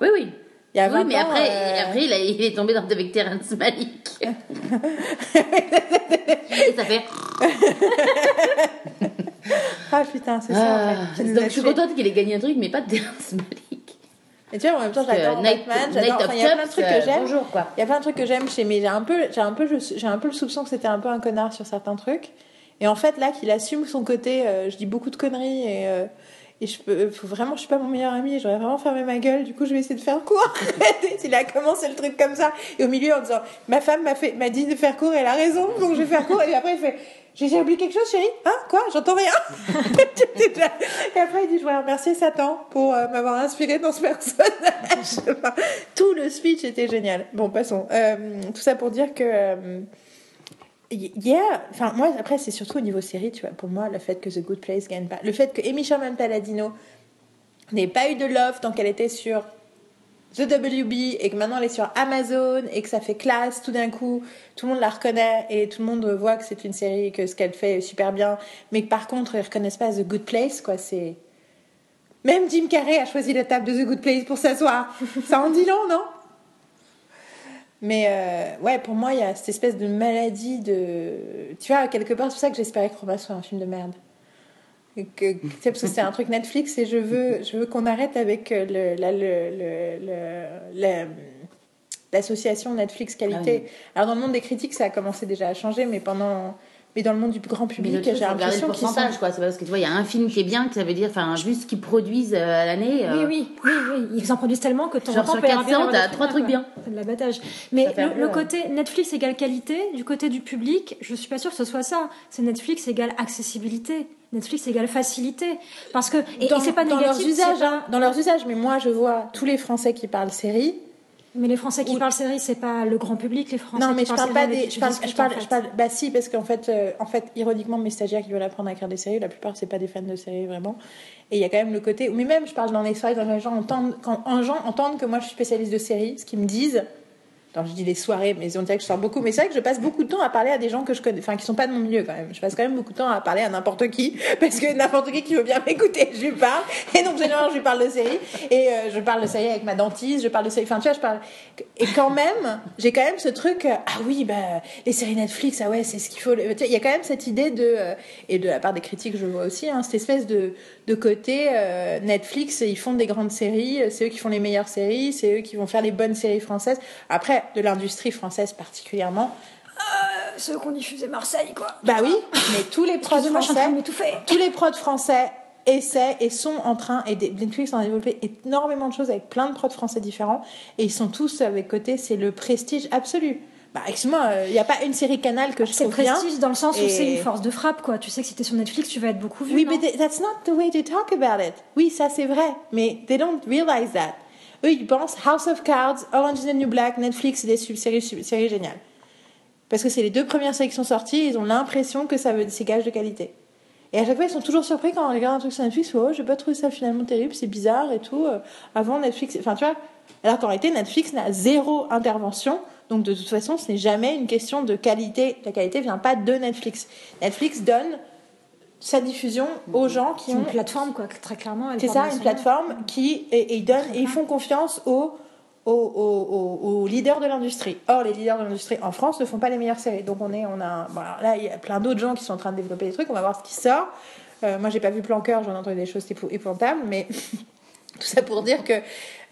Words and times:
Oui, 0.00 0.08
oui. 0.12 0.32
Il 0.74 0.78
y 0.78 0.80
a 0.80 0.88
20 0.88 0.98
Oui, 1.00 1.04
mais 1.08 1.16
ans, 1.16 1.20
après, 1.22 1.48
euh, 1.50 1.82
après 1.88 2.04
il, 2.04 2.12
a- 2.12 2.18
il 2.18 2.40
est 2.44 2.54
tombé 2.54 2.74
dans, 2.74 2.84
avec 2.84 3.10
Terrence 3.12 3.50
Malick. 3.58 4.08
et 4.22 4.28
ça 6.76 6.84
fait. 6.84 7.02
Ah 9.92 10.04
putain, 10.10 10.40
c'est 10.40 10.54
ça. 10.54 10.60
Ah, 10.62 10.92
en 11.12 11.16
fait, 11.16 11.24
donc 11.34 11.44
je 11.44 11.48
suis 11.48 11.62
contente 11.62 11.94
qu'il 11.94 12.06
ait 12.06 12.12
gagné 12.12 12.36
un 12.36 12.38
truc, 12.38 12.54
mais 12.56 12.68
pas 12.68 12.80
de 12.82 12.90
Terrence 12.90 13.32
Malick. 13.32 13.96
Et 14.52 14.58
tu 14.58 14.68
vois, 14.68 14.78
en 14.78 14.82
même 14.82 14.92
temps, 14.92 15.04
j'adore 15.08 15.42
Batman, 15.42 15.90
j'adore. 15.92 16.20
of 16.20 16.26
Enfin, 16.26 16.34
il 16.34 16.40
y 16.40 16.44
a 16.46 16.54
plein 16.56 16.66
de 16.66 16.70
trucs 16.70 16.84
euh, 16.84 16.98
que 16.98 17.04
j'aime. 17.04 17.20
Bonjour, 17.22 17.50
quoi. 17.50 17.68
Il 17.76 17.80
y 17.80 17.82
a 17.82 17.86
plein 17.86 17.98
de 17.98 18.02
trucs 18.02 18.16
que 18.16 18.26
j'aime 18.26 18.48
chez, 18.48 18.64
mais 18.64 18.80
j'ai 18.80 18.86
un 18.88 19.02
peu, 19.02 19.26
j'ai 19.32 19.40
un 19.40 19.52
peu, 19.52 19.64
le- 19.66 19.78
j'ai 19.96 20.06
un 20.06 20.18
peu 20.18 20.28
le 20.28 20.34
soupçon 20.34 20.64
que 20.64 20.70
c'était 20.70 20.88
un 20.88 20.98
peu 20.98 21.08
un 21.08 21.20
connard 21.20 21.52
sur 21.52 21.66
certains 21.66 21.94
trucs. 21.96 22.30
Et 22.80 22.86
en 22.88 22.94
fait, 22.96 23.16
là, 23.18 23.30
qu'il 23.30 23.50
assume 23.50 23.86
son 23.86 24.02
côté, 24.04 24.46
euh, 24.46 24.70
je 24.70 24.76
dis 24.76 24.86
beaucoup 24.86 25.10
de 25.10 25.16
conneries 25.16 25.62
et, 25.64 25.86
euh, 25.88 26.04
et 26.62 26.66
je 26.66 26.78
peux, 26.78 27.10
faut 27.10 27.26
vraiment, 27.26 27.54
je 27.54 27.60
suis 27.60 27.68
pas 27.68 27.78
mon 27.78 27.88
meilleur 27.88 28.12
ami, 28.12 28.38
j'aurais 28.38 28.56
vraiment 28.56 28.76
fermé 28.76 29.02
ma 29.02 29.18
gueule. 29.18 29.44
Du 29.44 29.54
coup, 29.54 29.64
je 29.64 29.72
vais 29.72 29.80
essayer 29.80 29.94
de 29.94 30.00
faire 30.00 30.22
court. 30.24 30.54
Il 31.24 31.34
a 31.34 31.44
commencé 31.44 31.88
le 31.88 31.94
truc 31.94 32.18
comme 32.18 32.34
ça 32.34 32.52
et 32.78 32.84
au 32.84 32.88
milieu 32.88 33.14
en 33.14 33.20
disant, 33.20 33.40
ma 33.68 33.80
femme 33.80 34.02
m'a 34.02 34.14
fait, 34.14 34.32
m'a 34.32 34.50
dit 34.50 34.66
de 34.66 34.74
faire 34.74 34.96
court, 34.98 35.14
elle 35.14 35.26
a 35.26 35.32
raison, 35.34 35.68
donc 35.78 35.94
je 35.94 36.02
vais 36.02 36.06
faire 36.06 36.26
court. 36.26 36.42
Et 36.42 36.54
après, 36.54 36.74
il 36.74 36.78
fait. 36.78 36.96
J'ai 37.34 37.58
oublié 37.58 37.78
quelque 37.78 37.94
chose, 37.94 38.10
chérie? 38.10 38.24
Hein? 38.44 38.52
Quoi? 38.68 38.80
J'entends 38.92 39.14
rien. 39.14 39.32
et 40.36 41.18
après, 41.18 41.44
il 41.44 41.48
dit 41.48 41.54
Je 41.54 41.62
voudrais 41.62 41.78
remercier 41.78 42.14
Satan 42.14 42.66
pour 42.70 42.92
euh, 42.92 43.08
m'avoir 43.08 43.34
inspiré 43.36 43.78
dans 43.78 43.92
ce 43.92 44.00
personnage. 44.00 45.24
Tout 45.94 46.12
le 46.14 46.28
speech 46.28 46.64
était 46.64 46.88
génial. 46.88 47.26
Bon, 47.32 47.48
passons. 47.48 47.86
Euh, 47.92 48.16
tout 48.52 48.60
ça 48.60 48.74
pour 48.74 48.90
dire 48.90 49.14
que. 49.14 49.24
euh, 49.24 49.80
il 50.90 51.26
y 51.26 51.34
a, 51.34 51.62
enfin 51.70 51.92
moi 51.94 52.12
après 52.18 52.38
c'est 52.38 52.50
surtout 52.50 52.78
au 52.78 52.80
niveau 52.80 53.00
série, 53.00 53.30
tu 53.30 53.42
vois. 53.42 53.50
Pour 53.50 53.68
moi, 53.68 53.88
le 53.88 53.98
fait 53.98 54.16
que 54.16 54.28
The 54.28 54.44
Good 54.44 54.60
Place 54.60 54.88
gagne 54.88 55.06
pas, 55.06 55.20
le 55.22 55.32
fait 55.32 55.52
que 55.52 55.66
Amy 55.68 55.84
Sherman 55.84 56.16
Palladino 56.16 56.72
n'ait 57.72 57.86
pas 57.86 58.10
eu 58.10 58.16
de 58.16 58.24
love 58.24 58.60
tant 58.60 58.72
qu'elle 58.72 58.88
était 58.88 59.08
sur 59.08 59.44
The 60.36 60.42
WB 60.42 60.92
et 61.18 61.30
que 61.30 61.36
maintenant 61.36 61.58
elle 61.58 61.64
est 61.64 61.68
sur 61.68 61.90
Amazon 61.94 62.62
et 62.72 62.82
que 62.82 62.88
ça 62.88 63.00
fait 63.00 63.14
classe 63.14 63.62
tout 63.62 63.72
d'un 63.72 63.90
coup, 63.90 64.22
tout 64.56 64.66
le 64.66 64.72
monde 64.72 64.80
la 64.80 64.90
reconnaît 64.90 65.46
et 65.50 65.68
tout 65.68 65.82
le 65.82 65.86
monde 65.86 66.06
voit 66.06 66.36
que 66.36 66.44
c'est 66.44 66.64
une 66.64 66.72
série 66.72 67.12
que 67.12 67.26
ce 67.26 67.34
qu'elle 67.34 67.52
fait 67.52 67.78
est 67.78 67.80
super 67.80 68.12
bien, 68.12 68.38
mais 68.72 68.82
que 68.82 68.88
par 68.88 69.06
contre 69.06 69.34
ils 69.34 69.42
reconnaissent 69.42 69.76
pas 69.76 69.92
The 69.92 70.06
Good 70.06 70.24
Place 70.24 70.60
quoi. 70.60 70.78
C'est 70.78 71.16
même 72.24 72.50
Jim 72.50 72.66
Carrey 72.68 72.98
a 72.98 73.06
choisi 73.06 73.32
la 73.32 73.44
table 73.44 73.66
de 73.66 73.82
The 73.82 73.86
Good 73.86 74.00
Place 74.00 74.24
pour 74.24 74.38
s'asseoir. 74.38 74.94
Ça 75.26 75.40
en 75.40 75.50
dit 75.50 75.64
long, 75.64 75.88
non? 75.88 76.02
Mais 77.82 78.06
euh, 78.08 78.62
ouais, 78.62 78.78
pour 78.78 78.94
moi, 78.94 79.14
il 79.14 79.20
y 79.20 79.22
a 79.22 79.34
cette 79.34 79.48
espèce 79.48 79.76
de 79.78 79.86
maladie 79.86 80.60
de. 80.60 81.54
Tu 81.58 81.72
vois, 81.72 81.88
quelque 81.88 82.12
part, 82.14 82.26
c'est 82.30 82.34
pour 82.34 82.40
ça 82.40 82.50
que 82.50 82.56
j'espérais 82.56 82.90
que 82.90 82.96
Roma 82.96 83.16
soit 83.18 83.34
un 83.34 83.42
film 83.42 83.60
de 83.60 83.66
merde. 83.66 83.92
Que, 85.16 85.32
tu 85.32 85.38
sais, 85.62 85.70
parce 85.70 85.80
que 85.82 85.86
c'est 85.86 86.00
un 86.02 86.12
truc 86.12 86.28
Netflix 86.28 86.76
et 86.76 86.84
je 86.84 86.98
veux, 86.98 87.42
je 87.42 87.56
veux 87.56 87.64
qu'on 87.64 87.86
arrête 87.86 88.16
avec 88.18 88.52
euh, 88.52 88.66
le, 88.66 89.00
la- 89.00 89.12
le, 89.12 89.50
le, 89.56 90.06
le- 90.06 90.80
la- 90.80 91.06
l'association 92.12 92.74
Netflix 92.74 93.14
qualité. 93.14 93.64
Alors, 93.94 94.08
dans 94.08 94.14
le 94.16 94.20
monde 94.20 94.32
des 94.32 94.40
critiques, 94.40 94.74
ça 94.74 94.84
a 94.86 94.90
commencé 94.90 95.24
déjà 95.26 95.48
à 95.48 95.54
changer, 95.54 95.86
mais 95.86 96.00
pendant. 96.00 96.56
Mais 96.96 97.02
dans 97.02 97.12
le 97.12 97.18
monde 97.18 97.30
du 97.30 97.38
grand 97.40 97.66
public, 97.68 98.02
j'ai 98.02 98.12
regarder 98.12 98.20
le 98.20 98.26
l'impression 98.40 98.66
qu'ils 98.68 98.74
sont. 98.76 98.86
pourcentage, 98.86 99.18
quoi. 99.18 99.30
C'est 99.30 99.40
pas 99.40 99.46
parce 99.46 99.56
que 99.56 99.64
tu 99.64 99.68
vois, 99.68 99.78
il 99.78 99.82
y 99.82 99.84
a 99.84 99.92
un 99.92 100.04
film 100.04 100.28
qui 100.28 100.40
est 100.40 100.44
bien 100.44 100.66
que 100.66 100.74
ça 100.74 100.82
veut 100.82 100.92
dire, 100.94 101.08
enfin, 101.08 101.36
juste 101.36 101.68
qu'ils 101.68 101.80
produisent 101.80 102.34
euh, 102.34 102.62
à 102.62 102.66
l'année. 102.66 103.06
Oui, 103.12 103.18
euh, 103.20 103.26
oui, 103.28 103.48
oui, 103.64 103.70
oui. 103.92 104.06
Ils 104.16 104.32
en 104.32 104.36
produisent 104.36 104.60
tellement 104.60 104.88
que 104.88 104.98
temps 104.98 105.12
Genre 105.12 105.24
sur 105.24 105.40
peut 105.40 105.46
y 105.46 105.50
avoir 105.50 105.66
400, 105.66 105.86
des 105.86 105.92
t'as 105.92 106.08
trois 106.08 106.26
trucs 106.26 106.46
bien. 106.46 106.64
C'est 106.84 106.90
de 106.90 106.96
l'abattage. 106.96 107.40
Mais 107.70 107.94
le, 108.18 108.28
côté 108.28 108.68
Netflix 108.68 109.12
égale 109.12 109.36
qualité, 109.36 109.78
du 109.94 110.04
côté 110.04 110.28
du 110.28 110.40
public, 110.40 110.96
je 111.00 111.14
suis 111.14 111.28
pas 111.28 111.38
sûre 111.38 111.50
que 111.50 111.56
ce 111.56 111.64
soit 111.64 111.82
ça. 111.84 112.08
C'est 112.28 112.42
Netflix 112.42 112.88
égale 112.88 113.10
accessibilité. 113.18 114.08
Netflix 114.32 114.66
égale 114.66 114.88
facilité. 114.88 115.58
Parce 115.92 116.10
que, 116.10 116.18
et, 116.40 116.46
et 116.46 116.48
c'est 116.60 116.72
pas 116.72 116.84
dans 116.84 116.96
négatif. 116.96 117.22
leurs 117.24 117.28
usages, 117.32 117.58
pas- 117.58 117.66
hein, 117.68 117.82
dans 117.90 117.98
leurs 117.98 118.18
usages, 118.18 118.46
mais 118.46 118.54
moi 118.54 118.78
je 118.78 118.88
vois 118.88 119.28
tous 119.32 119.44
les 119.44 119.56
Français 119.58 119.92
qui 119.94 120.06
parlent 120.06 120.30
série. 120.30 120.74
Mais 121.34 121.46
les 121.46 121.56
Français 121.56 121.84
qui 121.84 121.94
Ou- 121.94 121.98
parlent 121.98 122.10
série, 122.12 122.40
c'est 122.40 122.56
pas 122.56 122.84
le 122.84 122.98
grand 122.98 123.14
public, 123.16 123.52
les 123.52 123.58
Français 123.58 123.86
non, 123.86 123.92
mais 123.94 124.02
qui 124.02 124.10
je 124.10 124.14
parlent 124.16 124.32
parle 124.32 124.48
pas 124.48 124.52
des. 124.52 124.68
Je 124.68 124.80
parle, 124.80 124.92
je 125.06 125.14
parle, 125.14 125.30
en 125.30 125.34
fait. 125.36 125.40
je 125.42 125.46
parle- 125.48 125.64
bah 125.76 125.88
si, 125.88 126.10
parce 126.10 126.28
qu'en 126.28 126.42
fait, 126.42 126.68
euh, 126.68 126.90
en 126.98 127.06
fait, 127.06 127.26
ironiquement, 127.36 127.78
mes 127.78 127.90
stagiaires 127.90 128.22
qui 128.22 128.32
veulent 128.32 128.42
apprendre 128.42 128.68
à 128.68 128.72
écrire 128.72 128.88
des 128.88 128.96
séries, 128.96 129.20
la 129.20 129.28
plupart 129.28 129.56
c'est 129.56 129.66
pas 129.66 129.78
des 129.78 129.86
fans 129.86 130.02
de 130.02 130.16
séries 130.16 130.46
vraiment. 130.46 130.76
Et 131.30 131.36
il 131.36 131.40
y 131.40 131.44
a 131.44 131.48
quand 131.48 131.58
même 131.58 131.72
le 131.72 131.78
côté. 131.80 132.08
Mais 132.08 132.24
même, 132.24 132.48
je 132.48 132.52
parle 132.54 132.72
dans 132.72 132.82
les 132.82 132.94
soirées, 132.94 133.14
quand 133.14 133.24
les 133.24 133.38
gens 133.38 133.54
entendent, 133.54 133.96
quand 134.02 134.22
un 134.26 134.42
gens 134.42 134.56
entendent 134.66 134.98
que 134.98 135.06
moi 135.06 135.20
je 135.20 135.26
suis 135.26 135.34
spécialiste 135.34 135.72
de 135.72 135.78
séries, 135.78 136.18
ce 136.18 136.24
qu'ils 136.24 136.40
me 136.40 136.46
disent. 136.46 136.82
Alors 137.54 137.66
je 137.66 137.72
dis 137.72 137.84
les 137.84 137.96
soirées, 137.96 138.36
mais 138.38 138.56
on 138.56 138.62
dirait 138.62 138.76
que 138.76 138.82
je 138.82 138.86
sors 138.86 138.98
beaucoup. 138.98 139.20
Mais 139.20 139.32
c'est 139.32 139.40
vrai 139.40 139.48
que 139.48 139.54
je 139.56 139.60
passe 139.60 139.80
beaucoup 139.80 140.04
de 140.04 140.08
temps 140.08 140.20
à 140.20 140.28
parler 140.28 140.50
à 140.50 140.58
des 140.58 140.68
gens 140.68 140.84
que 140.84 140.94
je 140.94 141.02
connais, 141.02 141.18
enfin 141.18 141.36
qui 141.36 141.44
sont 141.44 141.54
pas 141.54 141.66
de 141.66 141.72
mon 141.72 141.80
milieu 141.80 142.04
quand 142.04 142.12
même. 142.12 142.28
Je 142.32 142.40
passe 142.40 142.54
quand 142.54 142.62
même 142.62 142.76
beaucoup 142.76 142.92
de 142.92 142.98
temps 142.98 143.08
à 143.08 143.20
parler 143.20 143.42
à 143.42 143.48
n'importe 143.48 143.90
qui, 143.90 144.16
parce 144.40 144.60
que 144.60 144.72
n'importe 144.72 145.10
qui 145.10 145.24
qui 145.24 145.34
veut 145.34 145.42
bien 145.42 145.60
m'écouter, 145.66 146.10
je 146.14 146.26
lui 146.26 146.32
parle. 146.32 146.62
Et 146.96 147.02
donc 147.02 147.18
généralement 147.18 147.48
je 147.48 147.54
lui 147.54 147.62
parle 147.62 147.84
de 147.84 147.90
série. 147.90 148.20
Et 148.52 148.68
euh, 148.68 148.90
je 148.94 149.00
parle 149.00 149.22
de 149.22 149.26
série 149.26 149.48
avec 149.48 149.64
ma 149.64 149.74
dentiste, 149.74 150.22
je 150.22 150.28
parle 150.28 150.44
de 150.44 150.50
série. 150.50 150.64
Enfin 150.64 150.76
tu 150.76 150.84
vois, 150.84 150.92
je 150.92 151.00
parle. 151.00 151.18
Et 151.76 151.86
quand 151.86 152.10
même, 152.10 152.60
j'ai 152.78 152.92
quand 152.92 153.04
même 153.04 153.18
ce 153.18 153.28
truc. 153.28 153.64
euh, 153.64 153.74
ah 153.84 153.98
oui, 154.06 154.24
bah 154.24 154.34
les 154.86 154.92
séries 154.92 155.16
Netflix, 155.16 155.60
ah 155.60 155.70
ouais, 155.70 155.82
c'est 155.82 155.98
ce 155.98 156.08
qu'il 156.08 156.20
faut. 156.20 156.34
Il 156.34 156.70
y 156.70 156.76
a 156.76 156.80
quand 156.80 156.90
même 156.90 157.02
cette 157.02 157.26
idée 157.26 157.50
de 157.50 157.74
euh, 157.76 157.94
et 158.28 158.38
de 158.38 158.48
la 158.48 158.60
part 158.60 158.74
des 158.74 158.80
critiques, 158.80 159.16
je 159.16 159.26
vois 159.26 159.46
aussi, 159.46 159.68
hein, 159.68 159.82
cette 159.82 159.94
espèce 159.94 160.26
de 160.26 160.54
de 160.86 160.94
côté 160.94 161.48
Netflix, 162.02 162.62
ils 162.62 162.76
font 162.76 162.94
des 162.94 163.06
grandes 163.06 163.30
séries, 163.30 163.80
c'est 163.90 164.06
eux 164.06 164.08
qui 164.08 164.18
font 164.18 164.28
les 164.28 164.40
meilleures 164.40 164.66
séries, 164.66 165.12
c'est 165.12 165.38
eux 165.38 165.40
qui 165.40 165.54
vont 165.54 165.68
faire 165.68 165.82
les 165.82 165.92
bonnes 165.92 166.16
séries 166.16 166.40
françaises. 166.40 166.80
Après, 167.08 167.39
de 167.54 167.60
l'industrie 167.60 168.10
française 168.10 168.52
particulièrement, 168.52 169.34
Ceux 170.36 170.58
qu'on 170.58 170.70
diffusait 170.72 171.08
Marseille, 171.08 171.52
quoi. 171.54 171.66
bah 171.82 171.96
oui, 172.02 172.14
mais 172.52 172.62
tous 172.70 172.84
les 172.84 172.98
prods 172.98 173.22
français, 173.22 173.68
tous 174.26 174.36
les 174.38 174.50
prods 174.50 174.72
français 174.72 175.30
essaient 175.66 176.16
et 176.20 176.30
sont 176.30 176.56
en 176.64 176.76
train, 176.76 177.04
et 177.06 177.14
Netflix 177.16 177.72
en 177.74 177.78
a 177.78 177.82
développé 177.84 178.18
énormément 178.44 178.88
de 178.88 178.94
choses 178.94 179.10
avec 179.10 179.28
plein 179.28 179.48
de 179.50 179.54
prods 179.54 179.68
français 179.70 180.00
différents, 180.00 180.42
et 180.78 180.84
ils 180.84 180.92
sont 180.92 181.08
tous 181.08 181.40
avec 181.42 181.68
côté, 181.68 181.96
c'est 181.98 182.16
le 182.16 182.32
prestige 182.32 182.88
absolu. 182.90 183.40
Bah, 183.74 183.82
excuse-moi, 183.86 184.20
il 184.46 184.52
n'y 184.52 184.58
a 184.58 184.64
pas 184.64 184.82
une 184.84 184.94
série 184.94 185.20
Canal 185.20 185.54
que 185.54 185.64
je 185.64 185.72
C'est 185.72 185.84
trouve 185.84 185.96
bien. 185.96 186.14
prestige 186.14 186.38
dans 186.40 186.48
le 186.48 186.54
sens 186.56 186.76
où 186.76 186.88
c'est 186.88 187.06
une 187.12 187.22
force 187.22 187.40
de 187.40 187.50
frappe, 187.50 187.82
quoi. 187.82 187.98
Tu 187.98 188.10
sais 188.10 188.22
que 188.22 188.26
si 188.26 188.34
t'es 188.34 188.42
sur 188.42 188.56
Netflix, 188.56 188.88
tu 188.88 188.98
vas 188.98 189.08
être 189.08 189.20
beaucoup 189.20 189.44
vu. 189.44 189.54
Oui, 189.54 189.64
mais 189.68 189.78
that's 189.92 190.18
not 190.20 190.26
the 190.44 190.48
way 190.56 190.70
to 190.70 190.82
talk 190.82 191.12
about 191.12 191.40
it. 191.40 191.54
Oui, 191.76 191.88
ça 191.90 192.08
c'est 192.08 192.26
vrai, 192.26 192.48
mais 192.72 192.98
they 193.06 193.16
don't 193.16 193.40
realize 193.46 193.92
that. 193.92 194.14
Eux, 194.64 194.72
ils 194.72 194.86
pensent 194.86 195.16
House 195.24 195.46
of 195.46 195.62
Cards, 195.62 196.00
Orange 196.12 196.40
is 196.40 196.46
the 196.46 196.54
New 196.54 196.68
Black, 196.68 196.98
Netflix, 196.98 197.44
des 197.44 197.56
séries, 197.56 198.00
géniales. 198.00 198.78
Parce 199.68 199.82
que 199.82 199.88
c'est 199.88 200.02
les 200.02 200.10
deux 200.10 200.26
premières 200.26 200.54
séries 200.54 200.68
qui 200.68 200.74
sont 200.74 200.84
sorties, 200.84 201.28
ils 201.28 201.38
ont 201.38 201.44
l'impression 201.44 202.06
que 202.06 202.16
ça 202.16 202.32
veut 202.32 202.44
c'est 202.48 202.64
gage 202.64 202.84
de 202.84 202.90
qualité. 202.90 203.32
Et 203.92 203.98
à 203.98 204.04
chaque 204.04 204.16
fois, 204.16 204.24
ils 204.24 204.30
sont 204.30 204.40
toujours 204.40 204.64
surpris 204.64 204.92
quand 204.92 205.08
on 205.08 205.12
regarde 205.12 205.36
un 205.36 205.38
truc 205.38 205.52
sur 205.52 205.64
Netflix, 205.64 205.94
oh, 205.94 206.12
j'ai 206.12 206.22
pas 206.22 206.36
trouvé 206.36 206.54
ça 206.54 206.70
finalement 206.70 207.04
terrible, 207.04 207.34
c'est 207.34 207.46
bizarre 207.46 207.90
et 207.92 207.98
tout. 207.98 208.26
Euh, 208.26 208.38
Avant 208.74 208.98
Netflix, 208.98 209.36
enfin 209.38 209.54
tu 209.54 209.64
vois, 209.64 209.74
alors 210.22 210.38
qu'en 210.38 210.48
réalité, 210.48 210.70
Netflix 210.70 211.12
n'a 211.12 211.32
zéro 211.32 211.86
intervention 211.90 212.60
Donc 212.88 213.02
de 213.02 213.14
toute 213.14 213.28
façon, 213.28 213.56
ce 213.56 213.70
n'est 213.70 213.78
jamais 213.78 214.14
une 214.16 214.26
question 214.26 214.62
de 214.62 214.76
qualité. 214.76 215.36
La 215.44 215.52
qualité 215.52 215.80
vient 215.80 215.98
pas 215.98 216.16
de 216.16 216.32
Netflix. 216.34 216.88
Netflix 217.22 217.62
donne 217.62 217.98
sa 218.80 219.00
diffusion 219.02 219.46
aux 219.74 219.88
gens 219.88 220.14
qui 220.14 220.30
ont 220.32 220.38
une 220.40 220.44
plateforme, 220.46 220.92
quoi, 220.94 221.06
très 221.06 221.36
clairement. 221.36 221.70
c'est 221.78 221.86
ça, 221.88 222.08
une 222.12 222.20
plateforme 222.20 222.76
qui 222.86 223.26
et, 223.30 223.38
et 223.38 223.56
ils 223.56 223.64
donnent 223.64 223.94
et 223.94 223.98
ils 224.00 224.08
font 224.08 224.24
confiance 224.24 224.80
aux, 224.86 225.12
aux, 225.66 225.72
aux- 225.72 226.60
aux- 226.82 226.86
leaders 226.86 227.20
de 227.20 227.26
l'industrie. 227.26 227.76
Or, 227.88 228.02
les 228.04 228.14
leaders 228.14 228.38
de 228.38 228.44
l'industrie 228.44 228.78
en 228.82 228.90
France 228.92 229.20
ne 229.20 229.26
font 229.26 229.38
pas 229.38 229.50
les 229.50 229.58
meilleures 229.58 229.78
séries. 229.78 230.02
Donc 230.02 230.16
on 230.20 230.32
est, 230.32 230.46
on 230.46 230.60
a, 230.62 230.86
bon, 230.90 231.00
alors 231.02 231.18
là, 231.22 231.36
il 231.36 231.44
y 231.44 231.48
a 231.50 231.58
plein 231.58 231.78
d'autres 231.78 232.00
gens 232.00 232.14
qui 232.14 232.24
sont 232.24 232.32
en 232.32 232.38
train 232.38 232.52
de 232.52 232.56
développer 232.56 232.86
des 232.86 232.92
trucs. 232.92 233.10
On 233.10 233.14
va 233.14 233.20
voir 233.20 233.36
ce 233.38 233.42
qui 233.48 233.54
sort. 233.54 233.86
Euh, 234.42 234.58
moi, 234.58 234.70
j'ai 234.70 234.80
pas 234.80 234.88
vu 234.90 235.02
Plan 235.02 235.20
Cœur, 235.20 235.44
j'en 235.44 235.52
ai 235.54 235.58
entendu 235.58 235.76
des 235.76 235.84
choses 235.84 236.06
épou- 236.10 236.28
épouvantables, 236.30 236.80
mais 236.86 237.06
tout 238.00 238.06
ça 238.06 238.22
pour 238.22 238.42
dire 238.42 238.64
que 238.64 238.72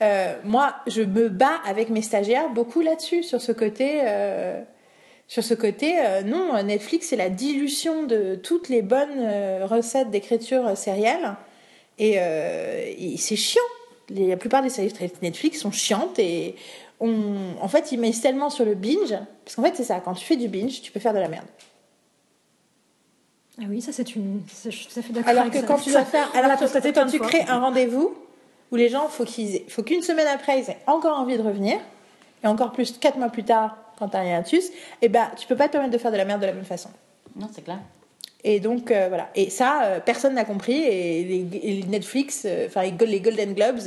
euh, 0.03 0.35
moi, 0.45 0.75
je 0.87 1.01
me 1.01 1.31
bats 1.31 1.61
avec 1.67 1.89
mes 1.89 2.03
stagiaires 2.03 2.51
beaucoup 2.51 2.83
là-dessus, 2.83 3.23
sur 3.23 3.41
ce 3.41 3.53
côté. 3.53 4.01
euh, 4.05 4.61
sur 5.29 5.45
ce 5.45 5.53
côté, 5.55 5.95
euh, 5.99 6.23
non, 6.23 6.61
Netflix, 6.63 7.09
c'est 7.09 7.17
la 7.17 7.29
dilution 7.29 8.05
de 8.05 8.35
toutes 8.35 8.69
les 8.71 8.81
bonnes 8.83 9.19
euh, 9.19 9.67
recettes 9.67 10.11
d'écriture 10.11 10.67
euh, 10.67 10.75
sérielle. 10.75 11.37
Et, 11.99 12.15
euh, 12.19 12.83
et 12.97 13.17
c'est 13.19 13.37
chiant. 13.37 13.61
Les- 14.09 14.29
la 14.29 14.37
plupart 14.39 14.63
des 14.63 14.71
séries 14.71 14.93
Netflix 15.21 15.61
sont 15.61 15.71
chiantes 15.71 16.19
et 16.19 16.57
on, 16.99 17.35
en 17.61 17.69
fait, 17.69 17.93
ils 17.93 18.01
mettent 18.01 18.21
tellement 18.23 18.49
sur 18.49 18.65
le 18.65 18.75
binge. 18.75 19.15
Parce 19.45 19.55
qu'en 19.57 19.63
fait, 19.63 19.75
c'est 19.77 19.85
ça, 19.85 20.01
quand 20.01 20.15
tu 20.15 20.25
fais 20.25 20.37
du 20.37 20.49
binge, 20.49 20.81
tu 20.81 20.91
peux 20.93 21.01
faire 21.01 21.13
de 21.13 21.19
la 21.19 21.29
merde. 21.29 21.47
Ah 23.61 23.65
oui, 23.69 23.83
ça 23.83 23.93
c'est 23.93 24.15
une. 24.15 24.41
Je 24.65 24.71
suis 24.71 24.87
tout 24.87 24.99
à 24.99 25.03
fait 25.03 25.13
d'accord. 25.13 25.31
Alors 25.31 25.51
que 25.51 25.61
ça. 25.61 25.67
quand 25.67 25.79
tu 25.79 25.91
vas 25.91 26.05
faire, 26.05 26.31
alors 26.37 26.57
que 26.59 26.91
quand 26.93 27.07
tu 27.07 27.19
crées 27.19 27.43
un 27.49 27.59
rendez-vous 27.59 28.17
où 28.71 28.77
les 28.77 28.89
gens, 28.89 29.09
faut 29.09 29.25
qu'ils, 29.25 29.63
faut 29.69 29.83
qu'une 29.83 30.03
semaine 30.03 30.29
après, 30.29 30.61
ils 30.61 30.71
aient 30.71 30.79
encore 30.87 31.19
envie 31.19 31.37
de 31.37 31.43
revenir, 31.43 31.79
et 32.45 32.47
encore 32.47 32.71
plus 32.73 32.97
quatre 32.99 33.19
mois 33.19 33.31
plus 33.31 33.43
tard, 33.45 33.77
quand 33.99 34.09
t'as 34.09 34.21
rien 34.21 34.43
dessus, 34.43 34.63
et 35.03 35.09
ben, 35.09 35.31
tu 35.37 35.47
peux 35.47 35.57
pas 35.57 35.67
te 35.67 35.73
permettre 35.73 35.93
de 35.93 35.99
faire 35.99 36.13
de 36.13 36.17
la 36.17 36.25
merde 36.25 36.41
de 36.41 36.47
la 36.47 36.53
même 36.53 36.65
façon. 36.65 36.91
Non, 37.37 37.49
c'est 37.53 37.63
clair. 37.63 37.79
Et 38.45 38.61
donc 38.61 38.93
euh, 38.93 39.07
voilà. 39.09 39.31
Et 39.35 39.51
ça, 39.51 39.83
euh, 39.83 40.01
personne 40.01 40.35
n'a 40.35 40.45
compris. 40.45 40.81
Et 40.81 41.25
les, 41.25 41.59
et 41.61 41.73
les 41.81 41.87
Netflix, 41.89 42.45
euh, 42.47 42.67
enfin 42.69 42.83
les, 42.83 42.93
Go- 42.93 43.05
les 43.05 43.19
Golden 43.19 43.53
Globes, 43.53 43.81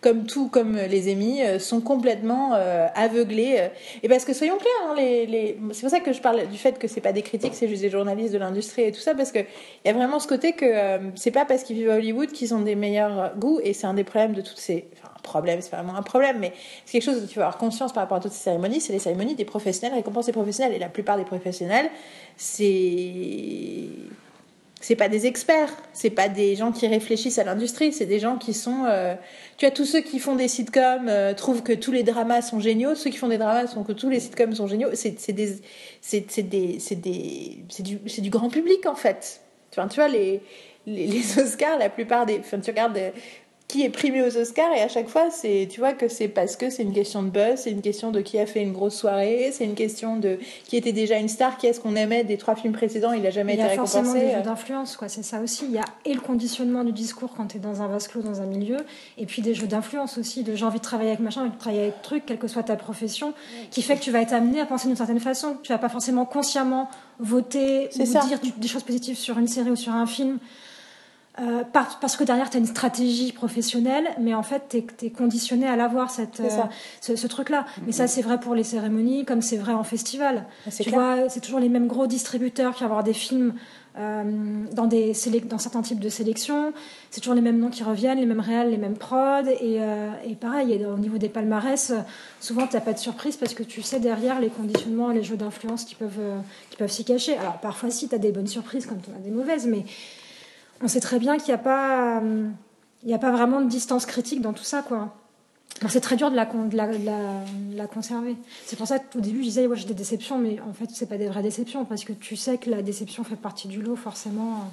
comme 0.00 0.24
tout, 0.24 0.48
comme 0.48 0.76
les 0.76 1.12
Emmy, 1.12 1.40
sont 1.58 1.80
complètement 1.80 2.52
aveuglés. 2.94 3.68
Et 4.04 4.08
parce 4.08 4.24
que 4.24 4.32
soyons 4.34 4.56
clairs, 4.56 4.72
hein, 4.88 4.94
les, 4.96 5.26
les... 5.26 5.58
c'est 5.72 5.80
pour 5.80 5.90
ça 5.90 5.98
que 5.98 6.12
je 6.12 6.20
parle 6.20 6.46
du 6.46 6.58
fait 6.58 6.78
que 6.78 6.86
c'est 6.86 7.00
pas 7.00 7.12
des 7.12 7.22
critiques, 7.22 7.54
c'est 7.54 7.66
juste 7.66 7.82
des 7.82 7.90
journalistes 7.90 8.32
de 8.32 8.38
l'industrie 8.38 8.82
et 8.82 8.92
tout 8.92 9.00
ça, 9.00 9.16
parce 9.16 9.32
que 9.32 9.40
il 9.40 9.86
y 9.86 9.90
a 9.90 9.92
vraiment 9.92 10.20
ce 10.20 10.28
côté 10.28 10.52
que 10.52 11.00
c'est 11.16 11.32
pas 11.32 11.44
parce 11.44 11.64
qu'ils 11.64 11.74
vivent 11.76 11.90
à 11.90 11.96
Hollywood 11.96 12.30
qu'ils 12.30 12.54
ont 12.54 12.60
des 12.60 12.76
meilleurs 12.76 13.34
goûts. 13.36 13.58
Et 13.64 13.72
c'est 13.72 13.88
un 13.88 13.94
des 13.94 14.04
problèmes 14.04 14.34
de 14.34 14.42
toutes 14.42 14.58
ces, 14.58 14.86
enfin 14.92 15.12
un 15.15 15.15
c'est 15.60 15.70
vraiment 15.70 15.96
un 15.96 16.02
problème, 16.02 16.38
mais 16.38 16.52
c'est 16.84 16.92
quelque 16.92 17.04
chose 17.04 17.20
dont 17.20 17.26
tu 17.26 17.38
vas 17.38 17.46
avoir 17.46 17.58
conscience 17.58 17.92
par 17.92 18.02
rapport 18.02 18.18
à 18.18 18.20
toutes 18.20 18.32
ces 18.32 18.44
cérémonies. 18.44 18.80
C'est 18.80 18.92
les 18.92 18.98
cérémonies 18.98 19.34
des 19.34 19.44
professionnels 19.44 19.94
récompensent 19.96 20.26
les 20.26 20.32
professionnels. 20.32 20.74
Et 20.74 20.78
la 20.78 20.88
plupart 20.88 21.16
des 21.16 21.24
professionnels, 21.24 21.90
c'est 22.36 23.88
c'est 24.80 24.94
pas 24.94 25.08
des 25.08 25.26
experts, 25.26 25.72
c'est 25.92 26.10
pas 26.10 26.28
des 26.28 26.54
gens 26.54 26.70
qui 26.70 26.86
réfléchissent 26.86 27.38
à 27.38 27.44
l'industrie, 27.44 27.92
c'est 27.92 28.06
des 28.06 28.20
gens 28.20 28.36
qui 28.36 28.54
sont. 28.54 28.84
euh, 28.86 29.14
tu 29.56 29.66
as 29.66 29.70
tous 29.70 29.86
ceux 29.86 30.00
qui 30.00 30.18
font 30.18 30.36
des 30.36 30.48
sitcoms 30.48 31.08
euh, 31.08 31.34
trouvent 31.34 31.62
que 31.62 31.72
tous 31.72 31.92
les 31.92 32.02
dramas 32.02 32.42
sont 32.42 32.60
géniaux, 32.60 32.94
ceux 32.94 33.10
qui 33.10 33.16
font 33.16 33.28
des 33.28 33.38
dramas 33.38 33.64
trouvent 33.64 33.86
que 33.86 33.92
tous 33.92 34.10
les 34.10 34.20
sitcoms 34.20 34.54
sont 34.54 34.66
géniaux. 34.66 34.90
C'est 34.94 35.32
des 35.32 35.58
c'est 36.00 36.42
des 36.42 36.78
c'est 36.78 37.00
des 37.00 37.64
c'est 37.68 37.82
du 37.82 37.98
c'est 38.06 38.22
du 38.22 38.30
grand 38.30 38.48
public 38.50 38.86
en 38.86 38.94
fait. 38.94 39.40
Vois, 39.74 39.88
tu 39.88 39.96
vois 39.96 40.08
les, 40.08 40.40
les 40.86 41.06
les 41.06 41.38
Oscars, 41.38 41.78
la 41.78 41.90
plupart 41.90 42.24
des, 42.24 42.38
enfin 42.38 42.60
tu 42.60 42.70
regardes 42.70 42.96
euh, 42.96 43.10
qui 43.68 43.82
est 43.82 43.90
primé 43.90 44.22
aux 44.22 44.36
Oscars 44.36 44.72
et 44.76 44.80
à 44.80 44.88
chaque 44.88 45.08
fois 45.08 45.30
c'est 45.30 45.66
tu 45.70 45.80
vois 45.80 45.92
que 45.92 46.06
c'est 46.08 46.28
parce 46.28 46.56
que 46.56 46.70
c'est 46.70 46.82
une 46.82 46.92
question 46.92 47.22
de 47.22 47.30
buzz, 47.30 47.56
c'est 47.56 47.70
une 47.70 47.82
question 47.82 48.12
de 48.12 48.20
qui 48.20 48.38
a 48.38 48.46
fait 48.46 48.62
une 48.62 48.72
grosse 48.72 48.94
soirée, 48.94 49.50
c'est 49.52 49.64
une 49.64 49.74
question 49.74 50.16
de 50.16 50.38
qui 50.64 50.76
était 50.76 50.92
déjà 50.92 51.18
une 51.18 51.28
star, 51.28 51.58
qui 51.58 51.66
est-ce 51.66 51.80
qu'on 51.80 51.96
aimait 51.96 52.22
des 52.22 52.36
trois 52.36 52.54
films 52.54 52.72
précédents, 52.72 53.12
il 53.12 53.26
a 53.26 53.30
jamais 53.30 53.54
Il 53.54 53.60
y 53.60 53.62
été 53.62 53.72
a 53.72 53.74
forcément 53.74 54.12
récompensé. 54.12 54.26
des 54.26 54.32
euh. 54.32 54.38
jeux 54.38 54.44
d'influence, 54.44 54.96
quoi. 54.96 55.08
C'est 55.08 55.24
ça 55.24 55.40
aussi. 55.40 55.64
Il 55.64 55.72
y 55.72 55.78
a 55.78 55.84
et 56.04 56.14
le 56.14 56.20
conditionnement 56.20 56.84
du 56.84 56.92
discours 56.92 57.34
quand 57.36 57.46
tu 57.46 57.56
es 57.56 57.60
dans 57.60 57.82
un 57.82 57.88
vase 57.88 58.06
clos, 58.06 58.22
dans 58.22 58.40
un 58.40 58.46
milieu, 58.46 58.78
et 59.18 59.26
puis 59.26 59.42
des 59.42 59.54
jeux 59.54 59.66
d'influence 59.66 60.16
aussi, 60.18 60.44
de 60.44 60.54
j'ai 60.54 60.64
envie 60.64 60.78
de 60.78 60.84
travailler 60.84 61.10
avec 61.10 61.20
machin, 61.20 61.42
envie 61.42 61.50
de 61.50 61.58
travailler 61.58 61.82
avec 61.82 62.02
truc, 62.02 62.24
quelle 62.24 62.38
que 62.38 62.48
soit 62.48 62.62
ta 62.62 62.76
profession, 62.76 63.34
qui 63.70 63.82
fait 63.82 63.96
que 63.96 64.02
tu 64.02 64.12
vas 64.12 64.20
être 64.20 64.32
amené 64.32 64.60
à 64.60 64.66
penser 64.66 64.86
d'une 64.86 64.96
certaine 64.96 65.20
façon. 65.20 65.56
Tu 65.62 65.72
vas 65.72 65.78
pas 65.78 65.88
forcément 65.88 66.24
consciemment 66.24 66.88
voter 67.18 67.88
ou 67.98 68.06
ça. 68.06 68.20
dire 68.20 68.38
des 68.56 68.68
choses 68.68 68.84
positives 68.84 69.16
sur 69.16 69.38
une 69.38 69.48
série 69.48 69.70
ou 69.70 69.76
sur 69.76 69.92
un 69.92 70.06
film. 70.06 70.38
Euh, 71.40 71.64
par- 71.64 71.98
parce 72.00 72.16
que 72.16 72.24
derrière 72.24 72.48
tu 72.50 72.56
as 72.56 72.60
une 72.60 72.66
stratégie 72.66 73.32
professionnelle, 73.32 74.06
mais 74.20 74.34
en 74.34 74.42
fait 74.42 74.62
tu 74.70 75.06
es, 75.06 75.10
conditionné 75.10 75.66
à 75.66 75.76
l'avoir 75.76 76.10
cette, 76.10 76.40
euh, 76.40 76.48
ce, 77.00 77.14
ce 77.16 77.26
truc-là. 77.26 77.66
Mais 77.86 77.92
ça 77.92 78.06
c'est 78.06 78.22
vrai 78.22 78.40
pour 78.40 78.54
les 78.54 78.64
cérémonies, 78.64 79.24
comme 79.24 79.42
c'est 79.42 79.56
vrai 79.58 79.72
en 79.72 79.84
festival. 79.84 80.44
C'est 80.70 80.84
Tu 80.84 80.90
clair. 80.90 81.00
vois, 81.00 81.28
c'est 81.28 81.40
toujours 81.40 81.60
les 81.60 81.68
mêmes 81.68 81.86
gros 81.88 82.06
distributeurs 82.06 82.74
qui 82.74 82.80
vont 82.80 82.86
avoir 82.86 83.04
des 83.04 83.12
films 83.12 83.54
euh, 83.98 84.24
dans, 84.72 84.86
des 84.86 85.12
dans 85.48 85.58
certains 85.58 85.80
types 85.82 86.00
de 86.00 86.08
sélections. 86.10 86.72
C'est 87.10 87.20
toujours 87.22 87.34
les 87.34 87.40
mêmes 87.40 87.58
noms 87.58 87.70
qui 87.70 87.82
reviennent, 87.82 88.18
les 88.18 88.26
mêmes 88.26 88.40
réals, 88.40 88.70
les 88.70 88.76
mêmes 88.76 88.96
prods. 88.96 89.48
Et, 89.62 89.78
et 90.26 90.34
pareil, 90.34 90.72
et 90.74 90.84
au 90.84 90.98
niveau 90.98 91.16
des 91.16 91.30
palmarès, 91.30 91.92
souvent 92.40 92.66
tu 92.66 92.74
n'as 92.76 92.82
pas 92.82 92.92
de 92.92 92.98
surprise 92.98 93.36
parce 93.36 93.54
que 93.54 93.62
tu 93.62 93.80
sais 93.82 93.98
derrière 94.00 94.38
les 94.40 94.48
conditionnements, 94.50 95.08
les 95.10 95.22
jeux 95.22 95.36
d'influence 95.38 95.84
qui 95.84 95.94
peuvent, 95.94 96.20
qui 96.70 96.76
peuvent 96.76 96.90
s'y 96.90 97.04
cacher. 97.04 97.36
Alors 97.38 97.58
parfois, 97.58 97.90
si 97.90 98.08
tu 98.08 98.14
as 98.14 98.18
des 98.18 98.32
bonnes 98.32 98.46
surprises 98.46 98.84
comme 98.84 99.00
tu 99.00 99.08
as 99.10 99.18
des 99.24 99.30
mauvaises, 99.30 99.66
mais 99.66 99.84
on 100.82 100.88
sait 100.88 101.00
très 101.00 101.18
bien 101.18 101.38
qu'il 101.38 101.48
n'y 101.48 101.54
a, 101.54 101.62
pas, 101.62 102.20
euh, 102.20 102.48
il 103.04 103.12
a 103.12 103.18
pas 103.18 103.30
vraiment 103.30 103.60
de 103.60 103.68
distance 103.68 104.06
critique 104.06 104.40
dans 104.40 104.52
tout 104.52 104.64
ça. 104.64 104.82
quoi. 104.82 105.14
C'est 105.88 106.00
très 106.00 106.16
dur 106.16 106.30
de 106.30 106.36
la, 106.36 106.46
de 106.46 107.72
de 107.72 107.76
la 107.76 107.86
conserver. 107.86 108.36
C'est 108.64 108.76
pour 108.76 108.86
ça 108.86 108.98
qu'au 108.98 109.20
début 109.20 109.38
je 109.38 109.48
disais 109.48 109.66
ouais, 109.66 109.76
j'ai 109.76 109.86
des 109.86 109.94
déceptions, 109.94 110.38
mais 110.38 110.58
en 110.60 110.72
fait 110.72 110.88
c'est 110.92 111.06
pas 111.06 111.18
des 111.18 111.28
vraies 111.28 111.42
déceptions 111.42 111.84
parce 111.84 112.04
que 112.04 112.12
tu 112.12 112.34
sais 112.36 112.56
que 112.56 112.70
la 112.70 112.82
déception 112.82 113.24
fait 113.24 113.36
partie 113.36 113.68
du 113.68 113.82
lot 113.82 113.96
forcément. 113.96 114.70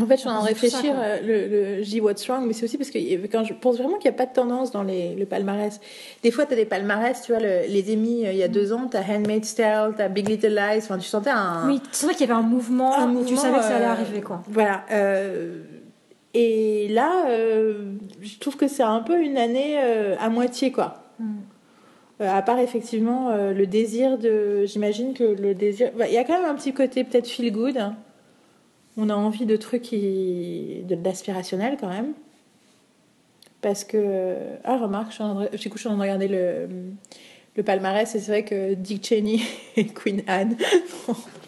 En 0.00 0.06
fait, 0.06 0.14
je 0.14 0.20
suis 0.20 0.28
en 0.30 0.32
train 0.40 0.40
de 0.40 0.46
ça, 0.46 0.48
réfléchir, 0.54 0.94
euh, 0.96 1.76
le, 1.78 1.84
dis 1.84 2.00
what's 2.00 2.26
wrong, 2.26 2.46
mais 2.46 2.54
c'est 2.54 2.64
aussi 2.64 2.78
parce 2.78 2.90
que 2.90 2.96
y- 2.98 3.28
quand 3.28 3.44
je 3.44 3.52
pense 3.52 3.76
vraiment 3.76 3.98
qu'il 3.98 4.10
n'y 4.10 4.14
a 4.14 4.18
pas 4.18 4.24
de 4.24 4.32
tendance 4.32 4.70
dans 4.70 4.82
les, 4.82 5.14
le 5.14 5.26
palmarès. 5.26 5.80
Des 6.22 6.30
fois, 6.30 6.46
tu 6.46 6.54
as 6.54 6.56
des 6.56 6.64
palmarès, 6.64 7.20
tu 7.20 7.32
vois, 7.32 7.42
le- 7.42 7.66
les 7.68 7.92
Emmy, 7.92 8.26
euh, 8.26 8.32
il 8.32 8.38
y 8.38 8.42
a 8.42 8.48
deux 8.48 8.72
ans, 8.72 8.88
tu 8.90 8.96
as 8.96 9.02
Handmaid's 9.02 9.54
Tale, 9.54 9.92
tu 9.94 10.00
as 10.02 10.08
Big 10.08 10.26
Little 10.28 10.54
Lies, 10.54 10.78
enfin, 10.78 10.96
tu 10.96 11.06
sentais 11.06 11.28
un... 11.30 11.68
Oui, 11.68 11.80
c'est 11.92 12.06
vrai 12.06 12.14
qu'il 12.14 12.26
y 12.26 12.30
avait 12.30 12.38
un 12.40 12.42
mouvement, 12.42 12.94
un 12.96 13.02
et 13.02 13.06
tu 13.08 13.12
mouvement, 13.18 13.36
savais 13.36 13.58
que 13.58 13.64
ça 13.64 13.76
allait 13.76 13.84
euh, 13.84 13.90
arriver 13.90 14.20
quoi. 14.22 14.42
Voilà. 14.48 14.84
euh, 14.92 15.58
et 16.32 16.88
là, 16.88 17.26
euh, 17.28 17.92
je 18.22 18.38
trouve 18.38 18.56
que 18.56 18.68
c'est 18.68 18.82
un 18.82 19.00
peu 19.00 19.20
une 19.20 19.36
année 19.36 19.74
euh, 19.78 20.14
à 20.18 20.30
moitié, 20.30 20.72
quoi. 20.72 21.04
Mm. 21.18 21.24
Euh, 22.22 22.30
à 22.34 22.40
part 22.40 22.58
effectivement 22.60 23.28
euh, 23.30 23.52
le 23.52 23.66
désir 23.66 24.16
de. 24.16 24.64
J'imagine 24.64 25.12
que 25.12 25.24
le 25.24 25.54
désir. 25.54 25.90
bah, 25.98 26.06
Il 26.08 26.14
y 26.14 26.18
a 26.18 26.24
quand 26.24 26.40
même 26.40 26.48
un 26.50 26.54
petit 26.54 26.72
côté 26.72 27.04
peut-être 27.04 27.26
feel 27.28 27.52
good. 27.52 27.76
hein. 27.76 27.96
On 28.96 29.08
a 29.08 29.14
envie 29.14 29.46
de 29.46 29.56
trucs 29.56 29.82
qui... 29.82 30.82
de- 30.88 30.94
d'aspirationnel 30.94 31.76
quand 31.80 31.88
même. 31.88 32.12
Parce 33.60 33.84
que. 33.84 34.36
Ah, 34.64 34.76
remarque, 34.78 35.10
je 35.10 35.14
suis 35.14 35.22
en 35.22 35.34
train 35.34 35.44
de, 35.50 35.56
du 35.56 35.70
coup, 35.70 35.76
je 35.76 35.82
suis 35.82 35.88
en 35.88 35.92
train 35.92 35.98
de 35.98 36.02
regarder 36.02 36.28
le, 36.28 36.68
le 37.56 37.62
palmarès 37.62 38.12
et 38.14 38.18
c'est 38.18 38.30
vrai 38.32 38.44
que 38.44 38.74
Dick 38.74 39.06
Cheney 39.06 39.40
et 39.76 39.86
Queen 39.86 40.22
Anne, 40.26 40.56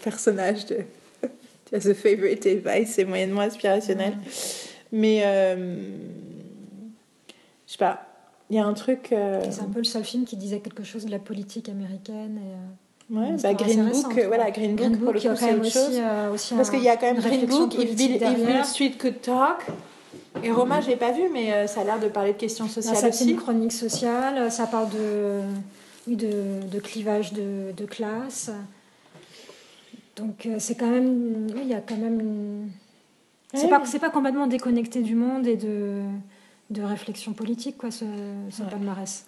personnage 0.02 0.66
de. 0.66 0.78
Tu 1.66 1.74
as 1.76 1.80
The 1.80 1.94
Favorite 1.94 2.44
Advice, 2.46 2.90
c'est 2.94 3.04
moyennement 3.04 3.40
aspirationnel. 3.40 4.14
Mais. 4.92 5.22
euh, 5.24 5.88
je 7.66 7.72
sais 7.72 7.78
pas. 7.78 8.06
Il 8.50 8.56
y 8.56 8.58
a 8.58 8.64
un 8.66 8.74
truc. 8.74 9.10
euh, 9.12 9.42
C'est 9.50 9.62
un 9.62 9.68
peu 9.70 9.78
le 9.78 9.84
seul 9.84 10.04
film 10.04 10.24
qui 10.26 10.36
disait 10.36 10.60
quelque 10.60 10.84
chose 10.84 11.06
de 11.06 11.10
la 11.10 11.18
politique 11.18 11.68
américaine. 11.70 12.36
Et, 12.38 12.52
euh, 12.52 12.56
Ouais, 13.10 13.32
bah, 13.42 13.54
Green 13.54 13.84
Book, 13.90 14.16
euh, 14.18 14.26
voilà. 14.28 14.50
Green 14.50 14.76
Book, 14.76 14.86
Green 14.86 14.98
pour 14.98 15.12
le 15.12 15.20
Book, 15.20 15.30
coup, 15.32 15.36
c'est 15.38 15.52
autre 15.52 15.60
aussi, 15.60 15.70
chose. 15.72 15.98
euh, 16.00 16.36
Parce 16.56 16.70
qu'il 16.70 16.82
y 16.82 16.88
a 16.88 16.96
quand 16.96 17.06
même 17.12 17.20
Green 17.22 17.46
Book, 17.46 17.74
If 17.74 17.94
Bill, 17.94 18.16
if. 18.22 18.64
Street 18.66 18.92
Could 18.98 19.20
Talk. 19.20 19.66
Et 20.42 20.50
Roma, 20.50 20.80
je 20.80 20.88
l'ai 20.88 20.96
pas 20.96 21.12
vu, 21.12 21.22
mais 21.32 21.52
euh, 21.52 21.66
ça 21.66 21.82
a 21.82 21.84
l'air 21.84 22.00
de 22.00 22.08
parler 22.08 22.32
de 22.32 22.38
questions 22.38 22.66
sociales 22.68 22.96
ça 22.96 23.02
c'est 23.12 23.22
aussi. 23.24 23.30
une 23.32 23.36
chronique 23.36 23.72
sociale, 23.72 24.50
ça 24.50 24.66
parle 24.66 24.88
de, 24.90 25.40
oui, 26.08 26.16
de, 26.16 26.60
de 26.70 26.80
clivage 26.80 27.32
de, 27.32 27.72
de 27.76 27.84
classe. 27.84 28.50
Donc 30.16 30.46
euh, 30.46 30.56
c'est 30.58 30.74
quand 30.74 30.88
même, 30.90 31.46
oui, 31.54 31.60
il 31.62 31.68
y 31.68 31.74
a 31.74 31.80
quand 31.80 31.96
même, 31.96 32.20
une- 32.20 32.70
c'est 33.52 33.68
pas, 33.68 33.78
mais- 33.80 33.86
c'est 33.86 33.98
pas 33.98 34.10
complètement 34.10 34.46
déconnecté 34.46 35.02
du 35.02 35.14
monde 35.14 35.46
et 35.46 35.56
de, 35.56 36.00
de 36.70 36.82
réflexion 36.82 37.32
politique 37.32 37.76
quoi, 37.78 37.90
ce, 37.90 38.04
ce 38.50 38.62
Ouais. 38.62 38.68
palmarès. 38.70 39.24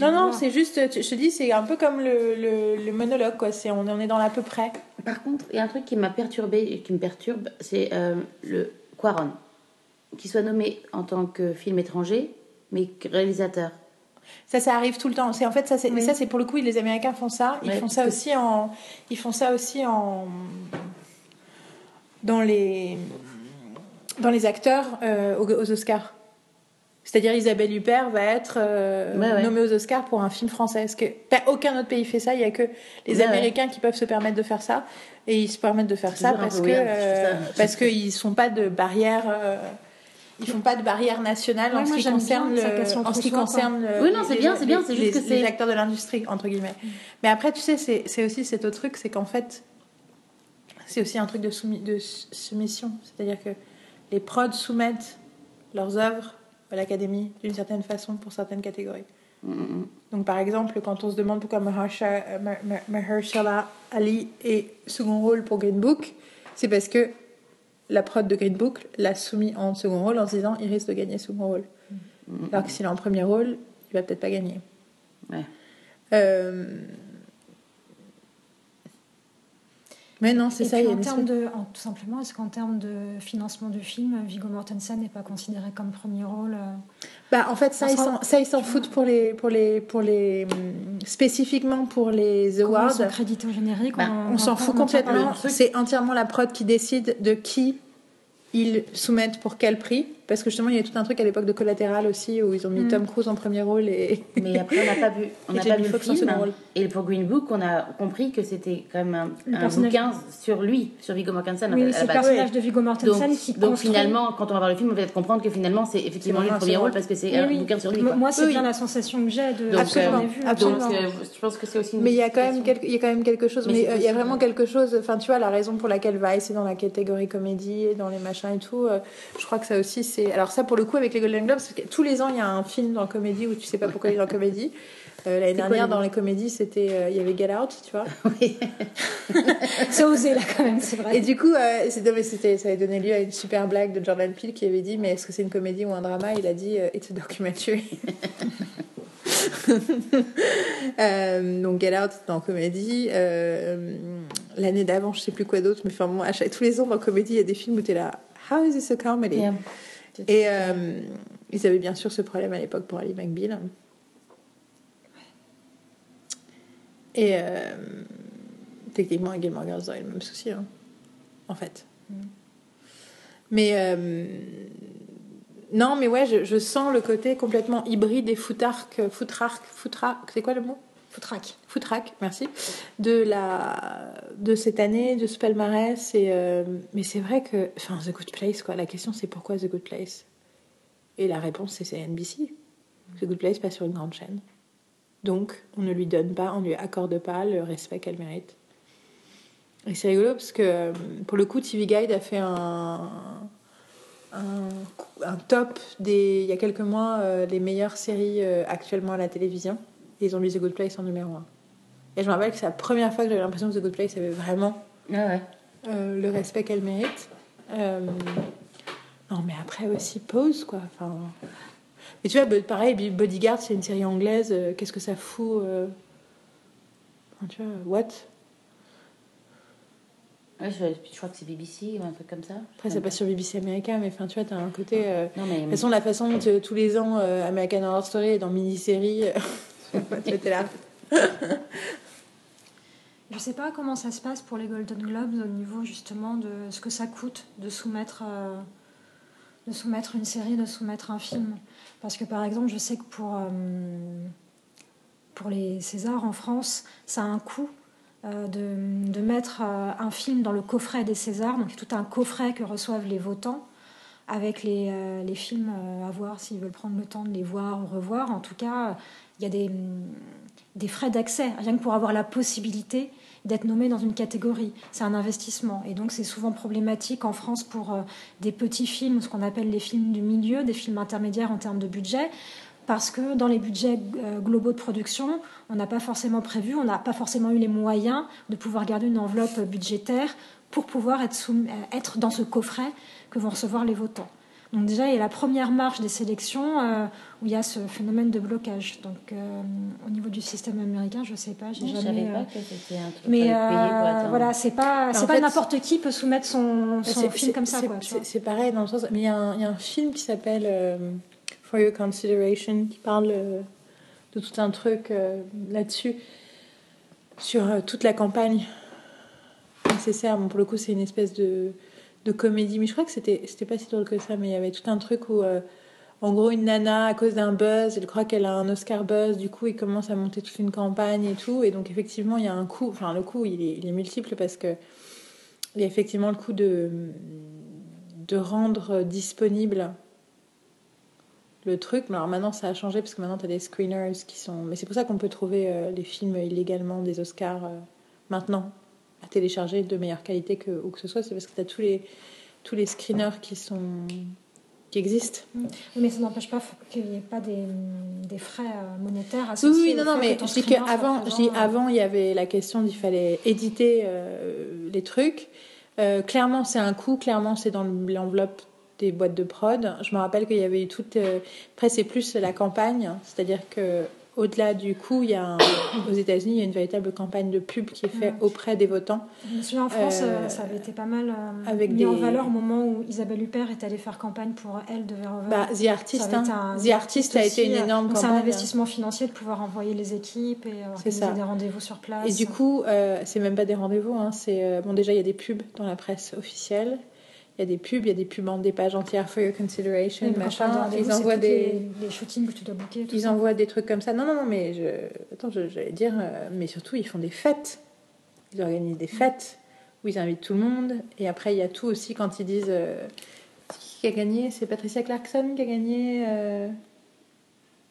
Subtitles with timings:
[0.00, 3.36] Non, non, c'est juste, je te dis, c'est un peu comme le, le, le monologue,
[3.36, 3.52] quoi.
[3.52, 4.72] C'est, on, on est dans l'à peu près.
[5.04, 7.90] Par contre, il y a un truc qui m'a perturbé et qui me perturbe, c'est
[7.92, 9.30] euh, le Quaron,
[10.16, 12.30] qui soit nommé en tant que film étranger,
[12.70, 13.70] mais réalisateur.
[14.46, 15.32] Ça, ça arrive tout le temps.
[15.34, 16.00] C'est en fait ça, c'est Oui.
[16.00, 17.60] ça, c'est pour le coup, les Américains font ça.
[17.62, 18.70] Ils Ouais, font ça que- aussi en,
[19.10, 20.26] ils font ça aussi en
[22.22, 22.96] dans les
[24.20, 26.14] dans les acteurs euh, aux, aux Oscars.
[27.04, 29.42] C'est-à-dire Isabelle Huppert va être euh, Ouais, ouais.
[29.42, 30.80] nommée aux Oscars pour un film français.
[30.80, 32.34] Parce que pas- aucun autre pays fait ça.
[32.34, 32.62] Il y a que
[33.06, 33.22] les Ouais, ouais.
[33.24, 34.84] Américains qui peuvent se permettre de faire ça.
[35.26, 37.52] Et ils se permettent de faire C'est ça parce que euh, ça.
[37.56, 39.24] parce qu'ils sont pas de barrière.
[39.28, 39.56] euh,
[40.40, 43.30] ils font pas de barrière nationale Ouais, en, ce qui concerne le- en ce qui
[43.30, 45.36] concerne le- Oui, non, c'est les- bien, c'est bien, les- c'est juste les- que c'est-
[45.36, 46.74] les acteurs de l'industrie entre guillemets.
[47.22, 49.62] Mais après, tu sais, c'est c'est aussi cet autre truc, c'est qu'en fait,
[50.86, 52.90] c'est aussi un truc de, soumis- de soumission.
[53.04, 53.50] C'est-à-dire que
[54.10, 55.18] les prods soumettent
[55.74, 56.34] leurs œuvres
[56.72, 59.04] à l'académie d'une certaine façon pour certaines catégories.
[59.42, 64.28] Mm, mm, Donc, par exemple, quand on se demande pourquoi euh, Ma- Ma- Mahershala Ali
[64.44, 66.14] est second rôle pour Green Book,
[66.54, 67.10] c'est parce que
[67.90, 70.88] la prod de Green Book l'a soumis en second rôle en se disant il risque
[70.88, 71.64] de gagner second rôle.
[72.28, 72.46] mm.
[72.52, 73.58] Alors que s'il est en premier rôle,
[73.90, 74.60] il va peut-être pas gagner.
[75.30, 75.44] Ouais.
[76.14, 76.78] Euh,
[80.22, 80.76] Mais non, c'est ça.
[80.78, 83.68] puis il y a en termes de, en- tout simplement, est-ce qu'en termes de financement
[83.68, 87.90] du film, Viggo Mortensen n'est pas considéré comme premier rôle euh, Bah, en fait, ça,
[87.90, 92.10] ils s'en, ça, ils s'en foutent pour les, pour les, pour les, hum, spécifiquement pour
[92.10, 92.92] les awards.
[92.94, 95.32] ils sont crédités au générique Bah, On s'en fout complètement.
[95.48, 97.78] C'est entièrement la prod qui décide de qui
[98.54, 100.06] ils soumettent pour quel prix.
[100.32, 102.54] Parce que justement, il y a tout un truc à l'époque de Collatéral aussi où
[102.54, 102.88] ils ont mis Mm.
[102.88, 104.24] Tom Cruise en premier rôle et.
[104.42, 106.30] Mais après, on n'a pas vu, on n'a pas vu le film.
[106.74, 109.92] Et pour Green Book, on a compris que c'était quand même un, Le un personnage-
[109.92, 111.72] bouquin sur lui, sur Viggo Mortensen.
[111.74, 114.58] Oui, c'est le personnage de Viggo Mortensen Donc, qui donc construit- finalement, quand on va
[114.60, 116.90] voir le film, on va peut-être comprendre que finalement, c'est effectivement lui le premier rôle
[116.92, 117.58] parce que c'est Oui, un oui.
[117.58, 118.00] bouquin sur lui.
[118.00, 118.16] Moi, quoi.
[118.18, 118.52] moi, c'est Oui.
[118.52, 119.76] bien la sensation que j'ai de euh, vu.
[119.76, 120.18] absolument.
[120.18, 123.66] Donc, euh, je pense que c'est aussi Mais il y a quand même quelque, chose.
[123.68, 124.96] Mais euh, il y a vraiment quelque chose.
[124.98, 128.08] Enfin, tu vois, la raison pour laquelle Vice est dans la catégorie comédie et dans
[128.08, 128.88] les machins et tout.
[129.38, 130.21] je crois que ça aussi, c'est.
[130.30, 131.58] Alors ça, pour le coup, avec les Golden Globes,
[131.90, 134.10] tous les ans, il y a un film dans comédie où tu sais pas pourquoi
[134.10, 134.72] il est dans comédie.
[135.26, 138.04] Euh, L'année dernière, dans les comédies, c'était euh, il y avait Get Out, tu vois.
[138.40, 138.58] Oui.
[139.90, 141.16] C'est osé là quand même, c'est vrai.
[141.16, 144.32] Et du coup, euh, c'était, ça avait donné lieu à une super blague de Jordan
[144.32, 146.34] Peele qui avait dit Mais est-ce que c'est une comédie ou un drama?
[146.36, 147.84] Il a dit euh, It's a documentary.
[150.98, 153.08] Euh, donc Get Out, en comédie.
[153.10, 153.96] Euh,
[154.56, 156.86] l'année d'avant, je sais plus quoi d'autre, mais enfin, bon, à chaque, tous les ans
[156.86, 158.12] dans comédie, il y a des films où tu es là
[158.50, 159.36] How is this a comedy?
[159.36, 159.54] Yeah.
[160.28, 161.00] Et euh,
[161.50, 163.58] ils avaient bien sûr ce problème à l'époque pour Ali McBeal.
[167.14, 168.04] Et euh,
[168.94, 170.64] techniquement, Gilmore Girls aurait le même souci, hein,
[171.48, 171.86] en fait.
[173.50, 174.26] Mais euh,
[175.72, 180.42] non, mais ouais, je, je sens le côté complètement hybride et foutarque, foutrarque, foutra, c'est
[180.42, 180.78] quoi le mot?
[181.12, 181.56] Foutraque.
[181.68, 182.48] Foutraque, merci,
[182.98, 186.14] de la de cette année, de ce palmarès.
[186.14, 186.64] Et euh,
[186.94, 188.76] mais c'est vrai que, enfin, The Good Place, quoi.
[188.76, 190.24] La question, c'est pourquoi The Good Place?
[191.18, 192.54] Et la réponse, c'est NBC.
[193.20, 194.40] The Good Place passe sur une grande chaîne,
[195.22, 198.56] donc on ne lui donne pas, on lui accorde pas le respect qu'elle mérite.
[199.86, 200.92] Et c'est rigolo parce que euh,
[201.26, 203.10] pour le coup, TV Guide a fait un
[204.32, 204.68] un,
[205.22, 209.16] un top des il y a quelques mois euh, les meilleures séries euh, actuellement à
[209.16, 209.76] la télévision.
[210.22, 211.44] Et ils ont mis The Good Place en numéro 1.
[212.16, 213.92] Et je me rappelle que c'est la première fois que j'avais l'impression que The Good
[213.92, 214.80] Place avait vraiment
[215.12, 215.40] Ah ouais.
[215.88, 217.28] euh, le respect qu'elle mérite.
[217.72, 218.00] Euh,
[219.30, 220.80] Non, mais après aussi, pause, quoi.
[220.94, 221.12] Enfin...
[222.22, 224.50] Mais tu vois, pareil, Bodyguard, c'est une série anglaise.
[224.52, 225.62] euh, Qu'est-ce que ça fout
[227.34, 228.08] enfin, Tu vois, what?
[230.60, 232.54] Ouais, je, je crois que c'est BBC ou un truc comme ça.
[232.76, 235.02] Après, ça passe sur BBC America, mais enfin, tu vois, t'as un côté...
[235.06, 235.56] euh, Non, mais.
[235.56, 238.38] De toute façon, la façon dont euh, tous les ans euh, American Horror Story est
[238.38, 239.24] dans mini-série,
[239.94, 240.64] euh, tu étais là.
[243.32, 246.50] Je sais pas comment ça se passe pour les Golden Globes au niveau justement de
[246.68, 248.60] ce que ça coûte de soumettre, euh,
[249.66, 251.56] de soumettre une série, de soumettre un film.
[252.02, 254.28] Parce que par exemple, je sais que pour, euh,
[255.34, 257.70] pour les Césars en France, ça a un coût
[258.26, 261.56] euh, de, de mettre un film dans le coffret des Césars.
[261.56, 263.66] Donc tout un coffret que reçoivent les votants
[264.32, 267.80] avec les, euh, films euh, à voir s'ils veulent prendre le temps de les voir
[267.82, 268.30] ou revoir.
[268.30, 268.96] En tout cas,
[269.38, 273.10] il y a des, frais d'accès, rien que pour avoir la possibilité
[273.44, 274.72] d'être nommé dans une catégorie.
[274.90, 275.82] C'est un investissement.
[275.86, 278.02] Et donc, c'est souvent problématique en France pour euh,
[278.40, 281.78] des petits films, ce qu'on appelle les films du milieu, des films intermédiaires en termes
[281.78, 282.30] de budget.
[282.86, 283.96] Parce que dans les budgets
[284.40, 285.40] globaux de production,
[285.70, 289.06] on n'a pas forcément prévu, on n'a pas forcément eu les moyens de pouvoir garder
[289.06, 290.34] une enveloppe budgétaire
[290.72, 292.90] pour pouvoir être dans ce coffret
[293.32, 294.28] que vont recevoir les votants.
[294.72, 297.04] Donc déjà, il y a la première marche des sélections euh,
[297.42, 299.00] où il y a ce phénomène de blocage.
[299.02, 299.60] Donc euh,
[300.06, 302.00] au niveau du système américain, je sais pas, j'ai jamais.
[302.02, 303.24] savais euh, pas que c'était un truc.
[303.28, 307.52] mais pour euh, voilà, c'est pas, c'est pas fait, n'importe qui peut soumettre son, film
[307.52, 307.80] comme ça.
[307.80, 308.24] c'est- Quoi, tu c'est- vois.
[308.24, 309.04] C'est pareil dans le sens.
[309.10, 310.96] Mais il y, a un- il y a un film qui s'appelle euh,
[311.64, 313.60] For Your Consideration qui parle euh,
[314.34, 316.16] de tout un truc euh, là-dessus,
[317.36, 318.64] sur euh, toute la campagne
[319.90, 320.38] nécessaire.
[320.38, 321.72] Bon, pour le coup, c'est une espèce de,
[322.24, 322.78] de comédie.
[322.78, 324.88] Mais je crois que c'était pas si drôle que ça, mais il y avait tout
[324.90, 325.42] un truc où.
[325.42, 325.60] euh,
[326.22, 329.36] en gros, une nana, à cause d'un buzz, elle croit qu'elle a un Oscar buzz,
[329.36, 331.64] du coup, il commence à monter toute une campagne et tout.
[331.64, 334.56] Et donc, effectivement, il y a un coût, enfin, le coût, il est, multiple parce
[334.56, 334.76] que
[335.74, 337.10] il y a effectivement le de,
[338.28, 339.92] de rendre disponible
[341.64, 342.04] le truc.
[342.08, 344.62] Mais alors maintenant, ça a changé parce que maintenant, tu as des screeners qui sont.
[344.62, 347.78] Mais c'est pour ça qu'on peut trouver euh, les films illégalement des Oscars euh,
[348.30, 348.70] maintenant
[349.24, 351.22] à télécharger de meilleure qualité que où que ce soit.
[351.22, 352.02] C'est parce que tu as tous les,
[352.64, 353.80] tous les screeners qui sont
[354.90, 355.40] qui existent.
[355.54, 355.64] Oui,
[355.96, 357.64] Mais ça n'empêche pas qu'il n'y ait pas des,
[358.28, 359.94] des frais euh, monétaires Oui, associés.
[359.94, 362.82] oui, au non, non, mais je dis qu'avant, euh, avant, il y avait la question
[362.82, 365.48] d'il fallait éditer euh, les trucs.
[365.98, 367.16] Euh, clairement, c'est un coût.
[367.16, 368.60] Clairement, c'est dans l'enveloppe
[368.98, 369.96] des boîtes de prod.
[370.02, 371.16] Je me rappelle qu'il y avait eu toute.
[371.16, 371.38] euh,
[371.74, 374.04] après, c'est plus la campagne, c'est-à-dire que
[374.36, 375.58] au-delà du coût, il y a un-
[376.10, 378.46] aux États-Unis, il y a une véritable campagne de pub qui est faite Ouais.
[378.46, 379.26] auprès des votants.
[379.50, 381.98] Je me souviens en France, Euh, euh, ça avait été pas mal euh, avec mis
[381.98, 385.14] des- en valeur au moment où Isabelle Huppert est allée faire campagne pour Elle de
[385.14, 385.50] Verhoeven.
[385.50, 386.44] Bah, The Artist, hein.
[386.50, 388.42] un- The Artist a été une énorme donc C'est un campagne.
[388.42, 392.28] investissement financier de pouvoir envoyer les équipes et organiser des rendez-vous sur place.
[392.28, 394.14] Et du coup, euh, c'est même pas des rendez-vous.
[394.14, 396.98] Hein, c'est bon déjà il y a des pubs dans la presse officielle.
[397.58, 399.42] Il y a des pubs, il y a des pubs en des pages entières for
[399.42, 400.88] your consideration, Oui, machin.
[400.98, 403.06] Ils envoient des, les, les shootings que tu dois booker.
[403.12, 403.32] ils ça.
[403.32, 404.12] envoient des trucs comme ça.
[404.14, 407.80] Non, non, non, mais je, attends, j'allais dire, euh, mais surtout ils font des fêtes.
[408.54, 409.58] Ils organisent des fêtes
[410.02, 410.94] où ils invitent tout le monde.
[411.18, 413.06] Et après il y a tout aussi quand ils disent euh,
[414.00, 416.68] qui a gagné, c'est Patricia Clarkson qui a gagné euh,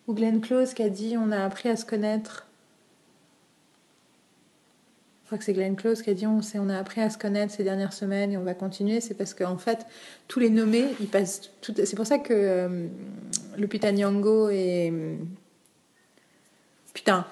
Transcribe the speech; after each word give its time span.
ou 0.08 0.14
Glenn 0.14 0.42
Close 0.42 0.74
qui 0.74 0.82
a 0.84 0.90
dit 0.90 1.16
on 1.18 1.32
a 1.32 1.46
appris 1.46 1.70
à 1.70 1.76
se 1.76 1.86
connaître. 1.86 2.48
Je 5.32 5.36
crois 5.38 5.40
que 5.40 5.46
c'est 5.46 5.54
Glenn 5.54 5.78
Close 5.78 6.02
qui 6.02 6.10
a 6.10 6.14
dit 6.14 6.28
on, 6.28 6.42
on 6.56 6.70
a 6.70 6.78
appris 6.78 7.00
à 7.00 7.10
se 7.10 7.18
connaître 7.18 7.54
ces 7.54 7.64
dernières 7.64 7.94
semaines 7.94 8.34
et 8.34 8.38
on 8.38 8.44
va 8.44 8.54
continuer. 8.54 9.00
C'est 9.00 9.14
parce 9.14 9.34
qu'en 9.34 9.56
fait, 9.56 9.86
tous 10.28 10.42
les 10.42 10.50
nommés, 10.50 10.88
ils 11.00 11.08
passent. 11.08 11.52
Tout, 11.62 11.74
c'est 11.74 11.96
pour 11.96 12.06
ça 12.06 12.18
que 12.18 12.34
euh, 12.34 12.88
Lupita 13.56 13.94
Nyong'o 13.94 14.50
et. 14.50 14.92
Putain, 16.94 17.26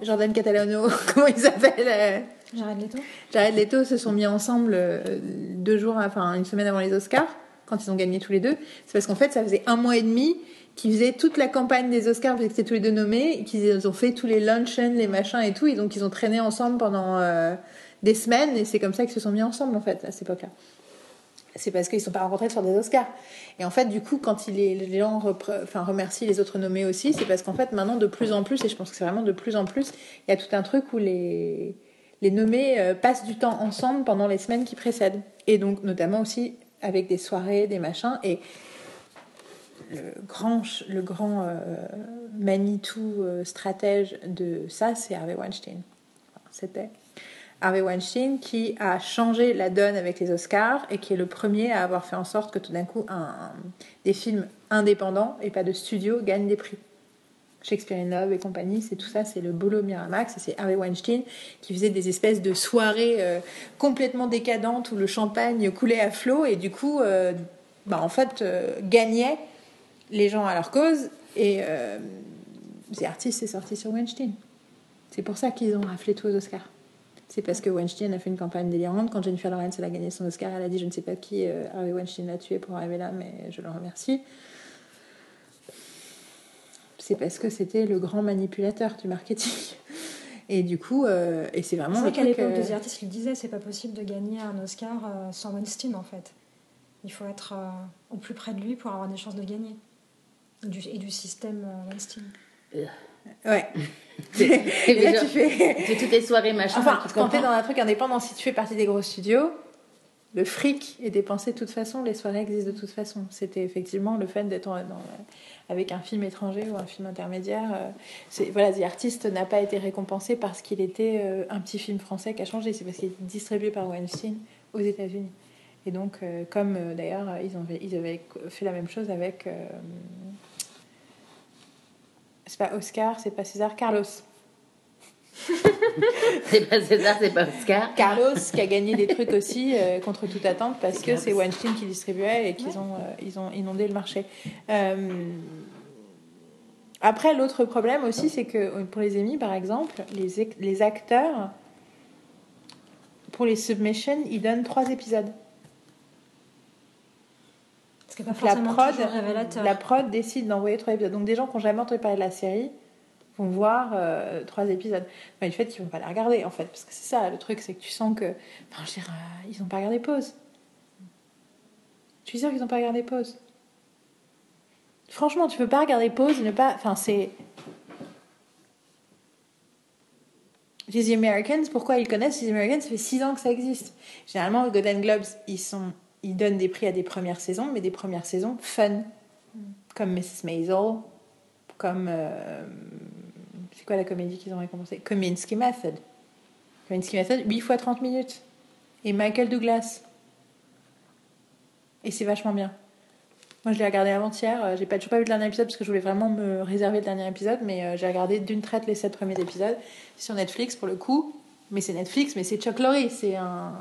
Jordan 0.00 0.32
Catalano, 0.32 0.88
comment 1.14 1.26
ils 1.26 1.36
s'appellent 1.36 1.74
euh, 1.86 2.20
Jared 2.54 2.80
Leto 2.80 2.98
Jared 3.30 3.54
Leto 3.54 3.84
se 3.84 3.98
sont 3.98 4.12
mis 4.12 4.26
ensemble 4.26 4.72
euh, 4.72 5.18
deux 5.56 5.76
jours, 5.76 5.96
enfin 5.98 6.32
une 6.32 6.46
semaine 6.46 6.68
avant 6.68 6.80
les 6.80 6.94
Oscars, 6.94 7.28
quand 7.66 7.84
ils 7.84 7.90
ont 7.90 7.96
gagné 7.96 8.18
tous 8.18 8.32
les 8.32 8.40
deux. 8.40 8.56
C'est 8.86 8.94
parce 8.94 9.06
qu'en 9.06 9.14
fait, 9.14 9.34
ça 9.34 9.42
faisait 9.42 9.62
un 9.66 9.76
mois 9.76 9.98
et 9.98 10.02
demi 10.02 10.38
qu'ils 10.76 10.92
faisaient 10.92 11.12
toute 11.12 11.38
la 11.38 11.48
campagne 11.48 11.90
des 11.90 12.06
Oscars, 12.06 12.36
parce 12.36 12.48
que 12.48 12.54
c'était 12.54 12.68
tous 12.68 12.74
les 12.74 12.80
deux 12.80 12.90
nommés, 12.90 13.44
qu'ils 13.44 13.88
ont 13.88 13.92
fait 13.92 14.12
tous 14.12 14.26
les 14.26 14.40
luncheons, 14.40 14.92
les 14.94 15.08
machins 15.08 15.40
et 15.40 15.52
tout, 15.52 15.66
et 15.66 15.74
donc 15.74 15.96
ils 15.96 16.04
ont 16.04 16.10
traîné 16.10 16.38
ensemble 16.38 16.76
pendant 16.76 17.18
euh, 17.18 17.54
des 18.02 18.14
semaines, 18.14 18.56
et 18.56 18.64
c'est 18.64 18.78
comme 18.78 18.94
ça 18.94 19.04
qu'ils 19.04 19.14
se 19.14 19.20
sont 19.20 19.32
mis 19.32 19.42
ensemble 19.42 19.74
en 19.76 19.80
fait 19.80 20.04
à 20.04 20.12
cette 20.12 20.22
époque-là. 20.22 20.50
C'est 21.58 21.70
parce 21.70 21.88
qu'ils 21.88 22.00
ne 22.00 22.04
sont 22.04 22.10
pas 22.10 22.20
rencontrés 22.20 22.50
sur 22.50 22.60
des 22.60 22.76
Oscars. 22.76 23.06
Et 23.58 23.64
en 23.64 23.70
fait, 23.70 23.86
du 23.86 24.02
coup, 24.02 24.18
quand 24.18 24.46
les 24.46 24.98
gens 24.98 25.18
remercient 25.74 26.26
les 26.26 26.38
autres 26.38 26.58
nommés 26.58 26.84
aussi, 26.84 27.14
c'est 27.14 27.24
parce 27.24 27.40
qu'en 27.40 27.54
fait, 27.54 27.72
maintenant, 27.72 27.96
de 27.96 28.06
plus 28.06 28.32
en 28.32 28.42
plus, 28.42 28.62
et 28.62 28.68
je 28.68 28.76
pense 28.76 28.90
que 28.90 28.96
c'est 28.96 29.04
vraiment 29.04 29.22
de 29.22 29.32
plus 29.32 29.56
en 29.56 29.64
plus, 29.64 29.92
il 30.28 30.30
y 30.30 30.34
a 30.34 30.36
tout 30.36 30.54
un 30.54 30.62
truc 30.62 30.92
où 30.92 30.98
les, 30.98 31.74
les 32.20 32.30
nommés 32.30 32.78
euh, 32.78 32.94
passent 32.94 33.24
du 33.24 33.36
temps 33.36 33.58
ensemble 33.62 34.04
pendant 34.04 34.28
les 34.28 34.36
semaines 34.36 34.64
qui 34.64 34.74
précèdent. 34.74 35.22
Et 35.46 35.56
donc, 35.56 35.82
notamment 35.82 36.20
aussi 36.20 36.56
avec 36.82 37.08
des 37.08 37.16
soirées, 37.16 37.66
des 37.66 37.78
machins. 37.78 38.18
Et 38.22 38.38
le 39.90 39.98
grand, 40.26 40.62
le 40.88 41.02
grand 41.02 41.42
euh, 41.42 41.54
Manitou 42.38 43.14
euh, 43.22 43.44
stratège 43.44 44.18
de 44.26 44.62
ça, 44.68 44.94
c'est 44.94 45.14
Harvey 45.14 45.34
Weinstein. 45.34 45.80
C'était 46.50 46.90
Harvey 47.60 47.80
Weinstein 47.80 48.38
qui 48.38 48.74
a 48.80 48.98
changé 48.98 49.54
la 49.54 49.70
donne 49.70 49.96
avec 49.96 50.20
les 50.20 50.30
Oscars 50.30 50.86
et 50.90 50.98
qui 50.98 51.14
est 51.14 51.16
le 51.16 51.26
premier 51.26 51.72
à 51.72 51.82
avoir 51.84 52.04
fait 52.04 52.16
en 52.16 52.24
sorte 52.24 52.52
que 52.52 52.58
tout 52.58 52.72
d'un 52.72 52.84
coup, 52.84 53.06
un- 53.08 53.52
des 54.04 54.12
films 54.12 54.46
indépendants 54.70 55.36
et 55.40 55.50
pas 55.50 55.62
de 55.64 55.72
studio 55.72 56.20
gagnent 56.22 56.48
des 56.48 56.56
prix. 56.56 56.76
Shakespeare 57.62 57.98
in 57.98 58.10
Love 58.10 58.32
et 58.32 58.38
compagnie, 58.38 58.80
c'est 58.80 58.94
tout 58.96 59.08
ça, 59.08 59.24
c'est 59.24 59.40
le 59.40 59.50
boulot 59.50 59.82
Miramax, 59.82 60.34
c'est 60.38 60.58
Harvey 60.60 60.76
Weinstein 60.76 61.22
qui 61.62 61.74
faisait 61.74 61.90
des 61.90 62.08
espèces 62.08 62.40
de 62.40 62.54
soirées 62.54 63.16
euh, 63.18 63.40
complètement 63.78 64.26
décadentes 64.28 64.92
où 64.92 64.96
le 64.96 65.06
champagne 65.06 65.70
coulait 65.72 66.00
à 66.00 66.10
flot 66.10 66.44
et 66.44 66.56
du 66.56 66.70
coup, 66.70 67.00
bah, 67.86 68.00
en 68.02 68.08
fait, 68.08 68.44
gagnait 68.82 69.36
les 70.10 70.28
gens 70.28 70.44
à 70.46 70.54
leur 70.54 70.70
cause 70.70 71.10
et 71.34 71.58
euh, 71.60 71.98
The 72.96 73.02
Artist 73.02 73.42
est 73.42 73.48
sorti 73.48 73.76
sur 73.76 73.90
Weinstein. 73.92 74.32
C'est 75.10 75.22
pour 75.22 75.36
ça 75.36 75.50
qu'ils 75.50 75.76
ont 75.76 75.82
raflé 75.82 76.14
tous 76.14 76.28
aux 76.28 76.34
Oscars. 76.34 76.68
C'est 77.28 77.42
parce 77.42 77.60
que 77.60 77.70
Weinstein 77.70 78.12
a 78.14 78.18
fait 78.18 78.30
une 78.30 78.36
campagne 78.36 78.70
délirante. 78.70 79.10
Quand 79.10 79.22
Jennifer 79.22 79.50
Lawrence 79.50 79.78
elle 79.78 79.84
a 79.84 79.90
gagné 79.90 80.10
son 80.10 80.24
Oscar, 80.26 80.52
elle 80.54 80.62
a 80.62 80.68
dit 80.68 80.78
je 80.78 80.86
ne 80.86 80.90
sais 80.90 81.02
pas 81.02 81.16
qui 81.16 81.46
euh, 81.46 81.64
Harvey 81.74 81.92
Weinstein 81.92 82.26
l'a 82.26 82.38
tué 82.38 82.58
pour 82.58 82.76
arriver 82.76 82.98
là, 82.98 83.10
mais 83.12 83.50
je 83.50 83.60
le 83.60 83.68
remercie. 83.68 84.20
C'est 86.98 87.16
parce 87.16 87.38
que 87.38 87.50
c'était 87.50 87.86
le 87.86 87.98
grand 87.98 88.22
manipulateur 88.22 88.96
du 88.96 89.08
marketing. 89.08 89.52
Et 90.48 90.62
du 90.62 90.78
coup, 90.78 91.04
euh, 91.04 91.46
et 91.52 91.62
c'est 91.62 91.70
C'est 91.70 91.76
vraiment 91.76 92.00
vrai 92.00 92.10
le 92.10 92.16
qu'à 92.16 92.24
l'époque 92.24 92.52
euh, 92.52 92.62
de 92.62 92.68
The 92.68 92.70
Artist, 92.72 93.02
il 93.02 93.08
disait 93.08 93.34
c'est 93.34 93.48
pas 93.48 93.58
possible 93.58 93.94
de 93.94 94.02
gagner 94.02 94.40
un 94.40 94.62
Oscar 94.62 94.92
euh, 95.04 95.32
sans 95.32 95.52
Weinstein 95.52 95.94
en 95.96 96.02
fait. 96.02 96.32
Il 97.02 97.12
faut 97.12 97.24
être 97.26 97.54
euh, 97.56 97.70
au 98.10 98.16
plus 98.16 98.34
près 98.34 98.54
de 98.54 98.60
lui 98.60 98.76
pour 98.76 98.92
avoir 98.92 99.08
des 99.08 99.16
chances 99.16 99.34
de 99.34 99.42
gagner. 99.42 99.74
Et 100.64 100.68
du, 100.68 100.80
et 100.88 100.98
du 100.98 101.10
système 101.10 101.64
euh, 101.66 101.90
Weinstein. 101.90 102.24
Ouais. 103.44 103.66
Et 104.88 104.94
là, 105.02 105.12
genre, 105.12 105.20
tu 105.22 105.26
fais. 105.28 105.74
tu 105.76 105.82
fais 105.82 105.96
toutes 105.96 106.10
tes 106.10 106.22
soirées, 106.22 106.52
machin. 106.52 106.80
Enfin, 106.80 107.00
tu 107.06 107.12
quand 107.12 107.28
t'es 107.28 107.40
dans 107.42 107.50
un 107.50 107.62
truc 107.62 107.78
indépendant, 107.78 108.20
si 108.20 108.34
tu 108.34 108.42
fais 108.42 108.52
partie 108.52 108.74
des 108.76 108.86
gros 108.86 109.02
studios, 109.02 109.50
le 110.34 110.44
fric 110.44 110.98
est 111.02 111.10
dépensé 111.10 111.52
de 111.52 111.58
toute 111.58 111.70
façon, 111.70 112.02
les 112.02 112.14
soirées 112.14 112.40
existent 112.42 112.70
de 112.72 112.76
toute 112.78 112.90
façon. 112.90 113.24
C'était 113.30 113.62
effectivement 113.62 114.16
le 114.16 114.26
fait 114.26 114.44
d'être 114.44 114.64
dans- 114.68 114.82
avec 115.68 115.92
un 115.92 115.98
film 116.00 116.22
étranger 116.24 116.64
ou 116.70 116.76
un 116.76 116.84
film 116.84 117.06
intermédiaire. 117.08 117.70
euh, 117.74 117.90
c'est- 118.30 118.50
voilà, 118.50 118.72
The 118.72 118.82
Artist 118.82 119.24
n'a 119.26 119.44
pas 119.46 119.60
été 119.60 119.78
récompensé 119.78 120.36
parce 120.36 120.62
qu'il 120.62 120.80
était 120.80 121.20
euh, 121.24 121.44
un 121.50 121.60
petit 121.60 121.78
film 121.78 121.98
français 121.98 122.34
qui 122.34 122.42
a 122.42 122.44
changé. 122.44 122.72
C'est 122.72 122.84
parce 122.84 122.96
qu'il 122.98 123.08
est 123.08 123.16
distribué 123.20 123.70
par 123.70 123.88
Weinstein 123.88 124.36
aux 124.72 124.80
États-Unis. 124.80 125.30
Et 125.86 125.92
donc, 125.92 126.18
euh, 126.22 126.44
comme 126.50 126.76
euh, 126.76 126.94
d'ailleurs, 126.94 127.38
ils, 127.42 127.56
ont- 127.56 127.64
ils 127.80 127.94
avaient 127.96 128.20
fait 128.48 128.64
la 128.64 128.72
même 128.72 128.88
chose 128.88 129.08
avec. 129.10 129.46
euh, 129.46 129.66
c'est 132.46 132.58
pas 132.58 132.72
Oscar, 132.74 133.18
c'est 133.20 133.30
pas 133.30 133.44
César, 133.44 133.76
Carlos. 133.76 134.02
C'est 136.44 136.68
pas 136.68 136.80
César, 136.80 137.16
c'est 137.20 137.32
pas 137.34 137.44
Oscar. 137.46 137.94
Carlos 137.94 138.34
qui 138.54 138.60
a 138.60 138.66
gagné 138.66 138.94
des 138.96 139.06
trucs 139.06 139.32
aussi 139.32 139.74
euh, 139.76 140.00
contre 140.00 140.26
toute 140.26 140.44
attente 140.46 140.76
parce 140.80 141.00
que 141.02 141.16
c'est 141.16 141.32
Weinstein 141.34 141.74
qui 141.74 141.84
distribuait 141.86 142.48
et 142.50 142.54
qu'ils 142.54 142.78
ont, 142.78 142.94
euh, 142.94 143.14
ils 143.22 143.38
ont 143.38 143.50
inondé 143.50 143.86
le 143.86 143.92
marché. 143.94 144.24
Euh, 144.70 144.96
Après, 147.02 147.34
l'autre 147.34 147.64
problème 147.66 148.04
aussi, 148.04 148.28
c'est 148.30 148.44
que 148.46 148.82
pour 148.84 149.02
les 149.02 149.20
Emmy, 149.20 149.36
par 149.36 149.52
exemple, 149.52 150.02
les, 150.14 150.48
les 150.58 150.82
acteurs, 150.82 151.50
pour 153.32 153.44
les 153.44 153.56
submissions, 153.56 154.22
ils 154.30 154.40
donnent 154.40 154.64
trois 154.64 154.88
épisodes. 154.90 155.30
Pas 158.24 158.54
la 158.54 158.56
prod, 158.56 158.94
toujours 158.94 159.10
révélateur. 159.10 159.64
la 159.64 159.74
prod 159.74 160.10
décide 160.10 160.48
d'envoyer 160.48 160.76
trois 160.76 160.94
épisodes. 160.94 161.12
Donc 161.12 161.24
des 161.24 161.34
gens 161.34 161.46
qui 161.46 161.54
n'ont 161.54 161.60
jamais 161.60 161.80
entendu 161.80 162.00
parler 162.00 162.16
de 162.16 162.22
la 162.22 162.30
série 162.30 162.70
vont 163.38 163.50
voir 163.50 163.90
euh, 163.92 164.44
trois 164.44 164.66
épisodes. 164.66 165.04
Mais 165.40 165.48
le 165.48 165.52
fait 165.52 165.66
qu'ils 165.66 165.82
vont 165.82 165.88
pas 165.88 165.98
la 165.98 166.08
regarder 166.08 166.44
en 166.44 166.50
fait, 166.50 166.64
parce 166.64 166.84
que 166.84 166.92
c'est 166.92 167.08
ça 167.08 167.28
le 167.30 167.38
truc, 167.38 167.60
c'est 167.60 167.74
que 167.74 167.80
tu 167.80 167.90
sens 167.90 168.16
que, 168.16 168.32
enfin, 168.72 168.82
je 168.84 168.88
veux 168.88 169.02
dire, 169.02 169.10
euh, 169.10 169.50
ils 169.50 169.60
n'ont 169.60 169.68
pas 169.68 169.76
regardé 169.76 169.98
pause. 169.98 170.34
Je 172.24 172.30
suis 172.30 172.38
sûre 172.38 172.50
qu'ils 172.50 172.60
n'ont 172.60 172.66
pas 172.66 172.76
regardé 172.76 173.02
pause? 173.02 173.38
Franchement, 175.08 175.46
tu 175.46 175.58
peux 175.58 175.68
pas 175.68 175.80
regarder 175.80 176.10
pause 176.10 176.40
et 176.40 176.42
ne 176.42 176.50
pas, 176.50 176.72
enfin 176.74 176.96
c'est. 176.96 177.30
Les 180.88 181.12
Americans, 181.12 181.68
pourquoi 181.70 181.98
ils 181.98 182.06
connaissent 182.06 182.42
les 182.42 182.50
Americans? 182.50 182.80
Ça 182.80 182.88
fait 182.88 182.96
six 182.96 183.22
ans 183.22 183.34
que 183.34 183.40
ça 183.40 183.50
existe. 183.50 183.94
Généralement, 184.26 184.66
aux 184.66 184.70
Golden 184.70 185.00
Globes, 185.00 185.24
ils, 185.48 185.58
sont, 185.58 185.92
ils 186.22 186.36
donnent 186.36 186.58
des 186.58 186.68
prix 186.68 186.86
à 186.86 186.92
des 186.92 187.02
premières 187.02 187.40
saisons, 187.40 187.70
mais 187.72 187.80
des 187.80 187.90
premières 187.90 188.26
saisons 188.26 188.56
fun. 188.60 189.02
comme 189.94 190.12
Mrs. 190.12 190.44
Maisel, 190.44 190.96
comme. 191.78 192.06
euh, 192.08 192.64
c'est 193.76 193.84
quoi 193.84 193.96
la 193.96 194.04
comédie 194.04 194.38
qu'ils 194.38 194.54
ont 194.54 194.58
récompensé 194.58 194.98
Kominsky 194.98 195.54
Method. 195.56 195.94
Kominsky 196.88 197.16
Method, 197.16 197.42
8 197.46 197.60
fois 197.60 197.76
30 197.76 198.00
minutes. 198.00 198.42
Et 199.04 199.12
Michael 199.12 199.48
Douglas. 199.48 200.02
Et 202.04 202.10
c'est 202.10 202.24
vachement 202.24 202.52
bien. 202.52 202.72
Moi, 203.64 203.72
je 203.72 203.78
l'ai 203.78 203.84
regardé 203.84 204.10
avant-hier. 204.10 204.64
Euh, 204.64 204.76
J'ai 204.76 204.86
pas, 204.86 204.96
toujours 204.96 205.10
pas 205.10 205.16
vu 205.16 205.22
le 205.24 205.28
dernier 205.28 205.46
épisode 205.46 205.66
parce 205.66 205.76
que 205.76 205.84
je 205.84 205.90
voulais 205.90 206.00
vraiment 206.00 206.30
me 206.30 206.62
réserver 206.62 206.98
le 206.98 207.04
dernier 207.04 207.26
épisode. 207.28 207.58
Mais 207.64 207.84
euh, 207.84 207.96
j'ai 207.96 208.06
regardé 208.06 208.38
d'une 208.40 208.62
traite 208.62 208.86
les 208.86 208.94
7 208.94 209.16
premiers 209.16 209.38
épisodes. 209.38 209.76
Sur 210.16 210.34
Netflix 210.34 210.74
pour 210.76 210.88
le 210.88 210.96
coup. 210.96 211.36
Mais 211.70 211.80
c'est 211.80 211.92
Netflix, 211.92 212.36
mais 212.36 212.44
c'est 212.44 212.58
Chuck 212.58 212.78
Lorre. 212.78 213.10
C'est 213.10 213.34
un. 213.36 213.72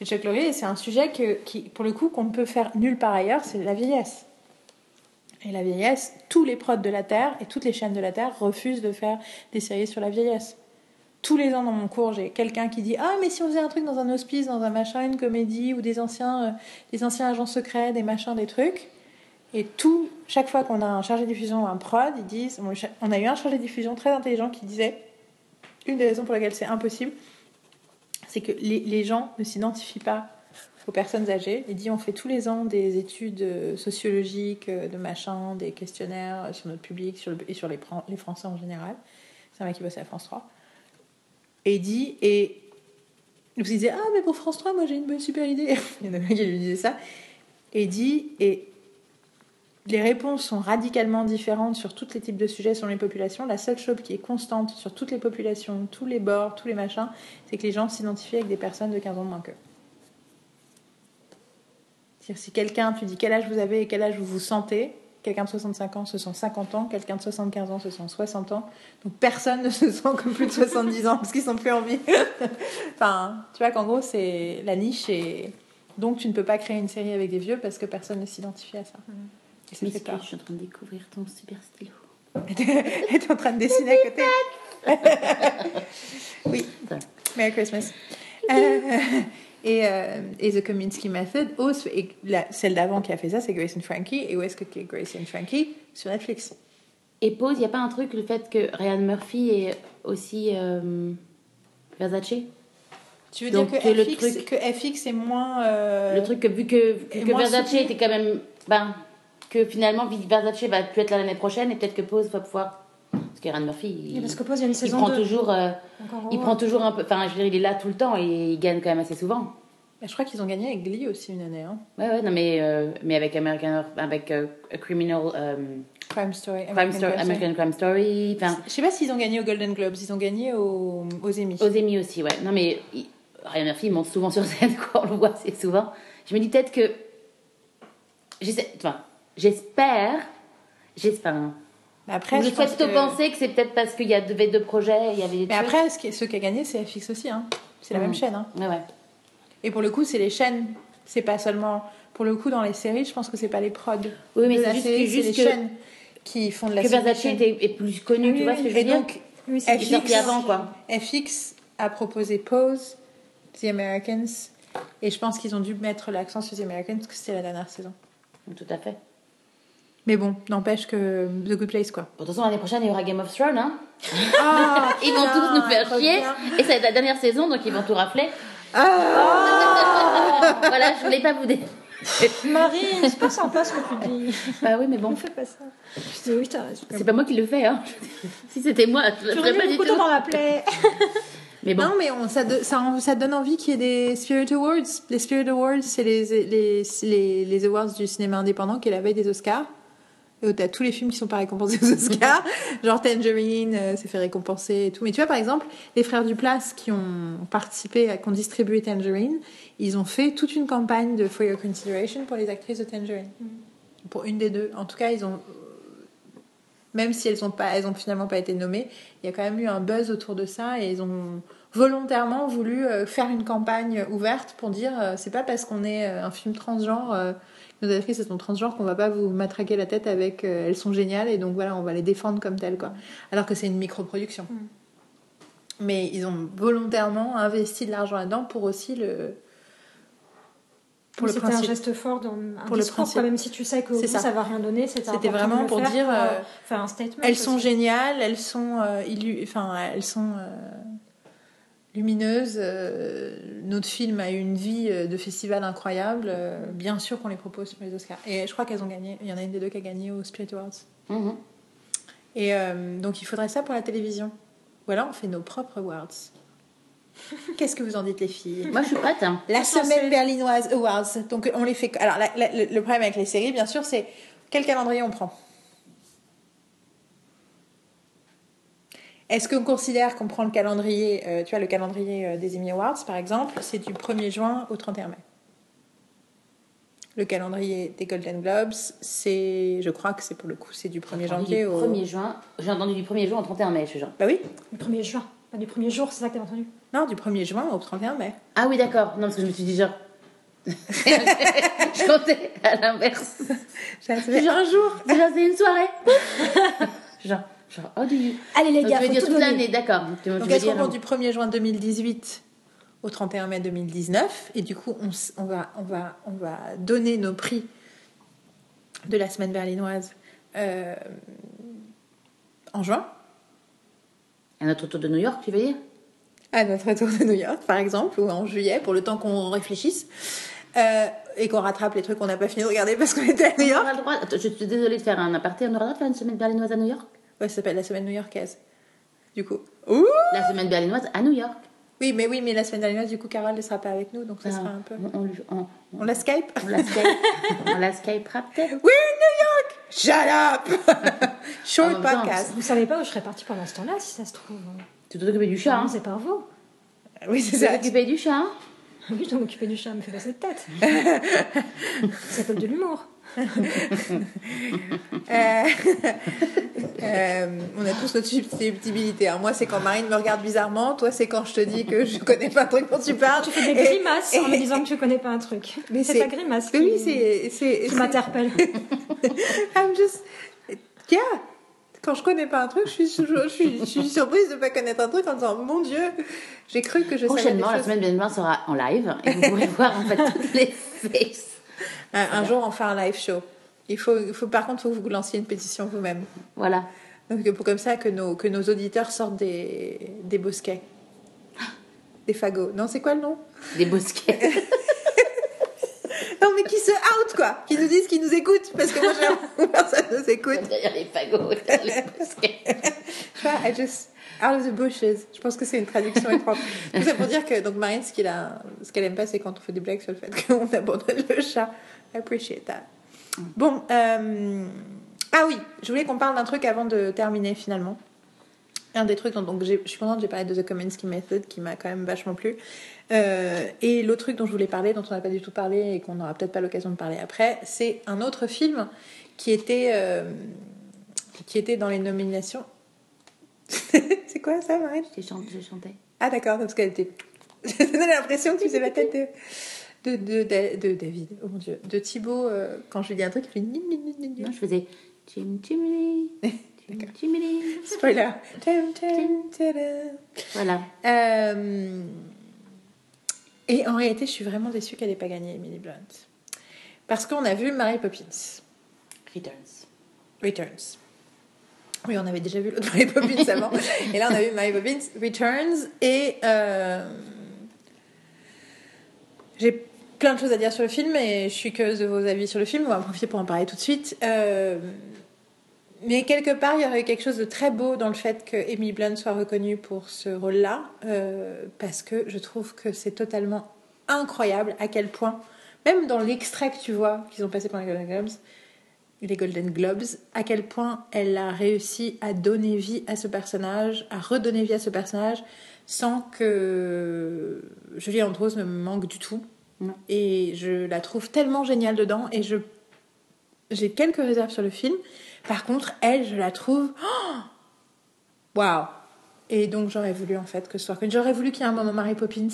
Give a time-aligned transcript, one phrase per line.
[0.00, 2.46] C'est Chuck Lorre et c'est un sujet que, qui, pour le coup, qu'on ne peut
[2.46, 3.44] faire nulle part ailleurs.
[3.44, 4.24] C'est la vieillesse.
[5.44, 8.10] Et la vieillesse, tous les prods de la Terre et toutes les chaînes de la
[8.10, 9.18] Terre refusent de faire
[9.52, 10.56] des séries sur la vieillesse.
[11.20, 13.60] Tous les ans dans mon cours, j'ai quelqu'un qui dit Ah, mais si on faisait
[13.60, 16.50] un truc dans un hospice, dans un machin, une comédie, ou des anciens, euh,
[16.92, 18.88] des anciens agents secrets, des machins, des trucs.
[19.52, 22.58] Et tout, chaque fois qu'on a un chargé de diffusion ou un prod, ils disent
[22.62, 22.72] On
[23.02, 24.96] on a eu un chargé de diffusion très intelligent qui disait
[25.86, 27.12] Une des raisons pour lesquelles c'est impossible,
[28.30, 30.28] c'est que les, les gens ne s'identifient pas
[30.86, 31.64] aux personnes âgées.
[31.68, 35.72] Il dit on fait tous les ans des études euh, sociologiques, euh, de machin, des
[35.72, 37.78] questionnaires sur notre public sur et sur les,
[38.08, 38.94] les Français en général.
[39.52, 40.48] C'est un mec qui bosse à France 3.
[41.64, 42.62] Et il dit, et
[43.56, 45.76] il disait, ah mais pour France 3, moi j'ai une bonne super idée.
[46.00, 46.96] il y en a un qui lui disait ça.
[47.72, 48.69] Et il dit, et
[49.90, 53.46] les réponses sont radicalement différentes sur tous les types de sujets, sur les populations.
[53.46, 56.74] La seule chose qui est constante sur toutes les populations, tous les bords, tous les
[56.74, 57.08] machins,
[57.46, 59.54] c'est que les gens s'identifient avec des personnes de 15 ans de moins qu'eux.
[62.20, 64.94] C'est-à-dire, si quelqu'un, tu dis quel âge vous avez et quel âge vous vous sentez,
[65.22, 68.52] quelqu'un de 65 ans se sent 50 ans, quelqu'un de 75 ans se sent 60
[68.52, 68.68] ans.
[69.04, 71.80] Donc personne ne se sent comme plus de 70 ans parce qu'ils sont plus en
[71.80, 71.98] vie.
[72.94, 75.52] enfin, tu vois qu'en gros, c'est la niche et
[75.98, 78.26] donc tu ne peux pas créer une série avec des vieux parce que personne ne
[78.26, 78.98] s'identifie à ça.
[79.08, 79.39] Et
[79.76, 80.18] ça fait peur.
[80.22, 81.90] je suis en train de découvrir ton super stylo.
[82.48, 84.22] Et t'es en train de dessiner à côté.
[86.46, 86.66] oui.
[87.36, 87.92] Merry Christmas.
[88.50, 88.80] Euh,
[89.64, 91.48] et, euh, et The Kominsky Method,
[91.92, 94.24] et la- celle d'avant qui a fait ça, c'est Grace and Frankie.
[94.28, 95.74] Et où est-ce que est Grace and Frankie?
[95.94, 96.54] Sur Netflix.
[97.20, 100.50] Et pause, il n'y a pas un truc, le fait que Ryan Murphy est aussi
[100.54, 101.12] euh,
[101.98, 102.34] Versace?
[103.32, 106.14] Tu veux Donc, dire que que le FX, truc- que FX est moins.
[106.14, 108.40] Le truc que vu que, vu que Versace était quand même.
[108.66, 108.94] Ben,
[109.50, 112.84] que finalement, Versace va plus être là l'année prochaine et peut-être que Pause va pouvoir.
[113.12, 115.08] Parce que Ryan Murphy, il, parce que Pause, il y a une il saison prend
[115.08, 115.16] 2.
[115.16, 115.50] toujours.
[115.50, 115.70] euh,
[116.30, 117.02] il prend toujours un peu.
[117.02, 118.22] Enfin, je veux dire, il est là tout le temps et
[118.52, 119.40] il gagne quand même assez souvent.
[120.00, 121.62] bah, je crois qu'ils ont gagné avec Glee aussi une année.
[121.62, 121.76] Hein.
[121.98, 123.84] Ouais, ouais, non, mais, euh, mais avec American.
[123.96, 125.22] Avec euh, A Criminal.
[125.34, 125.56] euh,
[126.08, 126.64] Crime Story.
[126.66, 127.36] Crime American Story, Crime Story.
[127.36, 128.36] American Crime Story.
[128.40, 131.40] Enfin, Je sais pas s'ils ont gagné aux Golden Globes, ils ont gagné aux, aux
[131.40, 131.56] Emmy.
[131.60, 132.30] Aux Emmy aussi, ouais.
[132.44, 133.06] Non, mais il-
[133.44, 135.02] Ryan Murphy il monte souvent sur scène, quoi.
[135.04, 135.86] On le voit assez souvent.
[136.26, 136.90] Je me dis peut-être que.
[138.40, 138.96] j'essaie- Enfin,
[139.40, 140.20] j'espère.
[140.96, 141.34] J'espère.
[141.34, 141.54] hein.
[142.08, 144.48] Après, je je souhaite pense plutôt que- penser que c'est peut-être parce qu'il y avait
[144.48, 145.66] deux projets, il y avait des Mais trucs.
[145.74, 147.28] après, ce qui, ceux qui a gagné, c'est FX aussi.
[147.30, 147.44] Hein.
[147.82, 148.34] C'est la même chaîne.
[148.34, 148.46] Hein.
[148.58, 148.80] Ouais, ouais.
[149.62, 150.66] Et pour le coup, c'est les chaînes.
[151.06, 151.84] C'est pas seulement.
[152.14, 153.96] Pour le coup, dans les séries, je pense que c'est pas les prods.
[154.36, 155.70] Oui, mais c'est juste série, les que- chaînes
[156.24, 156.88] qui font de la Que.
[156.88, 159.60] Versace est plus connu, Oui, tu vois oui, ce que je veux dire donc, Oui,
[159.60, 160.66] sorti avant, quoi.
[160.90, 162.96] FX a proposé Pose,
[163.60, 164.26] The Americans,
[165.00, 167.42] et je pense qu'ils ont dû mettre l'accent sur The Americans parce que c'était la
[167.42, 167.92] dernière saison.
[168.54, 168.96] Tout à fait.
[170.06, 172.04] Mais bon, n'empêche que The Good Place, quoi.
[172.18, 173.72] Bon, de toute façon, l'année prochaine, il y aura Game of Thrones, hein.
[174.40, 176.18] Ah, Ils vont tous nous faire chier.
[176.58, 178.28] Et ça va être la dernière saison, donc ils vont tout rafler.
[178.74, 180.54] Ah.
[180.68, 181.58] voilà, je voulais pas vous dire.
[182.46, 184.34] Marie, c'est pas sympa ce que tu dis.
[184.62, 185.10] Bah oui, mais bon.
[185.12, 185.58] On fait pas ça.
[185.96, 186.86] Je dis oui, t'as raison.
[186.90, 187.80] C'est pas moi qui le fais, hein.
[188.48, 189.96] si c'était moi, je le J'aurais ferais pas du tout.
[189.98, 190.64] dans la plaie.
[191.62, 191.82] Mais bon.
[191.82, 194.76] Non, mais on, ça, de- ça, ça donne envie qu'il y ait des Spirit Awards.
[195.10, 199.02] Les Spirit Awards, c'est les, les, les, les awards du cinéma indépendant qui est la
[199.02, 199.66] veille des Oscars.
[200.56, 202.42] T'as tous les films qui sont pas récompensés aux Oscars.
[202.84, 205.04] Genre Tangerine, euh, s'est fait récompenser et tout.
[205.04, 208.80] Mais tu vois, par exemple, les frères Duplass qui ont participé, à- qui ont distribué
[208.80, 209.38] Tangerine,
[209.78, 213.28] ils ont fait toute une campagne de For Your Consideration pour les actrices de Tangerine.
[214.08, 214.70] Pour une des deux.
[214.76, 215.40] En tout cas, ils ont
[216.92, 218.88] même si elles ont pas, elles ont finalement pas été nommées,
[219.22, 221.40] il y a quand même eu un buzz autour de ça et ils ont
[221.72, 226.08] volontairement voulu euh, faire une campagne ouverte pour dire euh, c'est pas parce qu'on est
[226.08, 227.32] euh, un film transgenre, euh,
[227.82, 230.76] nos actrices elles sont transgenres qu'on va pas vous matraquer la tête avec euh, elles
[230.76, 232.92] sont géniales et donc voilà on va les défendre comme telles quoi.
[233.32, 234.46] Alors que c'est une micro-production.
[235.80, 239.34] Mais ils ont volontairement investi de l'argent là-dedans pour aussi le
[241.16, 243.14] pour le C'était un geste fort dans un Pour le discours, principe.
[243.14, 244.18] quoi, même si tu sais que ça.
[244.20, 244.30] ça.
[244.30, 244.86] va rien donner.
[244.86, 247.22] C'était vraiment le pour faire dire, euh, faire un statement.
[247.22, 250.32] Elles sont géniales, elles sont, euh, illu- enfin, elles sont
[251.94, 252.56] lumineuses.
[252.58, 256.26] euh, notre film a eu une vie euh, de festival incroyable.
[256.28, 258.18] euh, bien sûr qu'on les propose pour les Oscars.
[258.26, 259.18] Et je crois qu'elles ont gagné.
[259.22, 260.70] Il y en a une des deux qui a gagné au Spirit Awards.
[261.08, 261.34] Mhm.
[262.36, 264.30] Et euh, donc il faudrait ça pour la télévision.
[264.86, 266.08] Ou alors on fait nos propres awards.
[267.58, 268.68] Qu'est-ce que vous en dites les filles?
[268.72, 269.22] Moi, je suis prête.
[269.22, 269.42] Hein.
[269.48, 271.06] la semaine berlinoise awards.
[271.28, 271.96] Donc on les fait.
[271.98, 274.06] Alors la- la- le le problème avec les séries, bien sûr, c'est
[274.50, 275.36] Quel calendrier on prend?
[279.30, 282.72] Est-ce qu'on considère qu'on prend le calendrier, euh, tu vois, le calendrier euh, des Emmy
[282.72, 285.16] Awards, par exemple, c'est du 1er juin au 31 mai?
[287.16, 291.00] Le calendrier des Golden Globes, c'est, je crois que c'est pour le coup, c'est du
[291.00, 291.86] 1er janvier du au...
[291.86, 292.36] 1er juin.
[292.58, 294.10] J'ai entendu du 1er juin au 31 mai, je suis genre.
[294.18, 294.40] Bah oui,
[294.72, 295.24] Le 1er juin.
[295.52, 296.66] Pas du 1er jour, c'est ça que t'as entendu?
[296.92, 298.34] Non, du 1er juin au 31 mai.
[298.56, 299.14] Ah oui, d'accord.
[299.16, 299.90] Non, parce que je me suis dit genre.
[300.66, 303.42] je comptais à l'inverse.
[304.06, 304.96] Genre un jour.
[305.06, 305.88] C'est genre, c'est une soirée.
[307.24, 307.40] genre,
[307.70, 308.34] genre, oh, do you.
[308.54, 310.02] Allez les Donc, gars, tu veux faut dire tout toute l'année, d'accord.
[310.22, 310.74] Tu, tu Donc dire.
[310.76, 312.42] prend du 1er juin 2018
[313.02, 315.08] au 31 mai 2019 et du coup on,
[315.42, 317.64] on va, on, va, on va donner nos prix
[319.08, 320.12] de la semaine berlinoise
[320.56, 320.94] euh,
[322.74, 323.06] en juin?
[324.60, 325.76] Un autre tour de New York, tu veux dire?
[326.52, 329.48] À notre tour de New York par exemple ou en juillet pour le temps qu'on
[329.50, 330.06] réfléchisse
[330.76, 331.06] euh,
[331.36, 333.56] et qu'on rattrape les trucs qu'on n'a pas fini de regarder parce qu'on était à
[333.56, 333.82] New On York.
[333.82, 334.14] aura le droit.
[334.30, 335.66] Je suis désolée de faire un aparté.
[335.66, 337.06] On aura le droit de faire une semaine berlinoise à New York?
[337.40, 338.58] Ouais, ça s'appelle la semaine new-yorkaise.
[339.34, 339.58] Du coup.
[339.86, 341.56] Ouh La semaine berlinoise à New York.
[342.00, 344.24] oui, mais oui, mais la semaine berlinoise, du coup, Carole ne sera pas avec nous,
[344.24, 344.94] donc ça Ah, sera un peu.
[345.14, 345.66] On, on, lui- on,
[345.98, 347.06] On la Skype on la Skype.
[347.66, 349.78] on la Skypera peut-être in New York!
[349.90, 351.30] Shut up!
[351.64, 352.52] Short podcast.
[352.54, 354.58] Vous savez pas où je serais partie pendant ce temps-là, si ça se trouve.
[355.08, 355.76] Tu dois t'occuper du chat.
[355.76, 355.88] Non, Hein.
[355.88, 356.44] c'est par vous.
[357.28, 357.78] Oui, c'est Tu dois ça.
[357.78, 358.34] t'occuper du chat.
[358.34, 358.50] Hein.
[359.10, 360.66] Oui, je dois m'occuper du chat, me fait passer de tête.
[362.20, 363.06] ça s'appelle de l'humour.
[363.38, 363.42] Euh,
[367.02, 367.46] euh,
[367.78, 369.28] on a tous notre susceptibilité.
[369.28, 369.38] hein.
[369.40, 370.94] Moi, c'est quand Marine me regarde bizarrement.
[370.94, 373.42] Toi, c'est quand je te dis que je connais pas un truc dont tu parles.
[373.44, 375.76] Tu fais des Et- grimaces en me disant que tu connais pas un truc.
[375.90, 377.86] Mais c'est ta grimace qui, oui, c'est.
[377.88, 378.50] qui m'interpelle.
[379.76, 380.22] I'm just.
[381.10, 381.18] Yeah!
[382.02, 384.54] Quand je connais pas un truc, je suis, toujours- je suis, je suis surprise de
[384.54, 385.98] pas connaître un truc en disant Mon Dieu,
[386.68, 387.28] j'ai cru que je savais.
[387.28, 390.54] Prochainement, des la semaine berlinoise sera en live et vous pourrez voir en fait toutes
[390.54, 391.49] les faces.
[392.12, 393.42] Un, jour, on fait un live show.
[393.88, 396.24] Il faut, il faut, par contre, faut que vous lanciez une pétition vous-même.
[396.56, 396.84] Voilà.
[397.28, 400.80] Donc, pour comme ça que nos, que nos auditeurs sortent des, des bosquets.
[402.26, 402.72] Des fagots.
[402.74, 403.38] Non, c'est quoi le nom?
[403.76, 404.38] Des bosquets.
[406.42, 408.72] Non, mais qui se out, quoi Qui nous disent qu'ils nous écoutent.
[408.76, 409.12] Parce que moi,
[409.56, 410.60] que personne nous écoute.
[410.68, 412.60] Derrière les fagots, derrière les bosquets.
[413.44, 414.10] I just...
[414.42, 415.00] Out of the bushes.
[415.34, 416.58] Je pense que c'est une traduction étrange.
[416.94, 419.38] Tout ça pour dire que, donc, Marine, ce qu'elle a- ce qu'elle aime pas, c'est
[419.38, 421.70] quand on fait des blagues sur le fait qu'on abandonne le chat.
[422.14, 422.82] I appreciate that.
[423.56, 424.66] Bon, euh...
[425.32, 427.96] ah oui, je voulais qu'on parle d'un truc avant de terminer, finalement.
[428.94, 431.60] Un des trucs dont donc, je suis contente, j'ai parlé de The Kominsky Method, qui
[431.60, 432.56] m'a quand même vachement plu.
[433.12, 435.94] Euh, et l'autre truc dont je voulais parler, dont on n'a pas du tout parlé
[435.94, 438.88] et qu'on n'aura peut-être pas l'occasion de parler après, c'est un autre film
[439.36, 440.24] qui était, euh,
[441.46, 442.64] qui était dans les nominations.
[444.40, 445.22] c'est quoi ça, Marine j'ai
[445.62, 445.90] chanté.
[446.18, 447.10] Ah d'accord, parce qu'elle était...
[447.64, 449.12] Ça donnait l'impression que tu faisais la tête
[450.04, 453.16] de, de, de, de- de David, oh mon dieu, de Thibaut, euh, quand je lui
[453.16, 453.60] dis un truc, il fait...
[453.60, 454.40] ni, ni, ni, ni.
[454.40, 454.86] Non, je faisais.
[455.34, 456.30] Jim Jiminy.
[457.84, 458.30] Spoiler.
[458.60, 460.16] Tum, tadam.
[460.54, 460.80] Voilà.
[461.04, 462.02] Euh,
[463.68, 465.94] Et en réalité, je suis vraiment déçue qu'elle n'ait pas gagné Emily Blunt.
[467.06, 468.24] Parce qu'on a vu Mary Poppins,
[469.34, 469.86] Returns.
[470.42, 470.98] Returns.
[472.08, 473.70] Oui, on avait déjà vu l'autre Mary Poppins avant.
[474.12, 475.88] et là, on a vu Mary Poppins, Returns.
[476.00, 477.04] Et euh,
[479.58, 479.86] j'ai
[480.18, 482.46] plein de choses à dire sur le film et je suis curieuse de vos avis
[482.46, 482.84] sur le film.
[482.86, 484.16] On va en profiter pour en parler tout de suite.
[484.22, 484.78] Euh,
[486.02, 488.56] mais quelque part, il y aurait quelque chose de très beau dans le fait que
[488.56, 493.68] Emily Blunt soit reconnue pour ce rôle-là, euh, parce que je trouve que c'est totalement
[494.08, 495.40] incroyable à quel point,
[495.84, 498.30] même dans l'extrait que tu vois qu'ils ont passé pendant les Golden Globes,
[499.26, 500.02] les Golden Globes,
[500.34, 504.72] à quel point elle a réussi à donner vie à ce personnage, à redonner vie
[504.74, 505.42] à ce personnage,
[505.86, 507.62] sans que
[507.96, 509.44] Julie Andrews ne me manque du tout.
[509.80, 509.94] Non.
[510.08, 512.56] Et je la trouve tellement géniale dedans, et je
[513.70, 514.94] j'ai quelques réserves sur le film.
[515.46, 516.90] Par contre, elle, je la trouve.
[517.02, 517.36] oh
[518.56, 518.86] Waouh!
[519.48, 520.98] Et donc, j'aurais voulu en fait que ce soit.
[521.08, 522.48] J'aurais voulu qu'il y ait un moment Mary Poppins.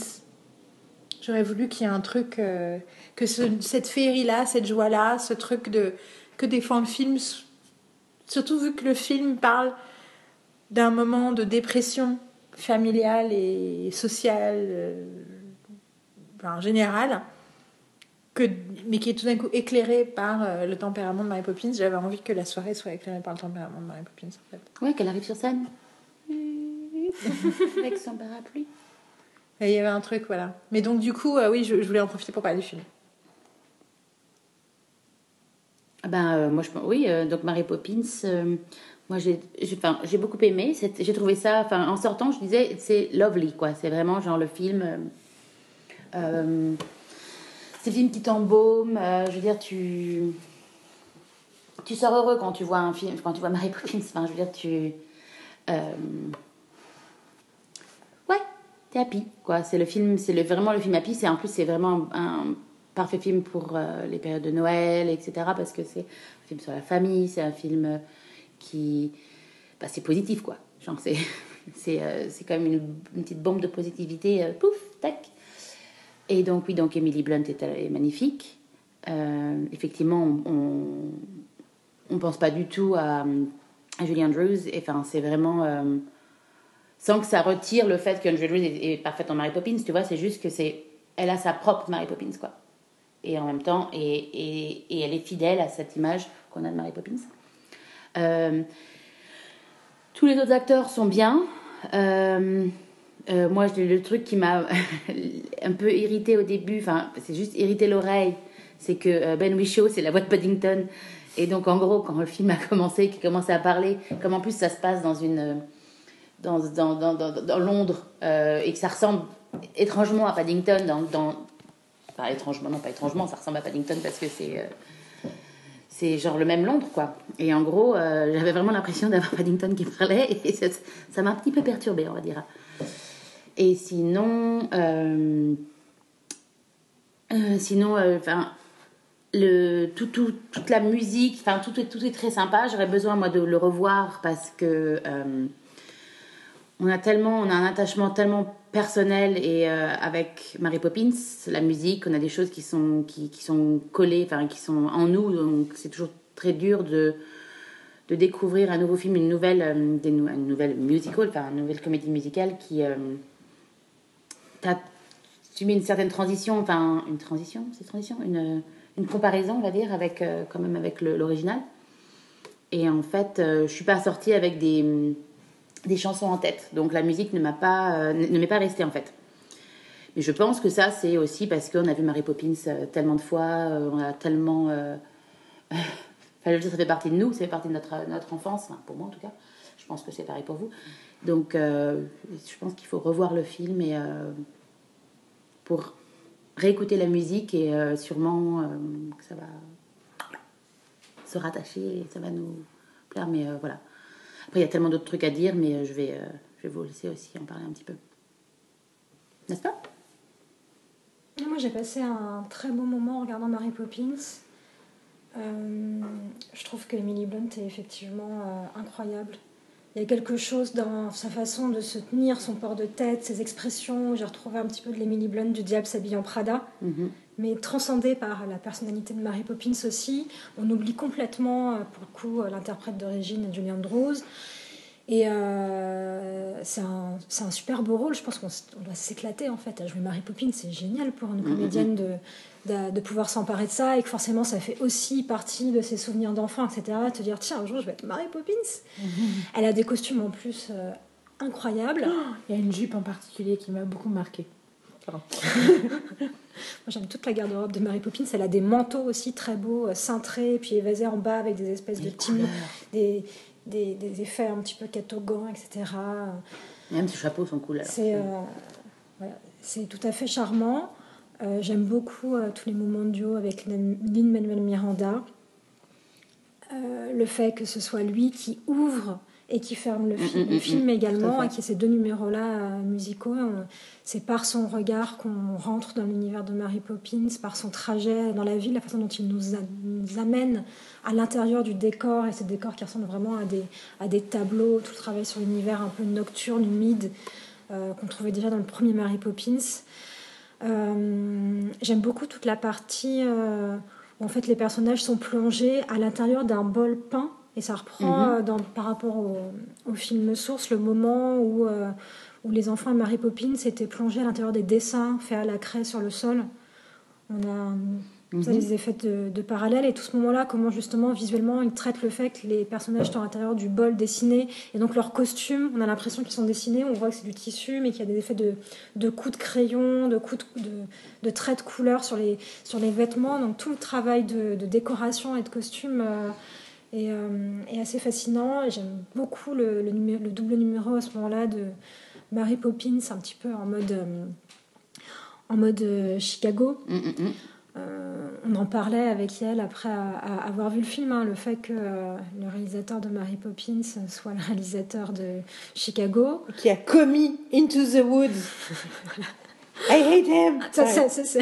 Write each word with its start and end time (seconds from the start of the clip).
J'aurais 1.23 1.43
voulu 1.43 1.69
qu'il 1.69 1.87
y 1.87 1.91
ait 1.91 1.93
un 1.93 2.01
truc. 2.01 2.39
euh, 2.39 2.79
que 3.17 3.27
ce- 3.27 3.61
cette 3.61 3.87
féerie-là, 3.89 4.47
cette 4.47 4.67
joie-là, 4.67 5.19
ce 5.19 5.33
truc 5.35 5.69
de. 5.71 5.95
Que 6.37 6.47
défend 6.47 6.81
le 6.81 6.87
film. 6.87 7.17
Surtout 8.27 8.59
vu 8.59 8.75
que 8.75 8.85
le 8.85 8.95
film 8.95 9.37
parle 9.37 9.73
d'un 10.71 10.91
moment 10.91 11.33
de 11.33 11.45
dépression 11.45 12.19
familiale 12.53 13.33
et 13.33 13.91
sociale, 13.93 14.57
euh, 14.57 15.05
enfin, 16.37 16.61
générale 16.61 17.23
que, 18.37 18.45
mais 18.87 18.99
qui 18.99 19.11
est 19.11 19.15
tout 19.15 19.25
d'un 19.25 19.37
coup 19.37 19.49
éclairé 19.53 20.05
par 20.05 20.43
euh, 20.43 20.67
le 20.67 20.77
tempérament 20.77 21.25
de 21.25 21.29
Mary 21.29 21.43
Poppins. 21.43 21.73
J'avais 21.73 21.97
envie 21.97 22.21
que 22.21 22.33
la 22.33 22.45
soirée 22.45 22.75
soit 22.75 22.93
éclairée 22.93 23.21
par 23.21 23.35
le 23.35 23.41
tempérament 23.41 23.81
de 23.81 23.87
Mary 23.87 24.03
Poppins, 24.05 24.29
en 24.29 24.51
fait. 24.51 24.85
Ouais, 24.85 24.93
qu'elle 24.93 25.09
arrive 25.09 25.25
sur 25.25 25.35
scène. 25.35 25.67
Avec 27.79 27.97
son 27.99 28.15
parapluie. 28.17 28.67
Et 29.61 29.71
il 29.71 29.75
y 29.75 29.79
avait 29.79 29.89
un 29.89 30.03
truc, 30.03 30.25
voilà. 30.27 30.55
Mais 30.71 30.83
donc, 30.83 31.01
du 31.01 31.15
coup, 31.15 31.39
euh, 31.39 31.51
oui, 31.51 31.65
je, 31.65 31.81
je 31.81 31.87
voulais 31.87 32.01
en 32.01 32.07
profiter 32.07 32.31
pour 32.31 32.43
parler 32.43 32.61
du 32.61 32.67
film. 32.67 32.83
Ah 35.96 35.96
Ben, 36.07 36.35
euh, 36.35 36.51
moi, 36.51 36.63
je 36.63 36.71
oui, 36.85 37.07
euh, 37.09 37.27
donc 37.27 37.43
Mary 37.43 37.65
Poppins, 37.65 38.03
euh, 38.25 38.57
moi, 39.09 39.19
j'ai 39.19 39.41
beaucoup 40.19 40.39
aimé. 40.43 40.77
J'ai 40.99 41.13
trouvé 41.13 41.35
ça, 41.35 41.67
en 41.71 41.97
sortant, 41.97 42.33
je 42.33 42.39
disais, 42.39 42.77
c'est 42.79 43.09
lovely, 43.13 43.53
quoi. 43.53 43.75
C'est 43.75 43.91
vraiment 43.91 44.21
genre 44.21 44.39
le 44.39 44.47
film. 44.47 45.11
c'est 46.13 46.21
le 47.87 47.93
film 47.93 48.11
qui 48.11 48.21
t'embaume. 48.23 48.99
je 49.27 49.33
veux 49.33 49.41
dire, 49.41 49.59
tu. 49.59 50.33
tu 51.85 51.95
sors 51.95 52.15
heureux 52.15 52.37
quand 52.39 52.53
tu 52.53 52.65
vois 52.65 52.79
un 52.79 52.93
film, 52.93 53.17
quand 53.23 53.33
tu 53.33 53.41
vois 53.41 53.51
Mary 53.51 53.71
Poppins. 53.71 53.99
Enfin, 53.99 54.27
je 54.27 54.31
veux 54.31 54.37
dire, 54.37 54.53
tu. 54.53 54.93
Ouais, 58.29 58.43
t'es 58.91 58.99
happy, 58.99 59.25
quoi. 59.45 59.63
C'est 59.63 59.79
le 59.79 59.85
film, 59.85 60.19
c'est 60.19 60.33
le, 60.33 60.43
vraiment 60.43 60.73
le 60.73 60.81
film 60.81 60.95
happy. 60.95 61.15
C'est 61.15 61.29
en 61.29 61.37
plus, 61.37 61.49
c'est 61.49 61.65
vraiment 61.65 62.09
un 62.13 62.55
parfait 62.97 63.19
film 63.19 63.43
pour 63.43 63.77
euh, 63.77 64.07
les 64.07 64.19
périodes 64.19 64.43
de 64.43 64.51
Noël, 64.51 65.09
etc. 65.09 65.33
Parce 65.57 65.73
que 65.73 65.85
c'est 65.85 66.01
un 66.01 66.49
film 66.49 66.59
sur 66.59 66.73
la 66.73 66.81
famille, 66.81 67.29
c'est 67.29 67.43
un 67.43 67.53
film 67.53 67.85
euh, 67.85 67.99
qui. 68.59 69.13
Bah, 69.79 69.87
c'est 69.87 70.01
positif, 70.01 70.43
quoi. 70.43 70.57
Genre, 70.81 70.99
c'est. 70.99 71.15
C'est 71.75 72.01
euh, 72.01 72.27
c'est 72.31 72.45
quand 72.45 72.55
même 72.55 72.73
une, 72.73 73.23
petite 73.25 73.43
bombe 73.43 73.61
de 73.61 73.67
positivité, 73.67 74.53
pouf, 74.61 74.77
tac. 75.01 75.29
Et 76.29 76.45
donc, 76.45 76.63
oui, 76.69 76.75
donc 76.75 76.97
Emily 76.97 77.25
Blunt 77.25 77.43
est, 77.43 77.91
magnifique. 77.91 78.61
Effectivement, 79.73 80.23
on, 80.47 81.11
on 82.09 82.19
pense 82.21 82.37
pas 82.39 82.53
du 82.53 82.67
tout 82.67 82.95
à, 82.95 83.27
à 83.99 84.07
Julie 84.07 84.25
Andrews. 84.25 84.69
Et, 84.69 84.79
Enfin, 84.79 85.03
c'est 85.03 85.21
vraiment 85.21 85.99
sans 86.99 87.19
que 87.19 87.27
ça 87.27 87.43
retire 87.43 87.89
le 87.89 87.97
fait 87.97 88.23
que 88.23 88.29
Andrews 88.29 88.63
est, 88.63 88.93
est 88.93 89.03
parfaite 89.03 89.33
en 89.33 89.35
Mary 89.35 89.51
Poppins. 89.51 89.79
Tu 89.85 89.91
vois, 89.91 90.05
c'est 90.05 90.17
juste 90.17 90.41
que 90.41 90.51
c'est, 90.51 90.85
elle 91.17 91.31
a 91.31 91.37
sa 91.37 91.53
propre 91.53 91.91
Mary 91.91 92.07
Poppins, 92.07 92.39
quoi. 92.39 92.53
Et 93.27 93.39
en 93.41 93.45
même 93.47 93.61
temps, 93.61 93.91
et, 93.93 94.85
et, 94.89 95.01
elle 95.01 95.13
est 95.13 95.27
fidèle 95.27 95.59
à 95.59 95.69
cette 95.69 95.97
image 95.97 96.27
qu'on 96.51 96.65
a 96.65 96.71
de 96.71 96.77
Mary 96.77 96.93
Poppins. 96.93 97.17
Euh, 98.17 98.63
tous 100.15 100.27
les 100.27 100.39
autres 100.39 100.53
acteurs 100.53 100.89
sont 100.89 101.07
bien. 101.07 101.43
Euh, 101.93 102.67
euh, 103.29 103.49
moi, 103.49 103.67
le 103.77 104.01
truc 104.01 104.23
qui 104.23 104.37
m'a 104.37 104.65
un 105.63 105.73
peu 105.73 105.93
irrité 105.93 106.39
au 106.39 106.45
début, 106.45 106.79
enfin, 106.79 107.11
c'est 107.21 107.35
juste 107.35 107.59
irrité 107.59 107.89
l'oreille, 107.89 108.35
c'est 108.79 108.95
que 108.95 109.35
Ben 109.35 109.55
Whishaw, 109.55 109.89
c'est 109.89 110.03
la 110.03 110.13
voix 110.13 110.21
de 110.21 110.27
Paddington. 110.27 110.87
Et 111.37 111.49
donc, 111.49 111.67
en 111.67 111.79
gros, 111.79 112.01
quand 112.01 112.15
le 112.15 112.27
film 112.27 112.51
a 112.51 112.57
commencé, 112.69 113.09
qu'il 113.09 113.21
commençait 113.21 113.53
à 113.53 113.59
parler, 113.59 113.99
comme 114.23 114.35
en 114.35 114.41
plus 114.41 114.55
ça 114.55 114.69
se 114.69 114.81
passe 114.81 115.03
dans 115.03 115.17
une. 115.17 115.63
dans, 116.39 116.61
dans, 116.61 116.95
dans, 116.95 117.15
dans, 117.15 117.59
Londres, 117.59 118.07
et 118.23 118.73
que 118.73 118.79
ça 118.79 118.89
ressemble 118.89 119.23
étrangement 119.77 120.29
à 120.29 120.33
Paddington, 120.33 120.87
dans. 121.11 121.35
Enfin, 122.17 122.29
étrangement, 122.29 122.71
non, 122.71 122.79
pas 122.79 122.91
étrangement, 122.91 123.27
ça 123.27 123.37
ressemble 123.37 123.59
à 123.59 123.61
Paddington 123.61 123.97
parce 124.03 124.19
que 124.19 124.27
c'est. 124.29 124.69
euh, 126.03 126.19
genre 126.19 126.39
le 126.39 126.45
même 126.45 126.65
Londres, 126.65 126.89
quoi. 126.93 127.17
Et 127.39 127.53
en 127.53 127.63
gros, 127.63 127.95
euh, 127.95 128.33
j'avais 128.33 128.53
vraiment 128.53 128.73
l'impression 128.73 129.09
d'avoir 129.09 129.31
Paddington 129.37 129.75
qui 129.75 129.85
parlait, 129.85 130.41
et 130.45 130.53
ça 130.53 131.23
m'a 131.23 131.31
un 131.31 131.35
petit 131.35 131.53
peu 131.53 131.63
perturbée, 131.63 132.09
on 132.09 132.15
va 132.15 132.21
dire. 132.21 132.45
Et 133.57 133.75
sinon, 133.75 134.69
euh, 134.75 135.55
sinon, 137.59 137.97
enfin, 138.17 138.53
le 139.33 139.87
tout, 139.87 140.07
tout, 140.07 140.33
toute 140.53 140.69
la 140.71 140.81
musique, 140.81 141.39
enfin, 141.41 141.59
tout, 141.59 141.73
tout 141.73 142.05
est 142.05 142.15
très 142.15 142.31
sympa. 142.31 142.69
J'aurais 142.69 142.87
besoin 142.87 143.17
moi 143.17 143.31
de 143.31 143.41
le 143.41 143.57
revoir 143.57 144.21
parce 144.23 144.51
que 144.57 145.01
on 146.79 146.89
a 146.89 146.99
tellement, 146.99 147.41
on 147.41 147.49
a 147.49 147.55
un 147.55 147.65
attachement 147.65 148.11
tellement 148.11 148.55
personnel 148.77 149.39
et 149.39 149.71
euh, 149.71 149.89
avec 149.99 150.55
Mary 150.59 150.79
Poppins, 150.79 151.09
la 151.47 151.63
musique, 151.63 152.07
on 152.07 152.13
a 152.13 152.19
des 152.19 152.29
choses 152.29 152.51
qui 152.51 152.61
sont 152.61 153.05
qui, 153.09 153.31
sont 153.33 153.81
collées, 153.91 154.25
enfin, 154.27 154.47
qui 154.47 154.61
sont 154.61 154.85
en 154.89 155.07
nous. 155.09 155.35
Donc 155.35 155.69
c'est 155.75 155.89
toujours 155.89 156.11
très 156.35 156.53
dur 156.53 156.85
de 156.85 157.15
de 158.11 158.15
découvrir 158.15 158.71
un 158.71 158.77
nouveau 158.77 158.97
film, 158.97 159.17
une 159.17 159.31
nouvelle, 159.31 159.63
euh, 159.63 159.97
des 159.97 160.11
une 160.11 160.47
nouvelle 160.47 160.77
musical, 160.77 161.29
enfin 161.31 161.49
une 161.53 161.63
nouvelle 161.63 161.81
comédie 161.81 162.11
musicale 162.11 162.59
qui 162.59 162.83
euh, 162.83 162.95
mets 164.65 165.73
une 165.73 165.83
certaine 165.83 166.09
transition, 166.09 166.59
enfin 166.59 167.03
une 167.09 167.17
transition, 167.17 167.65
c'est 167.73 167.87
transition, 167.87 168.19
une, 168.23 168.63
une 168.99 169.07
comparaison, 169.07 169.55
on 169.55 169.63
va 169.63 169.71
dire, 169.71 169.91
avec 169.91 170.21
euh, 170.21 170.45
quand 170.51 170.59
même 170.59 170.77
avec 170.77 171.01
l'original. 171.01 171.61
Et 172.73 172.91
en 172.91 173.03
fait, 173.03 173.41
je 173.41 173.73
suis 173.73 173.87
pas 173.87 174.01
sortie 174.01 174.35
avec 174.35 174.59
des 174.59 175.17
des 175.87 175.97
chansons 175.97 176.27
en 176.27 176.39
tête, 176.39 176.71
donc 176.73 176.93
la 176.93 177.03
musique 177.03 177.33
ne 177.33 177.41
m'a 177.41 177.53
pas 177.53 177.97
euh, 177.99 178.13
ne 178.13 178.39
m'est 178.39 178.47
pas 178.47 178.59
restée 178.59 178.85
en 178.85 178.91
fait. 178.91 179.13
Mais 180.17 180.23
je 180.23 180.33
pense 180.33 180.61
que 180.61 180.71
ça, 180.71 180.91
c'est 180.91 181.19
aussi 181.19 181.47
parce 181.47 181.69
qu'on 181.69 181.87
a 181.87 181.93
vu 181.93 182.03
Mary 182.03 182.23
Poppins 182.23 182.55
euh, 182.69 182.87
tellement 182.87 183.17
de 183.17 183.21
fois, 183.21 183.43
euh, 183.43 183.91
on 183.93 183.99
a 183.99 184.13
tellement. 184.15 184.71
euh, 184.71 184.97
Enfin, 186.41 186.55
je 186.55 186.61
dire, 186.61 186.71
ça 186.71 186.77
fait 186.77 186.87
partie 186.87 187.11
de 187.11 187.17
nous, 187.17 187.33
ça 187.33 187.41
fait 187.41 187.49
partie 187.49 187.67
de 187.67 187.73
notre, 187.73 188.09
notre 188.09 188.33
enfance, 188.33 188.69
pour 188.87 188.95
moi 188.95 189.09
en 189.09 189.11
tout 189.11 189.19
cas. 189.19 189.33
Je 189.79 189.85
pense 189.85 190.03
que 190.03 190.13
c'est 190.13 190.23
pareil 190.23 190.45
pour 190.45 190.55
vous. 190.55 190.71
Donc, 191.25 191.55
je 191.55 192.59
pense 192.61 192.75
qu'il 192.75 192.87
faut 192.87 193.01
revoir 193.01 193.35
le 193.35 193.43
film 193.43 193.81
et 193.81 193.99
pour 195.65 195.95
réécouter 196.57 196.97
la 196.97 197.07
musique 197.07 197.53
et 197.53 197.97
sûrement 197.97 198.63
que 199.19 199.25
ça 199.25 199.35
va 199.35 199.49
se 201.25 201.37
rattacher 201.37 201.81
et 201.81 202.07
ça 202.13 202.21
va 202.21 202.31
nous 202.31 202.55
plaire. 203.09 203.27
Mais 203.27 203.45
voilà. 203.59 203.81
Après, 204.47 204.61
il 204.61 204.63
y 204.63 204.67
a 204.67 204.69
tellement 204.69 204.89
d'autres 204.89 205.05
trucs 205.05 205.25
à 205.25 205.31
dire, 205.31 205.55
mais 205.55 205.75
euh, 205.75 205.85
je, 205.85 205.93
vais, 205.93 206.13
euh, 206.13 206.27
je 206.59 206.69
vais 206.69 206.75
vous 206.75 206.85
laisser 206.85 207.09
aussi 207.09 207.37
en 207.39 207.45
parler 207.45 207.65
un 207.65 207.73
petit 207.73 207.85
peu. 207.85 207.95
N'est-ce 209.49 209.63
pas? 209.63 209.81
Moi, 211.47 211.59
j'ai 211.59 211.71
passé 211.71 212.01
un 212.01 212.45
très 212.49 212.71
bon 212.71 212.85
moment 212.85 213.19
en 213.19 213.21
regardant 213.23 213.49
Mary 213.49 213.71
Poppins. 213.71 214.15
Euh, 215.37 216.01
je 216.53 216.65
trouve 216.65 216.87
que 216.87 216.97
Emily 216.97 217.27
Blunt 217.27 217.49
est 217.59 217.67
effectivement 217.67 218.71
incroyable. 218.75 219.37
Il 219.97 220.03
y 220.03 220.05
a 220.05 220.07
quelque 220.09 220.37
chose 220.37 220.75
dans 220.75 221.11
sa 221.11 221.31
façon 221.31 221.71
de 221.71 221.81
se 221.81 221.99
tenir, 221.99 222.39
son 222.39 222.53
port 222.53 222.77
de 222.77 222.85
tête, 222.85 223.25
ses 223.25 223.41
expressions. 223.41 224.15
J'ai 224.15 224.27
retrouvé 224.27 224.59
un 224.59 224.67
petit 224.67 224.83
peu 224.83 224.91
de 224.91 224.97
l'Emily 224.97 225.27
Blunt 225.27 225.47
du 225.53 225.63
Diable 225.63 225.87
s'habille 225.87 226.17
en 226.17 226.23
Prada, 226.23 226.67
Mhm. 226.83 227.09
mais 227.39 227.55
transcendée 227.55 228.15
par 228.15 228.47
la 228.47 228.57
personnalité 228.57 229.15
de 229.15 229.23
Mary 229.23 229.43
Poppins 229.43 229.71
aussi. 229.87 230.29
On 230.59 230.69
oublie 230.69 230.93
complètement, 230.93 231.73
euh, 231.73 231.79
pour 231.95 232.03
le 232.03 232.13
coup, 232.13 232.43
euh, 232.43 232.51
l'interprète 232.51 232.99
d'origine, 232.99 233.47
Julie 233.51 233.73
Andrews. 233.73 234.17
Et 235.09 235.29
euh, 235.29 236.65
c'est 236.65 236.81
un, 236.81 237.19
un 237.41 237.51
super 237.51 237.83
beau 237.83 237.97
rôle. 237.97 238.15
Je 238.15 238.23
pense 238.23 238.39
qu'on 238.39 238.49
doit 238.83 238.95
s'éclater 238.95 239.49
en 239.49 239.57
fait 239.57 239.81
à 239.81 239.87
jouer 239.87 240.01
Mary 240.01 240.21
Poppins. 240.21 240.51
C'est 240.53 240.73
génial 240.73 241.13
pour 241.13 241.33
une 241.33 241.45
comédienne 241.45 241.95
de, 241.95 242.15
de, 242.67 242.91
de 242.91 243.01
pouvoir 243.01 243.31
s'emparer 243.31 243.67
de 243.67 243.71
ça 243.71 243.97
et 243.97 244.03
que 244.03 244.09
forcément 244.09 244.43
ça 244.43 244.59
fait 244.59 244.77
aussi 244.81 245.23
partie 245.23 245.71
de 245.71 245.81
ses 245.81 245.97
souvenirs 245.97 246.33
d'enfant, 246.33 246.67
etc. 246.67 246.99
Te 247.15 247.23
dire 247.23 247.39
tiens, 247.39 247.61
un 247.61 247.67
jour 247.67 247.81
je 247.81 247.87
vais 247.87 247.93
être 247.93 248.05
Mary 248.05 248.25
Poppins. 248.33 248.53
Elle 249.57 249.65
a 249.65 249.73
des 249.73 249.85
costumes 249.85 250.23
en 250.23 250.31
plus 250.31 250.69
euh, 250.71 250.91
incroyables. 251.39 252.09
Il 252.49 252.57
y 252.57 252.59
a 252.59 252.61
une 252.61 252.73
jupe 252.73 252.97
en 252.97 253.03
particulier 253.03 253.57
qui 253.57 253.71
m'a 253.71 253.85
beaucoup 253.85 254.09
marqué. 254.09 254.45
Pardon. 255.05 255.21
Moi 256.19 256.89
j'aime 256.89 257.07
toute 257.07 257.25
la 257.27 257.33
garde-robe 257.33 257.71
de 257.71 257.79
Mary 257.79 258.01
Poppins. 258.01 258.25
Elle 258.33 258.43
a 258.43 258.49
des 258.49 258.61
manteaux 258.61 259.05
aussi 259.05 259.35
très 259.35 259.55
beaux, 259.55 259.87
euh, 259.87 259.95
cintrés, 259.95 260.59
puis 260.61 260.75
évasés 260.75 261.07
en 261.07 261.17
bas 261.17 261.39
avec 261.39 261.55
des 261.55 261.71
espèces 261.71 262.01
de 262.01 262.11
petits 262.11 262.33
des, 262.93 263.25
des, 263.67 263.95
des 263.95 264.23
effets 264.23 264.47
un 264.47 264.57
petit 264.59 264.75
peu 264.75 264.87
catogans, 264.87 265.49
etc. 265.49 265.91
Même 266.91 267.09
ses 267.09 267.17
chapeaux 267.17 267.45
sont 267.47 267.59
cool. 267.59 267.83
C'est 267.85 268.15
euh, 268.15 268.21
voilà, 269.19 269.35
c'est 269.61 269.89
tout 269.89 270.05
à 270.07 270.13
fait 270.13 270.27
charmant. 270.27 270.93
Euh, 271.43 271.59
J'aime 271.61 271.85
beaucoup 271.85 272.35
euh, 272.35 272.51
tous 272.55 272.69
les 272.69 272.75
moments 272.75 273.05
de 273.05 273.11
duo 273.11 273.37
avec 273.37 273.67
Lin-Manuel 273.67 274.61
Miranda. 274.61 275.25
Euh, 276.73 277.13
le 277.13 277.27
fait 277.27 277.53
que 277.53 277.65
ce 277.65 277.81
soit 277.81 278.03
lui 278.03 278.31
qui 278.31 278.61
ouvre 278.67 279.21
et 279.49 279.61
qui 279.61 279.77
ferme 279.77 280.09
le, 280.09 280.17
fi- 280.17 280.39
Mm, 280.39 280.41
mm, 280.43 280.49
le 280.51 280.57
mm, 280.57 280.61
film 280.61 280.89
également, 280.91 281.41
et 281.43 281.49
qui 281.49 281.61
a 281.61 281.63
ces 281.63 281.77
deux 281.77 281.87
numéros-là 281.87 282.45
euh, 282.59 282.79
musicaux. 282.83 283.35
On- 283.39 283.65
C'est 284.03 284.25
par 284.27 284.45
son 284.45 284.67
regard 284.67 285.17
qu'on 285.19 285.57
rentre 285.57 285.95
dans 285.95 286.03
l'univers 286.05 286.43
de 286.45 286.53
Mary 286.53 286.81
Poppins, 286.81 287.29
par 287.41 287.55
son 287.57 287.71
trajet 287.71 288.33
dans 288.33 288.43
la 288.45 288.57
ville, 288.57 288.73
la 288.75 288.81
façon 288.81 288.99
dont 288.99 289.07
il 289.09 289.29
nous, 289.29 289.55
a- 289.55 289.59
nous 289.85 290.19
amène 290.19 290.65
à 291.05 291.13
l'intérieur 291.13 291.63
du 291.63 291.75
décor, 291.75 292.27
et 292.27 292.33
ces 292.33 292.45
décors 292.45 292.75
qui 292.75 292.83
ressemblent 292.85 293.07
vraiment 293.07 293.37
à 293.37 293.45
des, 293.45 293.63
à 294.01 294.09
des 294.09 294.21
tableaux, 294.21 294.81
tout 294.81 294.91
le 294.93 294.97
travail 294.99 295.25
sur 295.25 295.39
l'univers 295.41 295.81
un 295.81 295.89
peu 295.97 296.03
nocturne, 296.03 296.65
humide, 296.65 297.13
euh, 297.71 297.93
qu'on 297.95 298.07
trouvait 298.07 298.33
déjà 298.33 298.51
dans 298.51 298.59
le 298.59 298.65
premier 298.65 298.93
Mary 298.95 299.19
Poppins. 299.19 299.59
Euh, 300.65 301.61
J'aime 301.83 302.01
beaucoup 302.01 302.27
toute 302.27 302.45
la 302.47 302.57
partie 302.57 303.23
euh, 303.25 303.77
où 304.21 304.25
en 304.25 304.29
fait 304.29 304.47
les 304.47 304.57
personnages 304.57 305.03
sont 305.05 305.17
plongés 305.17 305.83
à 305.89 305.99
l'intérieur 305.99 306.45
d'un 306.45 306.65
bol 306.65 306.97
peint 306.99 307.31
et 307.57 307.61
ça 307.61 307.75
reprend 307.75 308.07
Mhm. 308.07 308.23
euh, 308.39 308.43
dans, 308.43 308.59
par 308.59 308.85
rapport 308.85 309.17
au, 309.17 309.37
au 309.91 309.95
film 309.95 310.35
source 310.35 310.71
le 310.71 310.79
moment 310.79 311.39
où, 311.39 311.67
euh, 311.67 311.91
où 312.45 312.51
les 312.51 312.69
enfants 312.69 312.93
de 312.93 312.97
Mary 312.99 313.19
Poppins 313.19 313.55
étaient 313.65 313.87
plongés 313.87 314.21
à 314.21 314.25
l'intérieur 314.25 314.53
des 314.53 314.63
dessins 314.63 315.19
faits 315.21 315.39
à 315.39 315.45
la 315.45 315.59
craie 315.59 315.85
sur 315.85 316.01
le 316.01 316.11
sol. 316.11 316.45
On 317.31 317.37
a 317.49 317.73
ça, 318.43 318.51
Mhm. 318.51 318.59
des 318.59 318.73
effets 318.75 318.93
de, 318.93 319.31
de 319.33 319.41
parallèle 319.41 319.85
et 319.85 319.95
tout 319.95 320.03
ce 320.03 320.17
moment-là, 320.17 320.45
comment 320.45 320.69
justement 320.71 321.13
visuellement 321.13 321.63
ils 321.63 321.71
traitent 321.71 322.03
le 322.03 322.11
fait 322.11 322.31
que 322.31 322.47
les 322.49 322.65
personnages 322.65 323.11
sont 323.13 323.21
à 323.21 323.23
l'intérieur 323.23 323.55
du 323.55 323.69
bol 323.69 323.95
dessiné 323.97 324.49
et 324.75 324.79
donc 324.81 324.97
leurs 324.97 325.13
costumes, 325.13 325.71
on 325.77 325.81
a 325.81 325.87
l'impression 325.87 326.23
qu'ils 326.25 326.33
sont 326.33 326.45
dessinés, 326.45 326.85
on 326.85 326.93
voit 326.93 327.09
que 327.11 327.15
c'est 327.15 327.25
du 327.25 327.33
tissu 327.35 327.81
mais 327.81 327.93
qu'il 327.93 328.01
y 328.01 328.03
a 328.03 328.07
des 328.07 328.19
effets 328.19 328.35
de, 328.35 328.55
de 328.97 329.11
coups 329.11 329.39
de 329.39 329.43
crayon, 329.43 330.09
de 330.09 330.19
coups 330.19 330.45
de, 330.57 330.63
de, 330.63 330.69
de 331.23 331.31
traits 331.31 331.59
de 331.59 331.63
couleur 331.63 332.03
sur 332.03 332.17
les, 332.17 332.37
sur 332.65 332.81
les 332.81 332.91
vêtements. 332.91 333.39
Donc 333.39 333.57
tout 333.59 333.71
le 333.71 333.77
travail 333.77 334.25
de, 334.25 334.57
de 334.57 334.67
décoration 334.67 335.37
et 335.37 335.43
de 335.43 335.49
costume 335.49 336.01
euh, 336.05 336.29
euh, 337.11 337.61
est 337.73 337.81
assez 337.81 337.99
fascinant. 337.99 338.63
Et 338.65 338.71
J'aime 338.71 339.05
beaucoup 339.15 339.55
le, 339.55 339.83
le, 339.83 339.91
numé- 339.91 340.19
le 340.19 340.31
double 340.31 340.55
numéro 340.55 340.95
à 340.95 341.01
ce 341.01 341.11
moment-là 341.17 341.47
de 341.47 341.65
Mary 342.33 342.57
Poppins, 342.57 342.99
un 343.11 343.17
petit 343.19 343.37
peu 343.41 343.53
en 343.55 343.67
mode, 343.67 343.93
euh, 343.93 344.25
en 345.49 345.57
mode 345.57 345.83
euh, 345.83 346.19
Chicago. 346.19 346.79
Mm, 346.89 346.95
mm, 346.97 347.01
mm. 347.19 347.33
euh, 347.77 348.29
on 348.49 348.55
en 348.55 348.67
parlait 348.67 349.09
avec 349.09 349.43
elle 349.43 349.61
après 349.61 349.89
avoir 350.45 350.71
vu 350.71 350.79
le 350.81 350.87
film, 350.87 351.11
hein, 351.13 351.25
le 351.25 351.35
fait 351.35 351.57
que 351.57 351.73
euh, 351.77 352.17
le 352.41 352.49
réalisateur 352.49 353.01
de 353.01 353.09
Mary 353.09 353.37
Poppins 353.37 353.83
soit 354.09 354.33
le 354.35 354.41
réalisateur 354.41 355.13
de 355.13 355.41
Chicago. 355.75 356.45
Qui 356.57 356.71
a 356.71 356.77
commis 356.77 357.39
Into 357.53 357.85
the 357.85 358.05
Woods. 358.05 358.29
I 359.91 360.01
hate 360.03 360.27
him. 360.27 360.61
Ça, 360.73 360.87
c'est 361.09 361.41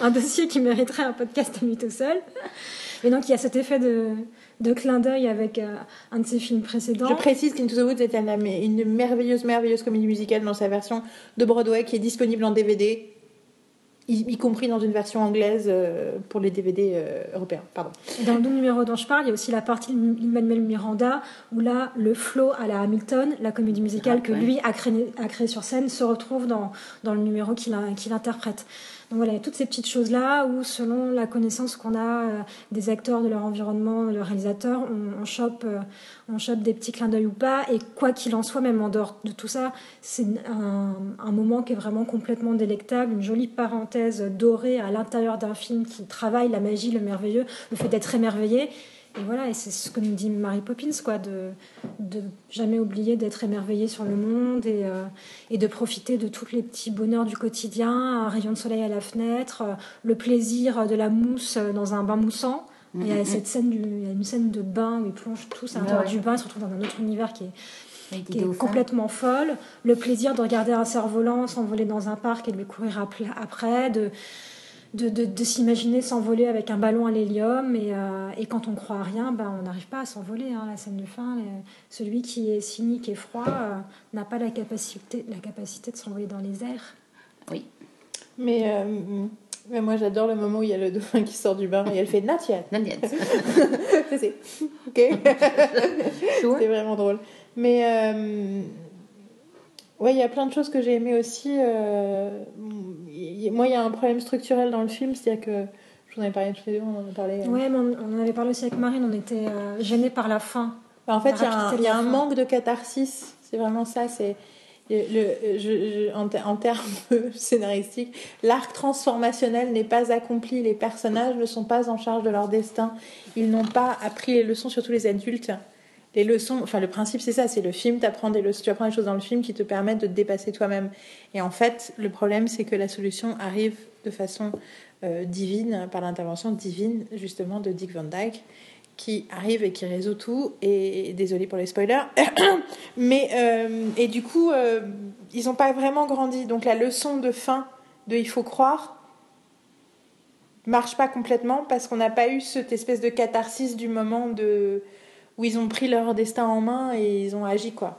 un 0.00 0.10
dossier 0.10 0.46
qui 0.46 0.60
mériterait 0.60 1.02
un 1.02 1.12
podcast 1.12 1.58
à 1.60 1.64
lui 1.64 1.76
tout 1.76 1.90
seul. 1.90 2.18
Et 3.02 3.10
donc 3.10 3.26
il 3.28 3.32
y 3.32 3.34
a 3.34 3.38
cet 3.38 3.56
effet 3.56 3.78
de, 3.78 4.10
de 4.60 4.72
clin 4.72 5.00
d'œil 5.00 5.26
avec 5.26 5.58
euh, 5.58 5.76
un 6.12 6.18
de 6.20 6.26
ses 6.26 6.38
films 6.38 6.62
précédents. 6.62 7.08
Je 7.08 7.14
précise 7.14 7.54
qu'Into 7.54 7.74
the 7.74 7.80
Woods 7.80 8.02
est 8.02 8.14
une 8.14 8.84
merveilleuse, 8.84 9.44
merveilleuse 9.44 9.82
comédie 9.82 10.06
musicale 10.06 10.42
dans 10.42 10.54
sa 10.54 10.68
version 10.68 11.02
de 11.36 11.44
Broadway 11.44 11.84
qui 11.84 11.96
est 11.96 12.00
disponible 12.00 12.44
en 12.44 12.50
DVD 12.50 13.10
y, 14.10 14.36
compris 14.36 14.68
dans 14.68 14.78
une 14.78 14.92
version 14.92 15.22
anglaise 15.22 15.66
euh, 15.68 16.18
pour 16.28 16.40
les 16.40 16.50
DVD 16.50 16.92
euh, 16.94 17.22
européens. 17.34 17.62
Pardon. 17.74 17.90
Dans 18.26 18.34
le 18.34 18.40
numéro 18.40 18.84
dont 18.84 18.96
je 18.96 19.06
parle, 19.06 19.24
il 19.24 19.28
y 19.28 19.30
a 19.30 19.34
aussi 19.34 19.50
la 19.50 19.62
partie 19.62 19.92
de 19.92 19.98
Manuel 19.98 20.60
Miranda, 20.60 21.22
où 21.54 21.60
là, 21.60 21.92
le 21.96 22.14
flow 22.14 22.52
à 22.58 22.66
la 22.66 22.80
Hamilton, 22.80 23.34
la 23.40 23.52
comédie 23.52 23.80
musicale 23.80 24.18
ah, 24.20 24.26
que 24.26 24.32
lui 24.32 24.58
a 24.64 24.72
créé, 24.72 25.12
a 25.16 25.26
créé, 25.26 25.46
sur 25.46 25.64
scène, 25.64 25.88
se 25.88 26.04
retrouve 26.04 26.46
dans, 26.46 26.72
dans 27.04 27.14
le 27.14 27.20
numéro 27.20 27.54
qu'il 27.54 27.74
interprète. 28.12 28.66
Donc 29.10 29.16
voilà, 29.24 29.40
toutes 29.40 29.56
ces 29.56 29.66
petites 29.66 29.88
choses-là 29.88 30.46
où, 30.46 30.62
selon 30.62 31.10
la 31.10 31.26
connaissance 31.26 31.74
qu'on 31.74 31.96
a 31.96 32.28
euh, 32.28 32.42
des 32.70 32.90
acteurs, 32.90 33.22
de 33.22 33.28
leur 33.28 33.44
environnement, 33.44 34.04
de 34.04 34.12
leur 34.12 34.26
réalisateur, 34.26 34.82
on, 35.20 35.24
chope, 35.24 35.64
euh, 35.66 35.80
on 36.32 36.54
des 36.54 36.74
petits 36.74 36.92
clins 36.92 37.08
d'œil 37.08 37.26
ou 37.26 37.32
pas. 37.32 37.64
Et 37.72 37.80
quoi 37.96 38.12
qu'il 38.12 38.36
en 38.36 38.44
soit, 38.44 38.60
même 38.60 38.80
en 38.80 38.88
dehors 38.88 39.18
de 39.24 39.32
tout 39.32 39.48
ça, 39.48 39.72
c'est 40.00 40.26
un, 40.46 40.94
un, 41.18 41.32
moment 41.32 41.64
qui 41.64 41.72
est 41.72 41.76
vraiment 41.76 42.04
complètement 42.04 42.52
délectable, 42.52 43.14
une 43.14 43.22
jolie 43.22 43.48
parenthèse 43.48 44.22
dorée 44.22 44.78
à 44.78 44.92
l'intérieur 44.92 45.38
d'un 45.38 45.54
film 45.54 45.86
qui 45.86 46.04
travaille 46.04 46.48
la 46.48 46.60
magie, 46.60 46.92
le 46.92 47.00
merveilleux, 47.00 47.46
le 47.72 47.76
fait 47.76 47.88
d'être 47.88 48.14
émerveillé. 48.14 48.70
Et 49.20 49.24
voilà, 49.24 49.48
et 49.48 49.54
c'est 49.54 49.70
ce 49.70 49.90
que 49.90 50.00
nous 50.00 50.14
dit 50.14 50.30
Mary 50.30 50.62
Poppins, 50.62 50.90
quoi, 51.04 51.18
de, 51.18 51.50
de 51.98 52.22
jamais 52.48 52.78
oublier 52.78 53.16
d'être 53.16 53.44
émerveillé 53.44 53.86
sur 53.86 54.04
le 54.04 54.16
monde 54.16 54.64
et, 54.64 54.84
euh, 54.84 55.04
et, 55.50 55.58
de 55.58 55.66
profiter 55.66 56.16
de 56.16 56.28
tous 56.28 56.46
les 56.52 56.62
petits 56.62 56.90
bonheurs 56.90 57.26
du 57.26 57.36
quotidien, 57.36 57.90
un 57.90 58.28
rayon 58.28 58.52
de 58.52 58.56
soleil 58.56 58.82
à 58.82 58.88
la 58.88 59.00
fenêtre, 59.00 59.62
euh, 59.62 59.74
le 60.04 60.14
plaisir 60.14 60.86
de 60.86 60.94
la 60.94 61.10
mousse 61.10 61.58
dans 61.74 61.92
un 61.92 62.02
bain 62.02 62.16
moussant. 62.16 62.66
Il 62.94 63.06
y 63.06 63.12
a 63.12 63.16
mm-hmm. 63.16 63.24
cette 63.26 63.46
scène, 63.46 63.70
du, 63.70 63.78
il 63.78 64.04
y 64.04 64.08
a 64.08 64.12
une 64.12 64.24
scène 64.24 64.50
de 64.50 64.62
bain 64.62 65.00
où 65.00 65.06
ils 65.06 65.12
plongent 65.12 65.48
tous 65.50 65.76
à 65.76 65.80
l'intérieur 65.80 66.06
du 66.06 66.18
bain, 66.18 66.34
ils 66.34 66.38
se 66.38 66.44
retrouvent 66.44 66.68
dans 66.68 66.74
un 66.74 66.80
autre 66.80 66.98
univers 66.98 67.32
qui 67.32 67.44
est, 67.44 68.22
qui 68.22 68.38
est 68.38 68.56
complètement 68.56 69.08
folle. 69.08 69.56
Le 69.84 69.94
plaisir 69.96 70.34
de 70.34 70.40
regarder 70.40 70.72
un 70.72 70.84
cerf-volant 70.84 71.46
s'envoler 71.46 71.84
dans 71.84 72.08
un 72.08 72.16
parc 72.16 72.48
et 72.48 72.52
de 72.52 72.56
lui 72.56 72.64
courir 72.64 73.06
après, 73.36 73.90
de 73.90 74.10
de, 74.94 75.08
de, 75.08 75.44
s'imaginer 75.44 76.02
s'envoler 76.02 76.46
avec 76.46 76.70
un 76.70 76.76
ballon 76.76 77.06
à 77.06 77.10
l'hélium 77.10 77.76
et, 77.76 77.94
euh, 77.94 78.30
et, 78.36 78.46
quand 78.46 78.66
on 78.66 78.74
croit 78.74 78.96
à 78.96 79.02
rien, 79.02 79.30
ben, 79.30 79.54
on 79.60 79.62
n'arrive 79.62 79.86
pas 79.86 80.00
à 80.00 80.06
s'envoler. 80.06 80.52
Hein, 80.52 80.66
la 80.68 80.76
scène 80.76 80.96
de 80.96 81.06
fin, 81.06 81.38
celui 81.88 82.22
qui 82.22 82.50
est 82.50 82.60
cynique 82.60 83.08
et 83.08 83.14
froid 83.14 83.44
euh, 83.46 83.76
n'a 84.12 84.24
pas 84.24 84.38
la 84.38 84.50
capacité, 84.50 85.24
la 85.28 85.36
capacité 85.36 85.92
de 85.92 85.96
s'envoler 85.96 86.26
dans 86.26 86.38
les 86.38 86.64
airs. 86.64 86.96
Oui. 87.50 87.66
Mais, 88.36 88.62
euh, 88.64 89.26
mais 89.70 89.80
moi 89.80 89.96
j'adore 89.96 90.26
le 90.26 90.34
moment 90.34 90.58
où 90.60 90.62
il 90.62 90.70
y 90.70 90.74
a 90.74 90.78
le 90.78 90.90
dauphin 90.90 91.22
qui 91.22 91.34
sort 91.34 91.54
du 91.54 91.68
bain 91.68 91.84
et 91.92 91.98
elle 91.98 92.06
fait 92.06 92.22
Not 92.22 92.38
yet. 92.48 92.64
Not 92.72 92.80
yet. 92.80 92.98
c'est 94.18 94.34
ok. 94.88 95.20
C'est 96.40 96.66
vraiment 96.66 96.96
drôle. 96.96 97.18
Mais 97.56 98.64
ouais, 100.00 100.12
il 100.12 100.18
y 100.18 100.22
a 100.22 100.28
plein 100.28 100.46
de 100.46 100.52
choses 100.52 100.68
que 100.68 100.82
j'ai 100.82 100.94
aimées 100.94 101.18
aussi 101.18 101.56
moi, 103.50 103.66
il 103.66 103.72
y 103.72 103.74
a 103.74 103.82
un 103.82 103.90
problème 103.90 104.20
structurel 104.20 104.70
dans 104.70 104.82
le 104.82 104.88
film, 104.88 105.14
c'est-à-dire 105.14 105.44
que 105.44 105.64
je 106.08 106.14
vous 106.14 106.20
en 106.20 106.24
avais 106.24 106.32
parlé 106.32 106.52
tous 106.52 106.70
les 106.70 106.78
deux, 106.78 106.84
on 106.84 106.98
en 106.98 107.08
a 107.08 107.14
parlé. 107.14 107.40
Euh. 107.40 107.46
Oui, 107.48 107.62
on, 107.68 108.16
en 108.16 108.20
avait 108.20 108.32
parlé 108.32 108.50
aussi 108.50 108.64
avec 108.64 108.78
Marine, 108.78 109.08
on 109.08 109.16
était 109.16 109.46
euh, 109.46 109.80
gênés 109.80 110.10
par 110.10 110.28
la 110.28 110.40
fin. 110.40 110.76
Bah, 111.06 111.14
en 111.14 111.20
fait, 111.20 111.34
il 111.78 111.82
y 111.82 111.86
a 111.86 111.96
un, 111.96 112.02
manque 112.02 112.34
de 112.34 112.44
catharsis, 112.44 113.34
c'est 113.42 113.56
vraiment 113.56 113.84
ça. 113.84 114.08
C'est 114.08 114.36
le, 114.90 116.12
en, 116.14 116.56
termes 116.56 116.78
scénaristiques, 117.34 118.14
l'arc 118.42 118.72
transformationnel 118.72 119.72
n'est 119.72 119.84
pas 119.84 120.12
accompli, 120.12 120.62
les 120.62 120.74
personnages 120.74 121.36
ne 121.36 121.46
sont 121.46 121.64
pas 121.64 121.88
en 121.88 121.96
charge 121.96 122.24
de 122.24 122.30
leur 122.30 122.48
destin, 122.48 122.92
ils 123.36 123.50
n'ont 123.50 123.64
pas 123.64 123.96
appris 124.02 124.34
les 124.34 124.42
leçons, 124.42 124.68
surtout 124.68 124.90
les 124.90 125.06
adultes 125.06 125.52
les 126.14 126.24
leçons, 126.24 126.60
enfin 126.62 126.80
le 126.80 126.88
principe 126.88 127.20
c'est 127.20 127.32
ça, 127.32 127.46
c'est 127.48 127.62
le 127.62 127.72
film, 127.72 127.98
apprends 128.02 128.30
des 128.30 128.42
leçons, 128.42 128.62
tu 128.64 128.70
apprends 128.70 128.86
des 128.86 128.94
choses 128.94 129.04
dans 129.04 129.14
le 129.14 129.20
film 129.20 129.42
qui 129.42 129.54
te 129.54 129.62
permettent 129.62 130.00
de 130.00 130.06
te 130.06 130.12
dépasser 130.12 130.52
toi-même. 130.52 130.90
Et 131.34 131.40
en 131.40 131.50
fait, 131.50 131.92
le 131.96 132.10
problème 132.10 132.48
c'est 132.48 132.64
que 132.64 132.76
la 132.76 132.88
solution 132.88 133.36
arrive 133.38 133.76
de 134.04 134.10
façon 134.10 134.52
euh, 135.04 135.24
divine, 135.24 135.88
par 135.90 136.00
l'intervention 136.00 136.52
divine 136.52 137.06
justement 137.12 137.60
de 137.60 137.70
Dick 137.70 137.92
Van 137.92 138.04
Dyke, 138.04 138.42
qui 138.96 139.26
arrive 139.30 139.62
et 139.62 139.72
qui 139.72 139.86
résout 139.86 140.14
tout. 140.14 140.54
Et 140.62 141.12
désolé 141.14 141.46
pour 141.46 141.58
les 141.58 141.66
spoilers, 141.66 142.02
mais 142.96 143.30
euh, 143.32 143.88
et 143.96 144.08
du 144.08 144.22
coup 144.22 144.50
euh, 144.50 144.80
ils 145.32 145.46
n'ont 145.46 145.54
pas 145.54 145.72
vraiment 145.72 146.06
grandi. 146.06 146.44
Donc 146.44 146.64
la 146.64 146.74
leçon 146.74 147.18
de 147.18 147.30
fin 147.30 147.68
de 148.08 148.16
il 148.16 148.28
faut 148.28 148.42
croire 148.42 148.96
marche 150.66 150.96
pas 150.96 151.08
complètement 151.08 151.64
parce 151.68 151.88
qu'on 151.88 151.96
n'a 151.96 152.10
pas 152.10 152.28
eu 152.28 152.40
cette 152.40 152.72
espèce 152.72 153.00
de 153.00 153.08
catharsis 153.08 153.76
du 153.76 153.88
moment 153.88 154.28
de 154.28 154.82
où 155.40 155.44
ils 155.44 155.58
ont 155.58 155.68
pris 155.68 155.88
leur 155.88 156.14
destin 156.14 156.46
en 156.46 156.60
main 156.60 156.92
et 156.94 157.24
ils 157.24 157.34
ont 157.34 157.46
agi 157.46 157.72
quoi. 157.72 157.98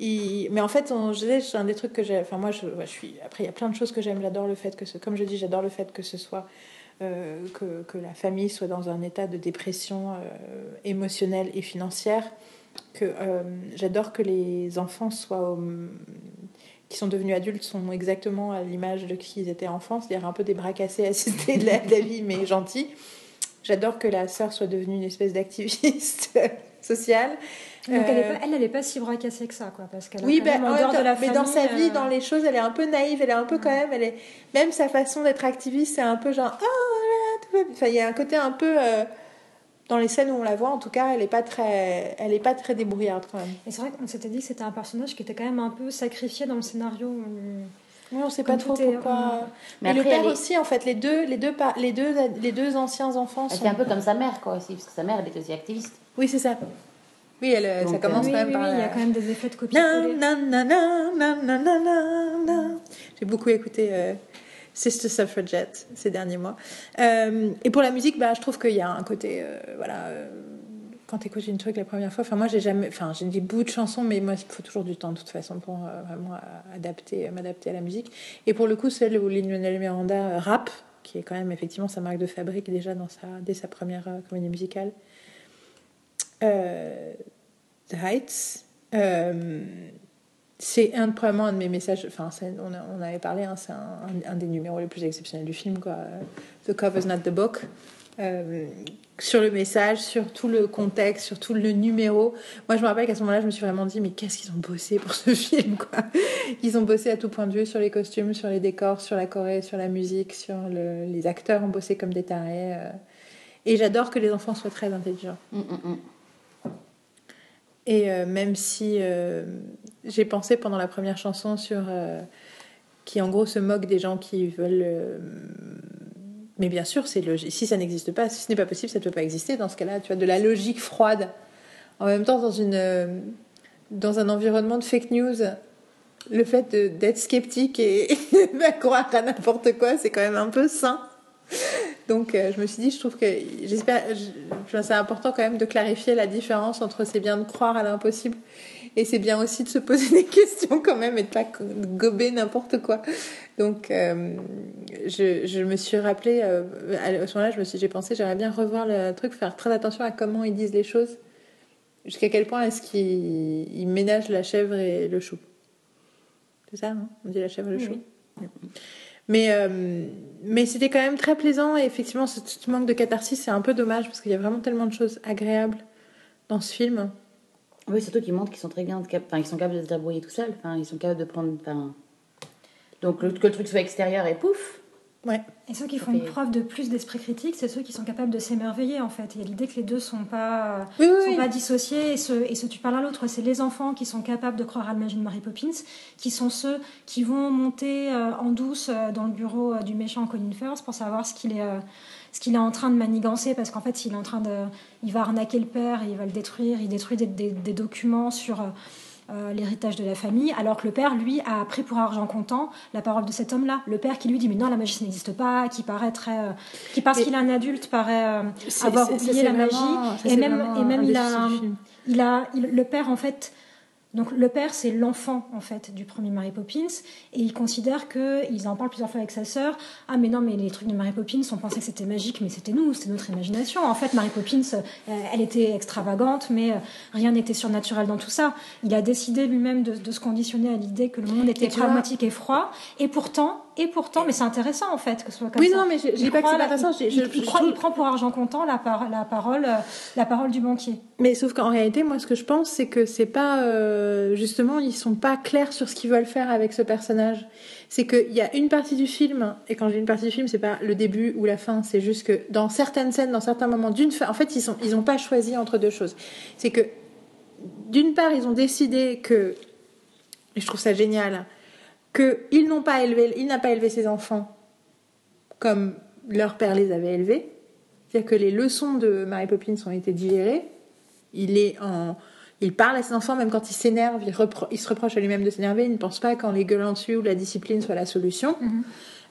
mais 0.00 0.60
en 0.62 0.68
fait, 0.68 0.92
c'est 1.42 1.56
un 1.58 1.64
des 1.64 1.74
trucs 1.74 1.92
que 1.92 2.02
j'ai. 2.02 2.18
Enfin, 2.18 2.38
moi, 2.38 2.52
je, 2.52 2.66
je, 2.80 2.86
suis. 2.86 3.16
Après, 3.22 3.44
il 3.44 3.46
y 3.46 3.50
a 3.50 3.52
plein 3.52 3.68
de 3.68 3.74
choses 3.74 3.92
que 3.92 4.00
j'aime. 4.00 4.22
J'adore 4.22 4.46
le 4.46 4.54
fait 4.54 4.74
que, 4.74 4.86
ce, 4.86 4.96
comme 4.96 5.14
je 5.14 5.24
dis, 5.24 5.36
j'adore 5.36 5.60
le 5.60 5.68
fait 5.68 5.92
que 5.92 6.02
ce 6.02 6.16
soit 6.16 6.48
euh, 7.02 7.46
que, 7.52 7.82
que, 7.82 7.98
la 7.98 8.14
famille 8.14 8.48
soit 8.48 8.66
dans 8.66 8.88
un 8.88 9.02
état 9.02 9.26
de 9.26 9.36
dépression 9.36 10.12
euh, 10.12 10.16
émotionnelle 10.84 11.50
et 11.52 11.60
financière. 11.60 12.24
Que 12.94 13.04
euh, 13.04 13.42
j'adore 13.76 14.14
que 14.14 14.22
les 14.22 14.78
enfants 14.78 15.10
soient 15.10 15.58
qui 16.88 16.98
sont 16.98 17.08
devenus 17.08 17.34
adultes 17.34 17.62
sont 17.62 17.92
exactement 17.92 18.52
à 18.52 18.62
l'image 18.62 19.06
de 19.06 19.16
qui 19.16 19.40
ils 19.40 19.48
étaient 19.48 19.68
enfants, 19.68 20.00
c'est-à-dire 20.00 20.26
un 20.26 20.32
peu 20.32 20.44
des 20.44 20.54
bras 20.54 20.72
cassés, 20.72 21.06
assistés 21.06 21.58
de 21.62 21.66
la, 21.66 21.78
de 21.78 21.90
la 21.90 22.00
vie, 22.00 22.22
mais 22.22 22.46
gentils. 22.46 22.88
J'adore 23.64 23.98
que 23.98 24.06
la 24.06 24.28
sœur 24.28 24.52
soit 24.52 24.66
devenue 24.66 24.96
une 24.96 25.04
espèce 25.04 25.32
d'activiste 25.32 26.38
sociale. 26.82 27.30
Donc 27.88 28.02
elle, 28.06 28.14
n'est 28.14 28.40
elle, 28.42 28.62
elle 28.62 28.70
pas 28.70 28.82
si 28.82 29.00
bras 29.00 29.16
cassée 29.16 29.46
que 29.46 29.54
ça, 29.54 29.72
quoi, 29.74 29.86
parce 29.90 30.08
qu'elle 30.08 30.24
oui, 30.24 30.40
ben, 30.40 30.62
en 30.64 30.92
de 30.92 31.02
la 31.02 31.16
mais 31.16 31.30
dans 31.30 31.44
sa 31.44 31.66
vie, 31.66 31.88
euh, 31.88 31.90
dans 31.90 32.06
les 32.06 32.22
choses, 32.22 32.44
elle 32.44 32.54
est 32.54 32.58
un 32.58 32.70
peu 32.70 32.86
naïve, 32.86 33.20
elle 33.20 33.28
est 33.28 33.32
un 33.32 33.44
peu 33.44 33.58
quand 33.58 33.70
même, 33.70 33.92
elle 33.92 34.02
est 34.02 34.14
même 34.54 34.72
sa 34.72 34.88
façon 34.88 35.22
d'être 35.22 35.44
activiste, 35.44 35.96
c'est 35.96 36.02
un 36.02 36.16
peu 36.16 36.32
genre 36.32 36.58
oh 36.62 37.58
enfin 37.70 37.86
il 37.88 37.94
y 37.94 38.00
a 38.00 38.08
un 38.08 38.14
côté 38.14 38.36
un 38.36 38.52
peu 38.52 38.76
euh, 38.78 39.04
dans 39.88 39.98
les 39.98 40.08
scènes 40.08 40.30
où 40.30 40.34
on 40.36 40.42
la 40.42 40.56
voit, 40.56 40.70
en 40.70 40.78
tout 40.78 40.88
cas, 40.88 41.14
elle 41.14 41.20
est 41.20 41.26
pas 41.26 41.42
très, 41.42 42.16
elle 42.18 42.32
est 42.32 42.38
pas 42.42 42.54
très 42.54 42.74
débrouillarde 42.74 43.26
quand 43.30 43.38
même. 43.38 43.52
Et 43.66 43.70
c'est 43.70 43.82
vrai 43.82 43.90
qu'on 43.90 44.06
s'était 44.06 44.30
dit 44.30 44.38
que 44.38 44.44
c'était 44.44 44.62
un 44.62 44.72
personnage 44.72 45.14
qui 45.14 45.22
était 45.22 45.34
quand 45.34 45.44
même 45.44 45.58
un 45.58 45.70
peu 45.70 45.90
sacrifié 45.90 46.46
dans 46.46 46.54
le 46.54 46.62
scénario. 46.62 47.14
Oui, 48.12 48.20
on 48.24 48.30
sait 48.30 48.44
pas 48.44 48.56
trop 48.56 48.74
pourquoi. 48.74 49.48
Mais, 49.82 49.92
le 49.92 50.02
père 50.02 50.24
aussi, 50.26 50.56
en 50.56 50.64
fait, 50.64 50.84
les 50.84 50.94
deux, 50.94 51.24
les 51.24 51.36
deux, 51.36 51.54
les 51.76 51.92
deux, 51.92 52.14
les 52.40 52.52
deux 52.52 52.76
anciens 52.76 53.16
enfants. 53.16 53.48
C'est 53.48 53.66
un 53.66 53.74
peu 53.74 53.84
comme 53.84 54.00
sa 54.00 54.14
mère, 54.14 54.40
quoi, 54.40 54.56
aussi, 54.56 54.74
parce 54.74 54.84
que 54.84 54.92
sa 54.92 55.02
mère, 55.02 55.16
elle 55.20 55.32
est 55.32 55.40
aussi 55.40 55.52
activiste. 55.52 55.94
Oui, 56.16 56.28
c'est 56.28 56.38
ça. 56.38 56.56
Oui, 57.42 57.52
elle, 57.52 57.88
ça 57.88 57.98
commence 57.98 58.26
euh, 58.26 58.30
même 58.30 58.52
par. 58.52 58.62
Oui, 58.62 58.68
il 58.72 58.78
y 58.78 58.82
a 58.82 58.88
quand 58.88 59.00
même 59.00 59.12
des 59.12 59.30
effets 59.30 59.48
de 59.48 59.56
copie. 59.56 59.76
J'ai 63.18 63.26
beaucoup 63.26 63.50
écouté 63.50 63.88
euh, 63.92 64.14
Sister 64.72 65.08
Suffragette 65.08 65.86
ces 65.94 66.10
derniers 66.10 66.38
mois. 66.38 66.56
Euh, 66.98 67.50
et 67.64 67.70
pour 67.70 67.82
la 67.82 67.90
musique, 67.90 68.18
bah, 68.18 68.34
je 68.34 68.40
trouve 68.40 68.58
qu'il 68.58 68.70
y 68.70 68.80
a 68.80 68.90
un 68.90 69.02
côté, 69.02 69.44
voilà 69.76 70.10
quand 71.14 71.18
tu 71.18 71.28
écoutes 71.28 71.46
une 71.46 71.58
truc 71.58 71.76
la 71.76 71.84
première 71.84 72.12
fois, 72.12 72.22
enfin 72.22 72.34
moi 72.34 72.48
j'ai 72.48 72.58
jamais, 72.58 72.88
enfin 72.88 73.12
j'ai 73.12 73.26
des 73.26 73.40
bouts 73.40 73.62
de 73.62 73.68
chansons, 73.68 74.02
mais 74.02 74.18
moi 74.20 74.34
il 74.34 74.52
faut 74.52 74.64
toujours 74.64 74.82
du 74.82 74.96
temps 74.96 75.12
de 75.12 75.18
toute 75.18 75.28
façon 75.28 75.60
pour 75.60 75.78
euh, 75.84 76.02
vraiment 76.02 76.34
euh, 76.34 76.74
adapter, 76.74 77.28
euh, 77.28 77.30
m'adapter 77.30 77.70
à 77.70 77.72
la 77.72 77.80
musique. 77.80 78.10
Et 78.48 78.54
pour 78.54 78.66
le 78.66 78.74
coup, 78.74 78.90
celle 78.90 79.16
où 79.16 79.28
Lin-Manuel 79.28 79.78
Miranda 79.78 80.40
rap, 80.40 80.70
qui 81.04 81.18
est 81.18 81.22
quand 81.22 81.36
même 81.36 81.52
effectivement 81.52 81.86
sa 81.86 82.00
marque 82.00 82.18
de 82.18 82.26
fabrique 82.26 82.68
déjà 82.68 82.96
dans 82.96 83.06
sa, 83.06 83.28
dès 83.42 83.54
sa 83.54 83.68
première 83.68 84.08
comédie 84.28 84.48
musicale, 84.48 84.90
The 86.40 87.94
Heights. 87.94 88.64
c'est 90.58 90.94
un, 90.94 91.10
probablement 91.10 91.46
un 91.46 91.52
de 91.52 91.58
mes 91.58 91.68
messages, 91.68 92.04
enfin 92.08 92.28
on, 92.42 92.72
on, 92.98 93.02
avait 93.02 93.20
parlé, 93.20 93.44
hein, 93.44 93.54
c'est 93.54 93.72
un, 93.72 94.00
un, 94.26 94.34
des 94.34 94.46
numéros 94.46 94.80
les 94.80 94.88
plus 94.88 95.04
exceptionnels 95.04 95.46
du 95.46 95.54
film, 95.54 95.78
quoi. 95.78 95.96
The 96.66 96.74
cover's 96.74 97.06
not 97.06 97.18
the 97.18 97.30
book. 97.30 97.68
Euh, 98.20 98.68
sur 99.18 99.40
le 99.40 99.50
message, 99.50 99.98
sur 99.98 100.32
tout 100.32 100.48
le 100.48 100.66
contexte, 100.66 101.26
sur 101.26 101.38
tout 101.38 101.54
le 101.54 101.70
numéro. 101.70 102.34
Moi, 102.68 102.76
je 102.76 102.82
me 102.82 102.86
rappelle 102.86 103.06
qu'à 103.06 103.14
ce 103.14 103.20
moment-là, 103.20 103.40
je 103.40 103.46
me 103.46 103.50
suis 103.50 103.64
vraiment 103.64 103.86
dit, 103.86 104.00
mais 104.00 104.10
qu'est-ce 104.10 104.38
qu'ils 104.38 104.50
ont 104.50 104.58
bossé 104.58 104.98
pour 104.98 105.14
ce 105.14 105.34
film, 105.34 105.76
quoi? 105.76 106.04
Ils 106.62 106.76
ont 106.76 106.82
bossé 106.82 107.10
à 107.10 107.16
tout 107.16 107.28
point 107.28 107.46
de 107.46 107.52
vue 107.52 107.66
sur 107.66 107.80
les 107.80 107.90
costumes, 107.90 108.34
sur 108.34 108.48
les 108.48 108.60
décors, 108.60 109.00
sur 109.00 109.16
la 109.16 109.26
Corée, 109.26 109.62
sur 109.62 109.78
la 109.78 109.88
musique, 109.88 110.32
sur 110.32 110.56
le... 110.68 111.04
les 111.06 111.26
acteurs 111.26 111.62
ont 111.62 111.68
bossé 111.68 111.96
comme 111.96 112.12
des 112.12 112.24
tarés. 112.24 112.74
Euh. 112.74 112.90
Et 113.66 113.76
j'adore 113.76 114.10
que 114.10 114.18
les 114.18 114.32
enfants 114.32 114.54
soient 114.54 114.70
très 114.70 114.92
intelligents. 114.92 115.38
Mm, 115.52 115.58
mm, 115.58 115.90
mm. 115.90 115.98
Et 117.86 118.10
euh, 118.10 118.26
même 118.26 118.56
si 118.56 118.98
j'ai 120.04 120.24
pensé 120.24 120.56
pendant 120.56 120.78
la 120.78 120.88
première 120.88 121.18
chanson 121.18 121.56
sur 121.56 121.84
qui 123.04 123.20
en 123.20 123.28
gros 123.28 123.44
se 123.44 123.58
moque 123.58 123.86
des 123.86 123.98
gens 123.98 124.16
qui 124.16 124.48
veulent 124.48 125.20
Mais 126.58 126.68
bien 126.68 126.84
sûr, 126.84 127.06
c'est 127.08 127.20
logique. 127.20 127.50
Si 127.52 127.66
ça 127.66 127.76
n'existe 127.76 128.12
pas, 128.12 128.28
si 128.28 128.42
ce 128.42 128.48
n'est 128.48 128.56
pas 128.56 128.66
possible, 128.66 128.90
ça 128.90 128.98
ne 129.00 129.04
peut 129.04 129.10
pas 129.10 129.22
exister. 129.22 129.56
Dans 129.56 129.68
ce 129.68 129.76
cas-là, 129.76 130.00
tu 130.00 130.12
as 130.12 130.16
de 130.16 130.24
la 130.26 130.38
logique 130.38 130.80
froide. 130.80 131.28
En 131.98 132.06
même 132.06 132.24
temps, 132.24 132.38
dans, 132.40 132.50
une, 132.52 132.74
euh, 132.74 133.18
dans 133.90 134.18
un 134.20 134.28
environnement 134.28 134.78
de 134.78 134.84
fake 134.84 135.10
news, 135.10 135.34
le 136.30 136.44
fait 136.44 136.70
d'être 136.98 137.18
sceptique 137.18 137.78
et 137.80 138.06
de 138.32 138.78
croire 138.80 139.08
à 139.14 139.22
n'importe 139.22 139.76
quoi, 139.78 139.98
c'est 139.98 140.10
quand 140.10 140.20
même 140.20 140.36
un 140.36 140.48
peu 140.48 140.68
sain. 140.68 141.00
Donc, 142.08 142.34
euh, 142.34 142.52
je 142.54 142.60
me 142.60 142.66
suis 142.66 142.82
dit, 142.82 142.90
je 142.90 142.98
trouve 143.00 143.16
que 143.16 143.26
j'espère, 143.64 144.02
je- 144.14 144.82
c'est 144.82 144.94
important 144.94 145.32
quand 145.32 145.42
même 145.42 145.58
de 145.58 145.64
clarifier 145.64 146.14
la 146.14 146.26
différence 146.26 146.80
entre 146.82 147.04
c'est 147.04 147.20
bien 147.20 147.36
de 147.36 147.44
croire 147.44 147.76
à 147.76 147.82
l'impossible 147.82 148.36
et 148.96 149.04
c'est 149.04 149.18
bien 149.18 149.40
aussi 149.42 149.64
de 149.64 149.68
se 149.68 149.78
poser 149.78 150.10
des 150.10 150.24
questions 150.24 150.80
quand 150.80 150.96
même 150.96 151.18
et 151.18 151.22
de 151.22 151.28
pas 151.28 151.44
gober 151.44 152.30
n'importe 152.30 152.80
quoi. 152.80 153.02
Donc, 153.58 153.90
euh, 153.90 154.34
je, 155.06 155.46
je 155.46 155.62
me 155.62 155.76
suis 155.76 155.98
rappelé, 155.98 156.40
euh, 156.42 156.62
à 157.02 157.26
ce 157.26 157.34
moment-là, 157.34 157.50
je 157.50 157.58
me 157.58 157.64
suis, 157.64 157.78
j'ai 157.78 157.88
pensé, 157.88 158.14
j'aimerais 158.14 158.36
bien 158.36 158.50
revoir 158.50 158.86
le 158.86 159.12
truc, 159.12 159.32
faire 159.32 159.56
très 159.56 159.72
attention 159.72 160.04
à 160.04 160.10
comment 160.10 160.44
ils 160.44 160.54
disent 160.54 160.72
les 160.72 160.84
choses, 160.84 161.18
jusqu'à 162.04 162.28
quel 162.28 162.46
point 162.46 162.62
est-ce 162.62 162.82
qu'ils 162.82 163.72
ils 163.72 163.86
ménagent 163.86 164.28
la 164.28 164.42
chèvre 164.42 164.74
et 164.74 165.08
le 165.08 165.20
chou. 165.20 165.38
C'est 166.70 166.76
ça, 166.76 166.88
hein? 166.90 167.08
On 167.24 167.30
dit 167.30 167.40
la 167.40 167.48
chèvre 167.48 167.70
et 167.70 167.72
le 167.72 167.78
Oui. 167.78 167.84
chou. 167.86 168.46
Mais, 169.26 169.52
euh, 169.52 170.04
mais 170.42 170.66
c'était 170.66 170.90
quand 170.90 171.00
même 171.00 171.16
très 171.16 171.34
plaisant 171.34 171.76
et 171.78 171.84
effectivement, 171.84 172.26
ce 172.26 172.40
petit 172.40 172.70
manque 172.70 172.86
de 172.86 172.92
catharsis, 172.92 173.40
c'est 173.40 173.50
un 173.50 173.62
peu 173.62 173.72
dommage 173.72 174.04
parce 174.04 174.20
qu'il 174.20 174.30
y 174.32 174.34
a 174.34 174.38
vraiment 174.38 174.60
tellement 174.60 174.84
de 174.86 174.92
choses 174.92 175.18
agréables 175.24 175.78
dans 176.48 176.60
ce 176.60 176.72
film. 176.74 177.10
Oui, 177.90 178.00
surtout 178.00 178.20
qu'ils 178.20 178.32
montrent 178.32 178.50
qu'ils 178.50 178.60
sont 178.60 178.68
très 178.68 178.84
bien, 178.84 178.98
enfin, 178.98 179.42
sont 179.44 179.56
capables 179.56 179.76
de 179.78 179.82
se 179.82 179.88
débrouiller 179.88 180.20
tout 180.20 180.30
seuls. 180.30 180.54
Enfin, 180.58 180.76
ils 180.76 180.86
sont 180.86 180.96
capables 180.96 181.20
de 181.20 181.24
prendre. 181.24 181.52
Enfin... 181.60 181.92
Donc 183.02 183.22
le- 183.22 183.30
que 183.32 183.46
le 183.46 183.52
truc 183.52 183.68
soit 183.68 183.80
extérieur 183.80 184.26
et 184.26 184.34
pouf. 184.34 184.80
Ouais. 185.26 185.40
Et 185.68 185.74
ceux 185.74 185.86
qui 185.86 185.98
font 185.98 186.12
fait- 186.12 186.18
preuve 186.26 186.50
de 186.50 186.60
plus 186.60 186.90
d'esprit 186.90 187.18
critique, 187.18 187.54
c'est 187.56 187.68
ceux 187.68 187.80
qui 187.80 187.92
sont 187.92 188.04
capables 188.04 188.30
de 188.30 188.38
s'émerveiller 188.38 189.00
en 189.00 189.08
fait. 189.08 189.34
Il 189.34 189.40
y 189.40 189.44
a 189.44 189.46
l'idée 189.46 189.66
que 189.66 189.76
les 189.76 189.82
deux 189.82 189.98
sont 190.00 190.24
pas 190.24 190.86
Oui, 191.00 191.06
oui, 191.06 191.22
sont 191.24 191.30
oui. 191.30 191.36
pas 191.36 191.48
dissociés 191.48 192.12
et 192.12 192.16
ceux, 192.18 192.44
et 192.50 192.54
ceux 192.54 192.68
tu 192.68 192.78
parles 192.78 192.96
à 192.96 193.00
l'autre, 193.00 193.26
c'est 193.26 193.40
les 193.40 193.62
enfants 193.62 193.94
qui 193.94 194.04
sont 194.04 194.20
capables 194.20 194.58
de 194.58 194.64
croire 194.64 194.86
à 194.88 194.92
la 194.92 194.98
magie 194.98 195.16
de 195.16 195.22
Mary 195.22 195.40
Poppins, 195.40 195.70
qui 196.18 196.30
sont 196.30 196.50
ceux 196.50 196.78
qui 197.06 197.22
vont 197.22 197.50
monter 197.50 198.12
euh, 198.12 198.36
en 198.36 198.50
douce 198.50 198.90
euh, 198.90 199.12
dans 199.12 199.24
le 199.24 199.32
bureau 199.32 199.72
euh, 199.72 199.78
du 199.80 199.94
méchant 199.94 200.26
Colin 200.26 200.50
Firth 200.52 200.82
pour 200.84 200.92
savoir 200.92 201.24
ce 201.24 201.32
qu'il 201.32 201.52
est, 201.52 201.62
ce 202.34 202.40
qu'il 202.40 202.54
est 202.56 202.58
en 202.58 202.72
train 202.72 202.90
de 202.90 202.96
manigancer, 202.96 203.54
parce 203.54 203.70
qu'en 203.70 203.80
fait, 203.80 204.04
il 204.06 204.12
est 204.12 204.16
en 204.16 204.22
train 204.24 204.40
de, 204.40 204.56
il 205.04 205.12
va 205.12 205.20
arnaquer 205.20 205.60
le 205.60 205.66
père, 205.66 206.02
et 206.02 206.10
il 206.10 206.16
va 206.16 206.26
le 206.26 206.32
détruire, 206.32 206.78
il 206.80 206.88
détruit 206.88 207.16
des, 207.16 207.26
des- 207.26 207.50
des 207.52 207.72
documents 207.72 208.32
sur 208.32 208.60
euh, 208.60 208.64
euh, 209.30 209.52
l'héritage 209.52 209.94
de 209.94 210.04
la 210.04 210.16
famille, 210.16 210.52
alors 210.58 210.76
que 210.76 210.86
le 210.88 210.92
père, 210.92 211.14
lui, 211.14 211.40
a 211.42 211.64
pris 211.64 211.84
pour 211.84 211.96
argent 211.96 212.26
comptant 212.26 212.70
la 212.92 213.02
parole 213.02 213.24
de 213.24 213.30
cet 213.32 213.52
homme-là. 213.52 213.82
Le 213.86 213.98
père 213.98 214.18
qui 214.18 214.28
lui 214.28 214.38
dit 214.38 214.48
mais 214.48 214.56
non, 214.56 214.68
la 214.68 214.76
magie 214.76 214.94
ça 214.94 215.04
n'existe 215.04 215.32
pas, 215.36 215.68
qui 215.68 215.82
paraît 215.84 216.10
très, 216.10 216.38
euh, 216.40 216.50
qui 216.92 217.00
parce 217.02 217.18
qu'il 217.20 217.32
est 217.32 217.36
un 217.36 217.48
adulte 217.48 217.86
paraît 217.88 218.24
euh, 218.26 218.42
avoir 218.88 219.06
oublié 219.14 219.42
la 219.44 219.52
vraiment- 219.52 220.00
magie. 220.10 220.26
Et 220.32 220.36
même, 220.36 220.66
et 220.76 220.84
même 220.84 221.02
il 221.04 221.16
a, 221.16 221.48
il 222.08 222.20
a, 222.20 222.46
il- 222.54 222.62
le 222.66 222.84
père 222.84 223.08
en 223.08 223.16
fait. 223.16 223.52
Donc 224.14 224.30
le 224.30 224.48
père 224.48 224.72
c'est 224.72 224.92
l'enfant 224.92 225.48
en 225.54 225.60
fait 225.60 225.92
du 225.94 226.04
premier 226.04 226.30
Mary 226.30 226.52
Poppins 226.52 226.86
et 227.32 227.40
il 227.40 227.52
considère 227.52 228.08
que 228.08 228.50
ils 228.52 228.68
en 228.68 228.76
parlent 228.76 228.90
plusieurs 228.90 229.10
fois 229.10 229.18
avec 229.18 229.30
sa 229.30 229.44
sœur. 229.44 229.76
Ah 230.08 230.16
mais 230.16 230.28
non 230.28 230.40
mais 230.40 230.56
les 230.56 230.70
trucs 230.70 230.88
de 230.88 230.94
Mary 230.94 231.12
Poppins 231.12 231.40
on 231.52 231.56
pensait 231.56 231.80
que 231.80 231.84
c'était 231.84 232.04
magique 232.04 232.40
mais 232.40 232.48
c'était 232.48 232.72
nous 232.72 232.94
c'était 232.94 233.10
notre 233.10 233.28
imagination. 233.30 233.84
En 233.84 233.94
fait 233.94 234.14
Mary 234.14 234.28
Poppins 234.28 234.62
euh, 235.08 235.20
elle 235.32 235.40
était 235.40 235.74
extravagante 235.74 236.48
mais 236.50 236.72
euh, 236.72 236.76
rien 237.12 237.32
n'était 237.32 237.54
surnaturel 237.54 238.06
dans 238.06 238.16
tout 238.16 238.30
ça. 238.30 238.54
Il 238.84 238.94
a 238.94 239.02
décidé 239.02 239.46
lui-même 239.46 239.82
de, 239.82 239.96
de 239.96 240.10
se 240.12 240.20
conditionner 240.20 240.68
à 240.68 240.76
l'idée 240.76 241.10
que 241.10 241.20
le 241.20 241.26
monde 241.26 241.48
était 241.48 241.68
pragmatique 241.68 242.22
et 242.22 242.30
froid 242.30 242.70
et 242.98 243.08
pourtant 243.08 243.63
et 243.76 243.88
pourtant 243.88 244.24
mais 244.24 244.32
c'est 244.32 244.44
intéressant 244.44 244.92
en 244.92 244.98
fait 244.98 245.24
que 245.24 245.32
ce 245.32 245.38
soit 245.38 245.50
comme 245.50 245.60
Oui, 245.60 245.68
ça. 245.70 245.76
non, 245.78 245.84
mais 245.88 245.98
je- 245.98 246.08
je 246.08 246.12
dis 246.22 246.30
pas 246.30 246.42
que 246.42 246.46
c'est 246.48 246.52
pas 246.52 246.58
la- 246.58 246.64
intéressant, 246.64 246.92
Il, 247.00 247.10
je- 247.10 247.24
je- 247.24 247.30
il 247.34 247.42
trouve- 247.42 247.72
prend 247.74 247.90
pour 247.90 248.06
argent 248.06 248.30
comptant 248.30 248.64
la, 248.64 248.78
par- 248.78 249.08
la 249.10 249.24
parole 249.24 249.64
euh, 249.64 249.74
la 250.16 250.24
parole 250.26 250.50
du 250.50 250.60
banquier. 250.60 250.94
Mais 251.18 251.34
sauf 251.34 251.52
qu'en 251.52 251.70
réalité, 251.70 252.02
moi, 252.02 252.18
ce 252.18 252.26
que 252.26 252.34
je 252.34 252.44
pense, 252.44 252.70
c'est 252.70 252.86
que 252.86 253.04
c'est 253.06 253.26
pas 253.26 253.62
euh, 253.62 254.34
justement, 254.36 254.78
ils 254.78 254.92
sont 254.94 255.14
pas 255.14 255.36
clairs 255.36 255.72
sur 255.72 255.88
ce 255.88 255.94
qu'ils 255.94 256.10
veulent 256.10 256.26
faire 256.26 256.50
avec 256.50 256.72
ce 256.72 256.82
personnage. 256.82 257.46
C'est 257.88 258.06
qu'il 258.06 258.32
y 258.32 258.40
a 258.40 258.54
une 258.56 258.68
partie 258.68 258.96
du 258.96 259.06
film, 259.06 259.54
et 259.68 259.76
quand 259.76 259.88
j'ai 259.88 259.98
une 259.98 260.06
partie 260.06 260.24
du 260.26 260.30
film, 260.32 260.48
c'est 260.48 260.58
pas 260.58 260.78
le 260.82 260.94
début 260.94 261.34
ou 261.36 261.44
la 261.44 261.56
fin, 261.56 261.82
c'est 261.82 262.00
juste 262.00 262.26
que 262.26 262.40
dans 262.50 262.68
certaines 262.68 263.12
scènes, 263.12 263.30
dans 263.30 263.40
certains 263.40 263.66
moments, 263.68 263.90
d'une 263.90 264.10
fa- 264.10 264.28
en 264.30 264.34
fait, 264.34 264.56
ils 264.56 264.60
sont, 264.62 264.76
ils 264.82 264.96
ont 264.96 265.02
pas 265.02 265.16
choisi 265.18 265.56
entre 265.56 265.78
deux 265.78 265.90
choses. 265.90 266.16
C'est 266.56 266.70
que 266.70 266.80
d'une 267.90 268.14
part, 268.14 268.32
ils 268.32 268.46
ont 268.46 268.52
décidé 268.52 269.20
que, 269.22 269.54
et 270.56 270.60
je 270.60 270.66
trouve 270.66 270.80
ça 270.80 270.92
génial, 270.92 271.44
que 272.14 272.38
ils 272.50 272.66
n'ont 272.66 272.82
pas 272.82 273.02
élevé, 273.04 273.34
il 273.36 273.46
n'a 273.46 273.58
pas 273.58 273.70
élevé 273.70 273.90
ses 273.90 274.06
enfants 274.06 274.56
comme 275.58 275.94
leur 276.28 276.56
père 276.56 276.74
les 276.74 276.90
avait 276.92 277.14
élevés. 277.14 277.50
C'est-à-dire 278.08 278.30
que 278.30 278.34
les 278.34 278.50
leçons 278.50 278.94
de 278.94 279.24
Mary 279.26 279.46
Poppins 279.46 279.74
ont 279.86 279.90
été 279.90 280.12
digérées. 280.12 280.62
Il 281.34 281.58
est 281.58 281.76
en, 281.80 282.16
il 282.60 282.72
parle 282.74 282.96
à 282.96 283.02
ses 283.02 283.14
enfants 283.14 283.36
même 283.36 283.50
quand 283.50 283.70
il 283.70 283.74
s'énerve, 283.74 284.22
il, 284.26 284.78
se 284.78 284.88
reproche 284.88 285.16
à 285.16 285.20
lui-même 285.20 285.42
de 285.44 285.50
s'énerver. 285.50 285.84
Il 285.84 285.92
ne 285.92 285.96
pense 285.96 286.20
pas 286.20 286.36
qu'en 286.36 286.52
les 286.52 286.64
gueulant 286.64 286.92
dessus 286.92 287.16
ou 287.16 287.22
la 287.22 287.34
discipline 287.34 287.82
soit 287.82 287.94
la 287.94 288.06
solution. 288.06 288.56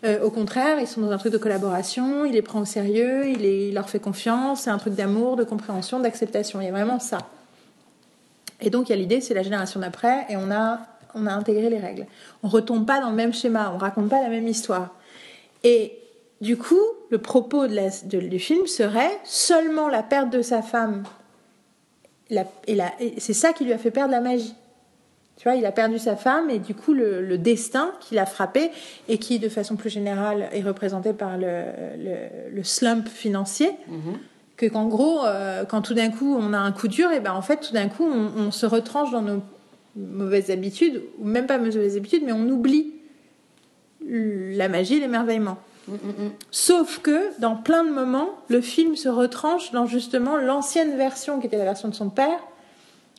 Euh, 0.03 0.22
au 0.22 0.30
contraire, 0.31 0.80
ils 0.81 0.88
sont 0.88 1.01
dans 1.01 1.11
un 1.11 1.18
truc 1.18 1.31
de 1.31 1.38
collaboration. 1.38 2.26
Il 2.26 2.34
les 2.34 2.41
prend 2.41 2.60
au 2.60 2.65
sérieux, 2.65 3.27
il, 3.30 3.39
les- 3.39 3.69
il 3.69 3.73
leur 3.73 3.89
fait 3.89 3.99
confiance. 3.99 4.64
C'est 4.64 4.69
un 4.69 4.77
truc 4.77 4.95
d'amour, 4.95 5.38
de 5.38 5.45
compréhension, 5.45 5.99
d'acceptation. 5.99 6.60
Il 6.60 6.65
y 6.65 6.68
a 6.68 6.72
vraiment 6.72 6.99
ça. 6.99 7.19
Et 8.60 8.69
donc, 8.69 8.89
il 8.89 8.91
y 8.91 8.95
a 8.95 8.97
l'idée, 8.97 9.22
c'est 9.22 9.34
la 9.34 9.43
génération 9.43 9.80
d'après, 9.80 10.26
et 10.30 10.38
on 10.38 10.51
a, 10.51 10.80
on 11.15 11.27
a 11.27 11.31
intégré 11.34 11.69
les 11.69 11.80
règles. 11.80 12.06
On 12.44 12.48
retombe 12.48 12.85
pas 12.85 12.99
dans 13.02 13.10
le 13.10 13.15
même 13.15 13.34
schéma, 13.34 13.72
on 13.73 13.77
raconte 13.77 14.10
pas 14.10 14.22
la 14.22 14.30
même 14.30 14.48
histoire. 14.48 14.90
Et 15.64 15.98
du 16.41 16.57
coup, 16.57 16.80
le 17.10 17.18
propos 17.19 17.68
de 17.68 17.76
la- 17.76 17.90
de- 18.06 18.19
du 18.27 18.40
film 18.40 18.68
serait 18.68 19.18
seulement 19.23 19.88
la 19.88 20.03
perte 20.03 20.30
de 20.30 20.41
sa 20.41 20.61
femme. 20.61 21.03
La- 22.30 22.45
et 22.68 22.76
la- 22.76 22.91
et 22.99 23.19
c'est 23.19 23.34
ça 23.34 23.53
qui 23.53 23.65
lui 23.65 23.73
a 23.73 23.77
fait 23.77 23.91
perdre 23.91 24.11
la 24.11 24.22
magie. 24.22 24.56
Tu 25.38 25.49
vois, 25.49 25.56
il 25.57 25.65
a 25.65 25.72
perdu 25.72 25.98
sa 25.99 26.15
femme 26.15 26.49
et 26.49 26.60
du 26.60 26.76
coup, 26.76 26.94
le, 26.94 27.22
le 27.26 27.38
destin 27.38 27.91
qui 27.99 28.14
l'a 28.15 28.26
frappé 28.26 28.69
et 29.10 29.18
qui, 29.18 29.40
de 29.40 29.49
façon 29.49 29.76
plus 29.76 29.90
générale, 29.90 30.48
est 30.53 30.61
représenté 30.61 31.11
par 31.11 31.38
le, 31.38 31.64
le- 31.98 32.52
le 32.56 32.64
slump 32.64 33.07
financier. 33.10 33.72
Que 34.56 34.68
qu'en 34.68 34.85
gros, 34.88 35.26
euh, 35.26 35.65
quand 35.65 35.81
tout 35.81 35.95
d'un 35.95 36.11
coup 36.11 36.38
on 36.40 36.53
a 36.53 36.60
un 36.60 36.72
coup 36.72 36.88
dur, 36.88 37.11
et 37.11 37.19
ben 37.19 37.34
en 37.34 37.41
fait, 37.41 37.57
tout 37.57 37.73
d'un 37.73 37.90
coup, 37.90 38.06
on, 38.06 38.44
on 38.48 38.52
se 38.52 38.68
retranche 38.68 39.11
dans 39.11 39.23
nos 39.23 39.41
mauvaises 39.95 40.49
habitudes, 40.49 41.01
ou 41.19 41.25
même 41.25 41.47
pas 41.47 41.57
mauvaises 41.57 41.97
habitudes, 41.97 42.23
mais 42.25 42.33
on 42.33 42.47
oublie 42.49 42.93
la 44.05 44.69
magie, 44.69 44.99
l'émerveillement. 44.99 45.57
Sauf 46.51 46.99
que 46.99 47.39
dans 47.39 47.55
plein 47.55 47.83
de 47.83 47.89
moments, 47.89 48.29
le 48.47 48.61
film 48.61 48.95
se 48.95 49.09
retranche 49.09 49.71
dans 49.71 49.85
justement 49.85 50.37
l'ancienne 50.37 50.95
version 50.97 51.39
qui 51.39 51.47
était 51.47 51.57
la 51.57 51.65
version 51.65 51.89
de 51.89 51.95
son 51.95 52.09
père. 52.09 52.39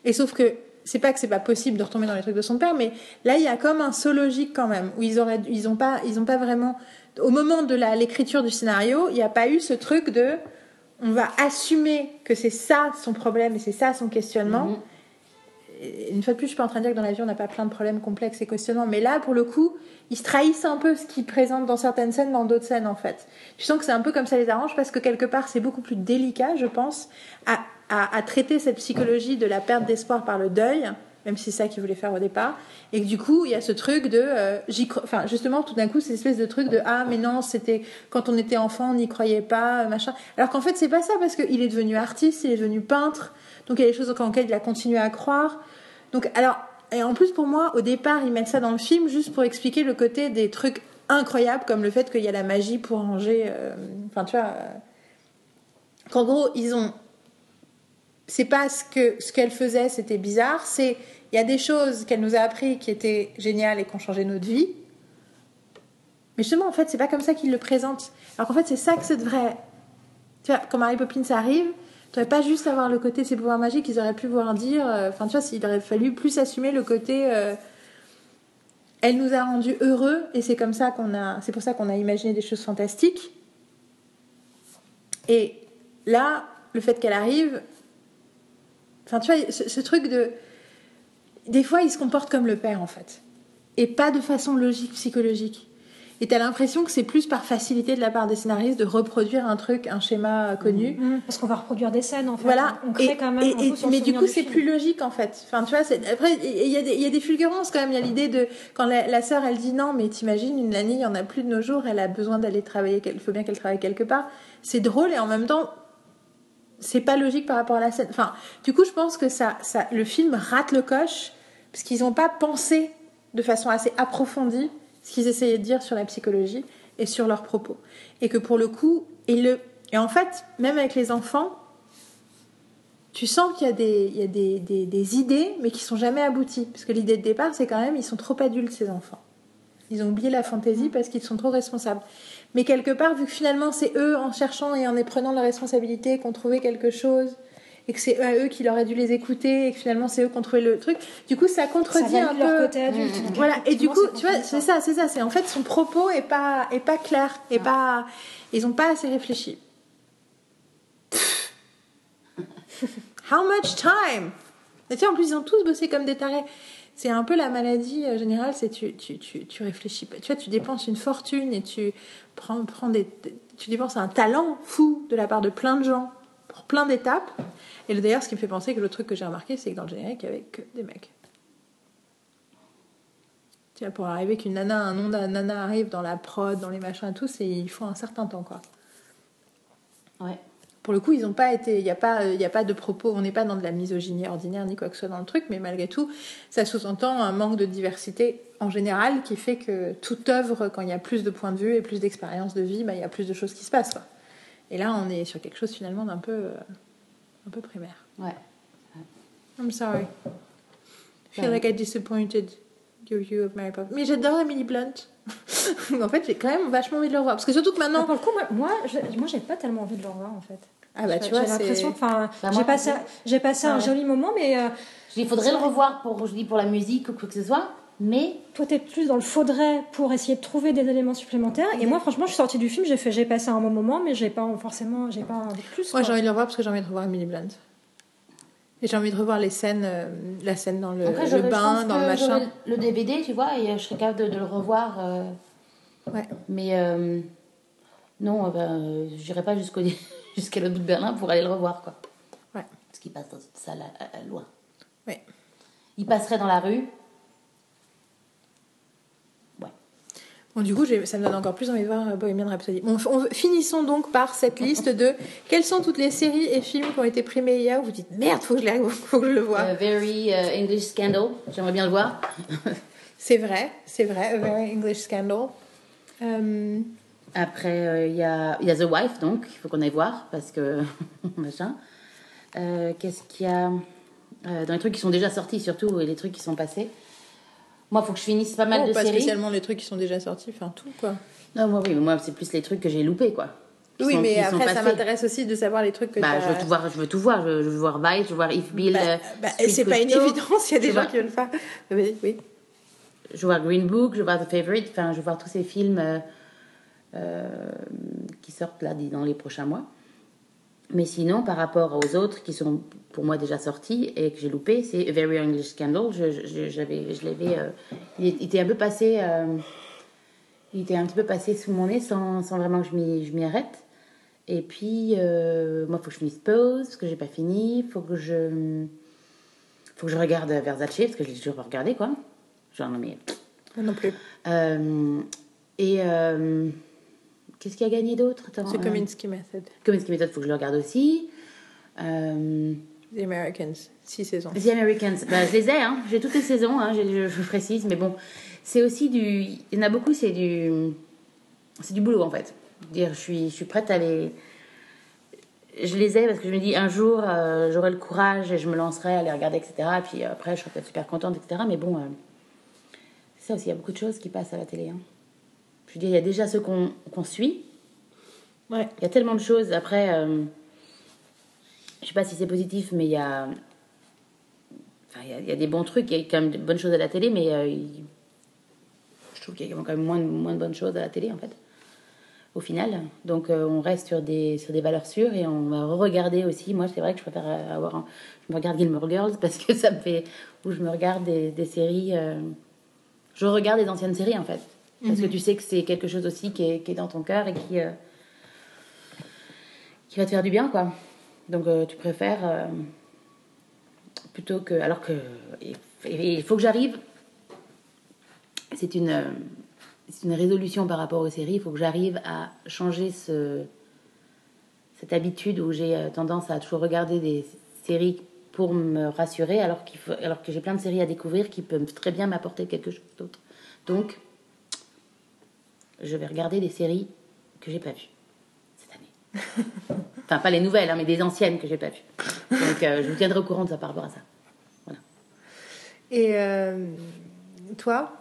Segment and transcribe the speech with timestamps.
[0.05, 2.42] Et sauf que c'est pas que c'est pas possible de retomber dans les trucs de
[2.42, 2.92] son père, mais
[3.24, 5.76] là il y a comme un saut logique quand même où ils auraient, ils ont
[5.76, 6.76] pas, ils ont pas vraiment.
[7.20, 10.32] Au moment de l'écriture du scénario, il n'y a pas eu ce truc de,
[11.01, 14.78] on va assumer que c'est ça son problème et c'est ça son questionnement.
[16.11, 17.23] Une fois de plus, je suis pas en train de dire que dans la vie
[17.23, 19.77] on n'a pas plein de problèmes complexes et questionnements, mais là pour le coup,
[20.11, 22.94] ils se trahissent un peu ce qu'ils présentent dans certaines scènes, dans d'autres scènes en
[22.94, 23.27] fait.
[23.59, 25.61] Tu sens que c'est un peu comme ça les arrange parce que quelque part c'est
[25.61, 27.09] beaucoup plus délicat, je pense,
[27.47, 30.90] à, à- traiter cette psychologie de la perte d'espoir par le deuil,
[31.27, 32.59] même si c'est ça qu'ils voulaient faire au départ,
[32.93, 34.59] et que du coup il y a ce truc de, euh,
[35.02, 38.28] enfin justement tout d'un coup cette espèce de truc de ah mais non c'était quand
[38.28, 41.35] on était enfant on n'y croyait pas machin, alors qu'en fait c'est pas ça parce
[41.35, 43.32] qu'il est devenu artiste, il est devenu peintre,
[43.66, 45.61] donc il y a des choses en lesquelles il a continué à croire.
[46.15, 46.57] Donc alors
[46.93, 49.43] et en plus pour moi au départ ils mettent ça dans le film juste pour
[49.43, 52.99] expliquer le côté des trucs incroyables comme le fait qu'il y a la magie pour
[52.99, 53.74] ranger, euh,
[54.07, 54.47] enfin tu vois.
[54.47, 54.73] euh,
[56.11, 56.93] qu'en gros, ils ont.
[58.27, 60.65] C'est pas ce que ce qu'elle faisait, c'était bizarre.
[60.65, 60.97] C'est
[61.32, 63.99] il y a des choses qu'elle nous a appris qui étaient géniales et qui ont
[63.99, 64.69] changé notre vie.
[66.36, 68.12] Mais justement, en fait, c'est pas comme ça qu'ils le présentent.
[68.39, 69.57] Alors qu'en fait, c'est ça que ça devrait.
[70.43, 71.66] Tu vois, quand Mary Poppins arrive,
[72.15, 74.86] tu pas juste avoir le côté ses pouvoirs magiques, ils auraient pu voir dire.
[74.86, 77.27] euh, Enfin, tu vois, il aurait fallu plus assumer le côté.
[77.32, 77.57] euh,
[79.01, 81.41] elle nous a rendus heureux et c'est comme ça qu'on a.
[81.43, 83.32] C'est pour ça qu'on a imaginé des choses fantastiques.
[85.28, 85.59] Et
[86.07, 87.61] là, le fait qu'elle arrive,
[89.07, 90.31] enfin tu vois, ce, ce truc de,
[91.49, 93.23] des fois, il se comporte comme le père en fait,
[93.77, 95.69] et pas de façon logique psychologique.
[96.20, 99.47] Et t'as l'impression que c'est plus par facilité de la part des scénaristes de reproduire
[99.47, 100.93] un truc, un schéma connu.
[100.99, 102.45] Mmh, Parce qu'on va reproduire des scènes en fait.
[102.45, 102.78] Voilà.
[102.89, 103.43] On crée Et- quand même.
[103.43, 105.45] et- et- mais du coup, c'est plus logique en fait.
[105.47, 107.91] Enfin, tu vois, après, il y, a des- il y a des fulgurances quand même.
[107.91, 110.73] Il y a l'idée de quand la, la sœur elle dit non, mais t'imagines une
[110.73, 111.82] Lani, il y en a plus de nos jours.
[111.86, 113.03] Elle a besoin d'aller travailler.
[113.05, 114.27] Il faut bien qu'elle travaille quelque part.
[114.62, 115.69] C'est drôle et en même temps,
[116.78, 118.07] c'est pas logique par rapport à la scène.
[118.11, 121.32] Enfin, du coup, je pense que ça, ça, le film rate le coche
[121.73, 122.91] parce qu'ils n'ont pas pensé
[123.35, 124.70] de façon assez approfondie
[125.05, 126.64] ce qu'ils essayaient de dire sur la psychologie
[126.98, 127.76] et sur leurs propos.
[128.20, 129.60] Et que pour le coup, et le,
[129.93, 131.51] et en fait, même avec les enfants,
[133.12, 135.97] tu sens qu'il y a, des, il y a des, des, idées, mais qui sont
[135.97, 136.66] jamais abouties.
[136.66, 139.20] Parce que l'idée de départ, c'est quand même, ils sont trop adultes, ces enfants.
[139.90, 142.01] Ils ont oublié la fantaisie parce qu'ils sont trop responsables.
[142.55, 146.18] Mais quelque part, vu que finalement, c'est eux, en cherchant et en prenant la responsabilité,
[146.18, 147.36] qu'on trouvait quelque chose,
[147.86, 150.23] et que c'est à eux qui leur a dû les écouter, et que finalement, c'est
[150.23, 150.97] eux qui ont trouvé le truc,
[151.28, 152.66] du coup, ça Ça contredit un valide leur peu...
[152.66, 153.23] côté adulte.
[153.23, 155.62] donc Voilà, et du coup, tu vois, c'est ça, c'est ça, c'est en fait son
[155.62, 158.06] propos est pas, est pas clair, est pas,
[158.52, 159.59] ils ont pas assez réfléchi.
[163.31, 164.31] How much time?
[164.90, 166.44] Et tu sais, en plus, ils ont tous bossé comme des tarés.
[166.94, 170.16] C'est un peu la maladie euh, générale, c'est tu, tu, tu, tu réfléchis pas.
[170.20, 171.93] Tu vois, tu dépenses une fortune et tu
[172.36, 173.09] prends, prends des,
[173.56, 176.12] tu dépenses un talent fou de la part de plein de gens
[176.47, 177.31] pour plein d'étapes.
[177.89, 179.77] Et d'ailleurs, ce qui me fait penser que le truc que j'ai remarqué, c'est que
[179.77, 181.11] dans le générique, il y avait que des mecs.
[183.74, 186.70] Tu vois, pour arriver qu'une nana, un nom d'un nana arrive dans la prod, dans
[186.70, 188.62] les machins et tout, c'est, il faut un certain temps, quoi.
[190.20, 190.39] Ouais.
[190.85, 192.73] Pour le coup, ils ont pas été, il n'y a pas, y a pas de
[192.73, 195.19] propos, on n'est pas dans de la misogynie ordinaire ni quoi que ce soit dans
[195.19, 196.11] le truc, mais malgré tout,
[196.51, 200.89] ça sous-entend un manque de diversité en général qui fait que toute œuvre, quand il
[200.89, 203.02] y a plus de points de vue et plus d'expérience de vie, bah, il y
[203.02, 203.94] a plus de choses qui se passent.
[203.94, 204.02] Quoi.
[204.70, 206.52] Et là, on est sur quelque chose finalement d'un peu, euh,
[207.47, 207.97] un peu primaire.
[208.19, 208.35] Ouais.
[209.59, 210.07] I'm sorry.
[210.27, 212.51] I feel like I disappointed
[213.09, 213.95] your view of Mary Poppins.
[213.95, 215.09] Mais j'adore Emily Blunt.
[216.03, 217.37] en fait, j'ai quand même vachement envie de le revoir.
[217.37, 218.05] Parce que surtout que Ah, maintenant.
[218.05, 220.41] pour le coup, moi, moi, je- moi, j'ai pas tellement envie de le revoir en
[220.41, 220.59] fait.
[220.97, 222.91] Ah bah J'ai- tu vois, j'ai l'impression, enfin, Bah, j'ai passé,
[223.27, 224.69] j'ai passé un joli moment, mais euh,
[225.11, 227.35] Je dis, il faudrait le revoir pour, je dis, pour la musique ou quoi que
[227.35, 227.69] ce soit.
[228.01, 231.69] Mais toi, t'es plus dans le faudrait pour essayer de trouver des éléments supplémentaires.
[231.81, 234.01] Et moi, franchement, je suis sortie du film, j'ai fait, j'ai passé un bon moment,
[234.03, 235.93] mais j'ai pas forcément, j'ai pas envie de plus.
[235.93, 237.49] Moi, j'ai envie de le revoir parce que j'ai envie de revoir Emily Blunt.
[238.83, 240.09] Et j'ai envie de revoir les scènes, euh,
[240.43, 242.51] la scène dans le, après, le j'aurais- je bain, dans le machin.
[242.66, 244.99] le DVD, tu vois, et euh, je serais capable de, de le revoir.
[244.99, 245.25] euh,
[246.12, 246.29] Ouais.
[246.51, 247.21] Mais euh,
[248.21, 249.81] non, euh, ben, j'irai pas jusqu'au
[250.37, 251.95] jusqu'à l'autre bout de Berlin pour aller le revoir, quoi.
[252.55, 252.66] Ouais.
[252.91, 254.45] Parce qu'il passe dans une salle à- à- à loin.
[255.07, 255.23] Ouais.
[255.97, 256.85] Il passerait dans la rue.
[260.56, 262.81] Bon, du coup, ça me donne encore plus envie de voir euh, Bohemian Rhapsody.
[262.81, 265.12] Bon, on- finissons donc par cette liste de
[265.48, 268.10] quelles sont toutes les séries et films qui ont été primés hier où vous dites
[268.12, 269.60] merde, faut que je, faut que je le vois.
[269.62, 272.20] Euh, very euh, English Scandal, j'aimerais bien le voir.
[273.18, 275.48] C'est vrai, c'est vrai, A Very English Scandal.
[276.20, 276.78] Euh,
[277.35, 279.89] Après, euh, il y, a, il y a The Wife, donc, il faut qu'on aille
[279.89, 280.82] voir, parce que.
[281.39, 281.74] machin.
[282.56, 283.70] Euh, Qu'est-ce qu'il y a?
[284.47, 286.90] Euh, Dans les trucs qui sont déjà sortis, surtout, et les trucs qui sont passés.
[287.95, 289.15] Moi, il faut que je finisse pas mal de pas séries.
[289.15, 291.14] spécialement les trucs qui sont déjà sortis, enfin tout quoi.
[291.55, 293.47] Non, moi, oui, mais moi, c'est plus les trucs que j'ai loupés, quoi.
[294.01, 296.59] Oui, sont- mais après, ça m'intéresse aussi de savoir les trucs que Bah, je veux
[296.61, 297.43] tout voir, je veux tout voir.
[297.43, 298.95] Je veux, je veux voir Vice, je veux voir If Bill.
[298.95, 301.16] Bah, euh, bah, c'est pas une évidence, il y a des Je gens vois- qui
[301.19, 301.48] veulent pas.
[301.93, 302.37] Oui, oui.
[303.32, 305.48] Je veux voir Green Book, je veux voir The Favorite, enfin, je veux voir tous
[305.48, 306.19] ces films euh,
[307.14, 307.48] euh,
[308.43, 309.85] qui sortent là dans les prochains mois.
[310.93, 312.80] Mais sinon, par rapport aux autres qui sont
[313.13, 316.13] pour moi déjà sortis et que j'ai loupé, c'est A Very English Scandal.
[316.13, 317.71] Je, je, j'avais, je l'avais, euh,
[318.19, 319.56] il était un peu passé, euh,
[320.74, 323.45] il était un petit peu passé sous mon nez sans, sans vraiment que je m'y,
[323.45, 323.85] arrête.
[324.46, 327.79] Et puis, euh, moi, il faut que je finisse Pose, parce que j'ai pas fini.
[327.79, 328.85] Il faut que je,
[329.96, 332.11] faut que je regarde Versace, parce que je l'ai toujours pas regardé, quoi.
[332.77, 333.16] Genre, non, mais
[333.77, 334.13] Moi non plus.
[335.79, 336.01] et
[337.64, 338.51] qu'est-ce qu'il y a gagné d'autre?
[338.54, 339.62] C'est euh, Kominsky Method.
[339.84, 341.30] Kominsky Method, faut que je le regarde aussi.
[342.01, 342.74] Euh,
[343.16, 344.51] The Americans, six saisons.
[344.51, 345.98] The Americans, bah, je les ai, hein.
[346.10, 348.14] j'ai toutes les saisons, hein, je, je précise, mais bon,
[348.62, 349.20] c'est aussi du.
[349.22, 350.70] Il y en a beaucoup, c'est du.
[351.80, 352.54] C'est du boulot en fait.
[352.93, 354.30] Dire, je suis, je suis prête à les.
[355.82, 358.59] Je les ai parce que je me dis un jour euh, j'aurai le courage et
[358.59, 359.88] je me lancerai à les regarder, etc.
[359.98, 361.62] Et puis après, je serai peut-être super contente, etc.
[361.66, 362.01] Mais bon, euh,
[363.38, 364.90] c'est ça aussi, il y a beaucoup de choses qui passent à la télé.
[364.90, 364.98] hein.
[365.95, 366.90] Je veux dire, il y a déjà ceux qu'on
[367.24, 367.63] suit,
[368.69, 368.89] Ouais.
[368.98, 369.73] il y a tellement de choses.
[369.73, 370.43] Après, euh,
[372.03, 373.45] je sais pas si c'est positif, mais il y a.
[375.09, 376.51] Enfin, il y a- il y, a des bons trucs, il y a quand même
[376.51, 378.03] de bonnes choses à la télé, mais euh, il-
[379.37, 381.09] je trouve qu'il y a quand même moins de, moins de bonnes choses à la
[381.09, 381.51] télé, en fait.
[382.56, 383.03] au final.
[383.24, 386.73] Donc euh, on reste sur des, sur des valeurs sûres et on va regarder aussi.
[386.74, 387.95] Moi, c'est vrai que je préfère avoir.
[387.97, 388.06] Un,
[388.48, 390.23] je me regarde Gilmore Girls parce que ça me fait.
[390.64, 392.16] Où je me regarde des, des séries.
[392.16, 392.40] euh,
[393.35, 394.61] je regarde des anciennes séries en fait.
[395.07, 397.23] Parce que tu sais que c'est quelque chose aussi qui est, qui est dans ton
[397.23, 397.91] cœur et qui, euh,
[400.09, 400.93] qui va te faire du bien, quoi.
[401.49, 402.41] Donc euh, tu préfères.
[402.43, 402.66] euh,
[404.33, 404.74] plutôt que.
[404.74, 405.13] Alors que.
[406.07, 406.99] Il faut que j'arrive.
[408.74, 409.24] C'est une.
[410.09, 411.55] c'est une résolution par rapport aux séries.
[411.55, 413.63] Il faut que j'arrive à changer ce,
[414.97, 417.47] cette habitude où j'ai tendance à toujours regarder des
[417.85, 421.51] séries pour me rassurer, alors, qu'il faut, alors que j'ai plein de séries à découvrir
[421.51, 423.41] qui peuvent très bien m'apporter quelque chose d'autre.
[423.87, 424.21] Donc,
[426.05, 427.09] je vais regarder des séries
[427.61, 428.09] que j'ai pas vues
[428.77, 429.66] cette année.
[430.24, 432.05] enfin, pas les nouvelles, hein, mais des anciennes que j'ai pas vues.
[432.51, 434.21] Donc, euh, je vous tiendrai au courant de ça par rapport à ça.
[436.11, 436.87] Et euh,
[437.77, 438.13] toi?